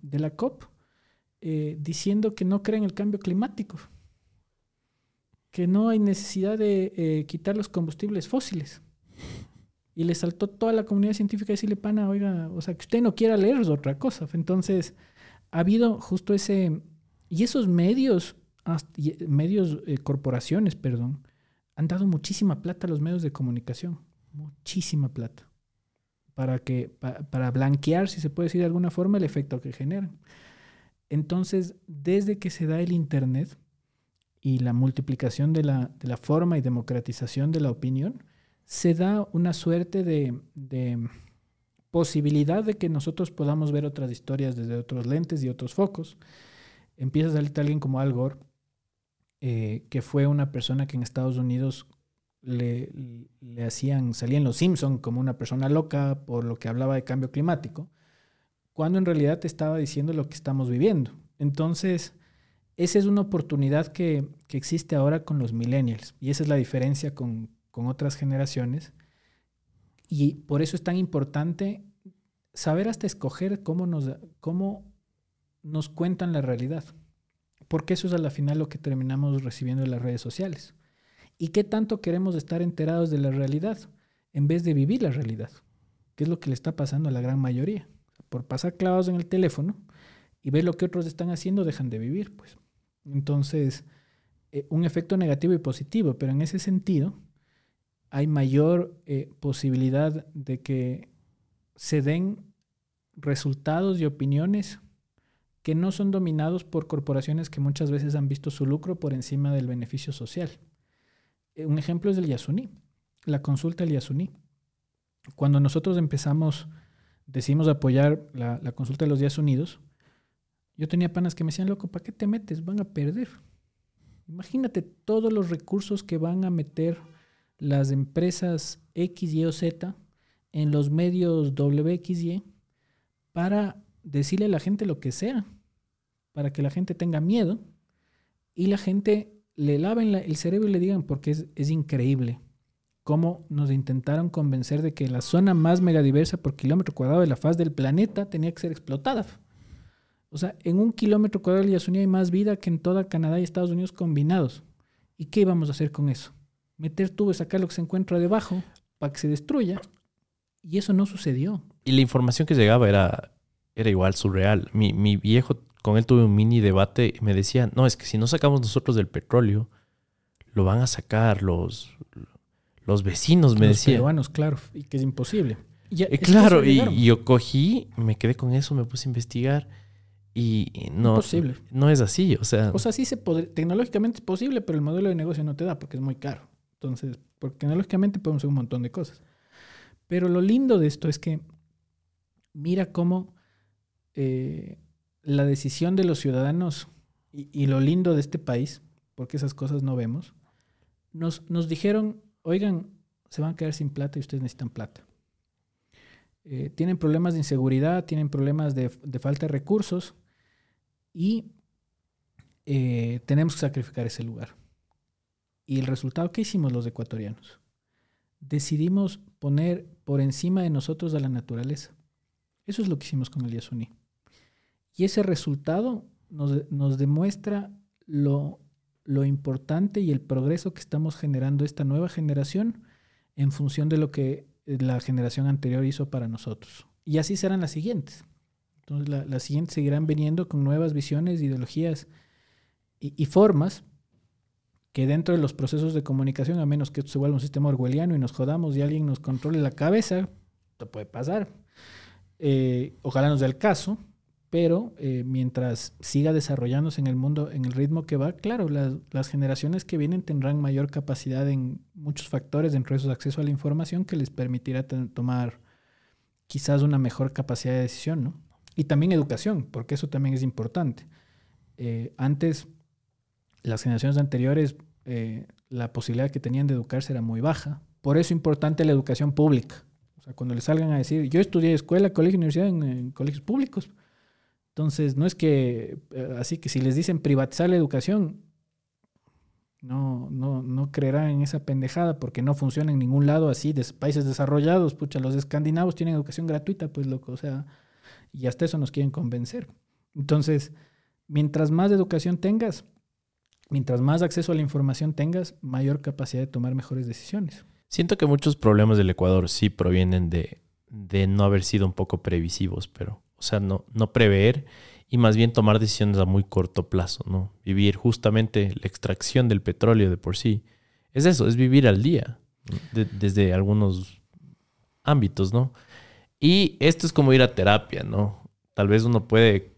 de, 0.01 0.19
la 0.19 0.35
COP 0.35 0.63
eh, 1.41 1.77
diciendo 1.79 2.35
que 2.35 2.45
no 2.45 2.63
cree 2.63 2.77
en 2.77 2.83
el 2.83 2.93
cambio 2.93 3.19
climático, 3.19 3.77
que 5.51 5.67
no 5.67 5.89
hay 5.89 5.99
necesidad 5.99 6.57
de 6.57 6.93
eh, 6.95 7.25
quitar 7.27 7.55
los 7.55 7.69
combustibles 7.69 8.27
fósiles. 8.27 8.81
Y 9.95 10.05
le 10.05 10.15
saltó 10.15 10.47
toda 10.47 10.73
la 10.73 10.85
comunidad 10.85 11.13
científica 11.13 11.53
a 11.53 11.55
decirle, 11.55 11.75
pana, 11.75 12.09
oiga, 12.09 12.49
o 12.49 12.61
sea, 12.61 12.73
que 12.73 12.81
usted 12.81 13.01
no 13.01 13.13
quiera 13.15 13.37
leer 13.37 13.59
es 13.59 13.69
otra 13.69 13.97
cosa. 13.99 14.27
Entonces, 14.33 14.95
ha 15.51 15.59
habido 15.59 15.99
justo 15.99 16.33
ese... 16.33 16.81
Y 17.29 17.43
esos 17.43 17.67
medios, 17.67 18.35
medios, 19.27 19.79
eh, 19.87 19.97
corporaciones, 19.97 20.75
perdón, 20.75 21.27
han 21.75 21.87
dado 21.87 22.05
muchísima 22.07 22.61
plata 22.61 22.85
a 22.85 22.89
los 22.89 23.01
medios 23.01 23.21
de 23.23 23.31
comunicación. 23.31 23.99
Muchísima 24.33 25.09
plata. 25.09 25.49
Para, 26.35 26.59
que, 26.59 26.95
para 27.29 27.51
blanquear, 27.51 28.09
si 28.09 28.21
se 28.21 28.29
puede 28.29 28.47
decir 28.47 28.61
de 28.61 28.65
alguna 28.65 28.91
forma, 28.91 29.17
el 29.17 29.23
efecto 29.23 29.61
que 29.61 29.71
generan. 29.73 30.19
Entonces, 31.09 31.75
desde 31.87 32.39
que 32.39 32.49
se 32.49 32.65
da 32.65 32.81
el 32.81 32.91
Internet 32.91 33.57
y 34.41 34.59
la 34.59 34.73
multiplicación 34.73 35.53
de 35.53 35.63
la, 35.63 35.91
de 35.99 36.07
la 36.07 36.17
forma 36.17 36.57
y 36.57 36.61
democratización 36.61 37.51
de 37.51 37.61
la 37.61 37.71
opinión, 37.71 38.23
se 38.65 38.93
da 38.93 39.27
una 39.31 39.53
suerte 39.53 40.03
de, 40.03 40.33
posibilidad 41.91 42.63
de 42.63 42.75
que 42.75 42.89
nosotros 42.89 43.31
podamos 43.31 43.71
ver 43.71 43.85
otras 43.85 44.11
historias 44.11 44.55
desde 44.55 44.75
otros 44.75 45.05
lentes 45.05 45.43
y 45.43 45.49
otros 45.49 45.73
focos. 45.73 46.17
Empieza 46.97 47.29
a 47.29 47.33
salir 47.33 47.51
alguien 47.57 47.79
como 47.79 47.99
Al 47.99 48.13
Gore, 48.13 48.37
eh, 49.41 49.85
que 49.89 50.01
fue 50.01 50.25
una 50.25 50.51
persona 50.51 50.87
que 50.87 50.95
en 50.95 51.03
Estados 51.03 51.37
Unidos 51.37 51.85
le, 52.41 52.91
hacían, 53.65 54.13
salía 54.13 54.37
en 54.37 54.43
Los 54.43 54.57
Simpson 54.57 54.97
como 54.97 55.19
una 55.19 55.37
persona 55.37 55.69
loca 55.69 56.23
por 56.25 56.43
lo 56.43 56.57
que 56.57 56.67
hablaba 56.67 56.95
de 56.95 57.03
cambio 57.03 57.31
climático 57.31 57.89
cuando 58.73 58.97
en 58.97 59.05
realidad 59.05 59.39
te 59.39 59.47
estaba 59.47 59.77
diciendo 59.77 60.13
lo 60.13 60.27
que 60.27 60.33
estamos 60.33 60.69
viviendo. 60.69 61.11
Entonces, 61.37 62.15
esa 62.75 62.97
es 62.97 63.05
una 63.05 63.21
oportunidad 63.21 63.87
que, 63.87 64.27
que 64.47 64.57
existe 64.57 64.95
ahora 64.95 65.23
con 65.23 65.37
los 65.37 65.53
millennials 65.53 66.15
y 66.19 66.31
esa 66.31 66.43
es 66.43 66.49
la 66.49 66.55
diferencia 66.55 67.13
con, 67.13 67.49
con 67.73 67.87
otras 67.87 68.15
generaciones. 68.15 68.93
Y 70.07 70.35
por 70.35 70.61
eso 70.61 70.77
es 70.77 70.83
tan 70.83 70.95
importante 70.95 71.83
saber 72.53 72.87
hasta 72.87 73.07
escoger 73.07 73.63
cómo 73.63 73.87
nos, 73.87 74.15
cómo 74.39 74.89
nos 75.63 75.89
cuentan 75.89 76.31
la 76.31 76.41
realidad. 76.41 76.85
Porque 77.67 77.95
eso 77.95 78.07
es 78.07 78.13
a 78.13 78.19
la 78.19 78.29
final 78.29 78.59
lo 78.59 78.69
que 78.69 78.77
terminamos 78.77 79.43
recibiendo 79.43 79.83
en 79.83 79.91
las 79.91 80.01
redes 80.01 80.21
sociales. 80.21 80.75
¿Y 81.37 81.49
qué 81.49 81.65
tanto 81.65 81.99
queremos 81.99 82.35
estar 82.35 82.61
enterados 82.61 83.09
de 83.09 83.17
la 83.17 83.31
realidad 83.31 83.77
en 84.31 84.47
vez 84.47 84.63
de 84.63 84.73
vivir 84.73 85.03
la 85.03 85.09
realidad? 85.09 85.49
¿Qué 86.15 86.23
es 86.23 86.29
lo 86.29 86.39
que 86.39 86.49
le 86.49 86.53
está 86.53 86.77
pasando 86.77 87.09
a 87.09 87.11
la 87.11 87.19
gran 87.19 87.39
mayoría? 87.39 87.89
por 88.33 88.47
pasar 88.47 88.77
clavados 88.77 89.09
en 89.09 89.15
el 89.15 89.27
teléfono 89.27 89.75
y 90.41 90.49
ver 90.49 90.63
lo 90.63 90.73
que 90.73 90.85
otros 90.85 91.05
están 91.05 91.29
haciendo, 91.29 91.65
dejan 91.65 91.91
de 91.91 91.99
vivir, 91.99 92.35
pues. 92.35 92.57
Entonces, 93.05 93.85
eh, 94.51 94.65
un 94.71 94.85
efecto 94.85 95.17
negativo 95.17 95.53
y 95.53 95.59
positivo, 95.59 96.17
pero 96.17 96.31
en 96.31 96.41
ese 96.41 96.57
sentido 96.57 97.13
hay 98.13 98.27
mayor 98.27 99.01
eh, 99.07 99.31
posibilidad 99.39 100.27
de 100.35 100.61
que 100.61 101.09
se 101.75 102.03
den 102.03 102.53
resultados 103.15 103.99
y 103.99 104.05
opiniones 104.05 104.79
que 105.63 105.73
no 105.73 105.91
son 105.91 106.11
dominados 106.11 106.63
por 106.63 106.85
corporaciones 106.85 107.49
que 107.49 107.59
muchas 107.59 107.89
veces 107.89 108.13
han 108.13 108.27
visto 108.27 108.51
su 108.51 108.67
lucro 108.67 108.99
por 108.99 109.13
encima 109.13 109.51
del 109.51 109.65
beneficio 109.65 110.13
social. 110.13 110.51
Eh, 111.55 111.65
un 111.65 111.79
ejemplo 111.79 112.11
es 112.11 112.17
el 112.19 112.27
Yasuní, 112.27 112.69
la 113.25 113.41
consulta 113.41 113.83
del 113.83 113.93
Yasuní. 113.93 114.29
Cuando 115.33 115.59
nosotros 115.59 115.97
empezamos, 115.97 116.67
decimos 117.25 117.67
apoyar 117.67 118.29
la, 118.33 118.59
consulta 118.73 119.05
de 119.05 119.09
los 119.09 119.21
días 119.21 119.39
unidos, 119.39 119.79
yo 120.77 120.87
tenía 120.87 121.11
panas 121.11 121.33
que 121.33 121.43
me 121.43 121.47
decían, 121.47 121.67
loco, 121.67 121.87
¿para 121.87 122.03
qué 122.03 122.11
te 122.11 122.27
metes? 122.27 122.63
Van 122.63 122.79
a 122.79 122.93
perder. 122.93 123.29
Imagínate 124.27 124.83
todos 124.83 125.33
los 125.33 125.49
recursos 125.49 126.03
que 126.03 126.19
van 126.19 126.45
a 126.45 126.51
meter 126.51 126.99
las 127.57 127.91
empresas 127.91 128.81
X, 128.93 129.33
Y 129.33 129.45
o 129.45 129.51
Z 129.51 129.95
en 130.51 130.71
los 130.71 130.89
medios 130.89 131.53
WXY 131.55 132.43
para 133.31 133.83
decirle 134.03 134.45
a 134.45 134.49
la 134.49 134.59
gente 134.59 134.85
lo 134.85 134.99
que 134.99 135.11
sea, 135.11 135.45
para 136.31 136.53
que 136.53 136.61
la 136.61 136.69
gente 136.69 136.93
tenga 136.95 137.19
miedo 137.19 137.59
y 138.55 138.67
la 138.67 138.77
gente 138.77 139.33
le 139.55 139.79
laven 139.79 140.15
el 140.15 140.35
cerebro 140.35 140.67
y 140.67 140.71
le 140.71 140.79
digan, 140.79 141.03
porque 141.03 141.31
es, 141.31 141.69
increíble 141.69 142.39
cómo 143.03 143.45
nos 143.49 143.69
intentaron 143.69 144.29
convencer 144.29 144.81
de 144.81 144.93
que 144.93 145.07
la 145.07 145.21
zona 145.21 145.53
más 145.53 145.81
megadiversa 145.81 146.37
por 146.37 146.55
kilómetro 146.55 146.95
cuadrado 146.95 147.21
de 147.21 147.27
la 147.27 147.35
faz 147.35 147.57
del 147.57 147.71
planeta 147.71 148.29
tenía 148.29 148.51
que 148.51 148.61
ser 148.61 148.71
explotada. 148.71 149.25
O 150.29 150.37
sea, 150.37 150.55
en 150.63 150.79
un 150.79 150.93
kilómetro 150.93 151.41
cuadrado 151.41 151.65
de 151.65 151.73
Yasuní 151.73 151.99
hay 151.99 152.07
más 152.07 152.31
vida 152.31 152.55
que 152.55 152.69
en 152.69 152.79
toda 152.79 153.03
Canadá 153.03 153.39
y 153.39 153.43
Estados 153.43 153.71
Unidos 153.71 153.91
combinados. 153.91 154.63
¿Y 155.17 155.25
qué 155.25 155.41
íbamos 155.41 155.69
a 155.69 155.73
hacer 155.73 155.91
con 155.91 156.09
eso? 156.09 156.33
Meter 156.77 157.09
tubos, 157.09 157.37
sacar 157.37 157.59
lo 157.61 157.67
que 157.67 157.75
se 157.75 157.81
encuentra 157.81 158.19
debajo 158.19 158.63
para 158.97 159.13
que 159.13 159.19
se 159.19 159.27
destruya. 159.27 159.79
Y 160.63 160.77
eso 160.77 160.93
no 160.93 161.05
sucedió. 161.05 161.61
Y 161.85 161.91
la 161.91 162.01
información 162.01 162.45
que 162.45 162.55
llegaba 162.55 162.87
era, 162.89 163.31
era 163.75 163.89
igual 163.89 164.13
surreal. 164.15 164.69
Mi, 164.73 164.93
mi 164.93 165.17
viejo, 165.17 165.57
con 165.81 165.97
él 165.97 166.05
tuve 166.05 166.23
un 166.23 166.35
mini 166.35 166.61
debate 166.61 167.13
y 167.19 167.23
me 167.23 167.33
decía, 167.33 167.69
no, 167.75 167.85
es 167.85 167.97
que 167.97 168.05
si 168.05 168.17
no 168.17 168.27
sacamos 168.27 168.61
nosotros 168.61 168.95
del 168.95 169.07
petróleo, 169.07 169.69
lo 170.53 170.63
van 170.63 170.79
a 170.81 170.87
sacar 170.87 171.43
los, 171.43 171.91
los 172.85 173.03
vecinos, 173.03 173.55
me 173.59 173.67
Los 173.67 173.77
decía. 173.77 173.95
peruanos, 173.95 174.29
claro, 174.29 174.57
y 174.73 174.83
que 174.83 174.97
es 174.97 175.03
imposible. 175.03 175.57
Ya, 175.89 176.05
Eh, 176.09 176.17
claro, 176.19 176.63
y, 176.63 176.79
y 176.79 177.05
yo 177.05 177.23
cogí, 177.25 177.89
me 177.97 178.15
quedé 178.17 178.35
con 178.35 178.53
eso, 178.53 178.73
me 178.73 178.85
puse 178.85 179.07
a 179.07 179.09
investigar 179.09 179.67
y 180.33 180.71
y 180.73 180.89
no, 180.91 181.09
Imposible. 181.11 181.55
no 181.69 181.89
es 181.91 182.01
así, 182.01 182.35
o 182.39 182.43
sea, 182.43 182.71
O 182.73 182.79
sea, 182.79 182.91
sí 182.91 183.05
se 183.05 183.17
podría, 183.17 183.53
tecnológicamente 183.53 184.17
es 184.17 184.21
posible, 184.21 184.61
pero 184.61 184.75
el 184.77 184.81
modelo 184.81 185.09
de 185.09 185.15
negocio 185.15 185.43
no 185.43 185.55
te 185.55 185.65
da 185.65 185.77
porque 185.77 185.97
es 185.97 186.01
muy 186.03 186.15
caro. 186.15 186.47
Entonces, 186.83 187.17
porque 187.39 187.59
tecnológicamente 187.59 188.19
podemos 188.19 188.41
hacer 188.41 188.49
un 188.49 188.55
montón 188.55 188.83
de 188.83 188.91
cosas. 188.91 189.21
Pero 190.07 190.27
lo 190.27 190.41
lindo 190.41 190.79
de 190.79 190.87
esto 190.87 191.07
es 191.07 191.17
que 191.17 191.39
mira 192.51 192.91
cómo 192.91 193.33
eh, 194.15 194.77
la 195.21 195.45
decisión 195.45 195.95
de 195.95 196.03
los 196.03 196.19
ciudadanos 196.19 196.89
y, 197.31 197.65
lo 197.65 197.79
lindo 197.79 198.13
de 198.13 198.19
este 198.19 198.37
país, 198.37 198.83
porque 199.15 199.37
esas 199.37 199.55
cosas 199.55 199.81
no 199.81 199.95
vemos, 199.95 200.35
nos, 201.13 201.49
nos 201.49 201.67
dijeron, 201.67 202.21
oigan, 202.43 202.91
se 203.29 203.41
van 203.41 203.53
a 203.53 203.55
quedar 203.55 203.73
sin 203.73 203.89
plata 203.89 204.19
y 204.19 204.21
ustedes 204.21 204.43
necesitan 204.43 204.69
plata. 204.69 205.03
Eh, 206.43 206.69
tienen 206.69 206.97
problemas 206.97 207.33
de 207.33 207.39
inseguridad, 207.39 208.05
tienen 208.05 208.29
problemas 208.29 208.75
de, 208.75 208.91
de 209.03 209.19
falta 209.19 209.47
de 209.47 209.51
recursos 209.51 210.13
y 211.11 211.45
eh, 212.65 213.21
tenemos 213.25 213.55
que 213.55 213.61
sacrificar 213.61 214.05
ese 214.05 214.23
lugar. 214.23 214.55
Y 215.65 215.79
el 215.79 215.85
resultado, 215.87 216.31
¿qué 216.31 216.41
hicimos 216.41 216.71
los 216.73 216.85
ecuatorianos? 216.85 217.59
Decidimos 218.39 219.19
poner 219.39 219.87
por 220.03 220.19
encima 220.19 220.61
de 220.61 220.69
nosotros 220.69 221.13
a 221.13 221.19
la 221.19 221.29
naturaleza. 221.29 221.95
Eso 222.65 222.81
es 222.81 222.87
lo 222.89 222.99
que 222.99 223.07
hicimos 223.07 223.29
con 223.29 223.45
el 223.45 223.51
Yasuní. 223.53 223.89
Y 224.95 225.05
ese 225.05 225.23
resultado 225.23 226.05
nos, 226.29 226.69
nos 226.71 226.97
demuestra 226.97 227.71
lo, 228.05 228.59
lo 229.05 229.23
importante 229.25 230.01
y 230.01 230.11
el 230.11 230.21
progreso 230.21 230.73
que 230.73 230.81
estamos 230.81 231.15
generando 231.15 231.63
esta 231.65 231.83
nueva 231.83 232.09
generación 232.09 232.83
en 233.35 233.51
función 233.51 233.89
de 233.89 233.97
lo 233.97 234.11
que 234.11 234.45
la 234.65 234.99
generación 234.99 235.47
anterior 235.47 235.85
hizo 235.85 236.09
para 236.09 236.27
nosotros. 236.27 236.85
Y 237.05 237.17
así 237.17 237.35
serán 237.37 237.61
las 237.61 237.71
siguientes. 237.71 238.25
Entonces, 238.81 239.09
la- 239.09 239.25
las 239.25 239.43
siguientes 239.43 239.73
seguirán 239.73 240.05
viniendo 240.07 240.47
con 240.47 240.63
nuevas 240.63 240.93
visiones, 240.93 241.41
ideologías 241.41 242.07
y 242.99 243.25
formas 243.25 243.83
que 244.93 245.07
dentro 245.07 245.35
de 245.35 245.41
los 245.41 245.53
procesos 245.53 245.93
de 245.93 246.03
comunicación, 246.03 246.59
a 246.59 246.65
menos 246.65 246.91
que 246.91 247.01
esto 247.01 247.11
se 247.11 247.17
vuelva 247.17 247.35
un 247.35 247.41
sistema 247.41 247.69
orwelliano 247.69 248.15
y 248.15 248.19
nos 248.19 248.31
jodamos 248.31 248.77
y 248.77 248.81
alguien 248.81 249.05
nos 249.05 249.19
controle 249.19 249.59
la 249.59 249.71
cabeza, 249.71 250.29
esto 250.71 250.89
puede 250.89 251.07
pasar. 251.07 251.49
Eh, 252.39 252.95
ojalá 253.01 253.27
nos 253.27 253.39
dé 253.39 253.47
el 253.47 253.57
caso, 253.57 253.97
pero 254.51 254.93
eh, 254.99 255.23
mientras 255.25 255.95
siga 255.99 256.31
desarrollándose 256.31 257.01
en 257.01 257.07
el 257.07 257.15
mundo 257.15 257.49
en 257.49 257.65
el 257.65 257.71
ritmo 257.71 258.03
que 258.03 258.17
va, 258.17 258.33
claro, 258.33 258.69
las, 258.69 259.27
generaciones 259.27 259.83
que 259.83 259.97
vienen 259.97 260.21
tendrán 260.21 260.61
mayor 260.61 260.91
capacidad 260.91 261.49
en 261.49 261.81
muchos 261.95 262.29
factores, 262.29 262.73
dentro 262.73 262.93
de 262.93 262.97
esos 262.97 263.09
acceso 263.09 263.41
a 263.41 263.43
la 263.43 263.49
información 263.49 264.05
que 264.05 264.15
les 264.15 264.29
permitirá 264.29 264.83
tomar 264.83 265.59
quizás 266.45 266.83
una 266.83 266.99
mejor 266.99 267.33
capacidad 267.33 267.73
de 267.73 267.81
decisión, 267.81 268.23
¿no? 268.23 268.43
Y 268.75 268.83
también 268.83 269.11
educación, 269.11 269.63
porque 269.63 269.95
eso 269.95 270.07
también 270.07 270.35
es 270.35 270.43
importante. 270.43 271.07
Eh, 271.77 272.13
antes, 272.17 272.67
las 273.63 273.83
generaciones 273.83 274.17
anteriores, 274.17 274.75
eh, 275.05 275.47
la 275.69 275.91
posibilidad 275.91 276.29
que 276.29 276.39
tenían 276.39 276.67
de 276.67 276.75
educarse 276.75 277.13
era 277.13 277.21
muy 277.21 277.41
baja. 277.41 277.81
Por 278.01 278.17
eso 278.17 278.27
es 278.27 278.31
importante 278.31 278.85
la 278.85 278.91
educación 278.91 279.33
pública. 279.33 279.85
O 280.19 280.23
sea, 280.23 280.33
cuando 280.33 280.55
les 280.55 280.65
salgan 280.65 280.91
a 280.91 280.97
decir, 280.97 281.29
yo 281.29 281.39
estudié 281.41 281.73
escuela, 281.73 282.11
colegio, 282.11 282.37
universidad 282.37 282.67
en, 282.67 282.83
en 282.83 283.11
colegios 283.11 283.41
públicos. 283.41 283.89
Entonces, 284.69 285.17
no 285.17 285.25
es 285.25 285.35
que, 285.35 285.99
eh, 286.11 286.35
así 286.37 286.57
que 286.57 286.69
si 286.69 286.81
les 286.81 286.95
dicen 286.95 287.19
privatizar 287.19 287.69
la 287.69 287.75
educación, 287.75 288.41
no, 289.83 290.29
no, 290.31 290.63
no 290.63 290.91
creerán 290.91 291.29
en 291.29 291.41
esa 291.41 291.65
pendejada 291.65 292.17
porque 292.17 292.41
no 292.41 292.55
funciona 292.55 292.91
en 292.91 292.99
ningún 292.99 293.27
lado 293.27 293.49
así, 293.49 293.73
de 293.73 293.85
países 293.99 294.25
desarrollados, 294.25 294.95
pucha, 294.95 295.19
los 295.19 295.35
escandinavos 295.35 295.93
tienen 295.93 296.15
educación 296.15 296.47
gratuita, 296.47 296.87
pues 296.87 297.05
loco, 297.05 297.33
o 297.33 297.37
sea, 297.37 297.65
y 298.31 298.47
hasta 298.47 298.65
eso 298.65 298.77
nos 298.77 298.91
quieren 298.91 299.11
convencer. 299.11 299.67
Entonces, 300.15 300.71
mientras 301.27 301.69
más 301.69 301.91
educación 301.91 302.37
tengas, 302.37 302.85
mientras 303.69 304.01
más 304.01 304.21
acceso 304.21 304.51
a 304.51 304.55
la 304.55 304.61
información 304.61 305.13
tengas, 305.13 305.55
mayor 305.61 306.01
capacidad 306.01 306.41
de 306.43 306.47
tomar 306.47 306.75
mejores 306.75 307.07
decisiones. 307.07 307.65
siento 307.87 308.17
que 308.17 308.25
muchos 308.25 308.55
problemas 308.55 308.97
del 308.97 309.09
Ecuador 309.09 309.49
sí 309.49 309.69
provienen 309.69 310.29
de, 310.29 310.61
de 310.89 311.27
no 311.27 311.43
haber 311.43 311.63
sido 311.63 311.85
un 311.85 311.93
poco 311.93 312.21
previsivos, 312.23 312.87
pero, 312.87 313.21
o 313.37 313.41
sea, 313.41 313.59
no, 313.59 313.85
no 313.93 314.11
prever 314.13 314.65
y 315.09 315.17
más 315.17 315.35
bien 315.35 315.53
tomar 315.53 315.77
decisiones 315.79 316.17
a 316.17 316.25
muy 316.25 316.43
corto 316.43 316.89
plazo, 316.89 317.23
¿no? 317.27 317.53
Vivir 317.63 317.95
justamente 317.95 318.69
la 318.81 318.87
extracción 318.87 319.47
del 319.47 319.61
petróleo 319.61 320.09
de 320.09 320.17
por 320.17 320.35
sí. 320.37 320.63
Es 321.13 321.25
eso, 321.25 321.47
es 321.47 321.55
vivir 321.55 321.87
al 321.87 322.01
día, 322.01 322.39
de- 322.93 323.05
desde 323.05 323.53
algunos 323.53 324.21
ámbitos, 325.03 325.53
¿no? 325.53 325.73
Y 326.39 326.77
esto 326.79 327.05
es 327.05 327.13
como 327.13 327.31
ir 327.33 327.41
a 327.43 327.53
terapia, 327.53 328.03
¿no? 328.03 328.49
Tal 328.73 328.87
vez 328.87 329.03
uno 329.03 329.27
puede 329.27 329.72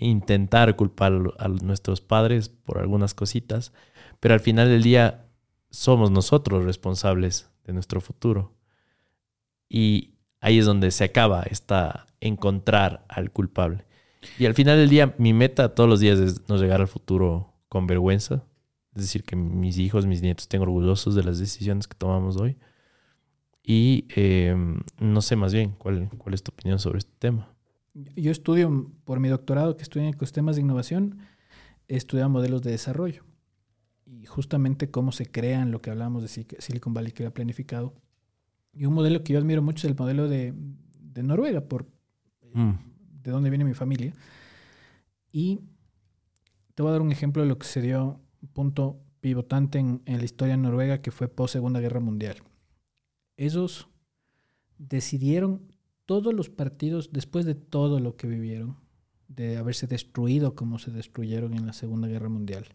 intentar 0.00 0.74
culpar 0.76 1.12
a 1.38 1.48
nuestros 1.48 2.00
padres 2.00 2.48
por 2.48 2.78
algunas 2.78 3.14
cositas, 3.14 3.72
pero 4.18 4.34
al 4.34 4.40
final 4.40 4.68
del 4.68 4.82
día 4.82 5.26
somos 5.70 6.10
nosotros 6.10 6.64
responsables 6.64 7.50
de 7.64 7.72
nuestro 7.72 8.00
futuro. 8.00 8.54
Y 9.68 10.14
ahí 10.40 10.58
es 10.58 10.66
donde 10.66 10.90
se 10.90 11.04
acaba 11.04 11.42
esta 11.42 12.06
encontrar 12.20 13.04
al 13.08 13.30
culpable. 13.30 13.86
Y 14.38 14.46
al 14.46 14.54
final 14.54 14.76
del 14.76 14.88
día, 14.88 15.14
mi 15.18 15.32
meta 15.32 15.74
todos 15.74 15.88
los 15.88 16.00
días 16.00 16.18
es 16.18 16.48
no 16.48 16.56
llegar 16.56 16.80
al 16.80 16.88
futuro 16.88 17.54
con 17.68 17.86
vergüenza. 17.86 18.44
Es 18.94 19.02
decir, 19.02 19.22
que 19.22 19.36
mis 19.36 19.78
hijos, 19.78 20.06
mis 20.06 20.20
nietos 20.20 20.44
estén 20.44 20.62
orgullosos 20.62 21.14
de 21.14 21.22
las 21.22 21.38
decisiones 21.38 21.86
que 21.86 21.94
tomamos 21.94 22.36
hoy. 22.36 22.58
Y 23.62 24.06
eh, 24.16 24.54
no 24.98 25.22
sé 25.22 25.36
más 25.36 25.52
bien 25.52 25.74
cuál, 25.78 26.10
cuál 26.18 26.34
es 26.34 26.42
tu 26.42 26.50
opinión 26.50 26.78
sobre 26.78 26.98
este 26.98 27.12
tema. 27.18 27.48
Yo 27.94 28.30
estudio, 28.30 28.92
por 29.04 29.18
mi 29.20 29.28
doctorado 29.28 29.76
que 29.76 29.82
estudio 29.82 30.06
en 30.06 30.14
ecosistemas 30.14 30.56
de 30.56 30.62
innovación, 30.62 31.18
he 31.88 31.96
estudiado 31.96 32.30
modelos 32.30 32.62
de 32.62 32.70
desarrollo 32.70 33.24
y 34.06 34.26
justamente 34.26 34.90
cómo 34.90 35.12
se 35.12 35.26
crean 35.26 35.70
lo 35.72 35.80
que 35.82 35.90
hablábamos 35.90 36.22
de 36.22 36.28
Sil- 36.30 36.58
Silicon 36.60 36.94
Valley 36.94 37.12
que 37.12 37.24
era 37.24 37.34
planificado. 37.34 37.94
Y 38.72 38.84
un 38.86 38.94
modelo 38.94 39.24
que 39.24 39.32
yo 39.32 39.38
admiro 39.40 39.62
mucho 39.62 39.86
es 39.86 39.90
el 39.92 39.98
modelo 39.98 40.28
de, 40.28 40.54
de 41.00 41.22
Noruega, 41.22 41.62
por 41.62 41.86
Mm, 42.52 42.72
de 43.22 43.30
dónde 43.30 43.48
viene 43.50 43.64
mi 43.64 43.74
familia. 43.74 44.12
Y 45.30 45.60
te 46.74 46.82
voy 46.82 46.88
a 46.90 46.92
dar 46.92 47.00
un 47.02 47.12
ejemplo 47.12 47.42
de 47.42 47.48
lo 47.48 47.58
que 47.58 47.66
se 47.66 47.80
dio, 47.80 48.20
un 48.42 48.48
punto 48.48 48.98
pivotante 49.20 49.78
en, 49.78 50.02
en 50.06 50.18
la 50.18 50.24
historia 50.24 50.56
noruega 50.56 51.00
que 51.00 51.12
fue 51.12 51.28
post 51.28 51.52
Segunda 51.52 51.78
Guerra 51.78 52.00
Mundial. 52.00 52.38
Ellos 53.36 53.88
decidieron 54.78 55.69
todos 56.10 56.34
los 56.34 56.50
partidos, 56.50 57.12
después 57.12 57.44
de 57.44 57.54
todo 57.54 58.00
lo 58.00 58.16
que 58.16 58.26
vivieron, 58.26 58.76
de 59.28 59.58
haberse 59.58 59.86
destruido 59.86 60.56
como 60.56 60.80
se 60.80 60.90
destruyeron 60.90 61.54
en 61.54 61.66
la 61.66 61.72
Segunda 61.72 62.08
Guerra 62.08 62.28
Mundial, 62.28 62.66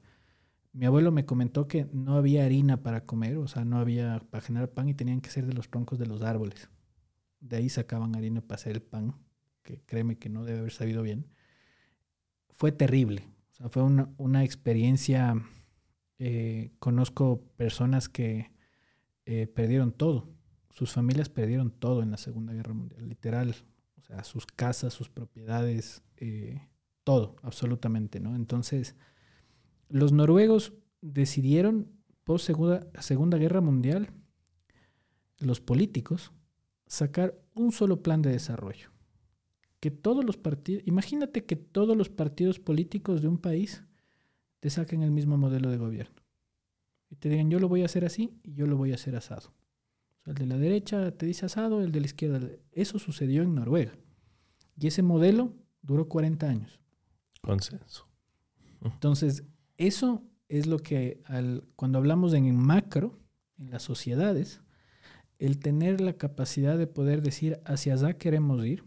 Mi 0.72 0.86
abuelo 0.86 1.12
me 1.12 1.26
comentó 1.26 1.68
que 1.68 1.86
no 1.91 2.16
había 2.16 2.45
harina 2.45 2.82
para 2.82 3.06
comer, 3.06 3.36
o 3.36 3.49
sea, 3.49 3.66
no 3.66 3.78
había 3.78 4.24
para 4.30 4.41
generar 4.41 4.72
pan 4.72 4.88
y 4.88 4.94
tenían 4.94 5.20
que 5.20 5.32
ser 5.32 5.48
de 5.48 5.52
los 5.53 5.70
troncos 5.70 5.99
de 5.99 6.06
los 6.06 6.22
árboles. 6.22 6.70
De 7.41 7.57
ahí 7.57 7.68
sacaban 7.68 8.16
harina 8.16 8.40
para 8.40 8.56
hacer 8.56 8.72
el 8.72 8.82
pan, 8.82 9.16
que 9.64 9.82
créeme 9.82 10.18
que 10.18 10.30
no 10.30 10.45
debe 10.45 10.60
haber 10.60 10.72
sabido 10.72 11.02
bien. 11.02 11.28
Fue 12.52 12.72
terrible, 12.72 13.28
o 13.52 13.56
sea, 13.56 13.68
fue 13.68 13.84
una, 13.84 14.45
experiencia. 14.45 15.36
eh, 16.20 16.72
conozco 16.80 17.41
personas 17.57 18.07
que 18.07 18.53
eh, 19.26 19.48
perdieron 19.48 19.91
todo, 19.91 20.35
sus 20.76 20.91
familias 20.91 21.30
perdieron 21.30 21.72
todo 21.72 22.03
en 22.03 22.11
la 22.11 22.18
Segunda 22.18 22.52
Guerra 22.52 22.73
Mundial, 22.73 23.07
literal, 23.07 23.56
o 23.97 24.02
sea, 24.02 24.26
sus 24.26 24.45
casas, 24.45 24.93
sus 24.93 25.07
propiedades, 25.07 26.03
eh, 26.18 26.68
todo, 27.06 27.38
absolutamente, 27.43 28.19
¿no? 28.19 28.35
Entonces, 28.35 28.97
los 29.88 30.11
noruegos 30.11 30.73
decidieron, 30.99 31.88
post 32.26 32.45
segunda, 32.45 32.85
segunda 32.99 33.38
Guerra 33.38 33.61
Mundial, 33.61 34.10
los 35.39 35.61
políticos, 35.61 36.34
sacar 36.88 37.41
un 37.53 37.72
solo 37.72 38.03
plan 38.03 38.22
de 38.22 38.31
desarrollo. 38.31 38.89
Que 39.80 39.91
todos 39.91 40.26
los 40.26 40.35
partidos, 40.35 40.84
imagínate 40.85 41.45
que 41.45 41.56
todos 41.56 41.95
los 41.95 42.10
partidos 42.10 42.60
políticos 42.60 43.22
de 43.22 43.30
un 43.30 43.38
país 43.38 43.85
te 44.60 44.69
saquen 44.69 45.03
el 45.03 45.11
mismo 45.11 45.38
modelo 45.38 45.69
de 45.69 45.77
gobierno. 45.77 46.22
Y 47.10 47.15
te 47.15 47.30
digan, 47.30 47.49
yo 47.49 47.60
lo 47.60 47.69
voy 47.69 47.84
a 47.84 47.85
hacer 47.85 48.03
así 48.03 48.38
y 48.43 48.56
yo 48.56 48.68
lo 48.68 48.76
voy 48.76 48.91
a 48.91 48.95
hacer 48.95 49.15
asado. 49.15 49.53
El 50.26 50.35
de 50.35 50.45
la 50.47 50.57
derecha 50.57 51.11
te 51.11 51.26
dice 51.26 51.45
asado, 51.45 51.81
el 51.81 51.91
de 51.91 51.99
la 51.99 52.06
izquierda. 52.07 52.39
Eso 52.72 52.99
sucedió 52.99 53.43
en 53.43 53.56
Noruega. 53.56 53.93
Y 54.77 54.88
ese 54.88 55.03
modelo 55.03 55.53
duró 55.81 56.10
40 56.10 56.47
años. 56.47 56.80
Consenso. 57.41 58.07
Entonces, 58.81 59.43
eso 59.77 60.23
es 60.49 60.68
lo 60.68 60.80
que 60.80 61.22
al, 61.26 61.68
cuando 61.76 61.99
hablamos 61.99 62.34
en, 62.34 62.45
en 62.45 62.57
macro, 62.57 63.19
en 63.57 63.72
las 63.72 63.84
sociedades, 63.84 64.61
el 65.39 65.60
tener 65.60 66.02
la 66.02 66.14
capacidad 66.14 66.77
de 66.77 66.88
poder 66.88 67.22
decir 67.22 67.60
hacia 67.65 67.93
allá 67.93 68.18
queremos 68.18 68.65
ir, 68.65 68.84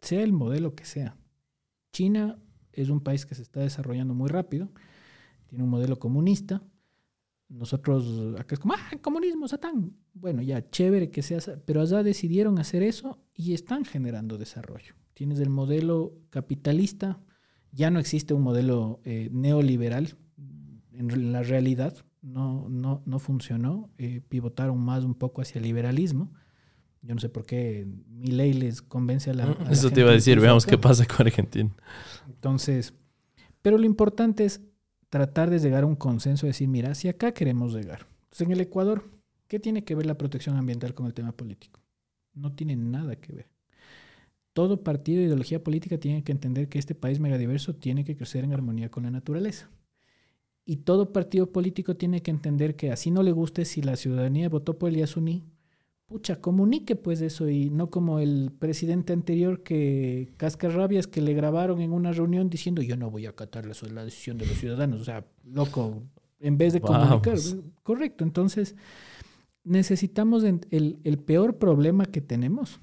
sea 0.00 0.22
el 0.22 0.32
modelo 0.32 0.74
que 0.74 0.84
sea. 0.84 1.16
China 1.92 2.38
es 2.72 2.88
un 2.88 3.00
país 3.00 3.26
que 3.26 3.34
se 3.34 3.42
está 3.42 3.60
desarrollando 3.60 4.14
muy 4.14 4.28
rápido, 4.28 4.70
tiene 5.46 5.64
un 5.64 5.70
modelo 5.70 5.98
comunista. 5.98 6.62
Nosotros 7.54 8.34
acá 8.36 8.56
es 8.56 8.58
como, 8.58 8.74
ah, 8.74 8.98
comunismo, 9.00 9.46
satán. 9.46 9.92
Bueno, 10.12 10.42
ya, 10.42 10.68
chévere 10.70 11.10
que 11.10 11.22
sea, 11.22 11.38
pero 11.64 11.82
allá 11.82 12.02
decidieron 12.02 12.58
hacer 12.58 12.82
eso 12.82 13.20
y 13.32 13.54
están 13.54 13.84
generando 13.84 14.38
desarrollo. 14.38 14.94
Tienes 15.14 15.38
el 15.38 15.50
modelo 15.50 16.18
capitalista, 16.30 17.20
ya 17.70 17.90
no 17.90 18.00
existe 18.00 18.34
un 18.34 18.42
modelo 18.42 19.00
eh, 19.04 19.28
neoliberal 19.30 20.16
en 20.92 21.32
la 21.32 21.44
realidad, 21.44 21.94
no, 22.22 22.68
no, 22.68 23.02
no 23.06 23.18
funcionó, 23.20 23.90
eh, 23.98 24.20
pivotaron 24.28 24.80
más 24.80 25.04
un 25.04 25.14
poco 25.14 25.40
hacia 25.40 25.58
el 25.60 25.64
liberalismo. 25.64 26.32
Yo 27.02 27.14
no 27.14 27.20
sé 27.20 27.28
por 27.28 27.44
qué 27.46 27.86
mi 28.08 28.28
ley 28.28 28.52
les 28.52 28.82
convence 28.82 29.30
a 29.30 29.34
la... 29.34 29.44
a 29.44 29.46
la 29.46 29.70
Eso 29.70 29.82
gente 29.82 29.94
te 29.96 30.00
iba 30.00 30.10
a 30.10 30.14
decir, 30.14 30.40
veamos 30.40 30.64
acá. 30.64 30.70
qué 30.72 30.78
pasa 30.78 31.06
con 31.06 31.26
Argentina. 31.26 31.70
Entonces, 32.26 32.94
pero 33.62 33.78
lo 33.78 33.84
importante 33.84 34.44
es 34.44 34.60
tratar 35.14 35.48
de 35.48 35.60
llegar 35.60 35.84
a 35.84 35.86
un 35.86 35.94
consenso, 35.94 36.48
decir, 36.48 36.66
mira, 36.66 36.90
hacia 36.90 37.12
acá 37.12 37.30
queremos 37.30 37.72
llegar. 37.72 38.08
Entonces, 38.24 38.48
en 38.48 38.50
el 38.50 38.60
Ecuador, 38.60 39.12
¿qué 39.46 39.60
tiene 39.60 39.84
que 39.84 39.94
ver 39.94 40.06
la 40.06 40.18
protección 40.18 40.56
ambiental 40.56 40.92
con 40.92 41.06
el 41.06 41.14
tema 41.14 41.30
político? 41.30 41.78
No 42.32 42.52
tiene 42.52 42.74
nada 42.74 43.14
que 43.14 43.32
ver. 43.32 43.46
Todo 44.54 44.82
partido 44.82 45.20
de 45.20 45.26
ideología 45.26 45.62
política 45.62 45.98
tiene 45.98 46.24
que 46.24 46.32
entender 46.32 46.68
que 46.68 46.80
este 46.80 46.96
país 46.96 47.20
megadiverso 47.20 47.76
tiene 47.76 48.04
que 48.04 48.16
crecer 48.16 48.42
en 48.42 48.54
armonía 48.54 48.90
con 48.90 49.04
la 49.04 49.12
naturaleza. 49.12 49.70
Y 50.66 50.78
todo 50.78 51.12
partido 51.12 51.52
político 51.52 51.94
tiene 51.94 52.20
que 52.20 52.32
entender 52.32 52.74
que 52.74 52.90
así 52.90 53.12
no 53.12 53.22
le 53.22 53.30
guste 53.30 53.64
si 53.66 53.82
la 53.82 53.94
ciudadanía 53.94 54.48
votó 54.48 54.80
por 54.80 54.88
el 54.88 54.96
Yasuní, 54.96 55.44
pucha, 56.06 56.40
comunique 56.40 56.96
pues 56.96 57.20
eso 57.20 57.48
y 57.48 57.70
no 57.70 57.90
como 57.90 58.18
el 58.18 58.52
presidente 58.58 59.12
anterior 59.12 59.62
que 59.62 60.32
cascarrabias 60.36 61.06
que 61.06 61.20
le 61.20 61.34
grabaron 61.34 61.80
en 61.80 61.92
una 61.92 62.12
reunión 62.12 62.50
diciendo 62.50 62.82
yo 62.82 62.96
no 62.96 63.10
voy 63.10 63.26
a 63.26 63.30
acatar 63.30 63.66
la, 63.66 63.74
la 63.90 64.04
decisión 64.04 64.38
de 64.38 64.46
los 64.46 64.58
ciudadanos. 64.58 65.00
O 65.00 65.04
sea, 65.04 65.26
loco, 65.44 66.02
en 66.40 66.58
vez 66.58 66.72
de 66.72 66.80
comunicar. 66.80 67.38
Correcto, 67.82 68.24
entonces 68.24 68.76
necesitamos 69.62 70.44
el 70.44 71.18
peor 71.24 71.58
problema 71.58 72.06
que 72.06 72.20
tenemos 72.20 72.80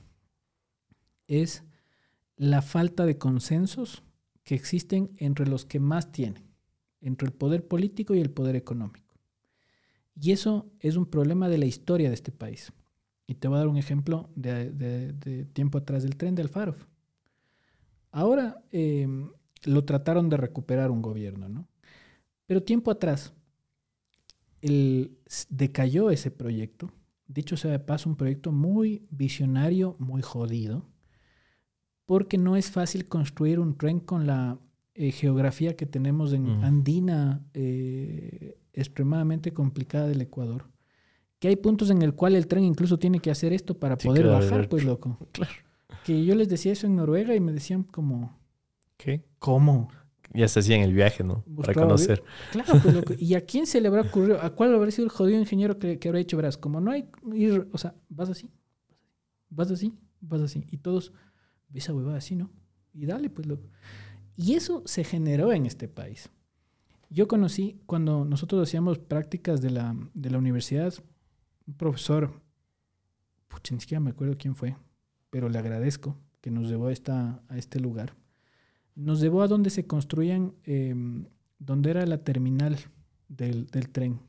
es 1.27 1.63
la 2.35 2.61
falta 2.61 3.05
de 3.05 3.17
consensos 3.17 4.03
que 4.43 4.55
existen 4.55 5.11
entre 5.17 5.47
los 5.47 5.65
que 5.65 5.79
más 5.79 6.11
tienen, 6.11 6.43
entre 6.99 7.27
el 7.27 7.33
poder 7.33 7.67
político 7.67 8.15
y 8.15 8.19
el 8.19 8.31
poder 8.31 8.55
económico. 8.55 9.15
Y 10.19 10.31
eso 10.31 10.71
es 10.79 10.97
un 10.97 11.05
problema 11.05 11.49
de 11.49 11.57
la 11.57 11.65
historia 11.65 12.09
de 12.09 12.15
este 12.15 12.31
país. 12.31 12.73
Y 13.31 13.35
te 13.35 13.47
voy 13.47 13.55
a 13.55 13.59
dar 13.59 13.69
un 13.69 13.77
ejemplo 13.77 14.29
de, 14.35 14.71
de- 14.71 15.13
de 15.13 15.45
tiempo 15.45 15.77
atrás 15.77 16.03
del 16.03 16.17
tren 16.17 16.35
de 16.35 16.41
Alfaro. 16.41 16.75
Ahora 18.11 18.61
eh, 18.71 19.07
lo 19.63 19.85
trataron 19.85 20.27
de 20.27 20.35
recuperar 20.35 20.91
un 20.91 21.01
gobierno, 21.01 21.47
¿no? 21.47 21.65
Pero 22.45 22.61
tiempo 22.61 22.91
atrás 22.91 23.33
el, 24.61 25.17
decayó 25.49 26.09
ese 26.11 26.29
proyecto. 26.29 26.91
Dicho 27.27 27.55
sea 27.55 27.71
de 27.71 27.79
paso, 27.79 28.09
un 28.09 28.17
proyecto 28.17 28.51
muy 28.51 29.07
visionario, 29.11 29.95
muy 29.97 30.21
jodido, 30.21 30.85
porque 32.05 32.37
no 32.37 32.57
es 32.57 32.69
fácil 32.69 33.07
construir 33.07 33.61
un 33.61 33.77
tren 33.77 34.01
con 34.01 34.27
la 34.27 34.59
eh, 34.93 35.13
geografía 35.13 35.77
que 35.77 35.85
tenemos 35.85 36.33
en 36.33 36.47
andina 36.65 37.45
eh, 37.53 38.59
extremadamente 38.73 39.53
complicada 39.53 40.07
del 40.09 40.19
Ecuador. 40.19 40.69
Que 41.41 41.47
hay 41.47 41.55
puntos 41.55 41.89
en 41.89 42.03
el 42.03 42.13
cual 42.13 42.35
el 42.35 42.45
tren 42.45 42.63
incluso 42.63 42.99
tiene 42.99 43.19
que 43.19 43.31
hacer 43.31 43.51
esto 43.51 43.73
para 43.73 43.97
Sí, 43.99 44.07
poder 44.07 44.25
claro, 44.25 44.45
bajar, 44.45 44.69
pues 44.69 44.83
loco. 44.83 45.17
Claro. 45.31 45.51
Que 46.05 46.23
yo 46.23 46.35
les 46.35 46.47
decía 46.47 46.71
eso 46.71 46.85
en 46.85 46.95
Noruega 46.95 47.35
y 47.35 47.39
me 47.39 47.51
decían 47.51 47.81
como, 47.81 48.39
¿Qué? 48.95 49.25
¿cómo? 49.39 49.89
Ya 50.33 50.47
se 50.47 50.59
hacía 50.59 50.75
en 50.75 50.83
el 50.83 50.93
viaje, 50.93 51.23
¿no? 51.23 51.41
Para 51.41 51.55
Buscaba 51.55 51.87
conocer. 51.87 52.23
Claro, 52.51 52.73
pues 52.83 52.93
loco. 52.93 53.13
¿Y 53.17 53.33
a 53.33 53.41
quién 53.41 53.65
se 53.65 53.81
le 53.81 53.87
habrá 53.87 54.03
ocurrido? 54.03 54.39
¿A 54.39 54.51
cuál 54.51 54.75
habrá 54.75 54.91
sido 54.91 55.05
el 55.05 55.11
jodido 55.11 55.39
ingeniero 55.39 55.79
que, 55.79 55.97
que 55.97 56.07
habrá 56.09 56.19
hecho? 56.19 56.37
Verás, 56.37 56.57
como 56.59 56.79
no 56.79 56.91
hay 56.91 57.09
ir, 57.33 57.67
o 57.71 57.77
sea, 57.79 57.95
vas 58.07 58.29
así, 58.29 58.51
vas 59.49 59.71
así, 59.71 59.95
vas 60.19 60.41
así. 60.41 60.67
Y 60.69 60.77
todos, 60.77 61.11
ves 61.69 61.85
esa 61.85 61.93
huevada 61.95 62.19
así, 62.19 62.35
¿no? 62.35 62.51
Y 62.93 63.07
dale, 63.07 63.31
pues 63.31 63.47
loco. 63.47 63.67
Y 64.37 64.53
eso 64.53 64.83
se 64.85 65.03
generó 65.03 65.51
en 65.51 65.65
este 65.65 65.87
país. 65.87 66.29
Yo 67.09 67.27
conocí, 67.27 67.81
cuando 67.87 68.25
nosotros 68.25 68.61
hacíamos 68.61 68.99
prácticas 68.99 69.59
de 69.59 69.71
la, 69.71 69.95
de 70.13 70.29
la 70.29 70.37
universidad, 70.37 70.93
un 71.71 71.77
profesor, 71.77 72.31
pucha, 73.47 73.73
ni 73.73 73.79
siquiera 73.81 73.99
me 73.99 74.11
acuerdo 74.11 74.35
quién 74.37 74.55
fue, 74.55 74.75
pero 75.29 75.47
le 75.49 75.57
agradezco 75.57 76.17
que 76.41 76.51
nos 76.51 76.67
llevó 76.69 76.87
a, 76.87 76.91
esta, 76.91 77.41
a 77.47 77.57
este 77.57 77.79
lugar. 77.79 78.13
Nos 78.95 79.21
llevó 79.21 79.41
a 79.41 79.47
donde 79.47 79.69
se 79.69 79.85
construían, 79.87 80.53
eh, 80.65 80.93
donde 81.59 81.89
era 81.91 82.05
la 82.05 82.17
terminal 82.23 82.77
del, 83.29 83.67
del 83.67 83.89
tren. 83.89 84.19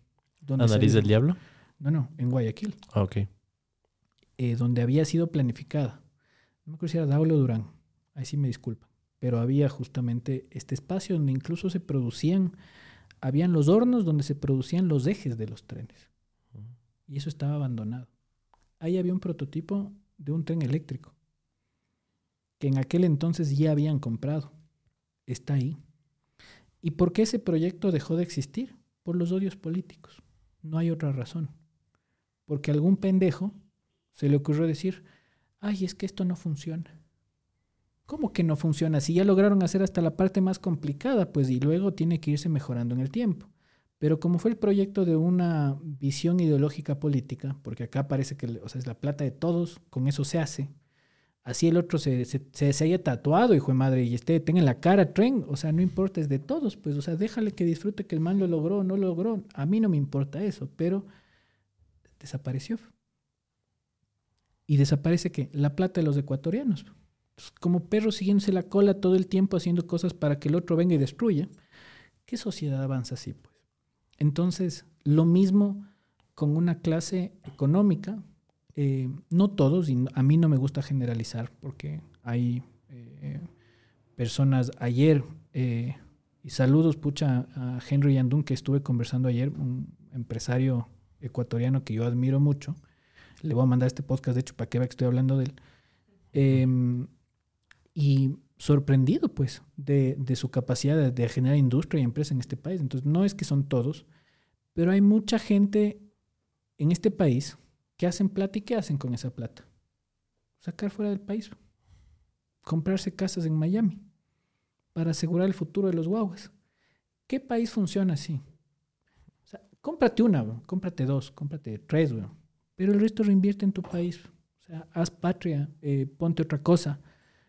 Donde 0.40 0.66
¿La 0.66 0.74
nariz 0.74 0.92
del 0.92 1.04
diablo? 1.06 1.36
No, 1.78 1.90
no, 1.90 2.08
en 2.18 2.30
Guayaquil, 2.30 2.74
Ah, 2.92 3.02
ok. 3.02 3.16
eh, 4.38 4.56
donde 4.56 4.82
había 4.82 5.04
sido 5.04 5.32
planificada. 5.32 6.00
No 6.64 6.72
me 6.72 6.74
acuerdo 6.76 6.92
si 6.92 6.98
era 6.98 7.06
Daule 7.06 7.34
o 7.34 7.38
Durán, 7.38 7.66
ahí 8.14 8.24
sí 8.24 8.36
me 8.36 8.46
disculpa. 8.48 8.88
Pero 9.18 9.40
había 9.40 9.68
justamente 9.68 10.44
este 10.50 10.74
espacio 10.74 11.16
donde 11.16 11.32
incluso 11.32 11.70
se 11.70 11.80
producían, 11.80 12.56
habían 13.20 13.52
los 13.52 13.68
hornos 13.68 14.04
donde 14.04 14.22
se 14.22 14.34
producían 14.36 14.86
los 14.88 15.06
ejes 15.06 15.36
de 15.38 15.46
los 15.48 15.64
trenes. 15.64 16.08
Y 17.06 17.18
eso 17.18 17.28
estaba 17.28 17.54
abandonado. 17.54 18.08
Ahí 18.78 18.98
había 18.98 19.12
un 19.12 19.20
prototipo 19.20 19.92
de 20.18 20.32
un 20.32 20.44
tren 20.44 20.62
eléctrico 20.62 21.14
que 22.62 22.68
en 22.68 22.78
aquel 22.78 23.02
entonces 23.02 23.58
ya 23.58 23.72
habían 23.72 23.98
comprado. 23.98 24.52
Está 25.26 25.54
ahí. 25.54 25.78
¿Y 26.80 26.92
por 26.92 27.12
qué 27.12 27.22
ese 27.22 27.40
proyecto 27.40 27.90
dejó 27.90 28.14
de 28.14 28.22
existir? 28.22 28.76
Por 29.02 29.16
los 29.16 29.32
odios 29.32 29.56
políticos. 29.56 30.22
No 30.62 30.78
hay 30.78 30.92
otra 30.92 31.10
razón. 31.10 31.50
Porque 32.44 32.70
algún 32.70 32.98
pendejo 32.98 33.52
se 34.12 34.28
le 34.28 34.36
ocurrió 34.36 34.68
decir, 34.68 35.02
ay, 35.58 35.84
es 35.84 35.96
que 35.96 36.06
esto 36.06 36.24
no 36.24 36.36
funciona. 36.36 37.02
¿Cómo 38.06 38.32
que 38.32 38.44
no 38.44 38.54
funciona? 38.54 39.00
Si 39.00 39.14
ya 39.14 39.24
lograron 39.24 39.64
hacer 39.64 39.82
hasta 39.82 40.00
la 40.00 40.16
parte 40.16 40.40
más 40.40 40.60
complicada, 40.60 41.32
pues 41.32 41.50
y 41.50 41.58
luego 41.58 41.94
tiene 41.94 42.20
que 42.20 42.30
irse 42.30 42.48
mejorando 42.48 42.94
en 42.94 43.00
el 43.00 43.10
tiempo. 43.10 43.48
Pero 44.02 44.18
como 44.18 44.40
fue 44.40 44.50
el 44.50 44.56
proyecto 44.56 45.04
de 45.04 45.14
una 45.14 45.78
visión 45.80 46.40
ideológica 46.40 46.98
política, 46.98 47.56
porque 47.62 47.84
acá 47.84 48.08
parece 48.08 48.36
que 48.36 48.48
o 48.60 48.68
sea, 48.68 48.80
es 48.80 48.88
la 48.88 48.98
plata 48.98 49.22
de 49.22 49.30
todos, 49.30 49.80
con 49.90 50.08
eso 50.08 50.24
se 50.24 50.40
hace. 50.40 50.70
Así 51.44 51.68
el 51.68 51.76
otro 51.76 52.00
se, 52.00 52.24
se, 52.24 52.42
se, 52.50 52.84
haya 52.84 53.00
tatuado, 53.00 53.54
hijo 53.54 53.68
de 53.68 53.74
madre, 53.74 54.02
y 54.02 54.16
esté, 54.16 54.40
tenga 54.40 54.58
en 54.58 54.64
la 54.64 54.80
cara 54.80 55.14
tren, 55.14 55.44
o 55.46 55.54
sea, 55.54 55.70
no 55.70 55.82
importa, 55.82 56.20
es 56.20 56.28
de 56.28 56.40
todos, 56.40 56.76
pues, 56.76 56.96
o 56.96 57.00
sea, 57.00 57.14
déjale 57.14 57.52
que 57.52 57.64
disfrute 57.64 58.04
que 58.04 58.16
el 58.16 58.20
man 58.20 58.40
lo 58.40 58.48
logró 58.48 58.78
o 58.78 58.82
no 58.82 58.96
lo 58.96 59.06
logró. 59.06 59.44
A 59.54 59.66
mí 59.66 59.78
no 59.78 59.88
me 59.88 59.98
importa 59.98 60.42
eso, 60.42 60.68
pero 60.74 61.06
desapareció. 62.18 62.80
Y 64.66 64.78
desaparece 64.78 65.30
que 65.30 65.48
la 65.52 65.76
plata 65.76 66.00
de 66.00 66.06
los 66.08 66.16
ecuatorianos. 66.16 66.80
Entonces, 66.80 67.52
como 67.60 67.84
perros 67.84 68.16
siguiéndose 68.16 68.50
la 68.50 68.64
cola 68.64 68.94
todo 68.94 69.14
el 69.14 69.28
tiempo 69.28 69.56
haciendo 69.56 69.86
cosas 69.86 70.12
para 70.12 70.40
que 70.40 70.48
el 70.48 70.56
otro 70.56 70.74
venga 70.74 70.96
y 70.96 70.98
destruya. 70.98 71.48
¿Qué 72.26 72.36
sociedad 72.36 72.82
avanza 72.82 73.14
así, 73.14 73.34
pues? 73.34 73.51
Entonces, 74.18 74.86
lo 75.04 75.24
mismo 75.24 75.86
con 76.34 76.56
una 76.56 76.78
clase 76.78 77.32
económica, 77.44 78.22
eh, 78.74 79.10
no 79.30 79.50
todos, 79.50 79.88
y 79.88 80.04
a 80.14 80.22
mí 80.22 80.36
no 80.36 80.48
me 80.48 80.56
gusta 80.56 80.82
generalizar, 80.82 81.52
porque 81.60 82.00
hay 82.22 82.62
eh, 82.88 83.40
personas 84.16 84.70
ayer, 84.78 85.24
eh, 85.52 85.96
y 86.42 86.50
saludos, 86.50 86.96
pucha, 86.96 87.46
a 87.54 87.78
Henry 87.88 88.14
Yandun, 88.14 88.42
que 88.42 88.54
estuve 88.54 88.82
conversando 88.82 89.28
ayer, 89.28 89.50
un 89.50 89.94
empresario 90.12 90.88
ecuatoriano 91.20 91.84
que 91.84 91.94
yo 91.94 92.04
admiro 92.04 92.40
mucho. 92.40 92.74
Le 93.42 93.54
voy 93.54 93.62
a 93.62 93.66
mandar 93.66 93.86
este 93.86 94.02
podcast, 94.02 94.34
de 94.34 94.40
hecho, 94.40 94.54
para 94.56 94.68
que 94.68 94.78
vea 94.78 94.88
que 94.88 94.92
estoy 94.92 95.06
hablando 95.06 95.38
de 95.38 95.44
él. 95.44 95.54
Em, 96.32 97.06
y 97.94 98.36
sorprendido, 98.62 99.28
pues, 99.28 99.60
de, 99.76 100.36
su 100.36 100.52
capacidad 100.52 101.12
de, 101.12 101.28
generar 101.28 101.56
industria 101.56 102.00
y 102.00 102.04
empresa 102.04 102.32
en 102.32 102.38
este 102.38 102.56
país. 102.56 102.80
Entonces, 102.80 103.04
no 103.04 103.24
es 103.24 103.34
que 103.34 103.44
son 103.44 103.68
todos, 103.68 104.06
pero 104.72 104.92
hay 104.92 105.00
mucha 105.00 105.40
gente 105.40 106.00
en 106.78 106.92
este 106.92 107.10
país 107.10 107.58
que 107.96 108.06
hacen 108.06 108.28
plata 108.28 108.60
y 108.60 108.62
¿qué 108.62 108.76
hacen 108.76 108.98
con 108.98 109.14
esa 109.14 109.34
plata? 109.34 109.66
Sacar 110.60 110.92
fuera 110.92 111.10
del 111.10 111.20
país. 111.20 111.50
Comprarse 112.60 113.12
casas 113.12 113.46
en 113.46 113.54
Miami 113.54 114.00
para 114.92 115.10
asegurar 115.10 115.48
el 115.48 115.54
futuro 115.54 115.88
de 115.88 115.94
los 115.94 116.06
guaguas. 116.06 116.52
¿Qué 117.26 117.40
país 117.40 117.68
funciona 117.68 118.14
así? 118.14 118.40
O 119.42 119.48
sea, 119.48 119.60
cómprate 119.80 120.22
una, 120.22 120.62
cómprate 120.66 121.04
dos, 121.04 121.32
cómprate 121.32 121.80
tres, 121.80 122.14
pero 122.76 122.92
el 122.92 123.00
resto 123.00 123.24
reinvierte 123.24 123.64
en 123.64 123.72
tu 123.72 123.82
país. 123.82 124.20
O 124.60 124.62
sea, 124.66 124.86
haz 124.92 125.10
patria, 125.10 125.68
eh, 125.80 126.06
ponte 126.06 126.44
otra 126.44 126.62
cosa. 126.62 127.00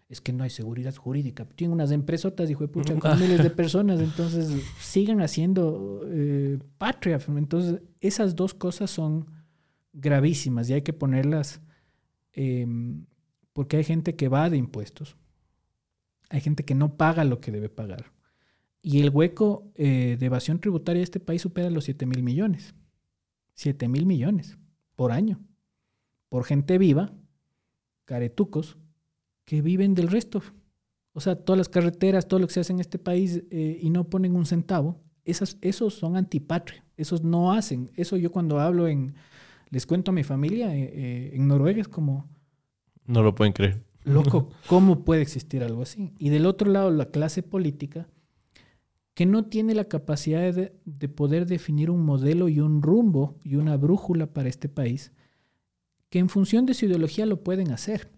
Es 0.09 0.21
que 0.21 0.33
no 0.33 0.43
hay 0.43 0.49
seguridad 0.49 0.95
jurídica. 0.95 1.45
Tienen 1.45 1.73
unas 1.73 1.91
empresotas, 1.91 2.49
hijo 2.49 2.63
de 2.63 2.67
pucha, 2.67 2.95
con 2.99 3.19
miles 3.19 3.41
de 3.41 3.49
personas, 3.61 3.99
entonces 3.99 4.51
sigan 4.79 5.21
haciendo 5.21 6.01
eh, 6.05 6.59
patria. 6.77 7.19
Entonces, 7.27 7.81
esas 7.99 8.35
dos 8.35 8.53
cosas 8.53 8.91
son 8.91 9.25
gravísimas 9.93 10.69
y 10.69 10.73
hay 10.73 10.81
que 10.81 10.93
ponerlas 10.93 11.61
em, 12.33 13.05
porque 13.53 13.77
hay 13.77 13.83
gente 13.83 14.15
que 14.15 14.27
va 14.27 14.49
de 14.49 14.57
impuestos 14.57 15.17
hay 16.33 16.41
gente 16.41 16.65
que 16.65 16.73
no 16.73 16.97
paga 16.97 17.25
lo 17.25 17.39
que 17.39 17.51
debe 17.51 17.69
pagar. 17.69 18.11
Y 18.81 19.01
el 19.01 19.11
hueco 19.11 19.71
eh, 19.75 20.17
de 20.19 20.25
evasión 20.25 20.59
tributaria 20.59 20.99
de 20.99 21.03
este 21.03 21.19
país 21.19 21.43
supera 21.43 21.69
los 21.69 21.83
7 21.83 22.07
mil 22.07 22.23
millones. 22.23 22.73
7 23.53 23.87
mil 23.87 24.07
millones 24.07 24.57
por 24.95 25.11
año. 25.11 25.39
Por 26.29 26.43
gente 26.43 26.79
viva, 26.79 27.13
caretucos, 28.05 28.79
que 29.45 29.61
viven 29.61 29.95
del 29.95 30.07
resto. 30.07 30.41
O 31.13 31.19
sea, 31.19 31.35
todas 31.35 31.57
las 31.57 31.69
carreteras, 31.69 32.27
todo 32.27 32.39
lo 32.39 32.47
que 32.47 32.53
se 32.53 32.59
hace 32.61 32.73
en 32.73 32.79
este 32.79 32.97
país 32.97 33.43
eh, 33.51 33.79
y 33.81 33.89
no 33.89 34.09
ponen 34.09 34.35
un 34.35 34.45
centavo, 34.45 34.99
esas, 35.25 35.57
esos 35.61 35.93
son 35.93 36.17
antipatria. 36.17 36.83
Esos 36.97 37.23
no 37.23 37.53
hacen. 37.53 37.91
Eso 37.95 38.17
yo 38.17 38.31
cuando 38.31 38.59
hablo 38.59 38.87
en, 38.87 39.15
les 39.69 39.85
cuento 39.85 40.11
a 40.11 40.13
mi 40.13 40.23
familia 40.23 40.75
eh, 40.75 41.31
en 41.33 41.47
Noruega 41.47 41.81
es 41.81 41.87
como... 41.87 42.29
No 43.05 43.21
lo 43.21 43.35
pueden 43.35 43.53
creer. 43.53 43.83
Loco, 44.03 44.49
¿cómo 44.67 45.03
puede 45.03 45.21
existir 45.21 45.63
algo 45.63 45.81
así? 45.81 46.13
Y 46.17 46.29
del 46.29 46.45
otro 46.45 46.69
lado, 46.69 46.91
la 46.91 47.07
clase 47.07 47.43
política, 47.43 48.07
que 49.13 49.25
no 49.25 49.45
tiene 49.45 49.75
la 49.75 49.85
capacidad 49.85 50.53
de, 50.53 51.09
poder 51.09 51.45
definir 51.45 51.89
un 51.89 52.03
modelo 52.03 52.49
y 52.49 52.59
un 52.59 52.81
rumbo 52.81 53.37
y 53.43 53.55
una 53.55 53.77
brújula 53.77 54.27
para 54.27 54.49
este 54.49 54.69
país, 54.69 55.11
que 56.09 56.19
en 56.19 56.29
función 56.29 56.65
de 56.65 56.73
su 56.73 56.85
ideología 56.85 57.25
lo 57.25 57.43
pueden 57.43 57.71
hacer. 57.71 58.11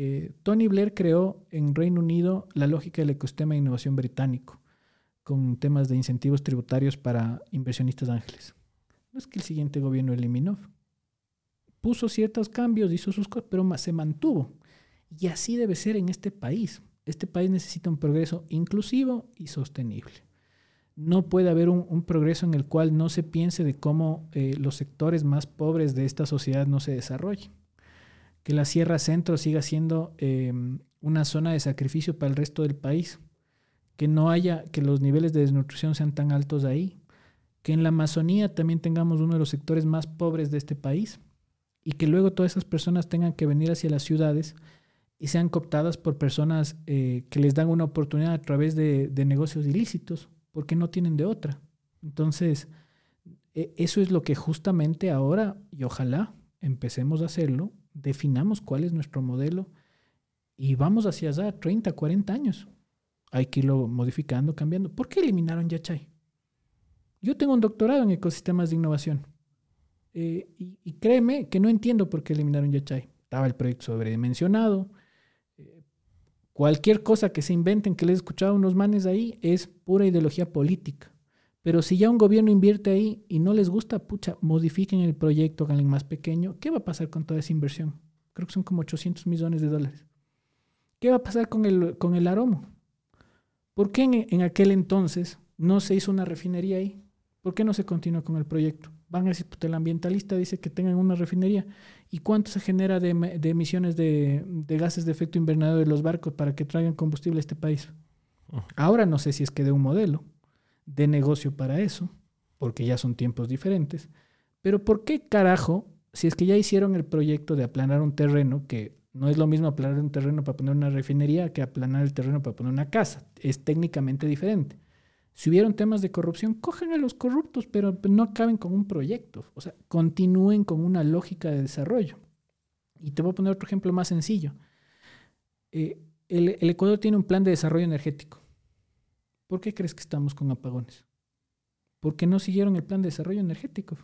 Eh, 0.00 0.30
Tony 0.44 0.68
Blair 0.68 0.94
creó 0.94 1.44
en 1.50 1.74
Reino 1.74 2.00
Unido 2.00 2.46
la 2.54 2.68
lógica 2.68 3.02
del 3.02 3.10
ecosistema 3.10 3.54
de 3.54 3.58
innovación 3.58 3.96
británico, 3.96 4.60
con 5.24 5.56
temas 5.56 5.88
de 5.88 5.96
incentivos 5.96 6.44
tributarios 6.44 6.96
para 6.96 7.42
inversionistas 7.50 8.08
ángeles. 8.08 8.54
No 9.10 9.18
es 9.18 9.26
que 9.26 9.40
el 9.40 9.44
siguiente 9.44 9.80
gobierno 9.80 10.12
eliminó. 10.12 10.56
Puso 11.80 12.08
ciertos 12.08 12.48
cambios, 12.48 12.92
hizo 12.92 13.10
sus 13.10 13.26
cosas, 13.26 13.48
pero 13.50 13.76
se 13.76 13.92
mantuvo. 13.92 14.56
Y 15.10 15.26
así 15.26 15.56
debe 15.56 15.74
ser 15.74 15.96
en 15.96 16.08
este 16.08 16.30
país. 16.30 16.80
Este 17.04 17.26
país 17.26 17.50
necesita 17.50 17.90
un 17.90 17.96
progreso 17.96 18.44
inclusivo 18.50 19.32
y 19.34 19.48
sostenible. 19.48 20.12
No 20.94 21.28
puede 21.28 21.50
haber 21.50 21.68
un, 21.68 22.04
progreso 22.04 22.46
en 22.46 22.54
el 22.54 22.66
cual 22.66 22.96
no 22.96 23.08
se 23.08 23.24
piense 23.24 23.64
de 23.64 23.74
cómo 23.74 24.28
eh, 24.30 24.54
los 24.60 24.76
sectores 24.76 25.24
más 25.24 25.48
pobres 25.48 25.96
de 25.96 26.04
esta 26.04 26.24
sociedad 26.24 26.68
no 26.68 26.78
se 26.78 26.92
desarrollen. 26.92 27.50
Que 28.42 28.54
la 28.54 28.64
Sierra 28.64 28.98
Centro 28.98 29.36
siga 29.36 29.62
siendo 29.62 30.14
em, 30.18 30.80
una 31.00 31.24
zona 31.24 31.52
de 31.52 31.60
sacrificio 31.60 32.18
para 32.18 32.30
el 32.30 32.36
resto 32.36 32.62
del 32.62 32.74
país. 32.74 33.20
Que 33.96 34.08
no 34.08 34.30
haya, 34.30 34.64
que 34.64 34.82
los 34.82 35.00
niveles 35.00 35.32
de 35.32 35.40
desnutrición 35.40 35.94
sean 35.94 36.12
tan 36.12 36.32
altos 36.32 36.64
ahí. 36.64 36.98
Que 37.62 37.72
en 37.72 37.82
la 37.82 37.90
Amazonía 37.90 38.54
también 38.54 38.80
tengamos 38.80 39.20
uno 39.20 39.34
de 39.34 39.38
los 39.40 39.48
sectores 39.48 39.84
más 39.84 40.06
pobres 40.06 40.50
de 40.50 40.58
este 40.58 40.76
país. 40.76 41.20
Y 41.82 41.92
que 41.92 42.06
luego 42.06 42.32
todas 42.32 42.52
esas 42.52 42.64
personas 42.64 43.08
tengan 43.08 43.32
que 43.32 43.46
venir 43.46 43.70
hacia 43.70 43.90
las 43.90 44.02
ciudades 44.02 44.54
y 45.18 45.28
sean 45.28 45.48
cooptadas 45.48 45.96
por 45.96 46.16
personas 46.16 46.76
eh, 46.86 47.24
que 47.28 47.40
les 47.40 47.54
dan 47.54 47.68
una 47.68 47.84
oportunidad 47.84 48.32
a 48.32 48.40
través 48.40 48.76
de, 48.76 49.10
negocios 49.26 49.66
ilícitos, 49.66 50.28
porque 50.52 50.76
no 50.76 50.90
tienen 50.90 51.16
de 51.16 51.24
otra. 51.24 51.60
Entonces, 52.02 52.68
e, 53.54 53.74
eso 53.76 54.00
es 54.00 54.10
lo 54.10 54.22
que 54.22 54.34
justamente 54.34 55.10
ahora, 55.10 55.56
y 55.72 55.82
ojalá 55.82 56.34
empecemos 56.60 57.22
a 57.22 57.26
hacerlo, 57.26 57.72
definamos 57.94 58.60
cuál 58.60 58.84
es 58.84 58.92
nuestro 58.92 59.22
modelo 59.22 59.68
y 60.56 60.74
vamos 60.74 61.06
hacia 61.06 61.30
allá 61.30 61.58
30, 61.58 61.92
40 61.92 62.32
años. 62.32 62.68
Hay 63.30 63.46
que 63.46 63.60
irlo 63.60 63.86
modificando, 63.86 64.54
cambiando. 64.54 64.90
¿Por 64.90 65.08
qué 65.08 65.20
eliminaron 65.20 65.68
Yachay? 65.68 66.08
Yo 67.20 67.36
tengo 67.36 67.52
un 67.52 67.60
doctorado 67.60 68.02
en 68.02 68.10
ecosistemas 68.10 68.70
de 68.70 68.76
innovación. 68.76 69.26
Eh, 70.14 70.48
y, 70.56 70.92
créeme 70.94 71.48
que 71.48 71.60
no 71.60 71.68
entiendo 71.68 72.08
por 72.08 72.22
qué 72.22 72.32
eliminaron 72.32 72.72
Yachay. 72.72 73.08
Estaba 73.22 73.46
el 73.46 73.54
proyecto 73.54 73.86
sobredimensionado, 73.86 74.88
Cualquier 76.58 77.04
cosa 77.04 77.28
que 77.28 77.40
se 77.40 77.52
inventen, 77.52 77.94
que 77.94 78.04
les 78.04 78.14
he 78.14 78.16
escuchado 78.16 78.50
a 78.50 78.56
unos 78.56 78.74
manes 78.74 79.06
ahí, 79.06 79.38
es 79.42 79.68
pura 79.68 80.06
ideología 80.06 80.44
política. 80.44 81.12
Pero 81.68 81.82
si 81.82 81.98
ya 81.98 82.08
un 82.08 82.16
gobierno 82.16 82.50
invierte 82.50 82.88
ahí 82.88 83.26
y 83.28 83.40
no 83.40 83.52
les 83.52 83.68
gusta, 83.68 83.98
pucha, 83.98 84.38
modifiquen 84.40 85.00
el 85.00 85.14
proyecto, 85.14 85.64
háganlo 85.64 85.86
más 85.86 86.02
pequeño. 86.02 86.56
¿Qué 86.60 86.70
va 86.70 86.78
a 86.78 86.84
pasar 86.86 87.10
con 87.10 87.26
toda 87.26 87.40
esa 87.40 87.52
inversión? 87.52 88.00
Creo 88.32 88.46
que 88.46 88.54
son 88.54 88.62
como 88.62 88.80
800 88.80 89.26
millones 89.26 89.60
de 89.60 89.68
dólares. 89.68 90.06
¿Qué 90.98 91.10
va 91.10 91.16
a 91.16 91.22
pasar 91.22 91.50
con 91.50 91.66
el, 91.66 91.98
con 91.98 92.14
el 92.14 92.26
aromo? 92.26 92.64
¿Por 93.74 93.92
qué 93.92 94.04
en, 94.04 94.26
en 94.30 94.40
aquel 94.40 94.70
entonces 94.70 95.38
no 95.58 95.80
se 95.80 95.94
hizo 95.94 96.10
una 96.10 96.24
refinería 96.24 96.78
ahí? 96.78 97.04
¿Por 97.42 97.52
qué 97.52 97.64
no 97.64 97.74
se 97.74 97.84
continúa 97.84 98.22
con 98.22 98.38
el 98.38 98.46
proyecto? 98.46 98.90
Van 99.10 99.26
a 99.26 99.28
decir, 99.28 99.44
pues 99.44 99.62
el 99.62 99.74
ambientalista 99.74 100.36
dice 100.36 100.58
que 100.58 100.70
tengan 100.70 100.94
una 100.94 101.16
refinería. 101.16 101.66
¿Y 102.10 102.20
cuánto 102.20 102.50
se 102.50 102.60
genera 102.60 102.98
de, 102.98 103.10
emisiones 103.10 103.94
de, 103.94 104.42
gases 104.68 105.04
de 105.04 105.12
efecto 105.12 105.36
invernadero 105.36 105.80
de 105.80 105.84
los 105.84 106.00
barcos 106.00 106.32
para 106.32 106.54
que 106.54 106.64
traigan 106.64 106.94
combustible 106.94 107.40
a 107.40 107.40
este 107.40 107.56
país? 107.56 107.90
Ahora 108.74 109.04
no 109.04 109.18
sé 109.18 109.34
si 109.34 109.42
es 109.42 109.50
que 109.50 109.64
de 109.64 109.72
un 109.72 109.82
modelo 109.82 110.24
de 110.94 111.06
negocio 111.06 111.56
para 111.56 111.80
eso, 111.80 112.10
porque 112.58 112.84
ya 112.84 112.98
son 112.98 113.14
tiempos 113.14 113.48
diferentes. 113.48 114.08
Pero 114.60 114.84
¿por 114.84 115.04
qué 115.04 115.20
carajo, 115.28 115.86
si 116.12 116.26
es 116.26 116.34
que 116.34 116.46
ya 116.46 116.56
hicieron 116.56 116.94
el 116.94 117.04
proyecto 117.04 117.56
de 117.56 117.64
aplanar 117.64 118.00
un 118.00 118.14
terreno, 118.14 118.66
que 118.66 118.96
no 119.12 119.28
es 119.28 119.36
lo 119.36 119.46
mismo 119.46 119.68
aplanar 119.68 120.00
un 120.00 120.10
terreno 120.10 120.44
para 120.44 120.56
poner 120.56 120.74
una 120.74 120.90
refinería 120.90 121.52
que 121.52 121.62
aplanar 121.62 122.02
el 122.02 122.14
terreno 122.14 122.42
para 122.42 122.56
poner 122.56 122.72
una 122.72 122.90
casa, 122.90 123.26
es 123.40 123.64
técnicamente 123.64 124.26
diferente. 124.26 124.78
Si 125.34 125.50
hubieron 125.50 125.74
temas 125.74 126.02
de 126.02 126.10
corrupción, 126.10 126.54
cogen 126.54 126.92
a 126.92 126.96
los 126.96 127.14
corruptos, 127.14 127.66
pero 127.66 127.96
no 128.08 128.24
acaben 128.24 128.56
con 128.56 128.72
un 128.72 128.88
proyecto. 128.88 129.44
O 129.54 129.60
sea, 129.60 129.72
continúen 129.86 130.64
con 130.64 130.84
una 130.84 131.04
lógica 131.04 131.48
de 131.48 131.62
desarrollo. 131.62 132.18
Y 132.98 133.12
te 133.12 133.22
voy 133.22 133.30
a 133.30 133.34
poner 133.36 133.52
otro 133.52 133.66
ejemplo 133.68 133.92
más 133.92 134.08
sencillo. 134.08 134.54
Eh, 135.70 136.00
el, 136.28 136.68
Ecuador 136.68 136.98
tiene 136.98 137.16
un 137.16 137.22
plan 137.22 137.44
de 137.44 137.52
desarrollo 137.52 137.84
energético. 137.84 138.42
¿Por 139.48 139.60
qué 139.60 139.74
crees 139.74 139.94
que 139.94 140.02
estamos 140.02 140.34
con 140.34 140.50
apagones? 140.52 141.04
Porque 141.98 142.28
no 142.28 142.38
siguieron 142.38 142.76
el 142.76 142.84
plan 142.84 143.02
de 143.02 143.08
desarrollo 143.08 143.40
energético. 143.40 143.96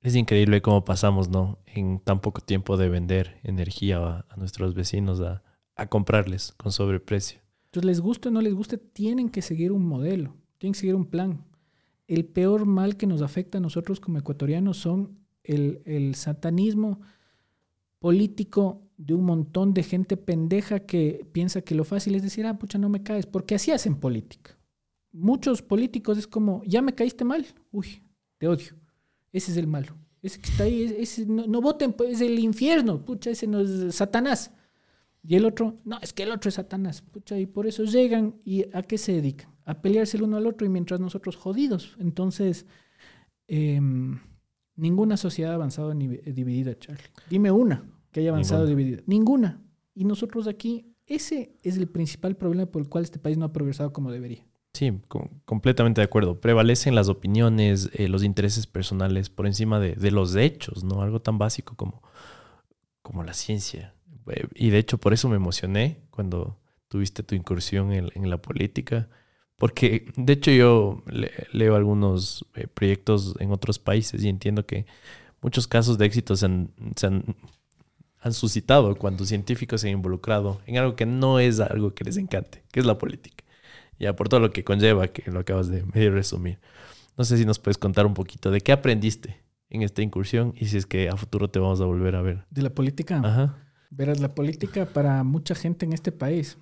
Es 0.00 0.16
increíble 0.16 0.60
cómo 0.60 0.84
pasamos, 0.84 1.28
¿no? 1.28 1.60
En 1.66 2.00
tan 2.00 2.20
poco 2.20 2.40
tiempo 2.40 2.76
de 2.76 2.88
vender 2.88 3.38
energía 3.44 4.26
a, 4.28 4.36
nuestros 4.36 4.74
vecinos 4.74 5.20
a, 5.20 5.44
a 5.76 5.86
comprarles 5.86 6.52
con 6.56 6.72
sobreprecio. 6.72 7.40
Entonces, 7.66 7.86
les 7.86 8.00
guste 8.00 8.28
o 8.28 8.32
no 8.32 8.40
les 8.40 8.54
guste, 8.54 8.78
tienen 8.78 9.28
que 9.28 9.42
seguir 9.42 9.70
un 9.70 9.86
modelo. 9.86 10.34
Tienen 10.58 10.72
que 10.72 10.80
seguir 10.80 10.96
un 10.96 11.06
plan. 11.06 11.44
El 12.08 12.24
peor 12.24 12.66
mal 12.66 12.96
que 12.96 13.06
nos 13.06 13.22
afecta 13.22 13.58
a 13.58 13.60
nosotros 13.60 14.00
como 14.00 14.18
ecuatorianos 14.18 14.76
son 14.78 15.18
el, 15.44 16.14
satanismo 16.14 17.00
político 17.98 18.82
de 18.96 19.14
un 19.14 19.24
montón 19.24 19.74
de 19.74 19.82
gente 19.82 20.16
pendeja 20.16 20.80
que 20.80 21.26
piensa 21.32 21.62
que 21.62 21.74
lo 21.74 21.84
fácil 21.84 22.14
es 22.14 22.22
decir, 22.22 22.46
ah, 22.46 22.58
pucha, 22.58 22.78
no 22.78 22.88
me 22.88 23.02
caes, 23.02 23.26
porque 23.26 23.54
así 23.54 23.70
hacen 23.70 23.96
política. 23.96 24.58
Muchos 25.12 25.62
políticos 25.62 26.18
es 26.18 26.26
como, 26.26 26.62
ya 26.64 26.82
me 26.82 26.94
caíste 26.94 27.24
mal, 27.24 27.46
uy, 27.70 28.02
te 28.38 28.48
odio. 28.48 28.74
Ese 29.32 29.52
es 29.52 29.56
el 29.56 29.66
malo. 29.66 29.96
Ese 30.22 30.40
que 30.40 30.50
está 30.50 30.64
ahí, 30.64 30.94
ese, 30.98 31.26
no, 31.26 31.46
no, 31.46 31.60
voten, 31.60 31.92
pues, 31.92 32.10
es 32.10 32.20
el 32.20 32.38
infierno, 32.38 33.04
pucha, 33.04 33.30
ese 33.30 33.46
no 33.46 33.60
es 33.60 33.94
Satanás. 33.94 34.52
Y 35.24 35.36
el 35.36 35.44
otro, 35.44 35.78
no, 35.84 35.98
es 36.00 36.12
que 36.12 36.22
el 36.24 36.32
otro 36.32 36.48
es 36.48 36.54
Satanás, 36.54 37.02
pucha, 37.02 37.38
y 37.38 37.46
por 37.46 37.66
eso 37.66 37.84
llegan 37.84 38.36
y 38.44 38.64
a 38.74 38.82
qué 38.82 38.98
se 38.98 39.12
dedican 39.12 39.52
a 39.64 39.80
pelearse 39.80 40.16
el 40.16 40.24
uno 40.24 40.36
al 40.36 40.46
otro 40.46 40.66
y 40.66 40.70
mientras 40.70 41.00
nosotros 41.00 41.36
jodidos. 41.36 41.96
Entonces, 41.98 42.66
em, 43.48 44.18
ninguna 44.76 45.16
sociedad 45.16 45.52
ha 45.52 45.54
avanzado 45.54 45.94
ni 45.94 46.08
dividida, 46.08 46.78
Charlie. 46.78 47.04
Dime 47.30 47.50
una 47.50 47.84
que 48.10 48.20
haya 48.20 48.30
avanzado 48.30 48.64
Ninguna. 48.64 48.78
dividida. 48.78 49.02
Ninguna. 49.06 49.62
Y 49.94 50.04
nosotros 50.04 50.46
aquí, 50.46 50.94
ese 51.06 51.56
es 51.62 51.76
el 51.76 51.88
principal 51.88 52.36
problema 52.36 52.66
por 52.66 52.82
el 52.82 52.88
cual 52.88 53.04
este 53.04 53.18
país 53.18 53.38
no 53.38 53.44
ha 53.44 53.52
progresado 53.52 53.92
como 53.92 54.10
debería. 54.10 54.46
Sí, 54.74 54.92
com- 55.08 55.28
completamente 55.44 56.00
de 56.00 56.06
acuerdo. 56.06 56.40
Prevalecen 56.40 56.94
las 56.94 57.08
opiniones, 57.08 57.90
eh, 57.94 58.08
los 58.08 58.22
intereses 58.24 58.66
personales 58.66 59.28
por 59.28 59.46
encima 59.46 59.78
de, 59.78 60.10
los 60.10 60.34
hechos, 60.34 60.82
¿no? 60.84 61.02
Algo 61.02 61.20
tan 61.20 61.38
básico 61.38 61.76
como, 61.76 62.02
como 63.02 63.24
la 63.24 63.34
ciencia. 63.34 63.94
Eh, 64.28 64.46
Y 64.54 64.70
de 64.70 64.78
hecho 64.78 64.98
por 64.98 65.12
eso 65.12 65.28
me 65.28 65.36
emocioné 65.36 66.00
cuando 66.10 66.58
tuviste 66.88 67.22
tu 67.22 67.34
incursión 67.34 67.92
en, 67.92 68.30
la 68.30 68.38
política. 68.40 69.08
Porque 69.56 70.12
de 70.16 70.32
hecho 70.34 70.50
yo 70.50 71.02
le- 71.06 71.32
leo 71.52 71.76
algunos 71.76 72.46
eh, 72.54 72.66
proyectos 72.68 73.34
en 73.40 73.52
otros 73.52 73.78
países 73.78 74.24
y 74.24 74.28
entiendo 74.28 74.66
que 74.66 74.86
muchos 75.42 75.66
casos 75.68 75.98
de 75.98 76.06
éxito 76.06 76.36
se 76.36 76.46
han 78.20 78.32
suscitado 78.32 78.94
cuando 78.96 79.24
científicos 79.24 79.80
se 79.80 79.88
han 79.88 79.94
involucrado 79.94 80.60
en 80.66 80.78
algo 80.78 80.94
que 80.96 81.06
no 81.06 81.38
es 81.40 81.60
algo 81.60 81.94
que 81.94 82.04
les 82.04 82.16
encante, 82.16 82.62
que 82.72 82.80
es 82.80 82.86
la 82.86 82.96
política. 82.98 83.41
Ya 84.02 84.14
por 84.16 84.28
todo 84.28 84.40
lo 84.40 84.50
que 84.50 84.64
conlleva, 84.64 85.08
que 85.08 85.30
lo 85.30 85.38
acabas 85.40 85.68
de 85.68 85.82
medio 85.94 86.10
resumir. 86.12 86.58
No 87.16 87.24
sé 87.24 87.38
si 87.38 87.44
nos 87.46 87.58
puedes 87.58 87.78
contar 87.78 88.04
un 88.04 88.14
poquito 88.14 88.50
de 88.50 88.60
qué 88.60 88.72
aprendiste 88.72 89.42
en 89.70 89.82
esta 89.82 90.02
incursión 90.02 90.52
y 90.56 90.66
si 90.66 90.76
es 90.76 90.86
que 90.86 91.08
a 91.08 91.16
futuro 91.16 91.48
te 91.48 91.58
vamos 91.58 91.80
a 91.80 91.84
volver 91.84 92.16
a 92.16 92.22
ver. 92.22 92.44
De 92.50 92.62
la 92.62 92.70
política. 92.74 93.20
Ajá. 93.24 93.56
Verás, 93.90 94.20
la 94.20 94.34
política 94.34 94.86
para 94.86 95.22
mucha 95.22 95.54
gente 95.54 95.86
en 95.86 95.92
este 95.92 96.12
país 96.12 96.58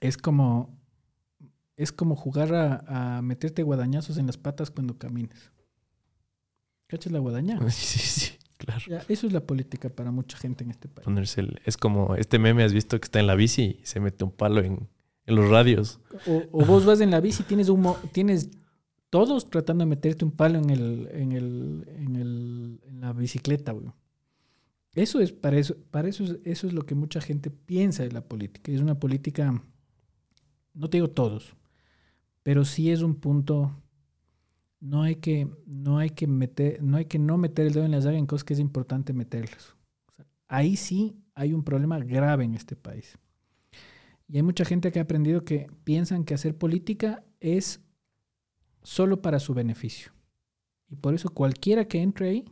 es 0.00 0.16
como, 0.16 0.78
es 1.76 1.92
como 1.92 2.16
jugar 2.16 2.54
a, 2.54 3.18
a 3.18 3.22
meterte 3.22 3.62
guadañazos 3.62 4.16
en 4.18 4.26
las 4.26 4.36
patas 4.38 4.70
cuando 4.70 4.98
camines. 4.98 5.52
¿Cachas 6.88 7.12
la 7.12 7.18
guadaña? 7.20 7.58
Sí, 7.70 7.86
sí, 7.86 7.98
sí, 7.98 8.38
claro. 8.56 8.80
Ya, 8.88 9.04
eso 9.08 9.26
es 9.26 9.32
la 9.32 9.40
política 9.40 9.88
para 9.90 10.10
mucha 10.10 10.36
gente 10.36 10.64
en 10.64 10.70
este 10.70 10.88
país. 10.88 11.04
Ponerse 11.04 11.42
el- 11.42 11.60
es 11.64 11.76
como 11.76 12.16
este 12.16 12.38
meme, 12.38 12.64
has 12.64 12.72
visto 12.72 12.98
que 12.98 13.04
está 13.04 13.20
en 13.20 13.26
la 13.26 13.34
bici 13.34 13.78
y 13.82 13.86
se 13.86 14.00
mete 14.00 14.24
un 14.24 14.32
palo 14.32 14.60
en, 14.62 14.88
en 15.30 15.36
los 15.36 15.48
radios. 15.48 16.00
O, 16.26 16.42
o 16.52 16.64
vos 16.64 16.84
vas 16.84 17.00
en 17.00 17.10
la 17.10 17.20
bici 17.20 17.42
y 17.42 17.46
tienes, 17.46 17.68
un 17.68 17.80
mo- 17.80 17.98
tienes 18.12 18.50
todos 19.08 19.48
tratando 19.48 19.82
de 19.82 19.88
meterte 19.88 20.24
un 20.24 20.30
palo 20.30 20.58
en, 20.58 20.70
el, 20.70 21.08
en, 21.12 21.32
el, 21.32 21.84
en, 21.96 22.16
el, 22.16 22.80
en 22.86 23.00
la 23.00 23.12
bicicleta, 23.12 23.72
güey. 23.72 23.90
Eso 24.94 25.20
es, 25.20 25.32
para 25.32 25.56
eso, 25.56 25.76
para 25.90 26.08
eso 26.08 26.24
es, 26.24 26.38
eso 26.44 26.66
es 26.66 26.72
lo 26.72 26.82
que 26.82 26.94
mucha 26.94 27.20
gente 27.20 27.50
piensa 27.50 28.02
de 28.02 28.12
la 28.12 28.22
política. 28.22 28.72
Es 28.72 28.80
una 28.80 28.98
política, 28.98 29.62
no 30.74 30.90
te 30.90 30.98
digo 30.98 31.08
todos, 31.08 31.54
pero 32.42 32.64
sí 32.64 32.90
es 32.90 33.02
un 33.02 33.14
punto. 33.14 33.72
No 34.80 35.02
hay 35.02 35.16
que, 35.16 35.46
no 35.66 35.98
hay 35.98 36.10
que 36.10 36.26
meter, 36.26 36.82
no 36.82 36.96
hay 36.96 37.04
que 37.04 37.18
no 37.18 37.36
meter 37.36 37.66
el 37.66 37.74
dedo 37.74 37.84
en 37.84 37.90
la 37.90 38.00
llaga 38.00 38.16
en 38.16 38.26
cosas 38.26 38.44
que 38.44 38.54
es 38.54 38.60
importante 38.60 39.12
meterlos. 39.12 39.76
O 40.08 40.12
sea, 40.12 40.26
ahí 40.48 40.74
sí 40.74 41.16
hay 41.34 41.52
un 41.52 41.62
problema 41.62 41.98
grave 42.00 42.44
en 42.44 42.54
este 42.54 42.76
país. 42.76 43.18
Y 44.30 44.36
hay 44.36 44.42
mucha 44.44 44.64
gente 44.64 44.92
que 44.92 45.00
ha 45.00 45.02
aprendido 45.02 45.44
que 45.44 45.66
piensan 45.82 46.24
que 46.24 46.34
hacer 46.34 46.56
política 46.56 47.24
es 47.40 47.80
solo 48.82 49.22
para 49.22 49.40
su 49.40 49.54
beneficio. 49.54 50.12
Y 50.88 50.94
por 50.94 51.14
eso 51.14 51.30
cualquiera 51.30 51.86
que 51.86 52.00
entre 52.00 52.28
ahí, 52.28 52.44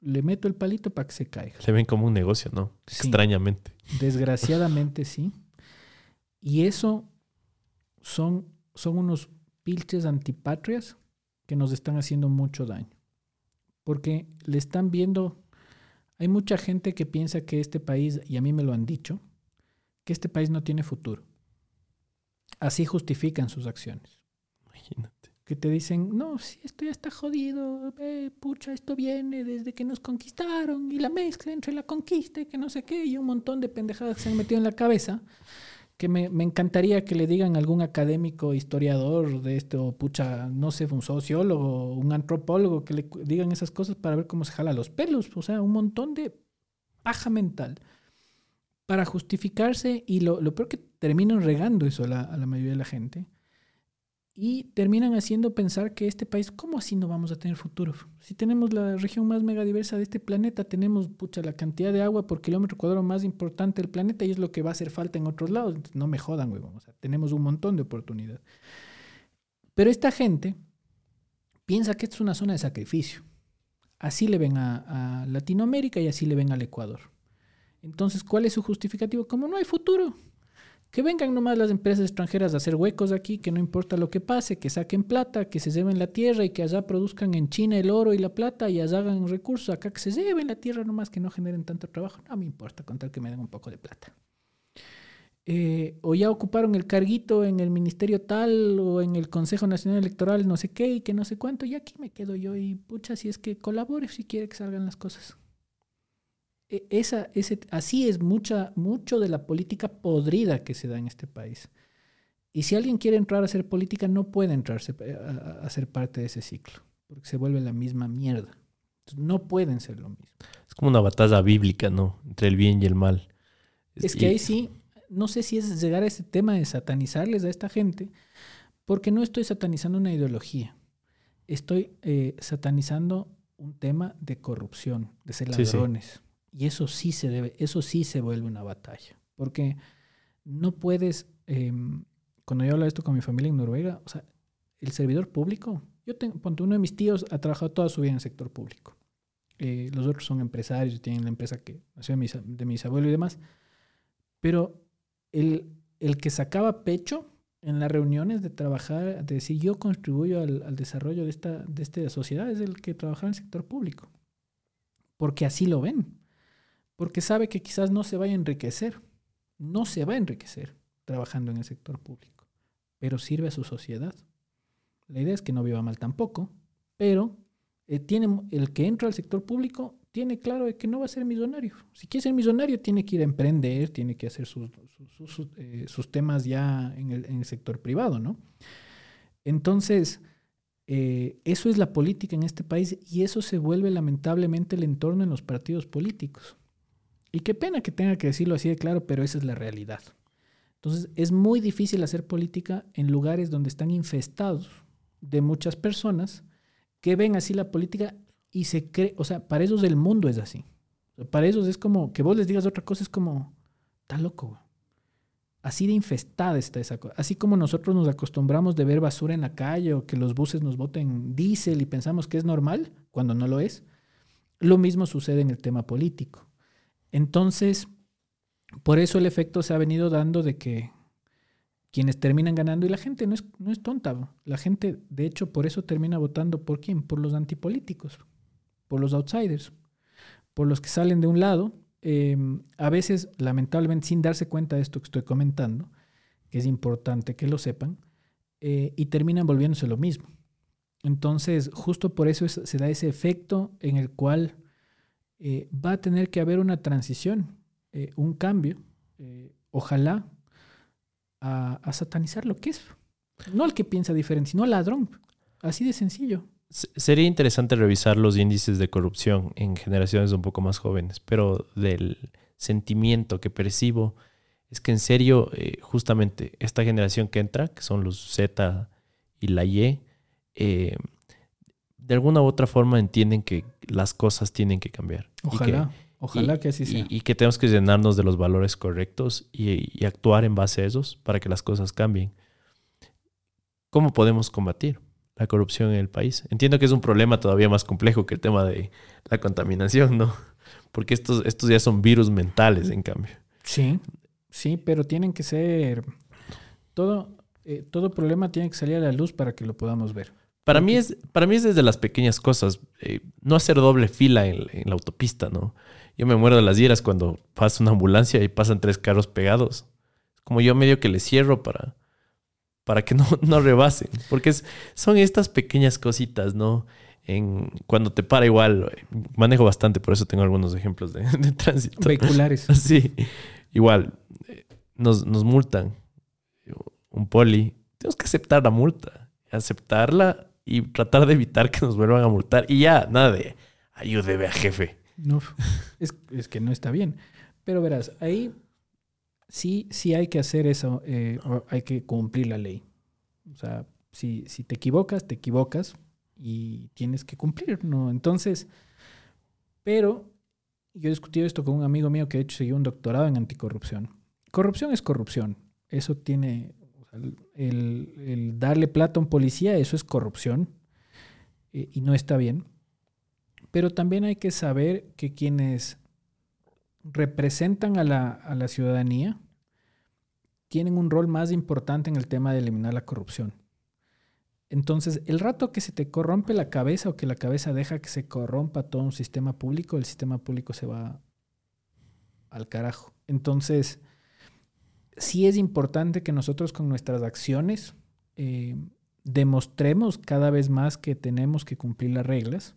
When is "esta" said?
69.88-70.10, 127.50-127.68, 161.30-161.64, 161.82-162.08, 276.58-276.82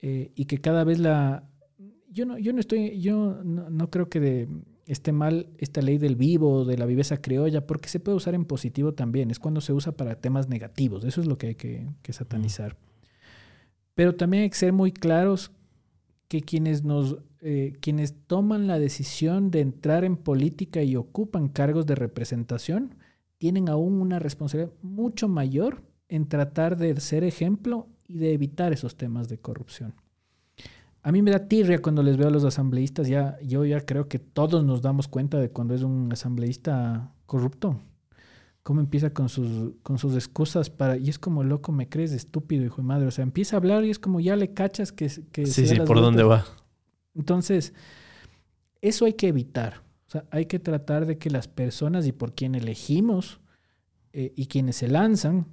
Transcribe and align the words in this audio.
eh, 0.00 0.32
y 0.34 0.44
que 0.44 0.58
cada 0.58 0.84
vez 0.84 0.98
la... 0.98 1.48
Yo 2.10 2.24
no, 2.24 2.38
yo 2.38 2.52
no 2.52 2.60
estoy, 2.60 3.00
yo 3.00 3.42
no, 3.44 3.90
creo 3.90 4.08
que 4.08 4.48
esté 4.86 5.12
mal 5.12 5.48
esta 5.58 5.82
ley 5.82 5.98
del 5.98 6.16
vivo, 6.16 6.64
de 6.64 6.78
la 6.78 6.86
viveza 6.86 7.20
criolla, 7.20 7.66
porque 7.66 7.88
se 7.88 8.00
puede 8.00 8.16
usar 8.16 8.34
en 8.34 8.46
positivo 8.46 8.94
también, 8.94 9.30
es 9.30 9.38
cuando 9.38 9.60
se 9.60 9.74
usa 9.74 9.92
para 9.92 10.18
temas 10.18 10.48
negativos, 10.48 11.04
eso 11.04 11.20
es 11.20 11.26
lo 11.26 11.36
que 11.36 11.48
hay 11.48 11.54
que, 11.56 12.12
satanizar. 12.12 12.78
Pero 13.94 14.14
también 14.14 14.44
hay 14.44 14.50
que 14.50 14.56
ser 14.56 14.72
muy 14.72 14.92
claros 14.92 15.50
que 16.28 16.42
quienes 16.42 16.84
nos 16.84 17.18
eh, 17.40 17.74
quienes 17.80 18.14
toman 18.26 18.66
la 18.66 18.78
decisión 18.78 19.50
de 19.50 19.60
entrar 19.60 20.04
en 20.04 20.16
política 20.16 20.82
y 20.82 20.96
ocupan 20.96 21.48
cargos 21.48 21.86
de 21.86 21.94
representación 21.94 22.96
tienen 23.38 23.68
aún 23.68 24.00
una 24.00 24.18
responsabilidad 24.18 24.72
mucho 24.82 25.28
mayor 25.28 25.82
en 26.08 26.28
tratar 26.28 26.76
de 26.76 26.98
ser 27.00 27.24
ejemplo 27.24 27.88
y 28.08 28.18
de 28.18 28.32
evitar 28.32 28.72
esos 28.72 28.96
temas 28.96 29.28
de 29.28 29.38
corrupción. 29.38 29.94
A 31.02 31.12
mí 31.12 31.22
me 31.22 31.30
da 31.30 31.46
tirria 31.46 31.80
cuando 31.80 32.02
les 32.02 32.16
veo 32.16 32.28
a 32.28 32.32
los 32.32 32.44
asambleístas, 32.44 33.06
ya, 33.06 33.38
yo 33.40 33.64
ya 33.64 33.80
creo 33.80 34.08
que 34.08 34.18
todos 34.18 34.64
nos 34.64 34.82
damos 34.82 35.06
cuenta 35.06 35.38
de 35.38 35.50
cuando 35.50 35.74
es 35.74 35.82
un 35.82 36.10
asambleísta 36.12 37.12
corrupto. 37.26 37.78
Cómo 38.66 38.80
empieza 38.80 39.10
con 39.10 39.28
sus, 39.28 39.74
con 39.84 39.98
sus 39.98 40.14
excusas 40.16 40.70
para... 40.70 40.96
Y 40.96 41.08
es 41.08 41.20
como, 41.20 41.44
loco, 41.44 41.70
me 41.70 41.88
crees 41.88 42.10
estúpido, 42.10 42.64
hijo 42.64 42.78
de 42.78 42.82
madre. 42.82 43.06
O 43.06 43.12
sea, 43.12 43.22
empieza 43.22 43.54
a 43.54 43.58
hablar 43.58 43.84
y 43.84 43.90
es 43.90 44.00
como 44.00 44.18
ya 44.18 44.34
le 44.34 44.54
cachas 44.54 44.90
que... 44.90 45.08
que 45.30 45.46
sí, 45.46 45.68
sí, 45.68 45.76
por 45.86 46.00
dónde 46.00 46.24
va. 46.24 46.44
Entonces, 47.14 47.74
eso 48.80 49.04
hay 49.04 49.12
que 49.12 49.28
evitar. 49.28 49.84
O 50.08 50.10
sea, 50.10 50.24
hay 50.32 50.46
que 50.46 50.58
tratar 50.58 51.06
de 51.06 51.16
que 51.16 51.30
las 51.30 51.46
personas 51.46 52.08
y 52.08 52.12
por 52.12 52.34
quien 52.34 52.56
elegimos 52.56 53.40
eh, 54.12 54.32
y 54.34 54.46
quienes 54.46 54.74
se 54.74 54.88
lanzan 54.88 55.46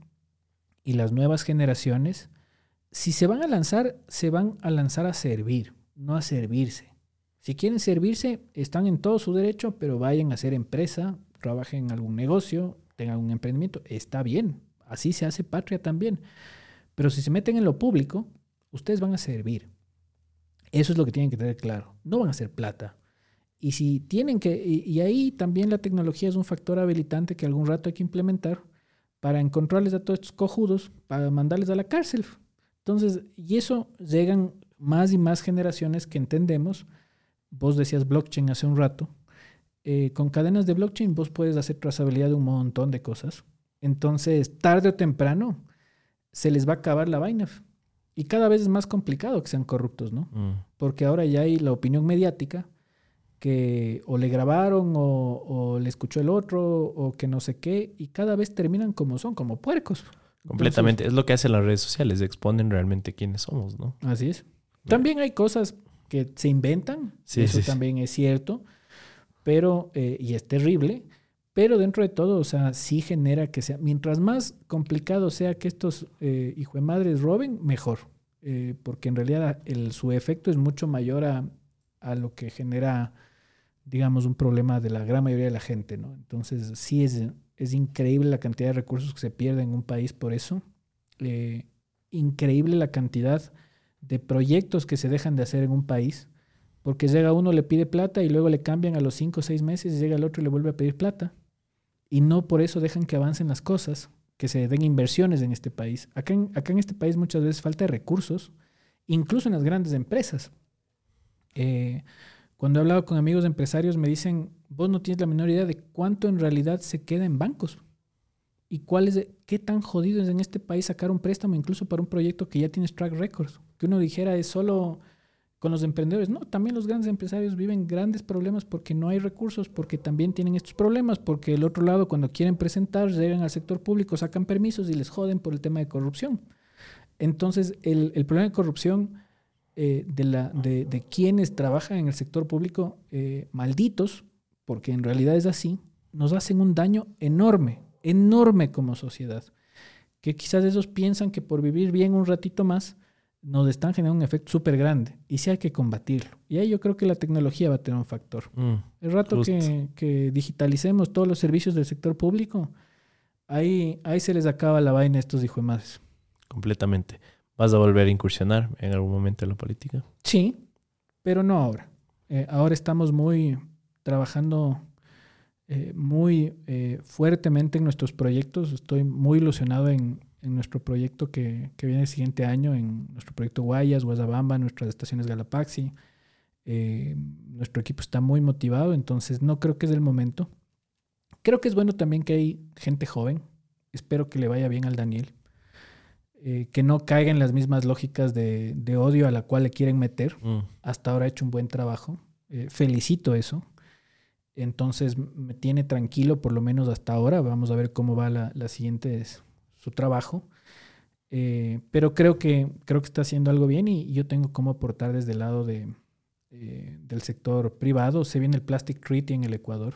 y 0.84 0.94
las 0.94 1.12
nuevas 1.12 1.44
generaciones 1.44 2.32
si 2.94 3.12
se 3.12 3.28
van 3.28 3.44
a 3.44 3.48
lanzar, 3.48 3.98
se 4.08 4.30
van 4.30 4.58
a 4.62 4.70
lanzar 4.70 5.08
a 5.08 5.14
servir, 5.14 5.74
no 5.96 6.16
a 6.16 6.22
servirse. 6.22 6.94
Si 7.40 7.56
quieren 7.56 7.80
servirse, 7.80 8.40
están 8.54 8.88
en 8.88 9.00
todo 9.00 9.20
su 9.20 9.34
derecho, 9.34 9.78
pero 9.78 10.00
vayan 10.00 10.32
a 10.32 10.36
hacer 10.36 10.54
empresa, 10.54 11.18
trabajen 11.42 11.86
en 11.86 11.92
algún 11.92 12.16
negocio, 12.16 12.78
tengan 12.96 13.20
un 13.20 13.32
emprendimiento. 13.32 13.82
Está 13.86 14.24
bien, 14.24 14.62
así 14.88 15.14
se 15.14 15.26
hace 15.26 15.44
patria 15.44 15.82
también. 15.82 16.20
Pero 16.96 17.10
si 17.10 17.22
se 17.22 17.32
meten 17.32 17.58
en 17.58 17.66
lo 17.66 17.80
público, 17.80 18.28
ustedes 18.72 19.00
van 19.00 19.14
a 19.14 19.18
servir. 19.18 19.70
Eso 20.72 20.92
es 20.92 20.98
lo 20.98 21.06
que 21.06 21.12
tienen 21.12 21.30
que 21.30 21.38
tener 21.38 21.58
claro. 21.58 21.96
No 22.04 22.20
van 22.20 22.28
a 22.28 22.32
hacer 22.32 22.52
plata. 22.52 22.98
Y 23.60 23.72
si 23.72 24.00
tienen 24.02 24.40
que, 24.40 24.62
y, 24.66 25.00
ahí 25.00 25.32
también 25.32 25.70
la 25.70 25.78
tecnología 25.78 26.28
es 26.28 26.36
un 26.36 26.44
factor 26.44 26.80
habilitante 26.80 27.36
que 27.38 27.46
algún 27.46 27.66
rato 27.66 27.88
hay 27.88 27.94
que 27.94 28.04
implementar 28.04 28.62
para 29.22 29.40
encontrarles 29.40 29.94
a 29.94 30.02
todos 30.02 30.18
estos 30.18 30.34
cojudos, 30.34 30.92
para 31.08 31.32
mandarles 31.32 31.70
a 31.70 31.76
la 31.76 31.86
cárcel. 31.86 32.26
Entonces, 32.80 33.24
y 33.38 33.56
eso 33.56 33.88
llegan 34.00 34.54
más 34.78 35.14
y 35.14 35.18
más 35.18 35.42
generaciones 35.42 36.08
que 36.08 36.18
entendemos. 36.18 36.86
Vos 37.50 37.78
decías 37.78 38.06
blockchain 38.06 38.50
hace 38.50 38.66
un 38.66 38.76
rato. 38.76 39.08
Eh, 39.84 40.12
con 40.14 40.30
cadenas 40.30 40.66
de 40.66 40.74
blockchain 40.74 41.14
vos 41.14 41.30
puedes 41.30 41.58
hacer 41.58 41.78
trazabilidad 41.78 42.30
de 42.30 42.36
un 42.36 42.44
montón 42.44 42.92
de 42.92 43.02
cosas. 43.02 43.44
Entonces, 43.82 44.58
tarde 44.60 44.90
o 44.90 44.94
temprano, 44.94 45.64
se 46.32 46.52
les 46.52 46.68
va 46.68 46.74
a 46.74 46.76
acabar 46.78 47.10
la 47.10 47.20
vaina. 47.20 47.48
Y 48.16 48.26
cada 48.26 48.48
vez 48.48 48.62
es 48.62 48.68
más 48.70 48.88
complicado 48.88 49.42
que 49.44 49.50
sean 49.50 49.64
corruptos, 49.64 50.14
¿no? 50.14 50.30
Mm. 50.32 50.64
Porque 50.78 51.06
ahora 51.06 51.26
ya 51.26 51.42
hay 51.42 51.58
la 51.58 51.72
opinión 51.72 52.06
mediática 52.06 52.68
que 53.40 54.02
o 54.06 54.18
le 54.18 54.30
grabaron 54.30 54.94
o, 54.96 55.02
o 55.46 55.80
le 55.80 55.90
escuchó 55.90 56.22
el 56.22 56.30
otro 56.30 56.64
o 56.86 57.12
que 57.12 57.28
no 57.28 57.42
sé 57.42 57.58
qué 57.58 57.94
y 57.98 58.08
cada 58.08 58.38
vez 58.38 58.56
terminan 58.56 58.94
como 58.94 59.18
son, 59.18 59.36
como 59.36 59.60
puercos. 59.60 60.06
Completamente. 60.48 61.06
es 61.06 61.14
lo 61.14 61.26
que 61.26 61.34
hacen 61.34 61.52
las 61.52 61.64
redes 61.64 61.82
sociales, 61.82 62.22
exponen 62.22 62.70
realmente 62.70 63.14
quiénes 63.14 63.44
somos, 63.44 63.80
¿no? 63.80 63.96
Así 64.02 64.30
es. 64.30 64.46
También 64.86 65.20
hay 65.20 65.32
cosas 65.32 65.76
que 66.10 66.32
se 66.36 66.50
inventan, 66.50 67.14
Sí, 67.24 67.42
eso 67.42 67.58
sí, 67.58 67.64
sí. 67.64 67.70
también 67.70 67.98
es 67.98 68.12
cierto, 68.12 68.64
pero, 69.44 69.92
eh, 69.94 70.18
y 70.20 70.36
es 70.36 70.48
terrible, 70.48 71.04
pero 71.54 71.78
dentro 71.78 72.04
de 72.04 72.10
todo, 72.10 72.40
o 72.40 72.44
sea, 72.44 72.74
sí 72.74 73.02
genera 73.02 73.48
que 73.52 73.62
sea, 73.62 73.78
mientras 73.78 74.20
más 74.20 74.56
complicado 74.68 75.30
sea 75.30 75.56
que 75.56 75.68
estos 75.68 76.08
eh, 76.20 76.56
de 76.74 76.82
madres 76.82 77.22
roben, 77.22 77.60
mejor, 77.64 78.00
Eh, 78.46 78.76
porque 78.84 79.08
en 79.10 79.16
realidad 79.16 79.62
el, 79.66 79.94
su 79.94 80.12
efecto 80.12 80.52
es 80.52 80.58
mucho 80.58 80.86
mayor 80.88 81.24
a, 81.24 81.46
a 82.02 82.16
lo 82.16 82.36
que 82.36 82.50
genera, 82.50 83.14
digamos, 83.86 84.26
un 84.26 84.36
problema 84.36 84.80
de 84.82 84.90
la 84.90 85.06
gran 85.06 85.24
mayoría 85.24 85.46
de 85.46 85.52
la 85.52 85.60
gente, 85.62 85.98
¿no? 85.98 86.14
Entonces, 86.16 86.72
sí 86.80 87.04
es, 87.04 87.24
es 87.58 87.74
increíble 87.74 88.30
la 88.30 88.40
cantidad 88.40 88.70
de 88.70 88.74
recursos 88.74 89.14
que 89.14 89.20
se 89.22 89.32
pierden 89.32 89.70
en 89.70 89.76
un 89.76 89.84
país 89.84 90.14
por 90.14 90.34
eso, 90.34 90.62
Eh, 91.20 91.66
increíble 92.12 92.76
la 92.76 92.90
cantidad 92.92 93.42
de 94.02 94.20
proyectos 94.20 94.86
que 94.86 94.98
se 94.98 95.10
dejan 95.10 95.36
de 95.36 95.44
hacer 95.44 95.64
en 95.64 95.72
un 95.72 95.86
país, 95.86 96.28
porque 96.84 97.08
llega 97.08 97.34
uno, 97.34 97.52
le 97.52 97.64
pide 97.64 97.86
plata 97.86 98.22
y 98.22 98.30
luego 98.30 98.50
le 98.50 98.62
cambian 98.62 98.96
a 98.96 99.02
los 99.02 99.16
cinco 99.16 99.40
o 99.40 99.44
seis 99.44 99.62
meses, 99.62 99.94
y 99.94 100.00
llega 100.00 100.18
el 100.18 100.24
otro 100.24 100.42
y 100.42 100.44
le 100.44 100.50
vuelve 100.50 100.70
a 100.70 100.78
pedir 100.78 100.96
plata. 100.96 101.34
Y 102.10 102.22
no 102.22 102.48
por 102.48 102.62
eso 102.62 102.80
dejan 102.80 103.06
que 103.06 103.16
avancen 103.16 103.48
las 103.48 103.62
cosas, 103.62 104.10
que 104.38 104.48
se 104.48 104.68
den 104.68 104.84
inversiones 104.84 105.42
en 105.42 105.52
este 105.52 105.72
país. 105.72 106.10
Acá 106.14 106.34
en, 106.34 106.52
acá 106.56 106.74
en 106.74 106.80
este 106.80 106.94
país 106.94 107.18
muchas 107.18 107.44
veces 107.44 107.62
falta 107.62 107.86
de 107.86 107.88
recursos, 107.88 108.52
incluso 109.08 109.48
en 109.48 109.54
las 109.54 109.64
grandes 109.64 109.94
empresas. 109.94 110.52
Eh, 111.56 112.04
cuando 112.58 112.80
he 112.80 112.82
hablado 112.82 113.06
con 113.06 113.18
amigos 113.18 113.46
empresarios 113.46 113.98
me 113.98 114.08
dicen, 114.08 114.50
vos 114.70 114.90
no 114.90 115.02
tienes 115.02 115.22
la 115.22 115.28
menor 115.28 115.50
idea 115.50 115.66
de 115.66 115.76
cuánto 115.76 116.28
en 116.28 116.40
realidad 116.40 116.82
se 116.82 117.04
queda 117.04 117.26
en 117.26 117.40
bancos. 117.40 117.78
¿Y 118.70 118.80
cuál 118.80 119.08
es 119.08 119.28
qué 119.46 119.60
tan 119.60 119.82
jodido 119.82 120.22
es 120.22 120.30
en 120.30 120.40
este 120.40 120.60
país 120.60 120.86
sacar 120.88 121.12
un 121.12 121.20
préstamo 121.20 121.56
incluso 121.56 121.86
para 121.86 122.02
un 122.02 122.08
proyecto 122.08 122.50
que 122.50 122.60
ya 122.60 122.70
tienes 122.70 122.96
track 122.96 123.14
records? 123.14 123.62
Que 123.78 123.86
uno 123.86 124.00
dijera 124.00 124.36
es 124.36 124.48
solo 124.48 125.00
con 125.64 125.72
los 125.72 125.84
emprendedores. 125.84 126.28
No, 126.28 126.42
también 126.42 126.76
los 126.76 126.88
grandes 126.88 127.08
empresarios 127.08 127.56
viven 127.56 127.88
grandes 127.88 128.22
problemas 128.22 128.66
porque 128.66 128.94
no 128.94 129.08
hay 129.08 129.20
recursos, 129.20 129.70
porque 129.70 129.98
también 129.98 130.34
tienen 130.34 130.58
estos 130.58 130.74
problemas, 130.74 131.20
porque 131.20 131.54
el 131.54 131.64
otro 131.64 131.86
lado 131.86 132.10
cuando 132.10 132.34
quieren 132.34 132.58
presentar 132.58 133.10
llegan 133.10 133.44
al 133.44 133.50
sector 133.50 133.80
público, 133.80 134.18
sacan 134.18 134.44
permisos 134.44 134.90
y 134.90 134.94
les 134.94 135.10
joden 135.10 135.40
por 135.40 135.54
el 135.54 135.62
tema 135.62 135.80
de 135.80 135.88
corrupción. 135.88 136.42
Entonces, 137.18 137.76
el, 137.82 138.12
problema 138.26 138.50
de 138.50 138.52
corrupción 138.52 139.14
eh, 139.78 140.04
de, 140.06 140.26
la, 140.26 140.50
de 140.50 141.06
quienes 141.10 141.56
trabajan 141.56 141.98
en 141.98 142.08
el 142.10 142.14
sector 142.14 142.46
público, 142.46 142.98
eh, 143.12 143.48
malditos, 143.54 144.26
porque 144.66 144.92
en 144.92 145.02
realidad 145.02 145.38
es 145.38 145.46
así, 145.46 145.80
nos 146.12 146.34
hacen 146.34 146.60
un 146.60 146.76
daño 146.76 147.08
enorme, 147.22 147.80
enorme 148.02 148.70
como 148.70 148.96
sociedad. 148.96 149.46
Que 150.20 150.36
quizás 150.36 150.66
ellos 150.66 150.88
piensan 150.88 151.32
que 151.32 151.42
por 151.42 151.62
vivir 151.62 151.94
bien 151.94 152.16
un 152.16 152.26
ratito 152.26 152.66
más, 152.66 152.98
nos 153.44 153.68
están 153.70 153.94
generando 153.94 154.18
un 154.18 154.24
efecto 154.24 154.52
súper 154.52 154.78
grande. 154.78 155.18
Y 155.28 155.38
sí 155.38 155.50
hay 155.50 155.58
que 155.58 155.72
combatirlo. 155.72 156.32
Y 156.48 156.58
ahí 156.58 156.70
yo 156.70 156.80
creo 156.80 156.98
que 156.98 157.06
la 157.06 157.16
tecnología 157.16 157.70
va 157.70 157.76
a 157.76 157.84
tener 157.84 157.98
un 157.98 158.06
factor. 158.06 158.46
Mm. 158.56 158.76
El 159.02 159.12
rato 159.12 159.42
que, 159.42 159.90
que 159.96 160.32
digitalicemos 160.32 161.14
todos 161.14 161.28
los 161.28 161.40
servicios 161.40 161.76
del 161.76 161.86
sector 161.86 162.18
público, 162.18 162.72
ahí, 163.48 164.00
ahí 164.04 164.20
se 164.20 164.34
les 164.34 164.46
acaba 164.46 164.82
la 164.82 164.94
vaina 164.94 165.18
a 165.18 165.20
estos 165.20 165.44
hijos 165.44 165.58
de 165.58 165.62
madres. 165.64 166.02
Completamente. 166.48 167.20
¿Vas 167.58 167.74
a 167.74 167.78
volver 167.78 168.08
a 168.08 168.10
incursionar 168.10 168.70
en 168.80 168.94
algún 168.94 169.12
momento 169.12 169.46
en 169.46 169.50
la 169.50 169.56
política? 169.56 170.04
Sí, 170.24 170.68
pero 171.22 171.44
no 171.44 171.58
ahora. 171.58 171.90
Eh, 172.30 172.48
ahora 172.50 172.74
estamos 172.74 173.12
muy 173.12 173.58
trabajando 174.02 174.82
eh, 175.68 175.94
muy 175.96 176.54
eh, 176.68 177.00
fuertemente 177.04 177.78
en 177.78 177.84
nuestros 177.84 178.12
proyectos. 178.12 178.74
Estoy 178.74 179.04
muy 179.04 179.40
ilusionado 179.40 179.90
en, 179.90 180.20
en 180.44 180.56
nuestro 180.56 180.84
proyecto 180.84 181.32
que, 181.32 181.72
que 181.78 181.88
viene 181.88 182.02
el 182.02 182.08
siguiente 182.08 182.46
año, 182.46 182.76
en 182.76 183.08
nuestro 183.14 183.34
proyecto 183.34 183.64
Guayas, 183.64 184.04
Guasabamba, 184.04 184.58
nuestras 184.58 184.90
estaciones 184.90 185.26
Galapaxi. 185.28 185.92
Eh, 186.66 187.16
nuestro 187.48 187.82
equipo 187.82 188.02
está 188.02 188.22
muy 188.22 188.40
motivado, 188.42 188.94
entonces 188.94 189.42
no 189.42 189.60
creo 189.60 189.78
que 189.78 189.86
es 189.86 189.92
el 189.92 190.02
momento. 190.02 190.50
Creo 191.42 191.60
que 191.60 191.68
es 191.68 191.76
bueno 191.76 191.94
también 191.94 192.24
que 192.24 192.34
hay 192.34 192.60
gente 192.76 193.06
joven. 193.06 193.42
Espero 193.92 194.30
que 194.30 194.40
le 194.40 194.48
vaya 194.48 194.68
bien 194.68 194.86
al 194.86 194.96
Daniel. 194.96 195.34
Eh, 196.46 196.68
que 196.72 196.84
no 196.84 197.00
caiga 197.00 197.32
en 197.32 197.40
las 197.40 197.54
mismas 197.54 197.86
lógicas 197.86 198.34
de, 198.34 198.74
de 198.76 198.98
odio 198.98 199.28
a 199.28 199.32
la 199.32 199.44
cual 199.44 199.64
le 199.64 199.70
quieren 199.70 199.98
meter 199.98 200.36
Mm. 200.44 200.60
hasta 200.82 201.12
ahora 201.12 201.26
ha 201.26 201.28
hecho 201.30 201.46
un 201.46 201.52
buen 201.52 201.68
trabajo. 201.70 202.20
Eh, 202.50 202.68
felicito 202.70 203.34
eso. 203.36 203.64
Entonces 204.56 205.18
me 205.18 205.54
tiene 205.54 205.84
tranquilo 205.84 206.42
por 206.42 206.52
lo 206.52 206.62
menos 206.62 206.88
hasta 206.90 207.14
ahora. 207.14 207.42
Vamos 207.42 207.72
a 207.72 207.76
ver 207.76 207.92
cómo 207.94 208.16
va 208.16 208.30
la, 208.30 208.52
la 208.56 208.68
siguiente 208.68 209.24
su 209.84 209.92
trabajo. 209.92 210.48
Eh, 211.30 211.82
pero 211.92 212.14
creo 212.14 212.38
que 212.38 212.70
creo 212.86 213.02
que 213.02 213.08
está 213.08 213.22
haciendo 213.22 213.52
algo 213.52 213.68
bien 213.68 213.88
y 213.88 214.14
yo 214.14 214.28
tengo 214.28 214.54
cómo 214.54 214.72
aportar 214.72 215.14
desde 215.14 215.34
el 215.34 215.40
lado 215.40 215.66
de, 215.66 215.88
eh, 216.52 216.98
del 217.04 217.22
sector 217.22 217.78
privado. 217.80 218.24
Se 218.24 218.40
viene 218.40 218.56
el 218.56 218.62
Plastic 218.62 219.06
Treaty 219.06 219.34
en 219.34 219.44
el 219.44 219.54
Ecuador, 219.54 219.96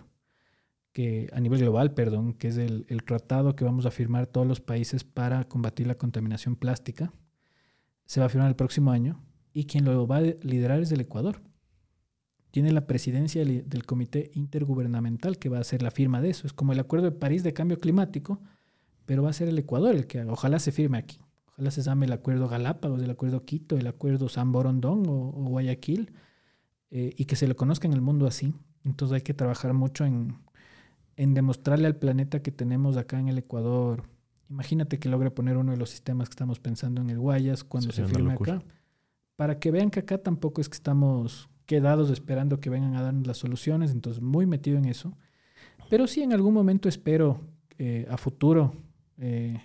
que 0.91 1.29
a 1.31 1.39
nivel 1.39 1.59
global, 1.59 1.93
perdón, 1.93 2.33
que 2.33 2.49
es 2.49 2.57
el, 2.57 2.85
el 2.89 3.03
tratado 3.03 3.55
que 3.55 3.63
vamos 3.63 3.85
a 3.85 3.91
firmar 3.91 4.27
todos 4.27 4.47
los 4.47 4.59
países 4.59 5.03
para 5.03 5.45
combatir 5.45 5.87
la 5.87 5.95
contaminación 5.95 6.55
plástica. 6.55 7.13
Se 8.05 8.19
va 8.19 8.25
a 8.25 8.29
firmar 8.29 8.49
el 8.49 8.55
próximo 8.55 8.91
año 8.91 9.21
y 9.53 9.65
quien 9.65 9.85
lo 9.85 10.05
va 10.07 10.17
a 10.17 10.21
liderar 10.21 10.81
es 10.81 10.91
el 10.91 11.01
Ecuador. 11.01 11.41
Tiene 12.51 12.71
la 12.71 12.87
presidencia 12.87 13.45
del, 13.45 13.69
del 13.69 13.85
Comité 13.85 14.31
Intergubernamental 14.33 15.37
que 15.37 15.49
va 15.49 15.59
a 15.59 15.61
hacer 15.61 15.81
la 15.81 15.91
firma 15.91 16.21
de 16.21 16.31
eso. 16.31 16.47
Es 16.47 16.53
como 16.53 16.73
el 16.73 16.79
Acuerdo 16.79 17.05
de 17.05 17.17
París 17.17 17.43
de 17.43 17.53
Cambio 17.53 17.79
Climático, 17.79 18.41
pero 19.07 19.23
va 19.23 19.31
a 19.31 19.33
ser 19.33 19.47
el 19.47 19.57
Ecuador 19.57 19.95
el 19.95 20.05
que 20.05 20.19
haga. 20.19 20.33
Ojalá 20.33 20.59
se 20.59 20.71
firme 20.71 20.99
aquí. 20.99 21.17
Ojalá 21.53 21.71
se 21.71 21.81
llame 21.81 22.05
el 22.05 22.11
Acuerdo 22.11 22.47
Galápagos, 22.47 23.01
el 23.01 23.09
Acuerdo 23.09 23.43
Quito, 23.45 23.77
el 23.77 23.87
Acuerdo 23.87 24.29
San 24.29 24.51
Borondón 24.51 25.07
o, 25.07 25.29
o 25.29 25.45
Guayaquil 25.45 26.11
eh, 26.91 27.15
y 27.17 27.25
que 27.25 27.35
se 27.35 27.47
lo 27.47 27.55
conozca 27.55 27.87
en 27.87 27.93
el 27.93 28.01
mundo 28.01 28.27
así. 28.27 28.53
Entonces 28.83 29.15
hay 29.15 29.21
que 29.21 29.33
trabajar 29.33 29.73
mucho 29.73 30.05
en, 30.05 30.35
en 31.15 31.33
demostrarle 31.33 31.87
al 31.87 31.95
planeta 31.95 32.41
que 32.41 32.51
tenemos 32.51 32.97
acá 32.97 33.17
en 33.17 33.29
el 33.29 33.37
Ecuador. 33.37 34.03
Imagínate 34.49 34.99
que 34.99 35.09
logre 35.09 35.31
poner 35.31 35.57
uno 35.57 35.71
de 35.71 35.77
los 35.77 35.89
sistemas 35.89 36.27
que 36.29 36.33
estamos 36.33 36.59
pensando 36.59 37.01
en 37.01 37.09
el 37.09 37.17
Guayas 37.17 37.63
cuando 37.63 37.91
Sería 37.91 38.09
se 38.09 38.13
firme 38.13 38.33
acá, 38.33 38.61
para 39.37 39.57
que 39.57 39.71
vean 39.71 39.89
que 39.89 40.01
acá 40.01 40.17
tampoco 40.17 40.61
es 40.61 40.69
que 40.69 40.75
estamos 40.75 41.49
quedados 41.65 42.09
esperando 42.09 42.59
que 42.59 42.69
vengan 42.69 42.95
a 42.95 43.01
darnos 43.01 43.25
las 43.25 43.37
soluciones, 43.37 43.91
entonces 43.91 44.21
muy 44.21 44.45
metido 44.45 44.77
en 44.77 44.85
eso. 44.85 45.17
Pero 45.89 46.07
sí 46.07 46.21
en 46.21 46.33
algún 46.33 46.53
momento 46.53 46.89
espero 46.89 47.41
eh, 47.77 48.05
a 48.09 48.17
futuro, 48.17 48.73
eh, 49.17 49.61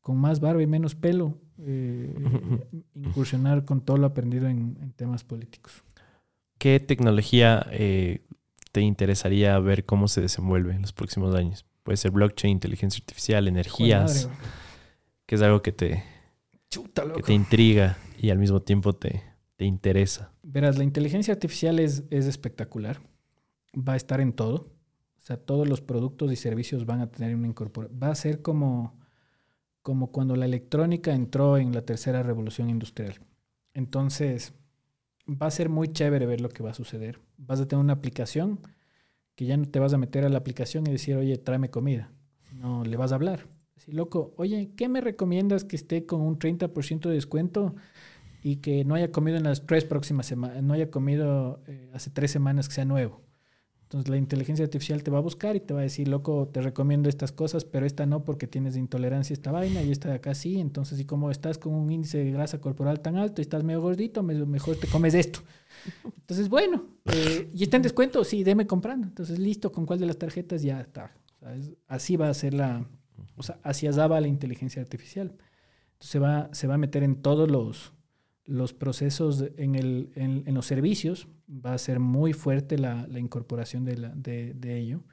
con 0.00 0.16
más 0.18 0.40
barba 0.40 0.62
y 0.62 0.66
menos 0.66 0.94
pelo, 0.94 1.38
eh, 1.58 2.14
incursionar 2.94 3.64
con 3.64 3.80
todo 3.80 3.96
lo 3.96 4.06
aprendido 4.06 4.48
en, 4.48 4.78
en 4.80 4.92
temas 4.92 5.24
políticos. 5.24 5.82
¿Qué 6.58 6.80
tecnología 6.80 7.66
eh, 7.72 8.22
te 8.72 8.80
interesaría 8.80 9.58
ver 9.58 9.84
cómo 9.84 10.08
se 10.08 10.20
desenvuelve 10.20 10.74
en 10.74 10.82
los 10.82 10.92
próximos 10.92 11.34
años? 11.34 11.66
Puede 11.82 11.96
ser 11.96 12.10
blockchain, 12.10 12.52
inteligencia 12.52 13.02
artificial, 13.02 13.48
energías, 13.48 14.24
Joder, 14.24 14.38
que 15.26 15.34
es 15.34 15.42
algo 15.42 15.62
que 15.62 15.72
te, 15.72 16.04
chuta, 16.70 17.12
que 17.12 17.22
te 17.22 17.34
intriga 17.34 17.98
y 18.18 18.30
al 18.30 18.38
mismo 18.38 18.62
tiempo 18.62 18.94
te, 18.94 19.22
te 19.56 19.64
interesa. 19.64 20.32
Verás, 20.42 20.78
la 20.78 20.84
inteligencia 20.84 21.34
artificial 21.34 21.78
es, 21.78 22.04
es 22.10 22.26
espectacular. 22.26 23.00
Va 23.76 23.94
a 23.94 23.96
estar 23.96 24.20
en 24.20 24.32
todo. 24.32 24.73
O 25.24 25.26
sea, 25.26 25.38
todos 25.38 25.66
los 25.66 25.80
productos 25.80 26.30
y 26.30 26.36
servicios 26.36 26.84
van 26.84 27.00
a 27.00 27.10
tener 27.10 27.34
una 27.34 27.48
incorporación. 27.48 27.98
Va 28.02 28.08
a 28.08 28.14
ser 28.14 28.42
como, 28.42 28.92
como 29.80 30.12
cuando 30.12 30.36
la 30.36 30.44
electrónica 30.44 31.14
entró 31.14 31.56
en 31.56 31.72
la 31.72 31.80
tercera 31.80 32.22
revolución 32.22 32.68
industrial. 32.68 33.14
Entonces, 33.72 34.52
va 35.26 35.46
a 35.46 35.50
ser 35.50 35.70
muy 35.70 35.88
chévere 35.88 36.26
ver 36.26 36.42
lo 36.42 36.50
que 36.50 36.62
va 36.62 36.72
a 36.72 36.74
suceder. 36.74 37.20
Vas 37.38 37.58
a 37.58 37.66
tener 37.66 37.82
una 37.82 37.94
aplicación 37.94 38.60
que 39.34 39.46
ya 39.46 39.56
no 39.56 39.64
te 39.64 39.78
vas 39.78 39.94
a 39.94 39.96
meter 39.96 40.26
a 40.26 40.28
la 40.28 40.36
aplicación 40.36 40.86
y 40.86 40.92
decir, 40.92 41.16
oye, 41.16 41.38
tráeme 41.38 41.70
comida. 41.70 42.12
No, 42.52 42.84
le 42.84 42.98
vas 42.98 43.12
a 43.12 43.14
hablar. 43.14 43.48
Decir, 43.76 43.94
loco, 43.94 44.34
oye, 44.36 44.72
¿qué 44.76 44.90
me 44.90 45.00
recomiendas 45.00 45.64
que 45.64 45.76
esté 45.76 46.04
con 46.04 46.20
un 46.20 46.38
30% 46.38 47.08
de 47.08 47.14
descuento 47.14 47.74
y 48.42 48.56
que 48.56 48.84
no 48.84 48.94
haya 48.94 49.10
comido 49.10 49.38
en 49.38 49.44
las 49.44 49.64
tres 49.64 49.86
próximas 49.86 50.26
semanas, 50.26 50.62
no 50.62 50.74
haya 50.74 50.90
comido 50.90 51.62
eh, 51.66 51.88
hace 51.94 52.10
tres 52.10 52.30
semanas 52.30 52.68
que 52.68 52.74
sea 52.74 52.84
nuevo? 52.84 53.23
Entonces 53.84 54.08
la 54.08 54.16
inteligencia 54.16 54.64
artificial 54.64 55.02
te 55.02 55.10
va 55.10 55.18
a 55.18 55.20
buscar 55.20 55.56
y 55.56 55.60
te 55.60 55.72
va 55.72 55.80
a 55.80 55.82
decir, 55.82 56.08
loco, 56.08 56.48
te 56.52 56.60
recomiendo 56.60 57.08
estas 57.08 57.32
cosas, 57.32 57.64
pero 57.64 57.86
esta 57.86 58.06
no 58.06 58.24
porque 58.24 58.46
tienes 58.46 58.76
intolerancia 58.76 59.34
a 59.34 59.36
esta 59.36 59.52
vaina 59.52 59.82
y 59.82 59.92
esta 59.92 60.08
de 60.08 60.16
acá 60.16 60.34
sí. 60.34 60.58
Entonces, 60.58 60.98
si 60.98 61.04
como 61.04 61.30
estás 61.30 61.58
con 61.58 61.74
un 61.74 61.90
índice 61.90 62.18
de 62.18 62.32
grasa 62.32 62.60
corporal 62.60 63.00
tan 63.00 63.16
alto 63.16 63.40
y 63.40 63.42
estás 63.42 63.62
medio 63.62 63.82
gordito, 63.82 64.22
mejor 64.22 64.76
te 64.76 64.88
comes 64.88 65.14
esto. 65.14 65.40
Entonces, 66.04 66.48
bueno, 66.48 66.86
eh, 67.04 67.50
¿y 67.54 67.62
está 67.62 67.76
en 67.76 67.82
descuento? 67.82 68.24
Sí, 68.24 68.42
deme 68.42 68.66
comprando. 68.66 69.06
Entonces, 69.06 69.38
listo, 69.38 69.70
¿con 69.70 69.86
cuál 69.86 69.98
de 69.98 70.06
las 70.06 70.18
tarjetas? 70.18 70.62
Ya 70.62 70.80
está. 70.80 71.12
así 71.86 72.16
va 72.16 72.30
a 72.30 72.34
ser 72.34 72.54
la, 72.54 72.88
o 73.36 73.42
sea, 73.42 73.60
hacia 73.62 73.90
allá 73.90 74.08
la 74.08 74.28
inteligencia 74.28 74.80
artificial. 74.80 75.36
Entonces, 75.92 76.10
se 76.10 76.18
va, 76.18 76.48
se 76.52 76.66
va 76.66 76.74
a 76.74 76.78
meter 76.78 77.02
en 77.02 77.16
todos 77.16 77.50
los, 77.50 77.92
los 78.44 78.72
procesos, 78.72 79.44
en, 79.56 79.74
el, 79.74 80.10
en, 80.14 80.54
los 80.54 80.66
servicios. 80.66 81.28
Va 81.48 81.74
a 81.74 81.78
ser 81.78 82.00
muy 82.00 82.32
fuerte 82.32 82.78
la, 82.78 83.06
la 83.08 83.18
incorporación 83.18 83.84
de, 83.84 83.96
la, 83.96 84.08
de, 84.10 84.54
de 84.54 84.78
ello. 84.78 85.04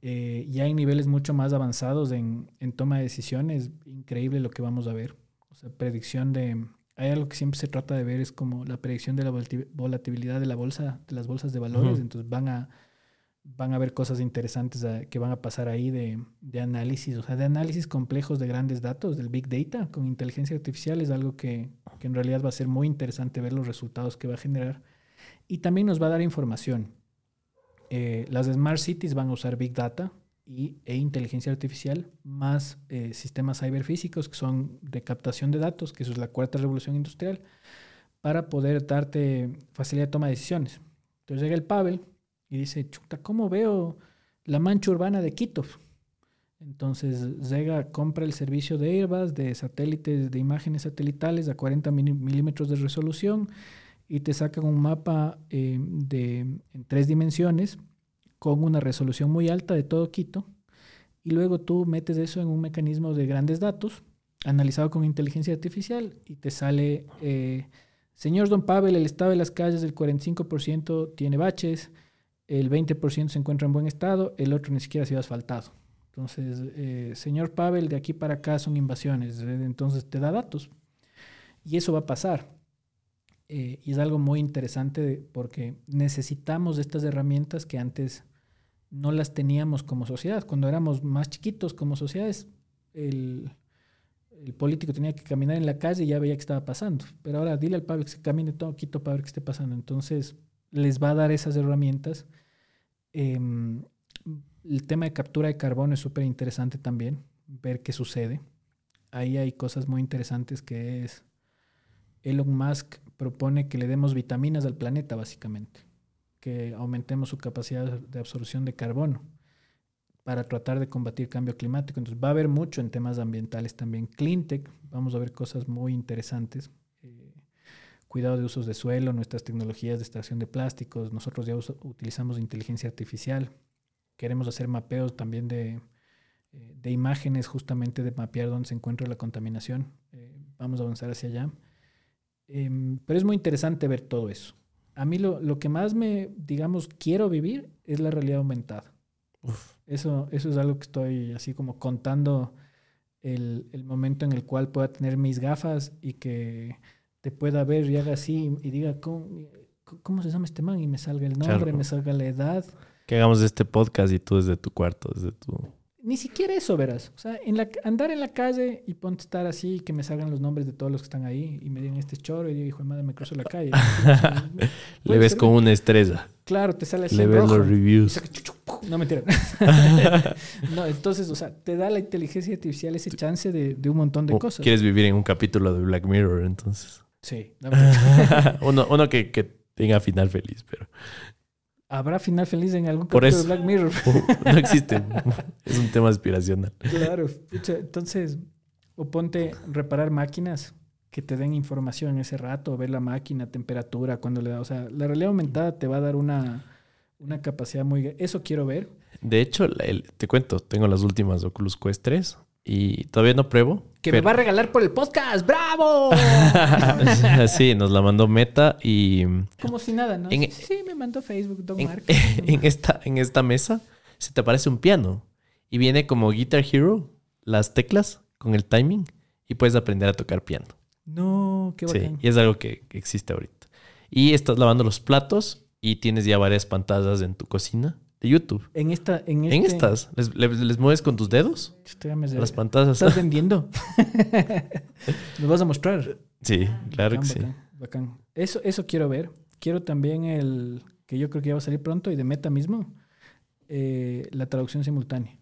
Eh, 0.00 0.46
ya 0.50 0.64
hay 0.64 0.74
niveles 0.74 1.06
mucho 1.06 1.34
más 1.34 1.52
avanzados 1.52 2.12
en, 2.12 2.50
en 2.60 2.72
toma 2.72 2.96
de 2.96 3.04
decisiones. 3.04 3.70
Increíble 3.86 4.40
lo 4.40 4.50
que 4.50 4.62
vamos 4.62 4.86
a 4.86 4.92
ver. 4.92 5.16
O 5.50 5.54
sea, 5.54 5.70
predicción 5.70 6.32
de 6.32 6.66
hay 6.96 7.10
algo 7.10 7.28
que 7.28 7.36
siempre 7.36 7.58
se 7.58 7.68
trata 7.68 7.96
de 7.96 8.04
ver, 8.04 8.20
es 8.20 8.32
como 8.32 8.64
la 8.64 8.76
predicción 8.76 9.16
de 9.16 9.24
la 9.24 9.30
volatilidad 9.30 10.40
de 10.40 10.46
la 10.46 10.54
bolsa, 10.54 11.00
de 11.08 11.14
las 11.14 11.26
bolsas 11.26 11.52
de 11.52 11.58
valores. 11.58 11.98
Entonces 11.98 12.28
van 12.28 12.48
a, 12.48 12.68
van 13.44 13.72
a 13.72 13.78
ver 13.78 13.92
cosas 13.92 14.20
interesantes 14.20 14.86
que 15.08 15.18
van 15.18 15.32
a 15.32 15.42
pasar 15.42 15.68
ahí 15.68 15.90
de, 15.90 16.22
de, 16.40 16.60
análisis, 16.60 17.16
o 17.16 17.22
sea, 17.22 17.36
de 17.36 17.44
análisis 17.44 17.86
complejos 17.86 18.38
de 18.38 18.46
grandes 18.46 18.82
datos, 18.82 19.16
del 19.16 19.28
Big 19.28 19.48
Data 19.48 19.88
con 19.90 20.06
inteligencia 20.06 20.56
artificial. 20.56 21.00
Es 21.00 21.10
algo 21.10 21.36
que, 21.36 21.70
que 21.98 22.06
en 22.06 22.14
realidad 22.14 22.42
va 22.42 22.48
a 22.48 22.52
ser 22.52 22.68
muy 22.68 22.86
interesante 22.86 23.40
ver 23.40 23.52
los 23.52 23.66
resultados 23.66 24.16
que 24.16 24.28
va 24.28 24.34
a 24.34 24.38
generar. 24.38 24.82
Y 25.48 25.58
también 25.58 25.86
nos 25.86 26.00
va 26.00 26.06
a 26.06 26.10
dar 26.10 26.22
información. 26.22 26.94
Eh, 27.90 28.26
las 28.30 28.46
Smart 28.46 28.78
Cities 28.78 29.14
van 29.14 29.28
a 29.28 29.32
usar 29.32 29.56
Big 29.56 29.74
Data, 29.74 30.12
y, 30.46 30.76
e 30.84 30.96
inteligencia 30.96 31.52
artificial, 31.52 32.10
más 32.24 32.78
eh, 32.88 33.14
sistemas 33.14 33.60
ciberfísicos 33.60 34.28
que 34.28 34.34
son 34.36 34.78
de 34.82 35.02
captación 35.02 35.50
de 35.50 35.58
datos, 35.58 35.92
que 35.92 36.02
eso 36.02 36.12
es 36.12 36.18
la 36.18 36.28
cuarta 36.28 36.58
revolución 36.58 36.96
industrial, 36.96 37.40
para 38.20 38.48
poder 38.48 38.86
darte 38.86 39.50
facilidad 39.72 40.06
de 40.06 40.10
toma 40.10 40.26
de 40.26 40.32
decisiones. 40.32 40.80
Entonces 41.20 41.42
llega 41.42 41.54
el 41.54 41.64
Pavel 41.64 42.00
y 42.52 42.58
dice, 42.58 42.86
chuta, 42.90 43.16
¿cómo 43.16 43.48
veo 43.48 43.96
la 44.44 44.58
mancha 44.58 44.90
urbana 44.90 45.22
de 45.22 45.32
Quito? 45.32 45.64
Entonces 46.60 47.38
llega, 47.48 47.90
compra 47.90 48.26
el 48.26 48.34
servicio 48.34 48.76
de 48.76 48.90
Airbus, 48.90 49.32
de 49.32 49.54
satélites, 49.54 50.30
de 50.30 50.38
imágenes 50.38 50.82
satelitales 50.82 51.48
a 51.48 51.54
40 51.54 51.90
milímetros 51.90 52.68
de 52.68 52.76
resolución 52.76 53.48
y 54.06 54.20
te 54.20 54.34
sacan 54.34 54.66
un 54.66 54.78
mapa 54.78 55.38
eh, 55.48 55.78
de, 55.80 56.40
en 56.40 56.84
tres 56.86 57.08
dimensiones 57.08 57.78
con 58.38 58.62
una 58.62 58.80
resolución 58.80 59.30
muy 59.30 59.48
alta 59.48 59.72
de 59.72 59.82
todo 59.82 60.10
Quito 60.10 60.44
y 61.24 61.30
luego 61.30 61.58
tú 61.58 61.86
metes 61.86 62.18
eso 62.18 62.42
en 62.42 62.48
un 62.48 62.60
mecanismo 62.60 63.14
de 63.14 63.24
grandes 63.24 63.60
datos 63.60 64.02
analizado 64.44 64.90
con 64.90 65.06
inteligencia 65.06 65.54
artificial 65.54 66.16
y 66.26 66.36
te 66.36 66.50
sale, 66.50 67.06
eh, 67.22 67.68
señor 68.12 68.50
Don 68.50 68.66
Pavel, 68.66 68.94
el 68.94 69.06
estado 69.06 69.30
de 69.30 69.38
las 69.38 69.50
calles 69.50 69.80
del 69.80 69.94
45% 69.94 71.14
tiene 71.16 71.38
baches, 71.38 71.90
el 72.60 72.70
20% 72.70 73.28
se 73.28 73.38
encuentra 73.38 73.66
en 73.66 73.72
buen 73.72 73.86
estado, 73.86 74.34
el 74.36 74.52
otro 74.52 74.74
ni 74.74 74.80
siquiera 74.80 75.04
ha 75.04 75.06
sido 75.06 75.20
asfaltado. 75.20 75.72
Entonces, 76.10 76.60
eh, 76.76 77.12
señor 77.14 77.52
Pavel, 77.52 77.88
de 77.88 77.96
aquí 77.96 78.12
para 78.12 78.34
acá 78.34 78.58
son 78.58 78.76
invasiones, 78.76 79.40
entonces 79.40 80.04
te 80.04 80.20
da 80.20 80.30
datos. 80.30 80.68
Y 81.64 81.78
eso 81.78 81.92
va 81.94 82.00
a 82.00 82.06
pasar. 82.06 82.50
Eh, 83.48 83.80
y 83.82 83.92
es 83.92 83.98
algo 83.98 84.18
muy 84.18 84.38
interesante 84.38 85.26
porque 85.32 85.76
necesitamos 85.86 86.78
estas 86.78 87.04
herramientas 87.04 87.64
que 87.64 87.78
antes 87.78 88.24
no 88.90 89.12
las 89.12 89.32
teníamos 89.32 89.82
como 89.82 90.04
sociedad. 90.04 90.44
Cuando 90.46 90.68
éramos 90.68 91.02
más 91.02 91.30
chiquitos 91.30 91.72
como 91.72 91.96
sociedades, 91.96 92.48
el, 92.92 93.50
político 94.58 94.92
tenía 94.92 95.14
que 95.14 95.22
caminar 95.22 95.56
en 95.56 95.64
la 95.64 95.78
calle 95.78 96.04
y 96.04 96.08
ya 96.08 96.18
veía 96.18 96.34
qué 96.34 96.40
estaba 96.40 96.66
pasando. 96.66 97.06
Pero 97.22 97.38
ahora 97.38 97.56
dile 97.56 97.76
al 97.76 97.84
Pablo 97.84 98.04
que 98.04 98.10
se 98.10 98.20
camine 98.20 98.52
todo 98.52 98.76
Quito 98.76 99.00
ver 99.00 99.22
qué 99.22 99.28
esté 99.28 99.40
pasando. 99.40 99.74
Entonces 99.74 100.36
les 100.70 101.02
va 101.02 101.10
a 101.10 101.14
dar 101.14 101.30
esas 101.30 101.56
herramientas. 101.56 102.26
Em, 103.12 103.84
el 104.64 104.86
tema 104.86 105.06
de 105.06 105.12
captura 105.12 105.48
de 105.48 105.56
carbono 105.56 105.94
es 105.94 106.00
súper 106.00 106.24
interesante 106.24 106.78
también, 106.78 107.24
ver 107.46 107.82
qué 107.82 107.92
sucede. 107.92 108.40
Ahí 109.10 109.36
hay 109.36 109.52
cosas 109.52 109.88
muy 109.88 110.00
interesantes 110.00 110.62
que 110.62 111.04
es 111.04 111.24
Elon 112.22 112.56
Musk 112.56 112.96
propone 113.16 113.68
que 113.68 113.78
le 113.78 113.86
demos 113.86 114.14
vitaminas 114.14 114.64
al 114.64 114.76
planeta, 114.76 115.16
básicamente 115.16 115.92
que 116.42 116.74
aumentemos 116.74 117.28
su 117.28 117.38
capacidad 117.38 118.00
de 118.00 118.18
absorción 118.18 118.64
de 118.64 118.74
carbono 118.74 119.22
para 120.24 120.42
tratar 120.42 120.80
de 120.80 120.88
combatir 120.88 121.28
cambio 121.28 121.56
climático. 121.56 122.00
Entonces 122.00 122.22
va 122.22 122.28
a 122.28 122.30
haber 122.32 122.48
mucho 122.48 122.80
en 122.80 122.90
temas 122.90 123.20
ambientales 123.20 123.76
también. 123.76 124.08
Cleantech, 124.08 124.68
vamos 124.90 125.14
a 125.14 125.20
ver 125.20 125.30
cosas 125.30 125.68
muy 125.68 125.94
interesantes. 125.94 126.72
Eh, 128.12 128.14
cuidado 128.14 128.36
de 128.36 128.44
usos 128.44 128.66
de 128.66 128.74
suelo, 128.74 129.12
nuestras 129.12 129.42
tecnologías 129.42 129.98
de 129.98 130.02
extracción 130.02 130.38
de 130.38 130.46
plásticos. 130.46 131.12
Nosotros 131.12 131.46
ya 131.46 131.56
utilizamos 131.56 132.38
inteligencia 132.38 132.88
artificial. 132.88 133.50
Queremos 134.16 134.46
hacer 134.48 134.68
mapeos 134.68 135.16
también 135.16 135.48
de, 135.48 135.80
eh, 136.52 136.74
de 136.76 136.90
imágenes, 136.90 137.46
justamente 137.46 138.02
de 138.02 138.12
mapear 138.12 138.50
dónde 138.50 138.68
se 138.68 138.74
encuentra 138.74 139.06
la 139.06 139.16
contaminación. 139.16 139.92
Eh, 140.12 140.36
vamos 140.58 140.80
a 140.80 140.82
avanzar 140.82 141.10
hacia 141.10 141.28
allá. 141.28 141.50
Em, 142.48 142.98
pero 143.06 143.16
es 143.16 143.24
muy 143.24 143.34
interesante 143.34 143.88
ver 143.88 144.00
todo 144.00 144.28
eso 144.28 144.54
a 144.94 145.04
mí 145.04 145.18
lo, 145.18 145.40
lo, 145.40 145.58
que 145.58 145.68
más 145.68 145.94
me, 145.94 146.30
digamos, 146.36 146.88
quiero 146.88 147.28
vivir 147.28 147.70
es 147.84 148.00
la 148.00 148.10
realidad 148.10 148.38
aumentada. 148.38 148.92
Eso, 149.86 150.28
eso 150.30 150.50
es 150.50 150.56
algo 150.56 150.76
que 150.76 150.82
estoy 150.82 151.32
así 151.32 151.54
como 151.54 151.78
contando 151.78 152.54
el, 153.22 153.68
el, 153.72 153.84
momento 153.84 154.24
en 154.24 154.32
el 154.32 154.44
cual 154.44 154.68
pueda 154.68 154.92
tener 154.92 155.16
mis 155.16 155.38
gafas 155.38 155.92
y 156.00 156.14
que 156.14 156.78
te 157.22 157.30
pueda 157.30 157.64
ver 157.64 157.88
y 157.88 157.96
haga 157.96 158.12
así 158.12 158.54
y, 158.62 158.70
diga, 158.70 159.00
¿cómo, 159.00 159.26
¿cómo, 160.02 160.22
se 160.22 160.30
llama 160.30 160.44
este 160.44 160.60
man? 160.60 160.80
Y 160.80 160.86
me 160.86 160.98
salga 160.98 161.26
el 161.26 161.38
nombre, 161.38 161.72
me 161.72 161.84
salga 161.84 162.12
la 162.12 162.24
edad. 162.24 162.66
Que 163.06 163.16
hagamos 163.16 163.40
este 163.40 163.64
podcast 163.64 164.12
y 164.12 164.18
tú 164.18 164.36
desde 164.36 164.58
tu 164.58 164.70
cuarto, 164.70 165.10
desde 165.14 165.32
tu 165.32 165.72
ni 166.04 166.16
siquiera 166.16 166.52
eso 166.54 166.76
verás. 166.76 167.12
O 167.14 167.18
sea, 167.18 167.38
en 167.44 167.56
la, 167.56 167.68
andar 167.84 168.10
en 168.10 168.18
la 168.18 168.28
calle 168.28 168.82
y 168.88 168.94
ponte 168.94 169.22
estar 169.22 169.46
así, 169.46 169.80
que 169.80 169.92
me 169.92 170.02
salgan 170.02 170.30
los 170.30 170.40
nombres 170.40 170.66
de 170.66 170.72
todos 170.72 170.90
los 170.90 171.00
que 171.00 171.06
están 171.06 171.24
ahí 171.24 171.60
y 171.62 171.70
me 171.70 171.80
digan 171.80 171.96
este 171.96 172.16
choro 172.16 172.48
y 172.48 172.54
digo, 172.54 172.66
hijo 172.66 172.78
de 172.78 172.84
madre, 172.84 173.02
me 173.04 173.14
cruzo 173.14 173.36
la 173.36 173.44
calle. 173.44 173.70
Le 175.04 175.18
ves 175.18 175.36
como 175.36 175.56
una 175.56 175.70
estrella. 175.70 176.28
Claro, 176.44 176.74
te 176.74 176.86
sale 176.86 177.06
así. 177.06 177.16
Le 177.16 177.26
ves 177.28 177.48
los 177.48 177.66
reviews. 177.66 178.20
No, 178.88 178.98
mentira. 178.98 179.22
no, 180.74 180.86
entonces, 180.86 181.30
o 181.30 181.36
sea, 181.36 181.54
te 181.54 181.76
da 181.76 181.88
la 181.88 182.00
inteligencia 182.00 182.52
artificial 182.52 182.96
ese 182.96 183.10
chance 183.10 183.52
de, 183.52 183.74
de 183.74 183.88
un 183.88 183.96
montón 183.96 184.26
de 184.26 184.36
cosas. 184.36 184.60
Quieres 184.60 184.82
vivir 184.82 185.04
en 185.04 185.14
un 185.14 185.22
capítulo 185.22 185.72
de 185.72 185.82
Black 185.82 186.04
Mirror, 186.04 186.44
entonces. 186.44 187.04
Sí. 187.22 187.54
uno 188.60 188.86
uno 188.90 189.08
que, 189.08 189.30
que 189.30 189.44
tenga 189.74 190.00
final 190.00 190.28
feliz, 190.28 190.64
pero. 190.68 190.88
¿Habrá 191.88 192.18
final 192.18 192.46
feliz 192.46 192.72
en 192.74 192.88
algún 192.88 193.06
capítulo 193.06 193.36
de 193.36 193.44
Black 193.44 193.60
Mirror? 193.64 193.92
no 194.46 194.58
existe. 194.58 195.02
es 195.64 195.78
un 195.78 195.88
tema 195.90 196.08
aspiracional. 196.08 196.72
Claro. 196.78 197.26
Entonces, 197.50 198.38
o 198.96 199.10
ponte 199.10 199.54
reparar 199.70 200.10
máquinas 200.10 200.74
que 201.10 201.20
te 201.20 201.36
den 201.36 201.52
información 201.52 202.12
en 202.12 202.20
ese 202.20 202.38
rato, 202.38 202.76
ver 202.78 202.88
la 202.88 203.00
máquina, 203.00 203.50
temperatura, 203.50 204.16
cuando 204.16 204.40
le 204.40 204.50
da. 204.50 204.60
O 204.60 204.64
sea, 204.64 204.88
la 204.90 205.06
realidad 205.06 205.28
aumentada 205.28 205.78
te 205.78 205.86
va 205.86 205.98
a 205.98 206.00
dar 206.00 206.16
una, 206.16 206.64
una 207.18 207.42
capacidad 207.42 207.84
muy. 207.84 208.16
Eso 208.18 208.42
quiero 208.42 208.64
ver. 208.64 208.88
De 209.20 209.42
hecho, 209.42 209.68
te 210.16 210.26
cuento, 210.26 210.58
tengo 210.60 210.88
las 210.88 211.02
últimas 211.02 211.44
Oculus 211.44 211.76
Quest 211.76 212.02
3 212.02 212.38
y 212.64 213.04
todavía 213.04 213.34
no 213.34 213.48
pruebo. 213.48 213.82
Que 214.00 214.10
me 214.12 214.20
va 214.20 214.32
a 214.32 214.34
regalar 214.34 214.72
por 214.72 214.82
el 214.82 214.90
podcast. 214.90 215.46
¡Bravo! 215.46 216.10
sí, 217.48 217.74
nos 217.74 217.90
la 217.90 218.02
mandó 218.02 218.26
Meta 218.26 218.78
y. 218.82 219.24
Como 219.60 219.78
si 219.78 219.92
nada, 219.92 220.18
¿no? 220.18 220.28
sí, 220.30 220.82
me 220.86 220.94
mandó 220.94 221.22
Facebook, 221.22 221.64
Don 221.64 221.78
en, 221.78 221.86
Mark. 221.86 222.04
En 222.46 222.64
esta, 222.64 223.00
en 223.04 223.18
esta 223.18 223.42
mesa 223.42 223.80
se 224.18 224.32
te 224.32 224.40
aparece 224.40 224.68
un 224.68 224.78
piano 224.78 225.22
y 225.70 225.78
viene 225.78 226.06
como 226.06 226.30
Guitar 226.30 226.64
Hero, 226.70 227.10
las 227.42 227.74
teclas 227.74 228.20
con 228.38 228.54
el 228.54 228.64
timing 228.64 229.06
y 229.48 229.54
puedes 229.54 229.76
aprender 229.76 230.08
a 230.08 230.14
tocar 230.14 230.42
piano. 230.42 230.66
No, 231.04 231.74
qué 231.76 231.86
bacán. 231.86 232.16
Sí, 232.20 232.26
y 232.26 232.28
es 232.28 232.36
algo 232.36 232.58
que, 232.58 232.84
que 232.88 232.98
existe 232.98 233.32
ahorita. 233.32 233.68
Y 234.10 234.34
estás 234.34 234.58
lavando 234.58 234.84
los 234.84 235.00
platos 235.00 235.64
y 235.80 235.96
tienes 235.96 236.24
ya 236.24 236.38
varias 236.38 236.66
pantallas 236.66 237.22
en 237.22 237.34
tu 237.34 237.46
cocina 237.46 237.98
de 238.22 238.28
YouTube. 238.28 238.62
En 238.72 238.90
esta, 238.92 239.22
en, 239.26 239.44
en 239.44 239.64
este 239.64 239.74
estas. 239.74 240.10
¿Les, 240.14 240.34
les, 240.36 240.78
mueves 240.78 241.02
con 241.02 241.16
tus 241.16 241.28
dedos? 241.28 241.74
Las 242.38 242.52
pantallas. 242.52 243.02
¿Estás 243.02 243.16
vendiendo? 243.22 243.68
¿Me 245.38 245.46
vas 245.46 245.60
a 245.60 245.64
mostrar? 245.64 246.18
Sí, 246.40 246.68
claro 246.92 247.20
que 247.20 247.26
sí. 247.26 247.40
Bacán. 247.78 248.16
Eso, 248.34 248.60
eso 248.62 248.86
quiero 248.86 249.08
ver. 249.08 249.30
Quiero 249.58 249.82
también 249.82 250.24
el 250.24 250.82
que 251.06 251.18
yo 251.18 251.28
creo 251.30 251.42
que 251.42 251.48
ya 251.48 251.54
va 251.54 251.58
a 251.58 251.62
salir 251.62 251.82
pronto 251.82 252.10
y 252.12 252.16
de 252.16 252.24
meta 252.24 252.48
mismo. 252.48 252.94
Eh, 253.68 254.28
la 254.30 254.46
traducción 254.46 254.84
simultánea. 254.84 255.36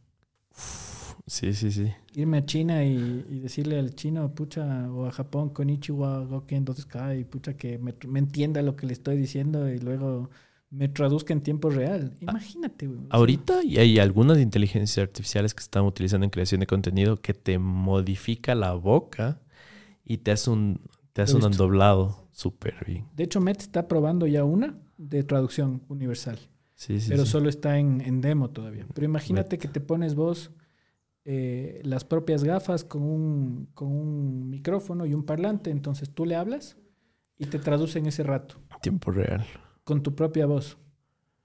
Sí, 1.26 1.52
sí, 1.52 1.70
sí. 1.70 1.92
Irme 2.14 2.38
a 2.38 2.46
China 2.46 2.82
y, 2.82 3.24
y, 3.28 3.40
decirle 3.40 3.78
al 3.78 3.94
chino, 3.94 4.34
pucha, 4.34 4.90
o 4.90 5.06
a 5.06 5.12
Japón, 5.12 5.48
con 5.48 5.66
Konichiwa, 5.66 6.24
Goken, 6.24 6.64
Dotsukai, 6.64 7.24
pucha, 7.24 7.54
que 7.54 7.78
me, 7.78 7.94
me 8.08 8.18
entienda 8.18 8.62
lo 8.62 8.74
que 8.74 8.86
le 8.86 8.94
estoy 8.94 9.16
diciendo 9.16 9.68
y 9.68 9.78
luego 9.78 10.30
me 10.70 10.88
traduzca 10.88 11.32
en 11.32 11.40
tiempo 11.40 11.68
real. 11.68 12.14
Imagínate, 12.20 12.86
güey. 12.86 13.00
Ahorita 13.10 13.62
y 13.64 13.78
hay 13.78 13.98
algunas 13.98 14.38
inteligencias 14.38 15.02
artificiales 15.02 15.52
que 15.52 15.62
están 15.62 15.84
utilizando 15.84 16.24
en 16.24 16.30
creación 16.30 16.60
de 16.60 16.66
contenido 16.66 17.16
que 17.20 17.34
te 17.34 17.58
modifica 17.58 18.54
la 18.54 18.74
boca 18.74 19.40
y 20.04 20.18
te 20.18 20.30
hace 20.30 20.50
un, 20.50 20.80
te 21.12 21.22
hace 21.22 21.36
un 21.36 21.50
doblado 21.52 22.28
súper 22.30 22.84
bien. 22.86 23.06
De 23.16 23.24
hecho, 23.24 23.40
Met 23.40 23.60
está 23.60 23.88
probando 23.88 24.26
ya 24.26 24.44
una 24.44 24.78
de 24.96 25.24
traducción 25.24 25.82
universal, 25.88 26.38
Sí, 26.76 27.00
sí, 27.00 27.08
pero 27.10 27.24
sí. 27.24 27.32
solo 27.32 27.48
está 27.48 27.78
en, 27.78 28.00
en 28.00 28.20
demo 28.20 28.50
todavía. 28.50 28.86
Pero 28.94 29.04
imagínate 29.04 29.58
que 29.58 29.68
te 29.68 29.80
pones 29.80 30.14
vos 30.14 30.52
eh, 31.24 31.80
las 31.84 32.04
propias 32.04 32.44
gafas 32.44 32.84
con 32.84 33.02
un, 33.02 33.68
con 33.74 33.88
un 33.88 34.48
micrófono 34.48 35.04
y 35.04 35.14
un 35.14 35.24
parlante, 35.24 35.70
entonces 35.70 36.10
tú 36.14 36.24
le 36.24 36.36
hablas 36.36 36.78
y 37.38 37.46
te 37.46 37.58
traduce 37.58 37.98
en 37.98 38.06
ese 38.06 38.22
rato. 38.22 38.56
Tiempo 38.80 39.10
real. 39.10 39.44
Con 39.84 40.02
tu 40.02 40.14
propia 40.14 40.46
voz. 40.46 40.78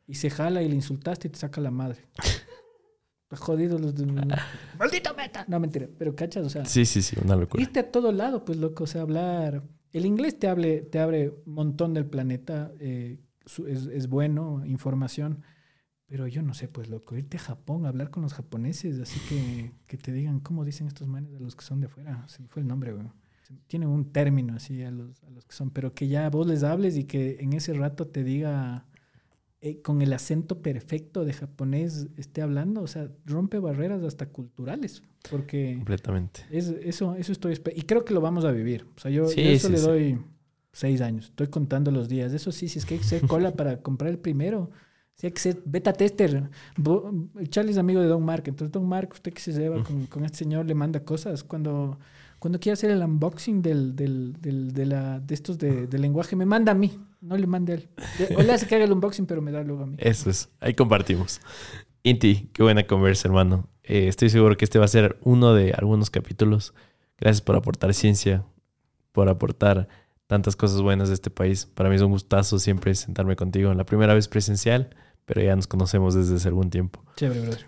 Y 0.08 0.16
se 0.16 0.30
jala 0.30 0.62
y 0.62 0.70
le 0.70 0.76
insultaste 0.76 1.28
y 1.28 1.32
te 1.32 1.40
saca 1.40 1.62
la 1.62 1.72
madre. 1.72 2.06
Está 3.24 3.38
jodido 3.38 3.80
los 3.80 3.96
de... 3.96 4.06
¡Maldito 4.80 5.16
meta! 5.16 5.46
No, 5.48 5.60
mentira. 5.60 5.88
Pero 5.98 6.16
cachas, 6.16 6.46
o 6.46 6.50
sea, 6.50 6.66
Sí, 6.66 6.86
sí, 6.86 7.02
sí, 7.02 7.16
una 7.24 7.36
locura. 7.36 7.62
irte 7.62 7.80
a 7.80 7.92
todo 7.92 8.12
lado, 8.12 8.46
pues 8.46 8.58
loco, 8.58 8.84
o 8.84 8.88
sea, 8.88 9.02
hablar... 9.02 9.64
El 9.92 10.06
inglés 10.06 10.38
te, 10.38 10.48
hable, 10.50 10.82
te 10.82 11.00
abre 11.00 11.30
un 11.46 11.54
montón 11.54 11.94
del 11.94 12.06
planeta, 12.06 12.72
eh, 12.80 13.22
es, 13.66 13.86
es 13.86 14.08
bueno, 14.10 14.62
información, 14.66 15.42
pero 16.06 16.28
yo 16.28 16.42
no 16.42 16.54
sé, 16.54 16.68
pues 16.68 16.90
loco, 16.90 17.16
irte 17.16 17.38
a 17.38 17.40
Japón, 17.40 17.86
hablar 17.86 18.10
con 18.10 18.22
los 18.22 18.34
japoneses, 18.34 19.00
así 19.00 19.22
que, 19.30 19.72
que 19.88 19.98
te 19.98 20.12
digan 20.12 20.42
cómo 20.42 20.66
dicen 20.66 20.88
estos 20.88 21.08
manes 21.08 21.34
a 21.34 21.40
los 21.40 21.56
que 21.56 21.64
son 21.64 21.80
de 21.80 21.86
afuera, 21.88 22.26
se 22.28 22.42
me 22.42 22.50
fue 22.50 22.62
el 22.62 22.68
nombre, 22.68 22.92
güey. 22.92 23.08
Tienen 23.68 23.90
un 23.90 24.12
término 24.12 24.56
así 24.56 24.82
a 24.84 24.92
los, 24.92 25.24
a 25.24 25.30
los 25.30 25.46
que 25.46 25.56
son, 25.56 25.70
pero 25.72 25.94
que 25.94 26.08
ya 26.08 26.30
vos 26.30 26.48
les 26.48 26.64
hables 26.64 26.98
y 26.98 27.04
que 27.06 27.38
en 27.40 27.54
ese 27.54 27.74
rato 27.74 28.08
te 28.08 28.24
diga 28.24 28.86
eh, 29.62 29.82
con 29.82 30.02
el 30.02 30.14
acento 30.14 30.62
perfecto 30.62 31.26
de 31.26 31.34
japonés 31.34 32.08
esté 32.18 32.42
hablando, 32.42 32.82
o 32.82 32.88
sea, 32.88 33.10
rompe 33.26 33.60
barreras 33.60 34.04
hasta 34.04 34.28
culturales, 34.28 35.02
porque 35.30 35.74
Completamente. 35.78 36.42
es, 36.52 36.68
eso, 36.84 37.16
eso 37.16 37.32
estoy 37.32 37.60
y 37.76 37.82
creo 37.84 38.06
que 38.06 38.14
lo 38.14 38.22
vamos 38.22 38.46
a 38.46 38.52
vivir. 38.52 38.86
O 38.96 39.00
sea, 39.00 39.10
yo, 39.12 39.28
Sí, 39.28 39.44
yo 39.44 39.50
eso 39.50 39.68
sí, 39.68 39.74
le 39.74 39.80
sí. 39.80 39.86
doy 39.86 40.20
seis 40.72 41.02
años. 41.02 41.26
Estoy 41.28 41.48
contando 41.48 41.90
los 41.90 42.10
días. 42.10 42.34
Eso 42.34 42.52
sí, 42.52 42.68
si 42.68 42.80
es 42.80 42.86
que 42.86 42.96
hay 42.96 43.00
que 43.00 43.06
hacer 43.06 43.28
cola 43.28 43.52
para 43.56 43.82
comprar 43.82 44.12
el 44.12 44.20
primero. 44.20 44.70
Si 45.14 45.28
hay 45.28 45.32
que 45.32 45.40
ser 45.40 45.62
beta 45.66 45.94
tester. 45.94 46.50
Charlie 47.50 47.72
es 47.72 47.78
amigo 47.78 48.02
de 48.02 48.08
Don 48.08 48.24
Mark. 48.24 48.44
Entonces, 48.48 48.72
Don 48.74 48.86
Mark, 48.88 49.10
usted 49.14 49.32
que 49.34 49.40
se 49.40 49.54
lleva 49.54 49.82
con, 49.84 50.06
con 50.08 50.26
este 50.26 50.40
señor, 50.40 50.66
le 50.66 50.76
manda 50.76 51.00
cosas. 51.06 51.44
Cuando, 51.44 51.98
cuando 52.46 52.60
quiere 52.60 52.74
hacer 52.74 52.92
el 52.92 53.02
unboxing 53.02 53.64
del, 53.64 53.96
del, 53.96 54.34
del- 54.40 54.72
de, 54.72 54.86
la, 54.86 55.20
de 55.20 55.34
estos 55.34 55.58
de, 55.58 55.88
de 55.88 55.98
lenguaje, 55.98 56.36
me 56.36 56.46
manda 56.46 56.74
a 56.74 56.76
mí. 56.76 56.92
No 57.20 57.36
le 57.36 57.48
mande 57.48 57.74
a 57.74 57.76
él. 57.78 57.90
O 58.38 58.44
le 58.44 58.54
hace 58.54 58.68
que 58.68 58.76
haga 58.76 58.86
el 58.86 58.92
unboxing, 58.92 59.26
pero 59.26 59.42
me 59.42 59.52
da 59.52 59.64
luego 59.64 59.82
a 59.82 59.88
mí. 59.88 59.96
Eso 59.98 60.30
es. 60.30 60.50
Ahí 60.60 60.76
compartimos. 60.76 61.42
Inti, 62.04 62.52
qué 62.54 62.62
buena 62.62 62.86
conversa, 62.86 63.28
hermano. 63.28 63.68
Eh, 63.82 64.08
estoy 64.08 64.30
seguro 64.30 64.58
que 64.58 64.64
este 64.66 64.78
va 64.78 64.86
a 64.86 64.90
ser 64.90 65.18
uno 65.24 65.56
de 65.56 65.74
algunos 65.74 66.12
capítulos. 66.12 66.76
Gracias 67.18 67.42
por 67.42 67.56
aportar 67.56 67.92
ciencia, 67.96 68.46
por 69.12 69.28
aportar 69.28 69.88
tantas 70.28 70.56
cosas 70.56 70.84
buenas 70.84 71.08
de 71.08 71.16
este 71.16 71.32
país. 71.32 71.66
Para 71.66 71.90
mí 71.90 71.96
es 71.96 72.04
un 72.04 72.12
gustazo 72.12 72.60
siempre 72.60 72.94
sentarme 72.94 73.36
contigo. 73.36 73.74
La 73.74 73.86
primera 73.88 74.14
vez 74.14 74.28
presencial, 74.28 74.96
pero 75.26 75.42
ya 75.42 75.56
nos 75.56 75.66
conocemos 75.66 76.14
desde 76.14 76.36
hace 76.36 76.48
algún 76.48 76.70
tiempo. 76.70 77.04
Chévere, 77.16 77.42
brother. 77.42 77.66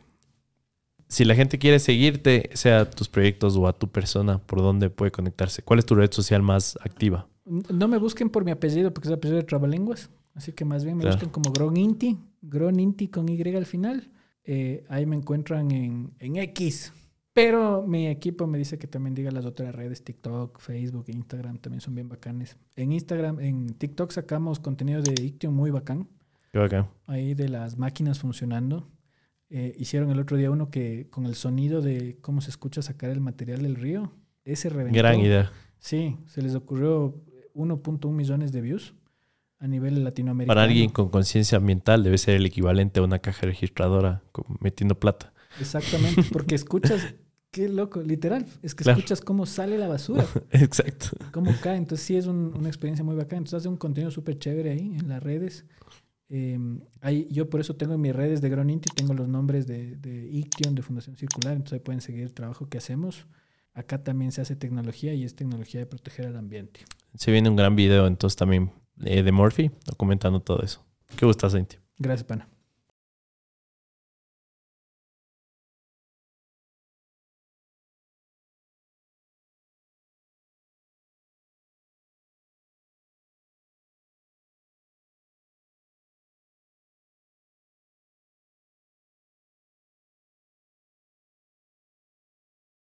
Si 1.08 1.24
la 1.26 1.36
gente 1.36 1.58
quiere 1.58 1.80
seguirte, 1.80 2.50
sea 2.54 2.82
a 2.82 2.90
tus 2.90 3.08
proyectos 3.08 3.56
o 3.56 3.68
a 3.68 3.74
tu 3.74 3.88
persona, 3.88 4.40
¿por 4.40 4.60
dónde 4.60 4.90
puede 4.90 5.12
conectarse? 5.12 5.62
¿Cuál 5.62 5.80
es 5.80 5.86
tu 5.86 5.96
red 5.96 6.12
social 6.12 6.42
más 6.42 6.78
activa? 6.82 7.28
No 7.46 7.88
me 7.88 7.98
busquen 7.98 8.30
por 8.30 8.44
mi 8.44 8.52
apellido, 8.52 8.94
porque 8.94 9.08
es 9.08 9.12
el 9.12 9.18
apellido 9.18 9.38
de 9.38 9.44
Trabalenguas. 9.46 10.10
Así 10.36 10.52
que 10.52 10.66
más 10.66 10.84
bien 10.84 10.98
me 10.98 11.02
Claro. 11.04 11.16
busquen 11.16 11.30
como 11.32 11.52
Groninti, 11.52 12.18
Groninti 12.42 13.08
con 13.08 13.30
Y 13.30 13.42
al 13.56 13.66
final. 13.66 14.12
Eh, 14.44 14.84
ahí 14.90 15.06
me 15.06 15.16
encuentran 15.16 15.72
en, 15.72 16.12
en 16.20 16.36
X. 16.38 16.92
Pero 17.34 17.84
mi 17.88 18.08
equipo 18.08 18.48
me 18.48 18.58
dice 18.58 18.78
que 18.78 18.88
también 18.88 19.14
diga 19.14 19.32
las 19.32 19.46
otras 19.46 19.74
redes, 19.74 20.04
TikTok, 20.04 20.60
Facebook, 20.60 21.06
Instagram, 21.08 21.58
también 21.60 21.82
son 21.82 21.96
bien 21.96 22.10
bacanes. 22.10 22.58
En 22.76 22.92
Instagram, 22.92 23.40
en 23.40 23.68
TikTok 23.76 24.12
sacamos 24.12 24.60
contenido 24.60 25.02
de 25.02 25.14
Ictio 25.24 25.52
muy 25.52 25.70
bacán. 25.72 26.08
Qué 26.52 26.58
bacán. 26.60 26.88
Ahí 27.06 27.34
de 27.34 27.48
las 27.50 27.78
máquinas 27.78 28.20
funcionando. 28.20 28.88
Eh, 29.50 29.74
hicieron 29.78 30.10
el 30.12 30.20
otro 30.20 30.36
día 30.38 30.52
uno 30.52 30.70
que 30.70 31.08
con 31.10 31.26
el 31.26 31.36
sonido 31.36 31.82
de 31.82 32.18
cómo 32.22 32.42
se 32.42 32.50
escucha 32.50 32.82
sacar 32.82 33.10
el 33.12 33.22
material 33.22 33.62
del 33.62 33.76
río. 33.76 34.12
Ese 34.44 34.70
reventó. 34.70 34.98
Gran 34.98 35.20
idea. 35.20 35.52
Sí, 35.80 36.18
se 36.26 36.42
les 36.42 36.54
ocurrió 36.56 37.16
1.1 37.54 38.12
millones 38.12 38.52
de 38.52 38.62
views 38.62 38.94
a 39.60 39.68
nivel 39.68 40.04
latinoamericano. 40.04 40.54
Para 40.54 40.64
alguien 40.64 40.90
con 40.90 41.10
conciencia 41.10 41.58
ambiental 41.58 42.04
debe 42.04 42.18
ser 42.18 42.36
el 42.36 42.46
equivalente 42.46 43.00
a 43.00 43.04
una 43.04 43.20
caja 43.20 43.46
registradora 43.48 44.22
metiendo 44.60 45.00
plata. 45.00 45.34
Exactamente, 45.60 46.24
porque 46.34 46.56
escuchas, 46.56 47.16
qué 47.52 47.70
loco, 47.70 48.02
literal, 48.02 48.46
es 48.62 48.76
que 48.76 48.84
Claro. 48.84 49.00
escuchas 49.00 49.22
cómo 49.22 49.46
sale 49.46 49.78
la 49.78 49.88
basura, 49.88 50.26
Exacto. 50.52 51.08
cómo 51.32 51.52
cae. 51.62 51.78
Entonces 51.78 52.06
sí 52.06 52.16
es 52.18 52.28
un- 52.28 52.54
una 52.56 52.68
experiencia 52.68 53.04
muy 53.04 53.16
bacana. 53.16 53.38
Entonces 53.40 53.60
hace 53.60 53.70
un 53.70 53.78
contenido 53.78 54.12
súper 54.12 54.38
chévere 54.38 54.72
ahí 54.72 54.96
en 55.00 55.08
las 55.08 55.24
redes. 55.24 55.66
Eh, 56.30 56.60
ahí, 57.02 57.28
yo 57.32 57.50
por 57.50 57.62
eso 57.62 57.76
tengo 57.76 57.94
en 57.94 58.02
mis 58.02 58.16
redes 58.16 58.42
de 58.42 58.50
Groninti, 58.50 58.90
tengo 58.90 59.14
los 59.14 59.28
nombres 59.28 59.66
de, 59.66 59.96
de 59.96 60.28
Iction, 60.30 60.76
de 60.76 60.82
Fundación 60.82 61.16
Circular, 61.16 61.56
entonces 61.56 61.82
pueden 61.82 62.02
seguir 62.02 62.24
el 62.24 62.34
trabajo 62.34 62.68
que 62.68 62.78
hacemos. 62.78 63.28
Acá 63.74 64.04
también 64.04 64.32
se 64.32 64.42
hace 64.42 64.56
tecnología 64.56 65.14
y 65.14 65.24
es 65.24 65.36
tecnología 65.36 65.80
de 65.80 65.86
proteger 65.86 66.26
al 66.26 66.36
ambiente. 66.36 66.82
Se 67.14 67.32
viene 67.32 67.50
un 67.50 67.56
gran 67.56 67.76
video 67.76 68.08
entonces 68.08 68.36
también 68.36 68.72
eh, 69.04 69.24
de 69.24 69.32
Murphy 69.32 69.72
documentando 69.86 70.40
todo 70.40 70.64
eso. 70.64 70.84
Qué 71.16 71.26
gustazo, 71.26 71.58
Inti. 71.58 71.78
Gracias, 72.00 72.26
pana. 72.26 72.50